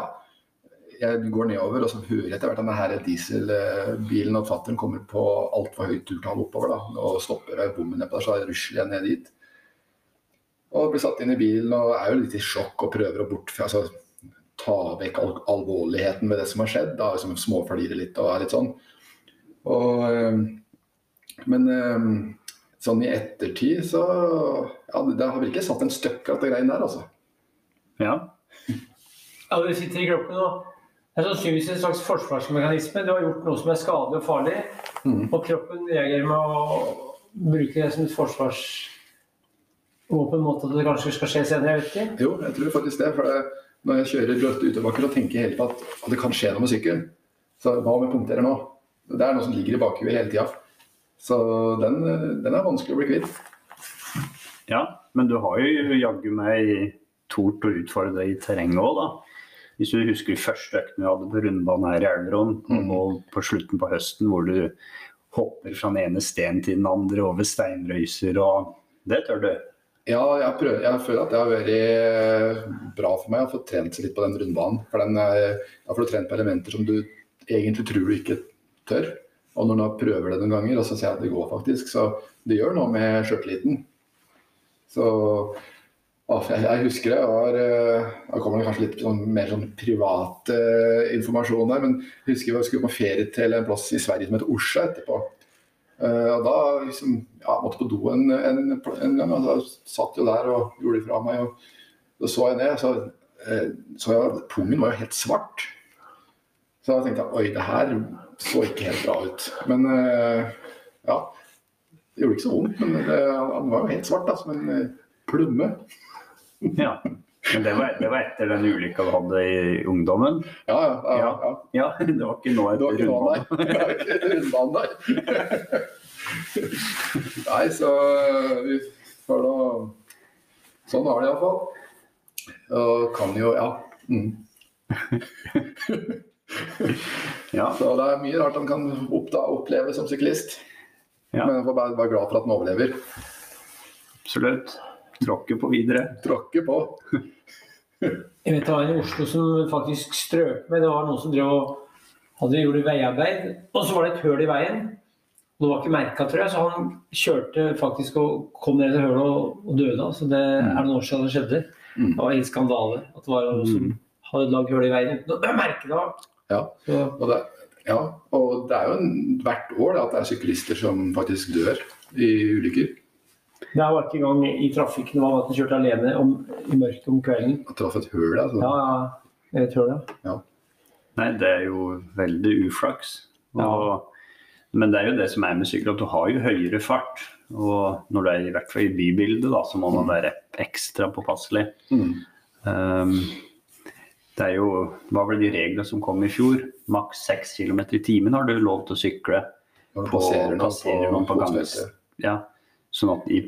jeg 0.99 1.31
går 1.31 1.49
nedover, 1.49 1.85
og 1.85 1.91
så 1.91 2.01
hører 2.03 2.27
jeg 2.27 2.35
etter 2.35 2.49
hvert 2.49 2.59
denne 2.59 2.75
her 2.75 2.93
dieselbilen 3.05 4.37
og 4.39 4.47
fatter'n 4.49 4.77
kommer 4.79 5.03
på 5.07 5.23
altfor 5.55 5.89
høyt 5.91 6.05
turtall 6.07 6.43
oppover 6.43 6.73
da, 6.73 6.79
og 6.99 7.21
stopper 7.23 7.61
og 7.63 7.75
bommen 7.77 8.01
nedpå 8.01 8.19
der, 8.19 8.25
så 8.25 8.37
rusler 8.49 8.81
jeg 8.81 8.91
ned 8.91 9.07
dit. 9.07 9.31
Og 10.75 10.91
blir 10.93 11.01
satt 11.01 11.21
inn 11.23 11.33
i 11.33 11.39
bilen 11.39 11.73
og 11.73 11.95
er 11.97 12.11
jo 12.11 12.21
litt 12.21 12.35
i 12.37 12.43
sjokk 12.43 12.85
og 12.85 12.93
prøver 12.93 13.23
å 13.23 13.27
bort, 13.29 13.53
altså, 13.65 13.85
ta 14.59 14.77
vekk 14.99 15.21
al 15.23 15.35
alvorligheten 15.55 16.29
ved 16.29 16.41
det 16.41 16.47
som 16.51 16.63
har 16.63 16.71
skjedd. 16.73 16.95
da, 16.99 17.13
liksom 17.15 17.37
Småflirer 17.39 17.97
litt 17.97 18.19
og 18.19 18.33
er 18.33 18.43
litt 18.43 18.53
sånn. 18.53 18.73
Og, 19.69 20.03
øh, 20.09 21.45
men 21.49 21.69
øh, 21.71 22.09
sånn 22.83 23.03
i 23.03 23.11
ettertid 23.11 23.83
så 23.87 24.01
ja, 24.87 25.01
Det 25.03 25.25
har 25.25 25.39
virkelig 25.39 25.57
ikke 25.57 25.67
satt 25.67 25.83
en 25.85 25.93
støkk 25.93 26.31
av 26.33 26.41
det 26.43 26.51
greiene 26.51 26.73
der, 26.73 26.85
altså. 26.85 27.05
Ja. 27.99 28.15
Ja, 29.49 29.61
det 29.65 29.75
sitter 29.79 30.03
i 30.03 30.09
kroppen 30.11 30.37
nå. 30.37 30.49
Det 31.19 31.25
er 31.25 31.33
sannsynligvis 31.33 31.73
en 31.73 31.81
slags 31.81 32.01
forsvarsmekanisme. 32.07 33.01
Du 33.03 33.09
har 33.11 33.25
gjort 33.25 33.41
noe 33.43 33.57
som 33.59 33.69
er 33.73 33.79
skadelig 33.81 34.21
og 34.21 34.23
farlig, 34.23 34.53
mm. 35.03 35.25
og 35.35 35.41
kroppen 35.43 35.81
reagerer 35.89 36.27
med 36.29 36.39
å 36.39 36.41
bruke 37.49 37.75
det 37.75 37.89
som 37.91 38.05
et 38.05 38.13
forsvarsvåpen 38.15 40.39
måte 40.45 40.63
at 40.69 40.75
det 40.77 40.85
kanskje 40.87 41.11
skal 41.17 41.31
skje 41.33 41.43
senere. 41.49 41.73
Jeg 41.73 41.79
vet 41.81 41.89
ikke. 41.91 42.05
Jo, 42.23 42.31
jeg 42.45 42.51
tror 42.55 42.69
faktisk 42.77 42.97
det. 43.03 43.09
for 43.17 43.23
det, 43.27 43.35
Når 43.83 43.93
jeg 43.99 44.09
kjører 44.13 44.41
bratte 44.45 44.67
utoverbakker 44.69 45.03
og 45.09 45.15
tenker 45.17 45.43
helt 45.43 45.57
på 45.59 45.63
at, 45.67 45.75
at, 45.99 46.09
det 46.13 46.21
kan 46.23 46.35
skje 46.39 46.53
noe 46.55 46.63
med 46.63 46.71
sykkelen, 46.71 47.03
så 47.59 47.67
hva 47.83 47.91
om 47.97 48.03
jeg 48.07 48.15
punkterer 48.15 48.43
nå? 48.47 48.55
Det 49.11 49.23
er 49.25 49.33
noe 49.35 49.43
som 49.43 49.55
ligger 49.59 49.73
i 49.75 49.83
bakhuet 49.83 50.15
hele 50.15 50.31
tida. 50.31 50.47
Så 51.19 51.35
den, 51.83 51.95
den, 52.45 52.53
er 52.53 52.63
vanskelig 52.63 52.95
å 52.95 52.99
bli 53.01 53.11
kvitt. 53.11 53.27
Ja, 54.71 55.03
men 55.19 55.27
du 55.27 55.35
har 55.43 55.55
jo 55.59 55.99
jaggu 55.99 56.31
meg 56.31 56.95
tort 57.27 57.59
å 57.67 57.75
utfordre 57.81 58.15
deg 58.21 58.27
i 58.37 58.39
terrenget 58.39 58.79
òg, 58.79 59.03
da. 59.03 59.28
Hvis 59.79 59.93
du 59.95 60.03
husker 60.03 60.39
første 60.39 60.81
økten 60.81 61.03
vi 61.03 61.07
hadde 61.07 61.29
på 61.31 61.43
rundbanen 61.45 61.93
her 61.93 62.03
i 62.03 62.09
Elverum, 62.09 62.57
mm. 62.67 62.89
og 62.91 63.21
på 63.33 63.43
slutten 63.47 63.79
på 63.79 63.89
høsten 63.91 64.27
hvor 64.31 64.47
du 64.47 64.67
hopper 65.37 65.75
fra 65.77 65.91
den 65.93 66.01
ene 66.03 66.23
stenen 66.23 66.59
til 66.65 66.79
den 66.79 66.89
andre 66.89 67.23
over 67.23 67.47
steinrøyser 67.47 68.39
og 68.43 68.75
Det 69.09 69.23
tør 69.25 69.39
du? 69.41 69.51
Ja, 70.09 70.21
jeg, 70.41 70.51
prøver, 70.59 70.83
jeg, 70.83 71.01
føler 71.05 71.21
at 71.21 71.31
det 71.31 71.39
har 71.39 71.49
vært 71.51 71.71
eh, 71.73 72.59
bra 72.97 73.13
for 73.21 73.31
meg 73.31 73.45
å 73.45 73.51
få 73.51 73.61
trent 73.67 73.95
seg 73.95 74.07
litt 74.07 74.15
på 74.17 74.23
den 74.25 74.35
rundbanen. 74.41 74.79
For 74.89 75.03
den, 75.03 75.15
Da 75.15 75.95
får 75.95 76.05
du 76.05 76.11
trent 76.11 76.29
på 76.29 76.37
elementer 76.37 76.75
som 76.75 76.85
du 76.87 76.95
egentlig 77.45 77.85
tror 77.87 78.07
du 78.07 78.13
ikke 78.15 78.39
tør. 78.89 79.11
Og 79.59 79.69
når 79.69 79.79
du 79.79 79.99
prøver 80.01 80.33
det 80.33 80.39
noen 80.41 80.55
ganger, 80.55 80.81
og 80.81 80.87
så 80.87 80.97
ser 80.97 81.11
jeg 81.11 81.19
at 81.19 81.23
det 81.25 81.31
går 81.33 81.49
faktisk, 81.51 81.91
så 81.91 82.05
det 82.47 82.59
gjør 82.59 82.75
noe 82.77 82.91
med 82.93 83.27
sjøltilliten. 83.27 83.83
Så 84.89 85.05
jeg 86.29 86.83
husker 86.85 87.15
det 87.15 87.25
var 87.25 87.55
Da 87.57 88.39
kommer 88.39 88.59
det 88.59 88.67
kanskje 88.67 88.83
litt 88.83 88.99
sånn, 89.01 89.21
mer 89.33 89.49
sånn 89.49 89.65
privat 89.79 90.51
uh, 90.53 91.09
informasjon 91.15 91.71
der, 91.71 91.81
men 91.81 91.95
jeg 92.03 92.35
husker 92.35 92.57
vi 92.57 92.67
skulle 92.67 92.85
på 92.85 92.97
ferie 92.99 93.29
til 93.33 93.55
en 93.57 93.65
plass 93.65 93.87
i 93.95 94.01
Sverige 94.01 94.29
som 94.29 94.37
het 94.37 94.45
Orsa 94.45 94.83
etterpå. 94.85 95.17
Uh, 95.99 96.29
og 96.35 96.45
da 96.45 96.57
liksom, 96.85 97.15
ja, 97.41 97.55
måtte 97.63 97.81
på 97.81 97.89
do 97.91 98.11
en, 98.13 98.29
en, 98.31 98.59
en 98.77 99.17
gang, 99.17 99.33
og 99.33 99.47
da 99.47 99.55
satt 99.89 100.19
jo 100.21 100.27
der 100.27 100.51
og 100.53 100.77
gjorde 100.83 101.01
det 101.01 101.07
fra 101.07 101.23
meg. 101.25 101.41
og 101.47 102.21
Da 102.21 102.29
så 102.29 102.51
jeg 102.51 102.59
ned, 102.61 102.77
så, 102.83 102.93
uh, 103.47 103.65
så 103.97 104.13
jeg, 104.13 104.45
pungen 104.53 104.85
var 104.85 104.93
jo 104.93 105.01
helt 105.01 105.17
svart. 105.17 105.65
Så 106.85 106.93
da 106.93 107.07
tenkte 107.07 107.25
jeg 107.25 107.39
oi, 107.41 107.47
det 107.57 107.65
her 107.71 107.95
så 108.39 108.63
ikke 108.67 108.91
helt 108.91 109.01
bra 109.07 109.17
ut. 109.25 109.49
Men 109.67 109.81
ja, 109.89 111.17
det 112.15 112.23
gjorde 112.23 112.37
ikke 112.37 112.45
så 112.45 112.53
vondt. 112.53 112.79
Men 112.85 113.09
han 113.09 113.73
var 113.73 113.83
jo 113.83 113.89
helt 113.91 114.07
svart, 114.07 114.29
da, 114.29 114.37
som 114.39 114.53
en 114.55 114.93
plumme. 115.27 115.73
Ja. 116.59 117.01
Men 117.53 117.63
det 117.63 117.73
var, 117.73 117.97
det 117.99 118.09
var, 118.11 118.19
etter 118.19 118.49
den 118.51 118.65
ulykka 118.65 119.03
du 119.03 119.11
hadde 119.13 119.43
i 119.47 119.85
ungdommen? 119.87 120.43
Ja, 120.67 120.79
ja. 120.83 121.17
ja, 121.17 121.29
ja. 121.43 121.51
ja 121.71 122.05
det 122.05 122.19
var 122.19 122.35
ikke 122.35 122.53
nå 122.53 122.65
etter 122.73 122.85
rundbanen, 124.33 124.73
nei. 124.75 124.89
nei, 127.47 127.63
så 127.73 127.89
vi 128.67 128.79
får 129.25 129.47
da 129.47 129.55
Sånn 130.89 131.05
var 131.05 131.21
det 131.21 131.29
iallfall. 131.29 131.59
Og 132.73 133.11
kan 133.13 133.35
jo 133.37 133.53
Ja. 133.53 133.69
Mm. 134.09 134.31
ja. 137.59 137.67
Så 137.77 137.91
det 137.99 138.07
er 138.09 138.23
mye 138.23 138.39
rart 138.41 138.57
han 138.57 138.65
kan 138.69 138.87
oppda, 139.05 139.43
oppleve 139.53 139.93
som 139.93 140.09
syklist. 140.09 140.57
Ja. 141.29 141.45
Men 141.45 141.59
jeg 141.59 141.67
får 141.67 141.77
bare 141.77 141.97
være 141.99 142.13
glad 142.15 142.25
for 142.31 142.39
at 142.39 142.47
han 142.47 142.55
overlever. 142.55 142.89
Absolutt. 144.23 144.79
Tråkke 145.19 145.57
på 145.59 145.69
videre. 145.71 146.05
Tråkke 146.23 146.63
på. 146.65 146.77
jeg 148.01 148.53
vet 148.53 148.65
det 148.65 148.71
var 148.71 148.85
en 148.85 148.95
i 148.95 149.01
Oslo 149.01 149.27
som 149.27 149.67
faktisk 149.71 150.15
strøk 150.15 150.69
med. 150.71 150.83
Det 150.83 150.91
var 150.91 151.07
noen 151.07 151.19
som 151.21 151.33
drev 151.33 151.51
og 151.51 151.75
hadde 152.39 152.63
gjort 152.63 152.85
veiarbeid, 152.85 153.49
og 153.75 153.83
så 153.83 153.97
var 153.97 154.07
det 154.07 154.13
et 154.13 154.23
høl 154.23 154.45
i 154.45 154.49
veien. 154.49 154.81
Og 155.59 155.65
det 155.65 155.69
var 155.69 155.81
ikke 155.81 155.91
merka, 155.91 156.25
tror 156.29 156.39
jeg, 156.39 156.51
så 156.53 156.61
han 156.71 156.85
kjørte 157.11 157.63
faktisk 157.81 158.15
og 158.21 158.45
kom 158.63 158.77
ned 158.79 158.93
til 158.95 159.03
hølet 159.03 159.25
og, 159.25 159.57
og 159.67 159.75
døde. 159.75 160.05
Så 160.15 160.27
det 160.31 160.39
mm. 160.39 160.69
er 160.71 160.85
noen 160.85 160.95
år 160.95 161.07
siden 161.09 161.25
det 161.25 161.33
skjedde. 161.33 161.59
Mm. 161.97 162.13
Det 162.13 162.19
var 162.21 162.35
en 162.35 162.47
skandale 162.47 163.01
at 163.03 163.25
det 163.25 163.33
var 163.33 163.49
noen 163.49 163.67
som 163.67 163.87
mm. 163.89 163.97
hadde 164.31 164.53
lagd 164.53 164.71
hull 164.71 164.87
i 164.87 164.91
veien 164.93 165.17
uten 165.19 165.35
å 165.35 165.55
merke 165.57 165.91
det. 165.91 166.05
Ja. 166.49 166.61
Og 166.87 167.25
det, 167.27 167.41
ja, 167.89 167.99
og 168.37 168.69
det 168.69 168.77
er 168.77 168.87
jo 168.87 168.95
en, 169.01 169.11
hvert 169.43 169.75
år 169.75 169.97
da, 169.97 170.05
at 170.05 170.15
det 170.15 170.21
er 170.21 170.29
syklister 170.31 170.79
som 170.79 171.09
faktisk 171.17 171.51
dør 171.57 171.83
i 172.15 172.29
ulykker. 172.55 172.95
Det 173.59 173.79
var 173.79 174.05
ikke 174.05 174.21
engang 174.21 174.45
i 174.65 174.69
trafikken, 174.73 175.19
det 175.19 175.23
var 175.23 175.41
at 175.41 175.49
han 175.49 175.57
kjørte 175.57 175.79
alene 175.79 176.13
om, 176.17 176.29
i 176.71 176.77
mørket 176.79 177.09
om 177.11 177.19
kvelden. 177.23 177.57
Han 177.67 177.77
traff 177.77 177.97
et 177.99 178.07
høl, 178.13 178.37
altså? 178.39 178.61
Ja, 178.63 179.63
et 179.63 179.75
høl, 179.77 179.91
ja. 179.91 180.15
ja. 180.25 180.37
Nei, 181.19 181.27
det 181.41 181.49
er 181.49 181.65
jo 181.67 181.89
veldig 182.17 182.53
uflaks. 182.69 183.17
Og, 183.57 183.65
ja. 183.65 183.97
Men 184.79 184.93
det 184.93 185.01
er 185.01 185.09
jo 185.09 185.17
det 185.19 185.27
som 185.33 185.45
er 185.45 185.59
med 185.59 185.69
sykkel, 185.69 185.93
at 185.93 186.01
du 186.01 186.07
har 186.09 186.31
jo 186.31 186.41
høyere 186.45 186.81
fart. 186.83 187.25
Og 187.49 188.05
når 188.13 188.25
du 188.25 188.31
er 188.31 188.47
i 188.47 188.55
hvert 188.55 188.71
fall 188.71 188.85
i 188.85 188.95
bybildet, 188.95 189.49
da, 189.51 189.63
så 189.65 189.81
må 189.81 189.91
man 189.93 190.05
mm. 190.05 190.11
være 190.13 190.33
ekstra 190.61 191.09
påpasselig. 191.13 191.65
Mm. 191.89 192.11
Um, 192.63 193.15
det 194.39 194.45
er 194.45 194.57
jo 194.57 194.67
Hva 195.11 195.23
var 195.27 195.39
de 195.39 195.49
reglene 195.51 195.85
som 195.87 196.01
kom 196.03 196.21
i 196.23 196.29
fjor? 196.31 196.61
Maks 196.91 197.25
6 197.27 197.57
km 197.59 197.81
i 197.97 198.01
timen 198.03 198.35
har 198.37 198.47
du 198.47 198.55
lov 198.59 198.85
til 198.87 198.95
å 198.95 199.01
sykle. 199.01 199.41
Når 199.97 200.05
du 200.05 200.13
passerer 200.13 200.55
noen 200.55 200.77
på, 200.77 200.95
noen 201.15 201.27
på 201.27 201.39
gangs. 201.41 201.75
Ja. 202.21 202.37
Sånn 202.99 203.13
at 203.13 203.29
i, 203.31 203.43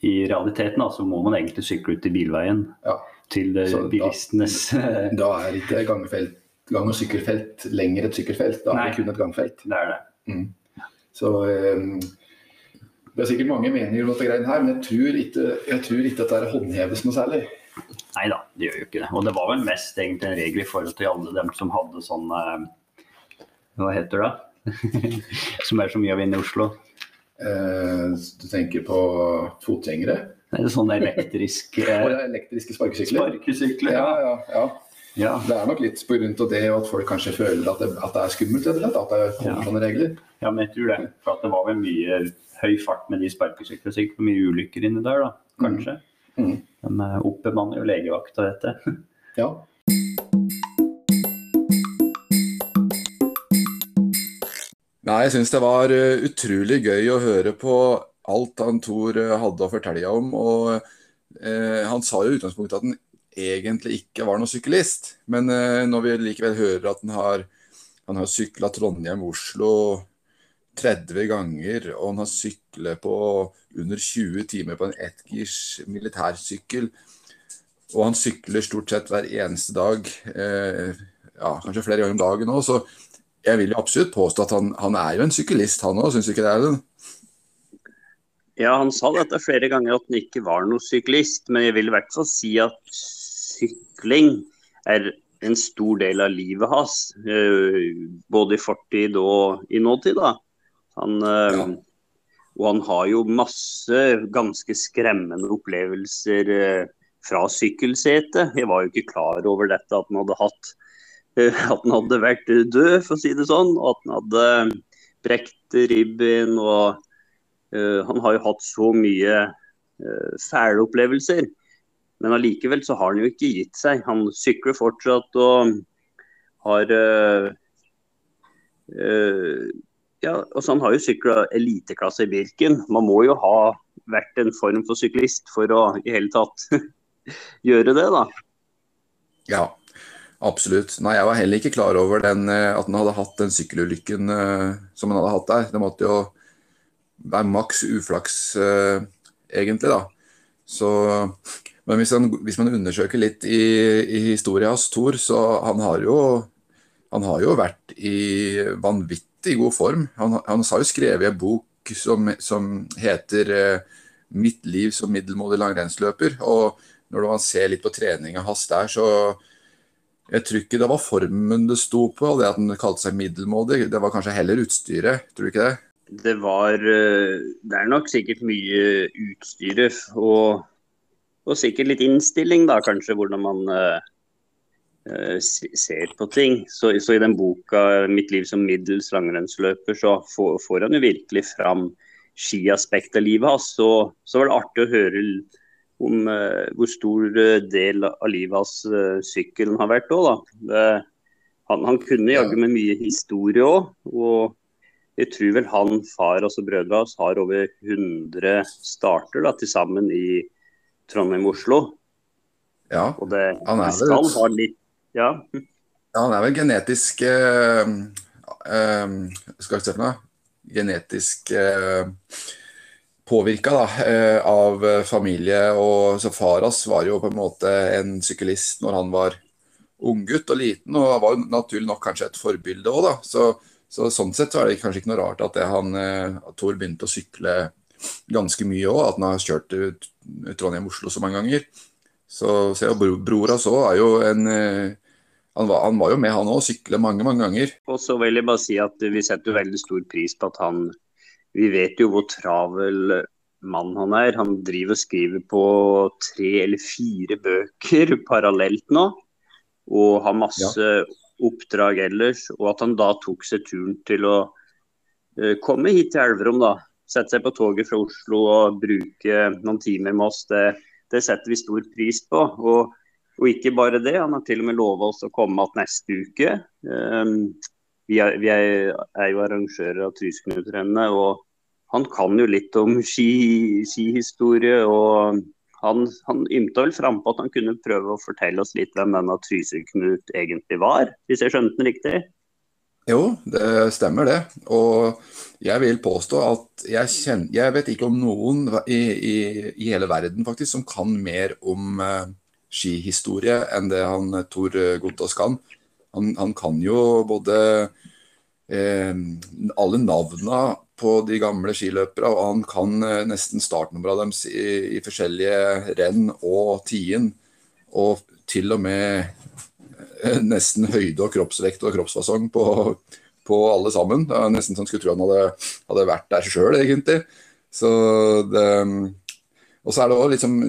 i 0.00 0.14
realiteten 0.30 0.80
da, 0.80 0.88
så 0.92 1.04
må 1.06 1.20
man 1.24 1.36
egentlig 1.36 1.66
sykle 1.66 1.98
ut 1.98 2.08
i 2.08 2.12
bilveien. 2.14 2.64
Ja. 2.86 2.98
Til 3.32 3.54
bilistenes 3.90 4.58
da, 4.72 4.90
da 5.20 5.30
er 5.46 5.56
ikke 5.58 5.84
gangfelt, 5.88 6.36
gang- 6.70 6.90
og 6.90 6.96
sykkelfelt 6.96 7.66
lenger 7.72 8.08
et 8.08 8.20
sykkelfelt. 8.20 8.62
Da 8.64 8.76
er 8.76 8.90
det 8.90 8.98
kun 8.98 9.12
et 9.12 9.20
gangfelt. 9.20 9.64
Det 9.64 9.80
er 9.80 9.90
det. 9.92 10.00
Mm. 10.32 10.44
Så 11.14 11.32
um, 11.44 11.98
det 13.14 13.22
er 13.22 13.28
sikkert 13.30 13.50
mange 13.52 13.70
meninger 13.70 14.02
om 14.02 14.10
dette 14.10 14.26
greiene 14.26 14.48
her, 14.48 14.62
men 14.62 14.72
jeg 14.74 14.86
tror 14.88 15.18
ikke, 15.20 15.44
jeg 15.70 15.82
tror 15.86 16.08
ikke 16.08 16.24
at 16.24 16.32
dette 16.32 16.54
håndheves 16.54 17.04
noe 17.04 17.14
særlig. 17.14 17.42
Nei 18.14 18.24
da, 18.30 18.40
det 18.54 18.68
gjør 18.68 18.80
jo 18.80 18.86
ikke 18.88 19.02
det. 19.02 19.10
Og 19.10 19.26
det 19.26 19.34
var 19.36 19.50
vel 19.50 19.62
mest 19.66 20.00
egentlig 20.02 20.30
en 20.30 20.38
regel 20.38 20.62
i 20.62 20.66
forhold 20.70 20.96
til 20.98 21.10
alle 21.10 21.34
dem 21.36 21.52
som 21.58 21.70
hadde 21.74 22.02
sånn 22.06 22.26
Hva 23.78 23.92
heter 23.94 24.24
det? 24.24 24.32
som 25.68 25.82
er 25.82 25.92
så 25.92 26.00
mye 26.02 26.14
av 26.14 26.22
inne 26.24 26.38
i 26.38 26.42
Oslo. 26.42 26.72
Eh, 27.40 28.14
du 28.40 28.46
tenker 28.48 28.84
på 28.86 28.98
fotgjengere? 29.64 30.18
Sånn 30.54 30.70
sånne 30.70 31.00
eh, 31.00 31.08
oh, 31.10 32.14
elektriske 32.14 32.76
sparkesykler? 32.76 33.34
Sparkesykler, 33.34 33.96
ja. 33.96 34.04
ja, 34.22 34.34
ja, 34.54 34.64
ja. 35.18 35.32
Det 35.48 35.56
er 35.56 35.66
nok 35.70 35.82
litt 35.82 36.02
på 36.06 36.18
grunn 36.20 36.36
av 36.38 36.52
det 36.52 36.62
at 36.70 36.88
folk 36.90 37.08
kanskje 37.10 37.34
føler 37.36 37.66
at 37.70 37.82
det, 37.82 37.90
at 37.98 38.14
det 38.14 38.22
er 38.22 38.34
skummelt, 38.36 38.70
at 38.70 38.78
det 38.78 39.20
kommer 39.40 39.50
ja. 39.50 39.66
sånne 39.66 39.82
regler. 39.82 40.16
Ja, 40.44 40.50
men 40.52 40.66
jeg 40.66 40.74
tror 40.76 40.92
det. 40.92 40.98
For 41.26 41.42
det 41.42 41.52
var 41.54 41.68
vel 41.70 41.78
mye 41.82 42.22
høy 42.62 42.74
fart 42.84 43.10
med 43.10 43.24
de 43.24 43.30
sparkesyklene. 43.32 43.96
Sikkert 43.96 44.26
mye 44.26 44.50
ulykker 44.50 44.86
inni 44.86 45.02
der, 45.04 45.26
da. 45.26 45.32
Kanskje. 45.62 45.98
Mm. 46.38 46.50
Mm. 46.50 46.56
De 47.00 47.08
oppbemanner 47.30 47.80
jo 47.80 47.88
legevakta, 47.88 48.50
dette. 48.50 48.98
Ja. 49.38 49.48
Nei, 55.04 55.26
jeg 55.26 55.34
syns 55.34 55.50
det 55.52 55.60
var 55.60 55.92
eh, 55.92 56.22
utrolig 56.24 56.78
gøy 56.80 57.10
å 57.12 57.20
høre 57.20 57.52
på 57.60 57.74
alt 58.32 58.62
han 58.64 58.78
Tor 58.80 59.18
eh, 59.20 59.34
hadde 59.36 59.66
å 59.66 59.68
fortelle 59.72 60.08
om. 60.08 60.30
Og 60.32 60.70
eh, 60.74 61.82
han 61.84 62.04
sa 62.04 62.22
jo 62.24 62.32
i 62.32 62.38
utgangspunktet 62.38 62.78
at 62.78 62.86
han 62.86 62.96
egentlig 63.36 63.98
ikke 64.00 64.24
var 64.24 64.40
noen 64.40 64.48
syklist. 64.48 65.18
Men 65.28 65.52
eh, 65.52 65.82
når 65.90 66.06
vi 66.06 66.16
likevel 66.22 66.56
hører 66.56 66.88
at 66.94 67.04
han 67.04 67.12
har, 67.18 67.44
han 68.08 68.22
har 68.22 68.32
sykla 68.32 68.72
Trondheim-Oslo 68.72 69.74
30 70.80 71.28
ganger, 71.30 71.92
og 71.98 72.14
han 72.14 72.24
har 72.24 72.30
syklet 72.32 73.04
på 73.04 73.16
under 73.76 74.00
20 74.08 74.48
timer 74.50 74.80
på 74.80 74.88
en 74.88 74.96
ettgirs 75.04 75.58
militærsykkel. 75.84 76.88
Og 77.92 78.06
han 78.08 78.16
sykler 78.16 78.64
stort 78.64 78.90
sett 78.90 79.12
hver 79.12 79.28
eneste 79.28 79.76
dag, 79.76 80.08
eh, 80.32 80.96
ja, 81.36 81.58
kanskje 81.60 81.84
flere 81.84 82.06
ganger 82.06 82.16
om 82.16 82.24
dagen 82.24 82.56
òg. 82.56 82.64
Så 82.64 82.80
jeg 83.44 83.60
vil 83.60 83.74
jo 83.74 83.80
absolutt 83.80 84.14
påstå 84.14 84.46
at 84.46 84.54
han, 84.56 84.72
han 84.80 84.96
er 84.98 85.18
jo 85.18 85.26
en 85.26 85.34
syklist, 85.34 85.84
han 85.84 86.00
òg, 86.00 86.12
syns 86.14 86.28
du 86.28 86.32
ikke 86.34 86.46
det? 86.46 86.54
er 86.54 86.64
det? 86.64 86.74
Ja, 88.60 88.76
han 88.78 88.92
sa 88.94 89.10
dette 89.16 89.40
flere 89.42 89.68
ganger 89.72 89.96
at 89.96 90.06
han 90.08 90.20
ikke 90.20 90.44
var 90.46 90.66
noen 90.68 90.82
syklist, 90.82 91.50
men 91.50 91.66
jeg 91.66 91.74
vil 91.78 91.90
i 91.90 91.94
hvert 91.96 92.12
fall 92.14 92.28
si 92.30 92.54
at 92.62 92.76
sykling 92.94 94.36
er 94.90 95.10
en 95.44 95.56
stor 95.58 95.98
del 96.00 96.22
av 96.24 96.32
livet 96.32 96.70
hans. 96.70 96.98
Eh, 97.26 97.90
både 98.32 98.56
i 98.56 98.62
fortid 98.62 99.18
og 99.20 99.64
i 99.68 99.82
nåtid. 99.82 100.16
da. 100.20 100.36
Han, 101.00 101.18
eh, 101.22 101.58
ja. 101.58 101.66
Og 102.54 102.68
han 102.68 102.80
har 102.86 103.06
jo 103.10 103.24
masse 103.26 104.00
ganske 104.30 104.76
skremmende 104.78 105.50
opplevelser 105.50 106.50
eh, 106.54 106.86
fra 107.26 107.44
sykkelsetet. 107.50 108.54
Jeg 108.54 108.70
var 108.70 108.84
jo 108.84 108.92
ikke 108.92 109.10
klar 109.10 109.46
over 109.50 109.68
dette, 109.72 109.90
at 109.90 110.06
han 110.06 110.20
hadde 110.22 110.38
hatt 110.38 110.74
at 111.44 111.82
han 111.82 111.94
hadde 111.94 112.20
vært 112.22 112.46
død, 112.46 113.00
for 113.06 113.16
å 113.16 113.20
si 113.20 113.34
det 113.34 113.48
sånn. 113.50 113.74
Og 113.74 113.94
at 113.94 114.04
han 114.04 114.14
hadde 114.18 114.46
brekt 115.26 115.78
ribben. 115.90 116.56
Og 116.60 117.00
uh, 117.74 118.00
han 118.08 118.22
har 118.24 118.36
jo 118.36 118.44
hatt 118.46 118.64
så 118.64 118.92
mye 118.96 119.40
uh, 119.50 120.32
fæle 120.46 120.84
opplevelser. 120.86 121.48
Men 122.22 122.36
allikevel 122.36 122.84
så 122.86 122.96
har 123.00 123.12
han 123.12 123.24
jo 123.24 123.32
ikke 123.32 123.52
gitt 123.58 123.76
seg. 123.78 124.04
Han 124.06 124.28
sykler 124.34 124.76
fortsatt 124.78 125.40
og 125.40 125.74
har 126.64 126.94
uh, 126.94 127.50
ja, 130.24 130.34
altså 130.56 130.74
Han 130.74 130.82
har 130.84 130.94
jo 130.94 131.02
sykla 131.02 131.44
eliteklasse 131.56 132.24
i 132.24 132.30
Birken. 132.30 132.78
Man 132.92 133.08
må 133.08 133.22
jo 133.26 133.36
ha 133.40 133.72
vært 134.12 134.40
en 134.40 134.52
form 134.56 134.84
for 134.88 134.98
syklist 134.98 135.48
for 135.52 135.70
å 135.72 135.84
i 136.04 136.12
hele 136.12 136.30
tatt 136.32 136.68
gjøre 137.68 137.94
det, 137.96 138.06
da. 138.12 138.24
Ja, 139.50 139.64
absolutt. 140.46 140.96
Nei, 141.04 141.16
Jeg 141.16 141.26
var 141.28 141.38
heller 141.38 141.60
ikke 141.60 141.74
klar 141.74 141.98
over 141.98 142.22
den, 142.24 142.48
eh, 142.52 142.72
at 142.76 142.86
han 142.86 142.98
hadde 143.00 143.16
hatt 143.16 143.36
den 143.40 143.52
sykkelulykken 143.54 144.30
uh, 144.30 144.74
som 144.94 145.10
han 145.10 145.20
hadde 145.20 145.34
hatt 145.34 145.50
der. 145.50 145.68
Det 145.72 145.82
måtte 145.82 146.06
jo 146.06 146.16
være 147.24 147.48
maks 147.48 147.84
uflaks, 147.88 148.38
uh, 148.60 149.04
egentlig, 149.48 149.90
da. 149.90 150.02
Så, 150.64 150.88
men 151.84 152.00
hvis, 152.00 152.14
han, 152.16 152.30
hvis, 152.44 152.58
man 152.60 152.72
undersøker 152.72 153.20
litt 153.20 153.44
i, 153.44 153.60
i 154.04 154.20
historien 154.30 154.72
hans, 154.72 154.88
Thor, 154.92 155.18
så 155.20 155.40
han 155.66 155.82
har 155.84 156.04
jo 156.04 156.18
han 157.14 157.22
har 157.28 157.44
jo 157.44 157.54
vært 157.54 157.92
i 157.94 158.58
vanvittig 158.82 159.54
god 159.60 159.74
form. 159.76 160.06
Han, 160.18 160.40
han 160.48 160.64
har 160.66 160.82
jo 160.82 160.88
skrevet 160.88 161.28
en 161.28 161.36
bok 161.38 161.92
som, 161.94 162.32
som 162.42 162.72
heter 162.98 163.52
uh, 163.54 164.00
'Mitt 164.34 164.64
liv 164.66 164.90
som 164.90 165.12
middelmådig 165.14 165.60
langrennsløper'. 165.60 166.40
og 166.42 166.80
Når 167.10 167.28
man 167.28 167.38
ser 167.38 167.68
litt 167.70 167.84
på 167.84 167.92
treninga 167.94 168.42
hans 168.42 168.66
der, 168.66 168.88
så 168.90 169.04
jeg 170.32 170.44
tror 170.46 170.62
ikke 170.62 170.80
det 170.80 170.88
var 170.88 171.02
formen 171.02 171.66
det 171.68 171.76
sto 171.76 172.06
på, 172.16 172.30
det 172.38 172.46
at 172.48 172.60
den 172.60 172.72
kalte 172.80 173.04
seg 173.04 173.16
middelmådig. 173.18 173.84
Det 173.92 174.00
var 174.00 174.12
kanskje 174.14 174.36
heller 174.36 174.62
utstyret, 174.62 175.26
tror 175.36 175.46
du 175.46 175.52
ikke 175.52 175.66
det? 175.66 175.74
Det 176.24 176.34
var 176.40 176.74
eh, 176.76 177.44
Det 177.64 177.76
er 177.76 177.90
nok 177.90 178.08
sikkert 178.12 178.40
mye 178.44 179.08
utstyret 179.10 180.00
og, 180.16 180.64
og 181.44 181.60
sikkert 181.60 181.92
litt 181.92 182.04
innstilling, 182.04 182.64
da 182.70 182.80
kanskje, 182.84 183.16
hvordan 183.18 183.44
man 183.44 183.62
uh, 183.68 184.00
ser 185.40 186.12
på 186.16 186.28
ting. 186.32 186.62
Så, 186.72 186.94
så, 187.00 187.16
i 187.16 187.20
den 187.20 187.36
boka 187.36 188.06
'Mitt 188.08 188.32
liv 188.32 188.48
som 188.48 188.64
middels 188.64 189.12
langrennsløper' 189.12 189.98
så 190.00 190.16
får, 190.32 190.56
får, 190.64 190.86
han 190.88 190.96
jo 190.96 191.04
virkelig 191.04 191.44
fram 191.52 191.90
skiaspektet 192.34 193.20
av 193.20 193.28
livet 193.28 193.50
hans. 193.50 193.74
Så, 193.76 193.90
så, 194.24 194.40
var 194.40 194.48
det 194.48 194.56
artig 194.56 194.86
å 194.86 194.92
høre 194.96 195.26
om 196.06 196.28
uh, 196.28 196.64
hvor 196.76 196.90
stor 196.90 197.26
eh, 197.40 197.62
del 197.70 198.06
av 198.06 198.28
livet 198.30 198.56
hans 198.56 198.82
uh, 198.88 199.18
sykkelen 199.24 199.78
har 199.80 199.90
vært 199.90 200.12
òg, 200.14 200.44
han, 201.70 201.84
han, 201.88 201.98
kunne 202.02 202.34
jaggu 202.34 202.58
med 202.60 202.74
mye 202.74 202.96
historie 203.00 203.64
òg. 203.64 203.90
Og 204.12 204.54
jeg 205.20 205.30
tror 205.32 205.54
vel 205.56 205.68
han, 205.70 206.00
far 206.10 206.42
og 206.42 206.48
altså 206.50 206.64
brødrene 206.66 207.02
hans 207.04 207.14
har 207.20 207.40
over 207.40 207.68
100 207.84 208.64
starter 208.84 209.46
da, 209.46 209.54
til 209.56 209.70
sammen 209.70 210.10
i 210.12 210.42
Trondheim-Oslo. 211.12 211.80
Ja, 212.92 213.10
og 213.16 213.30
det, 213.32 213.46
han 213.64 213.80
er 213.80 213.96
vel... 213.96 214.28
ha 214.36 214.48
litt 214.52 214.76
ja. 215.16 215.30
ja 215.56 216.20
han 216.20 216.34
er 216.36 216.42
vel 216.44 216.52
genetisk 216.58 217.22
uh, 217.24 217.88
uh, 218.68 219.14
Skal 219.56 219.78
vi 219.78 219.86
se 219.86 219.94
for 219.94 220.02
noe 220.02 220.12
Genetisk 220.74 221.50
eh, 221.52 222.08
påvirka 223.28 223.84
uh, 223.84 224.40
av 224.46 224.84
familie. 225.08 225.70
og 225.72 226.20
så 226.22 226.32
Far 226.34 226.66
hans 226.66 226.82
var 226.90 227.06
jo 227.08 227.20
på 227.22 227.30
en 227.30 227.38
måte 227.38 227.70
en 227.98 228.18
syklist 228.24 228.84
når 228.84 228.98
han 228.98 229.12
var 229.14 229.38
unggutt 230.04 230.50
og 230.52 230.60
liten, 230.60 230.98
og 230.98 231.22
var 231.22 231.36
jo 231.36 231.46
naturlig 231.48 231.88
nok 231.88 232.02
kanskje 232.04 232.28
et 232.28 232.36
forbilde 232.36 232.90
òg, 232.90 233.06
da. 233.06 233.14
Så, 233.24 233.46
så, 233.88 234.10
sånn 234.12 234.34
sett 234.36 234.52
så 234.52 234.60
er 234.60 234.68
det 234.68 234.80
kanskje 234.82 235.00
ikke 235.00 235.12
noe 235.14 235.22
rart 235.22 235.40
at 235.44 235.56
det 235.56 235.68
han, 235.70 235.96
Tor 236.58 236.76
begynte 236.76 237.06
å 237.06 237.10
sykle 237.10 237.54
ganske 238.28 238.66
mye 238.68 238.90
òg. 238.90 239.00
At 239.06 239.16
han 239.16 239.26
har 239.30 239.40
kjørt 239.40 239.72
Trondheim-Oslo 240.58 241.12
så 241.14 241.22
mange 241.24 241.40
ganger. 241.40 241.64
Så, 242.28 242.74
så 242.76 242.92
bro, 242.98 243.16
bror 243.22 243.54
hans 243.54 243.64
òg 243.70 243.80
er 243.86 244.02
jo 244.02 244.10
en 244.26 244.44
han 245.54 245.68
var, 245.68 245.84
han 245.84 245.98
var, 245.98 246.10
jo 246.10 246.18
med, 246.18 246.32
han 246.34 246.50
òg, 246.50 246.62
sykle 246.66 246.98
mange, 246.98 247.22
mange 247.26 247.44
ganger. 247.44 247.76
Og 247.86 248.00
så 248.02 248.16
vil 248.18 248.40
jeg 248.40 248.46
bare 248.48 248.62
si 248.62 248.78
at 248.82 248.98
vi 248.98 249.22
setter 249.22 249.54
veldig 249.54 249.78
stor 249.78 250.02
pris 250.10 250.34
på 250.34 250.50
at 250.50 250.58
han 250.58 250.88
Vi 251.54 251.70
vet 251.72 252.00
jo 252.02 252.10
hvor 252.12 252.26
travel 252.30 253.20
mann 253.64 253.92
han 253.96 254.14
er. 254.18 254.38
Han 254.38 254.58
driver 254.66 254.96
og 254.96 255.00
skriver 255.00 255.44
på 255.50 255.66
tre 256.22 256.54
eller 256.64 256.82
fire 256.82 257.38
bøker 257.44 258.16
parallelt 258.30 258.86
nå. 258.94 259.10
Og 259.94 260.24
har 260.24 260.36
masse 260.38 260.80
ja. 260.80 261.04
oppdrag 261.44 262.02
ellers. 262.08 262.48
Og 262.58 262.72
at 262.74 262.84
han 262.84 262.96
da 262.98 263.12
tok 263.24 263.46
seg 263.46 263.66
turen 263.68 263.98
til 264.08 264.26
å 264.28 264.36
uh, 264.48 265.54
komme 265.64 265.94
hit 265.94 266.14
til 266.14 266.24
Elverum, 266.24 266.60
da. 266.62 266.74
Sette 267.10 267.36
seg 267.36 267.44
på 267.44 267.52
toget 267.54 267.90
fra 267.90 268.00
Oslo 268.00 268.44
og 268.48 268.82
bruke 268.82 269.48
noen 269.60 269.80
timer 269.82 270.16
med 270.16 270.30
oss. 270.30 270.44
Det, 270.50 270.66
det 271.12 271.20
setter 271.22 271.52
vi 271.52 271.60
stor 271.60 271.84
pris 271.94 272.22
på. 272.30 272.44
Og 272.64 272.94
og 273.34 273.50
ikke 273.50 273.72
bare 273.74 273.98
det, 274.02 274.14
han 274.14 274.34
har 274.36 274.44
til 274.46 274.62
og 274.62 274.68
med 274.68 274.78
lova 274.78 275.10
oss 275.10 275.24
å 275.26 275.32
komme 275.34 275.64
igjen 275.64 275.80
neste 275.80 276.18
uke. 276.22 276.50
Um, 276.86 277.32
vi, 278.10 278.20
er, 278.20 278.38
vi 278.42 278.50
er, 278.52 278.92
er, 279.16 279.28
jo 279.32 279.42
arrangører 279.44 280.04
av 280.06 280.14
Trysknutrennet, 280.18 281.14
og 281.14 281.44
han 281.94 282.06
kan 282.12 282.38
jo 282.40 282.46
litt 282.50 282.74
om 282.80 282.98
ski, 283.06 283.84
skihistorie. 283.88 284.82
og 284.84 285.42
han, 285.84 286.06
han 286.28 286.46
ymta 286.48 286.86
vel 286.86 286.94
frampå 286.96 287.34
at 287.34 287.42
han 287.42 287.52
kunne 287.52 287.76
prøve 287.84 288.14
å 288.14 288.22
fortelle 288.22 288.62
oss 288.62 288.72
litt 288.78 288.94
hvem 288.96 289.12
denne 289.16 289.36
Trysil-Knut 289.44 290.32
egentlig 290.36 290.80
var, 290.80 291.12
hvis 291.28 291.44
jeg 291.44 291.52
skjønte 291.52 291.76
den 291.78 291.90
riktig? 291.90 292.22
Jo, 293.04 293.34
det 293.44 293.92
stemmer 293.92 294.24
det. 294.24 294.38
Og 294.72 295.20
jeg 295.64 295.82
vil 295.82 296.00
påstå 296.04 296.40
at 296.40 296.86
jeg, 296.88 297.10
kjenner, 297.12 297.50
jeg 297.52 297.74
vet 297.76 297.90
ikke 297.92 298.08
om 298.08 298.16
noen 298.16 298.62
i, 298.88 299.00
i, 299.12 299.34
i, 299.74 299.90
hele 299.90 300.08
verden 300.08 300.46
faktisk 300.46 300.72
som 300.72 300.86
kan 300.88 301.12
mer 301.20 301.52
om 301.60 302.00
uh, 302.00 302.24
skihistorie 302.72 303.60
enn 303.76 303.92
det 303.92 304.00
han 304.08 304.32
Tor 304.48 304.72
Gotaas 305.04 305.36
kan. 305.36 305.58
Han, 306.14 306.34
han, 306.38 306.54
kan 306.56 306.80
jo 306.82 307.24
både 307.28 307.56
eh, 308.70 309.14
alle 309.76 310.00
navna 310.02 310.60
på 311.00 311.16
de 311.28 311.40
gamle 311.42 311.74
skiløpere, 311.74 312.30
og 312.30 312.44
han 312.44 312.62
kan 312.68 313.06
eh, 313.06 313.24
nesten 313.28 313.62
startnummeret 313.62 314.22
deres 314.22 314.44
i, 314.50 314.66
i, 314.96 315.02
forskjellige 315.04 315.96
renn 315.98 316.28
og 316.40 316.84
tien. 316.88 317.32
Og 317.94 318.22
til 318.50 318.74
og 318.74 318.82
med 318.84 319.26
eh, 320.22 320.40
nesten 320.42 320.88
høyde 320.90 321.26
og 321.26 321.34
kroppsvekt 321.34 321.84
og 321.84 321.96
kroppsfasong 321.98 322.48
på, 322.54 322.66
på 323.46 323.60
alle 323.72 323.92
sammen. 323.94 324.28
Det 324.30 324.38
er 324.38 324.54
nesten 324.54 324.78
som 324.78 324.88
skulle 324.88 325.04
tro 325.04 325.16
han 325.16 325.26
hadde, 325.26 325.70
hadde 325.90 326.08
vært 326.12 326.30
der 326.32 326.48
sjøl, 326.48 326.78
egentlig. 326.80 327.22
Så 327.74 327.90
det, 328.46 328.66
og 329.84 329.92
så 329.92 330.04
er 330.04 330.10
det 330.10 330.18
òg 330.18 330.30
liksom 330.32 330.60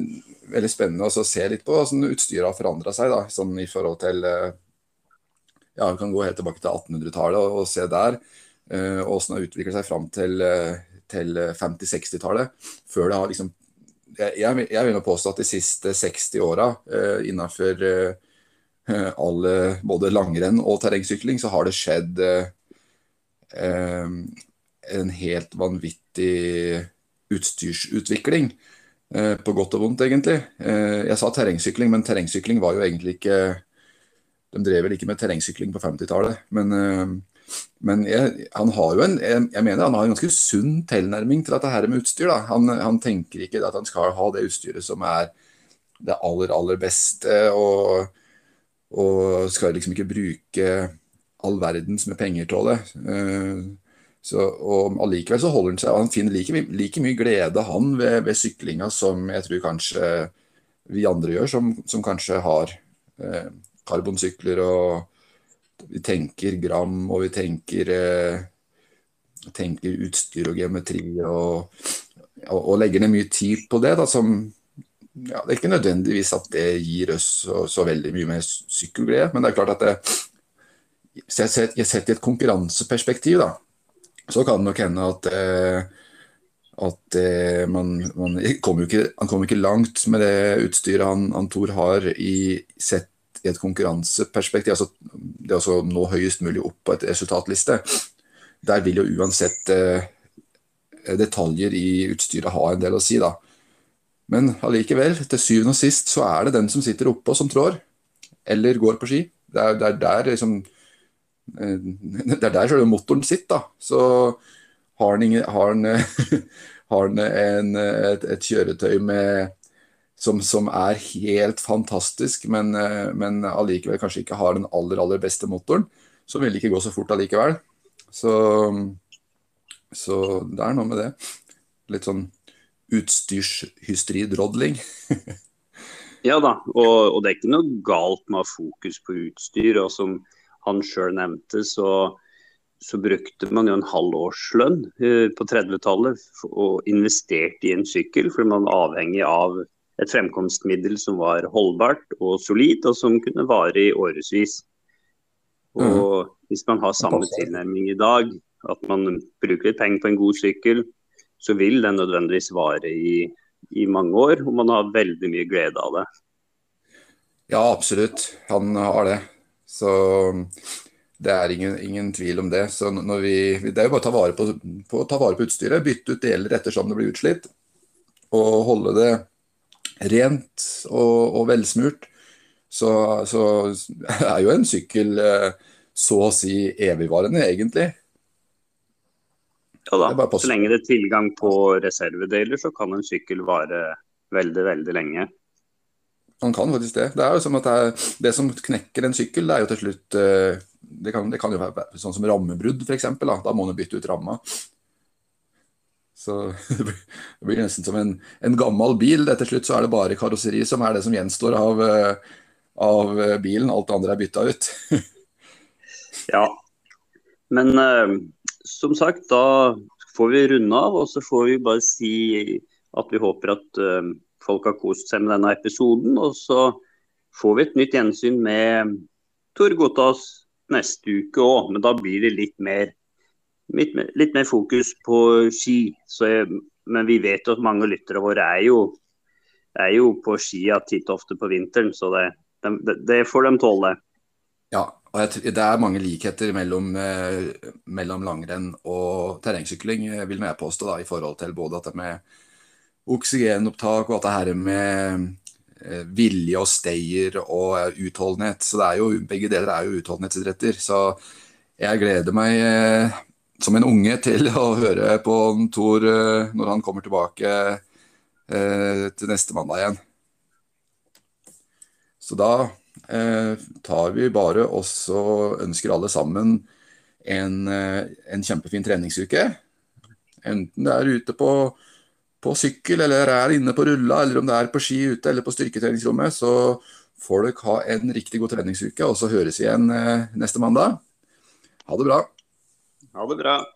veldig 0.51 0.69
spennende 0.69 1.07
å 1.07 1.25
se 1.25 1.47
litt 1.49 1.65
på 1.65 1.75
hvordan 1.77 2.09
utstyret 2.11 2.47
har 2.47 2.57
forandra 2.57 2.93
seg. 2.95 3.11
Da, 3.13 3.25
sånn 3.31 3.53
i 3.61 3.67
forhold 3.69 3.99
til 4.03 4.25
eh, 4.27 4.51
ja, 5.75 5.91
Vi 5.91 5.99
kan 5.99 6.13
gå 6.13 6.23
helt 6.23 6.39
tilbake 6.39 6.61
til 6.63 6.71
1800-tallet 6.71 7.39
og, 7.39 7.61
og, 7.61 7.69
se 7.69 7.87
der. 7.91 8.19
Uh, 8.71 9.01
og 9.05 9.11
hvordan 9.11 9.27
det 9.27 9.37
har 9.37 9.47
utviklet 9.49 9.77
seg 9.77 9.87
fram 9.87 10.07
til, 10.13 10.41
uh, 10.41 11.01
til 11.11 11.39
50-60-tallet. 11.59 12.71
Før 12.89 13.11
det 13.11 13.21
har 13.21 13.31
liksom 13.33 13.53
Jeg, 14.15 14.31
jeg, 14.39 14.67
jeg 14.71 14.87
vil 14.87 15.01
påstå 15.03 15.31
at 15.33 15.39
de 15.41 15.43
siste 15.43 15.91
60 15.91 16.39
åra 16.39 16.69
uh, 16.71 17.19
innafor 17.27 17.81
uh, 17.83 19.11
alle, 19.17 19.55
både 19.83 20.11
langrenn 20.13 20.61
og 20.61 20.79
terrengsykling, 20.83 21.39
så 21.41 21.49
har 21.49 21.65
det 21.65 21.73
skjedd 21.73 22.19
en 23.55 25.09
helt 25.15 25.55
vanvittig 25.57 26.83
utstyrsutvikling. 27.33 28.51
Eh, 29.13 29.35
på 29.37 29.53
godt 29.53 29.75
og 29.77 29.83
vondt, 29.85 30.01
egentlig. 30.01 30.39
Eh, 30.59 31.05
jeg 31.11 31.17
sa 31.21 31.29
terrengsykling, 31.31 31.91
men 31.93 32.03
terrengsykling 32.03 32.59
var 32.63 32.75
jo 32.75 32.83
egentlig 32.83 33.19
ikke 33.19 33.37
De 34.55 34.63
drev 34.63 34.85
vel 34.85 34.95
ikke 34.95 35.07
med 35.09 35.19
terrengsykling 35.19 35.73
på 35.75 35.81
50-tallet. 35.83 36.45
Men, 36.55 36.73
eh, 36.75 37.55
men 37.85 38.05
jeg, 38.09 38.47
han 38.55 38.71
har 38.73 38.97
jo 38.97 39.05
en 39.05 39.17
jeg 39.21 39.61
mener 39.61 39.83
han 39.83 39.97
har 39.97 40.07
en 40.07 40.15
ganske 40.15 40.31
sunn 40.33 40.79
tilnærming 40.89 41.43
til 41.45 41.57
dette 41.57 41.71
her 41.71 41.87
med 41.91 42.03
utstyr. 42.03 42.31
Han, 42.49 42.71
han, 42.71 42.99
tenker 43.03 43.45
ikke 43.45 43.61
at 43.67 43.77
han 43.77 43.87
skal 43.87 44.15
ha 44.17 44.29
det 44.33 44.45
utstyret 44.47 44.85
som 44.85 45.03
er 45.05 45.29
det 46.05 46.17
aller, 46.25 46.51
aller 46.51 46.79
beste, 46.79 47.35
og, 47.55 48.09
og 48.91 49.51
skal 49.53 49.75
liksom 49.77 49.93
ikke 49.95 50.09
bruke 50.09 50.71
all 51.45 51.59
verdens 51.61 52.07
med 52.09 52.17
penger 52.19 52.49
til 52.51 52.71
det. 52.71 52.79
Så, 54.25 54.41
og 54.41 54.97
Allikevel 55.05 55.41
så 55.41 55.51
holder 55.53 55.75
han 55.75 55.81
seg, 55.83 55.97
han 55.99 56.11
finner 56.13 56.33
like, 56.33 56.61
like 56.73 57.01
mye 57.03 57.17
glede 57.17 57.61
han 57.67 57.91
ved, 57.99 58.23
ved, 58.25 58.37
syklinga 58.39 58.89
som 58.89 59.29
jeg 59.29 59.45
tror 59.45 59.61
kanskje 59.67 60.07
vi 60.95 61.05
andre 61.05 61.35
gjør, 61.35 61.51
som, 61.51 61.69
som 61.85 62.01
kanskje 62.05 62.39
har 62.41 62.73
eh, 63.21 63.51
karbonsykler 63.87 64.61
og 64.63 65.85
vi 65.89 66.01
tenker 66.03 66.57
gram 66.61 67.09
og 67.11 67.25
vi 67.25 67.31
tenker, 67.33 67.91
eh, 67.93 68.43
tenker 69.53 70.05
utstyr 70.07 70.51
og 70.51 70.59
geometri 70.59 71.03
og, 71.21 71.81
og, 72.47 72.59
og, 72.59 72.77
legger 72.81 73.03
ned 73.03 73.13
mye 73.13 73.29
tid 73.31 73.67
på 73.69 73.81
det. 73.83 73.95
Da, 73.99 74.07
som, 74.09 74.37
ja, 75.15 75.41
det 75.43 75.49
er 75.49 75.57
ikke 75.59 75.73
nødvendigvis 75.73 76.33
at 76.37 76.47
det 76.53 76.69
gir 76.83 77.15
oss 77.15 77.27
så, 77.45 77.65
så 77.71 77.85
veldig 77.87 78.13
mye 78.15 78.31
mer 78.35 78.45
sykkelglede, 78.45 79.29
men 79.33 79.45
det 79.45 79.51
er 79.51 79.59
klart 79.59 79.75
at 79.75 79.85
det, 79.85 79.97
jeg 81.15 81.87
setter 81.87 82.11
i 82.11 82.15
et 82.17 82.23
konkurranseperspektiv, 82.23 83.39
da, 83.39 83.53
så 84.29 84.43
kan 84.43 84.59
det 84.59 84.67
nok 84.67 84.81
hende 84.83 85.05
at, 85.13 85.29
eh, 85.31 86.05
at 86.85 87.17
eh, 87.21 87.63
man, 87.71 87.97
man 88.19 88.39
kommer 88.63 88.87
ikke, 88.87 89.09
han 89.19 89.29
kommer 89.31 89.47
ikke 89.47 89.61
langt 89.61 90.01
med 90.11 90.25
det 90.25 90.65
utstyret 90.65 91.07
han, 91.07 91.29
han 91.35 91.47
Thor 91.51 91.71
har 91.77 92.09
i, 92.11 92.65
sett 92.75 93.11
i 93.45 93.51
et 93.51 93.61
konkurranseperspektiv. 93.61 94.73
altså 94.73 94.89
Det 95.05 95.57
å 95.57 95.79
nå 95.85 96.05
høyest 96.11 96.43
mulig 96.45 96.63
opp 96.65 96.77
på 96.83 96.95
et 96.95 97.07
resultatliste. 97.09 97.79
Der 98.65 98.83
vil 98.85 99.01
jo 99.01 99.07
uansett 99.19 99.69
eh, 99.73 100.07
detaljer 101.17 101.73
i 101.77 102.07
utstyret 102.13 102.53
ha 102.53 102.69
en 102.71 102.81
del 102.81 102.97
å 102.97 103.03
si. 103.03 103.19
da. 103.21 103.35
Men 104.33 104.55
allikevel, 104.65 105.19
til 105.29 105.41
syvende 105.41 105.75
og 105.75 105.79
sist 105.79 106.09
så 106.13 106.25
er 106.27 106.47
det 106.47 106.57
den 106.57 106.69
som 106.73 106.81
sitter 106.81 107.11
oppå 107.11 107.35
som 107.37 107.49
trår, 107.51 107.77
eller 108.45 108.81
går 108.81 108.97
på 109.01 109.09
ski. 109.09 109.25
Det 109.45 109.61
er, 109.61 109.77
det 109.79 109.91
er 109.91 109.99
der 110.01 110.31
liksom 110.33 110.63
Eh, 111.53 111.77
det 112.41 112.43
er 112.43 112.53
der 112.53 112.69
selve 112.69 112.87
motoren 112.89 113.23
sitter. 113.23 113.55
da. 113.55 113.61
Så 113.79 113.99
har 114.99 115.21
ingen, 115.21 115.43
har 115.43 115.73
har 116.93 117.05
en, 117.09 117.75
et, 117.75 118.23
et, 118.23 118.39
kjøretøy 118.41 118.99
med, 118.99 119.54
som, 120.15 120.39
som, 120.41 120.69
er 120.71 120.97
helt 121.11 121.61
fantastisk, 121.61 122.47
men, 122.51 122.73
eh, 122.79 123.11
men 123.13 123.43
allikevel 123.45 123.99
kanskje 124.01 124.23
ikke 124.23 124.39
har 124.39 124.55
den 124.57 124.67
aller, 124.71 125.01
aller 125.01 125.21
beste 125.21 125.49
motoren, 125.51 125.85
så 126.25 126.39
vil 126.41 126.53
det 126.53 126.63
ikke 126.63 126.73
gå 126.73 126.81
så 126.81 126.93
fort 126.95 127.11
allikevel. 127.13 127.57
Så, 128.15 128.31
så 129.93 130.19
det 130.47 130.63
er 130.63 130.77
noe 130.77 130.87
med 130.89 131.01
det. 131.01 131.09
Litt 131.91 132.07
sånn 132.07 132.25
utstyrshysteri-drodling. 132.95 134.77
ja 136.29 136.39
da, 136.41 136.57
og, 136.73 136.97
og, 137.11 137.19
det 137.21 137.31
er 137.31 137.37
ikke 137.37 137.53
noe 137.53 137.79
galt 137.85 138.23
med 138.29 138.39
å 138.39 138.43
ha 138.43 138.49
fokus 138.49 139.01
på 139.05 139.17
utstyr. 139.27 139.81
og 139.83 139.91
som 139.93 140.19
han 140.65 140.81
sjøl 140.85 141.13
nevnte, 141.17 141.61
så, 141.67 142.15
så, 142.81 142.97
brukte 143.01 143.51
man 143.53 143.69
jo 143.69 143.77
en 143.77 143.85
halv 143.91 144.17
årslønn 144.17 144.79
uh, 144.97 145.27
på 145.37 145.47
30-tallet 145.51 146.23
og 146.49 146.87
investerte 146.89 147.69
i 147.69 147.75
en 147.75 147.85
sykkel, 147.85 148.31
fordi 148.33 148.49
man 148.55 148.65
var 148.65 148.87
avhengig 148.87 149.21
av 149.27 149.61
et 150.01 150.11
fremkomstmiddel 150.11 150.97
som 150.99 151.19
var 151.21 151.47
holdbart 151.53 152.17
og 152.19 152.39
solid, 152.43 152.83
og 152.87 152.97
som 152.97 153.19
kunne 153.23 153.47
vare 153.47 153.87
i 153.87 153.93
årevis. 153.95 154.59
Og 155.75 155.85
mm. 155.85 156.33
hvis 156.51 156.65
man 156.67 156.81
har 156.83 156.97
samme 156.97 157.27
tilnærming 157.37 157.89
i 157.91 157.99
dag, 157.99 158.29
at 158.71 158.85
man 158.89 159.19
bruker 159.43 159.69
litt 159.69 159.79
penger 159.79 160.01
på 160.03 160.11
en 160.11 160.19
god 160.19 160.39
sykkel, 160.39 160.83
så 161.37 161.55
vil 161.57 161.81
den 161.83 161.99
nødvendigvis 161.99 162.51
vare 162.55 162.89
i, 162.89 163.25
i 163.71 163.85
mange 163.87 164.15
år, 164.17 164.43
og 164.45 164.55
man 164.61 164.71
har 164.73 164.93
veldig 164.93 165.31
mye 165.31 165.47
glede 165.49 165.81
av 165.81 165.99
det. 165.99 166.05
Ja, 167.53 167.61
absolutt. 167.71 168.31
Han 168.49 168.75
har 168.79 169.05
det. 169.05 169.19
Så 169.69 169.91
det 171.17 171.31
er 171.31 171.51
ingen, 171.53 171.77
ingen 171.79 172.09
tvil 172.13 172.39
om 172.41 172.49
det. 172.49 172.67
Så 172.73 172.89
vi, 173.21 173.35
det 173.61 173.77
er 173.77 173.87
jo 173.87 173.93
bare 173.93 174.01
å 174.01 174.05
ta 174.07 174.13
vare 174.15 174.35
på, 174.37 174.47
på, 174.89 175.03
ta 175.05 175.19
vare 175.21 175.37
på 175.37 175.45
utstyret. 175.45 175.83
Bytte 175.85 176.15
ut 176.15 176.25
deler 176.25 176.57
ettersom 176.57 176.89
det 176.89 176.97
blir 176.97 177.11
utslitt. 177.13 177.45
Og 178.33 178.65
holde 178.67 178.95
det 178.97 179.11
rent 179.99 180.65
og, 180.89 181.39
og 181.39 181.47
velsmurt. 181.49 182.09
Så, 182.75 182.89
så, 183.29 183.43
er 184.33 184.41
jo 184.43 184.51
en 184.51 184.65
sykkel 184.67 185.19
eh, 185.21 185.51
så 185.95 186.25
å 186.27 186.33
si 186.35 186.67
evigvarende, 186.73 187.45
egentlig. 187.45 187.87
Ja 189.85 189.99
da, 190.01 190.27
så 190.33 190.49
lenge 190.49 190.71
det 190.71 190.81
er 190.81 190.87
tilgang 190.87 191.29
på 191.37 191.51
reservedeler, 191.77 192.57
så 192.57 192.71
kan 192.75 192.95
en 192.95 193.05
sykkel 193.05 193.43
vare 193.45 193.87
veldig, 194.33 194.63
veldig 194.65 194.95
lenge. 194.97 195.27
man 196.41 196.53
kan 196.53 196.71
faktisk 196.73 196.95
det. 196.95 197.11
Det 197.15 197.23
er 197.23 197.35
jo 197.37 197.43
som 197.45 197.55
at 197.59 197.67
det, 197.67 197.75
er, 197.75 198.07
det 198.25 198.33
som 198.35 198.49
knekker 198.49 199.05
en 199.05 199.15
sykkel, 199.15 199.47
det 199.47 199.55
er 199.55 199.63
jo 199.63 199.69
til 199.71 199.81
slutt 199.83 200.17
eh, 200.19 200.63
Det 201.05 201.13
kan, 201.13 201.29
det 201.29 201.39
kan 201.41 201.53
jo 201.53 201.61
være 201.61 201.85
sånn 202.01 202.13
som 202.13 202.25
rammebrudd, 202.27 202.83
f.eks. 202.83 203.07
Da. 203.21 203.37
da 203.45 203.53
må 203.53 203.69
man 203.69 203.77
bytte 203.77 204.01
ut 204.01 204.09
ramma. 204.09 204.39
Så 206.15 206.53
det 207.39 207.45
blir 207.45 207.61
nesten 207.61 207.85
som 207.85 207.97
en, 207.99 208.13
en 208.39 208.57
gammel 208.59 208.95
bil. 209.01 209.27
Til 209.39 209.51
slutt 209.51 209.69
så 209.69 209.77
er 209.77 209.85
det 209.85 209.93
bare 209.93 210.19
karosseri 210.19 210.63
som 210.67 210.85
er 210.85 210.95
det 210.95 211.03
som 211.05 211.15
gjenstår 211.15 211.57
av, 211.59 211.81
eh, 211.83 212.37
av 212.85 213.19
bilen. 213.43 213.71
Alt 213.73 213.89
det 213.89 213.97
andre 213.99 214.15
er 214.15 214.21
bytta 214.23 214.45
ut. 214.47 214.69
ja, 216.35 216.45
men 217.55 217.75
uh, 217.77 218.15
som 218.65 218.95
sagt, 218.97 219.27
da 219.29 219.75
får 220.15 220.31
vi 220.31 220.47
runde 220.55 220.79
av. 220.87 220.95
Og 221.03 221.09
så 221.11 221.23
får 221.23 221.49
vi 221.49 221.59
bare 221.67 221.83
si 221.83 222.15
at 222.95 223.11
vi 223.11 223.21
håper 223.21 223.55
at 223.57 223.83
uh, 223.83 224.13
folk 224.45 224.67
har 224.69 224.79
kost 224.79 225.11
seg 225.11 225.25
med 225.25 225.35
denne 225.35 225.53
episoden. 225.55 226.17
Og 226.21 226.35
så 226.39 226.69
får 227.35 227.57
vi 227.57 227.67
et 227.67 227.77
nytt 227.79 227.97
gjensyn 227.97 228.39
med 228.43 228.95
Tor 229.55 229.75
Gotas 229.79 230.23
neste 230.73 231.19
uke 231.21 231.43
òg, 231.43 231.71
men 231.73 231.83
da 231.83 231.93
blir 231.97 232.23
det 232.23 232.33
litt 232.35 232.55
mer, 232.63 232.89
litt 233.73 233.95
litt 234.15 234.35
mer 234.35 234.45
fokus 234.45 234.93
på 235.05 235.19
ski. 235.53 235.79
Jeg, 236.19 236.61
men 236.85 237.07
vi 237.09 237.19
vet 237.23 237.47
jo 237.47 237.55
at 237.55 237.63
mange 237.65 237.89
lyttere 237.89 238.21
våre 238.23 238.45
er 238.57 238.65
jo, 238.67 238.79
er 239.79 239.95
jo 239.95 240.15
på 240.25 240.37
skia 240.41 240.79
titt 240.85 241.09
ofte 241.09 241.37
på 241.39 241.49
vinteren, 241.51 241.93
så 241.93 242.11
det, 242.13 242.25
det, 242.61 242.99
det 243.07 243.23
får 243.29 243.49
de 243.49 243.57
tåle. 243.61 243.95
Ja, 244.73 244.85
og 245.15 245.37
det 245.45 245.63
er 245.63 245.79
mange 245.79 246.01
likheter 246.03 246.51
mellom, 246.55 246.91
eh, 246.99 247.71
mellom 247.85 248.25
langrenn 248.27 248.71
og 248.83 249.39
terrengsykling, 249.45 250.09
vil 250.27 250.43
jeg 250.43 250.59
påstå, 250.59 250.89
da, 250.89 250.99
i 250.99 251.07
forhold 251.07 251.39
til 251.39 251.55
både 251.55 251.79
at 251.79 251.89
det 251.89 251.95
med 251.95 252.35
oksygenopptak 253.15 254.09
og 254.09 254.17
at 254.17 254.25
det 254.25 254.33
her 254.33 254.51
med 254.59 255.27
eh, 255.85 256.03
vilje 256.17 256.59
og 256.59 256.67
stayer 256.67 257.39
og 257.45 257.77
eh, 257.79 258.01
utholdenhet. 258.09 258.65
Så 258.65 258.81
det 258.81 258.89
er 258.89 259.01
jo, 259.01 259.11
begge 259.29 259.51
deler 259.51 259.71
er 259.71 259.87
jo 259.87 260.01
utholdenhetsidretter. 260.01 260.81
Så 260.83 260.99
jeg 261.79 262.01
gleder 262.01 262.35
meg 262.35 262.59
som 263.61 263.75
en 263.77 263.87
unge 263.87 264.17
til 264.23 264.49
å 264.51 264.73
høre 264.79 265.15
på 265.25 265.35
Tor 265.73 266.05
eh, 266.09 266.53
når 266.55 266.71
han 266.73 266.83
kommer 266.85 267.05
tilbake 267.05 267.51
eh, 267.75 269.05
til 269.15 269.31
neste 269.31 269.55
mandag 269.57 269.81
igjen. 269.81 269.99
Så 272.19 272.37
da 272.39 272.51
eh, 273.07 273.53
tar 273.85 274.15
vi 274.15 274.31
bare 274.33 274.65
og 274.65 275.61
ønsker 275.63 275.93
alle 275.93 276.11
sammen 276.11 276.57
en, 277.25 277.55
en 277.69 278.43
kjempefin 278.45 278.83
treningsuke. 278.85 279.47
Enten 280.45 280.85
det 280.85 280.93
er 280.93 281.13
ute 281.17 281.33
på 281.37 281.49
på 282.45 282.53
sykkel 282.57 283.01
eller 283.05 283.31
er 283.31 283.55
inne 283.57 283.73
på 283.73 283.87
rulla, 283.87 284.21
eller 284.21 284.37
om 284.37 284.45
det 284.45 284.53
er 284.57 284.69
på 284.73 284.81
ski 284.83 284.99
ute 285.15 285.31
eller 285.31 285.45
på 285.45 285.53
styrketreningsrommet, 285.55 286.35
så 286.35 286.51
får 287.25 287.47
dere 287.47 287.65
ha 287.65 287.77
en 287.95 288.13
riktig 288.13 288.41
god 288.41 288.53
treningsuke, 288.53 289.07
og 289.07 289.17
så 289.17 289.31
høres 289.31 289.57
vi 289.59 289.65
igjen 289.65 289.89
eh, 289.93 290.27
neste 290.37 290.61
mandag. 290.61 290.99
Ha 291.89 291.97
det 291.97 292.05
bra. 292.05 292.19
Ha 293.15 293.25
det 293.29 293.35
bra. 293.35 293.74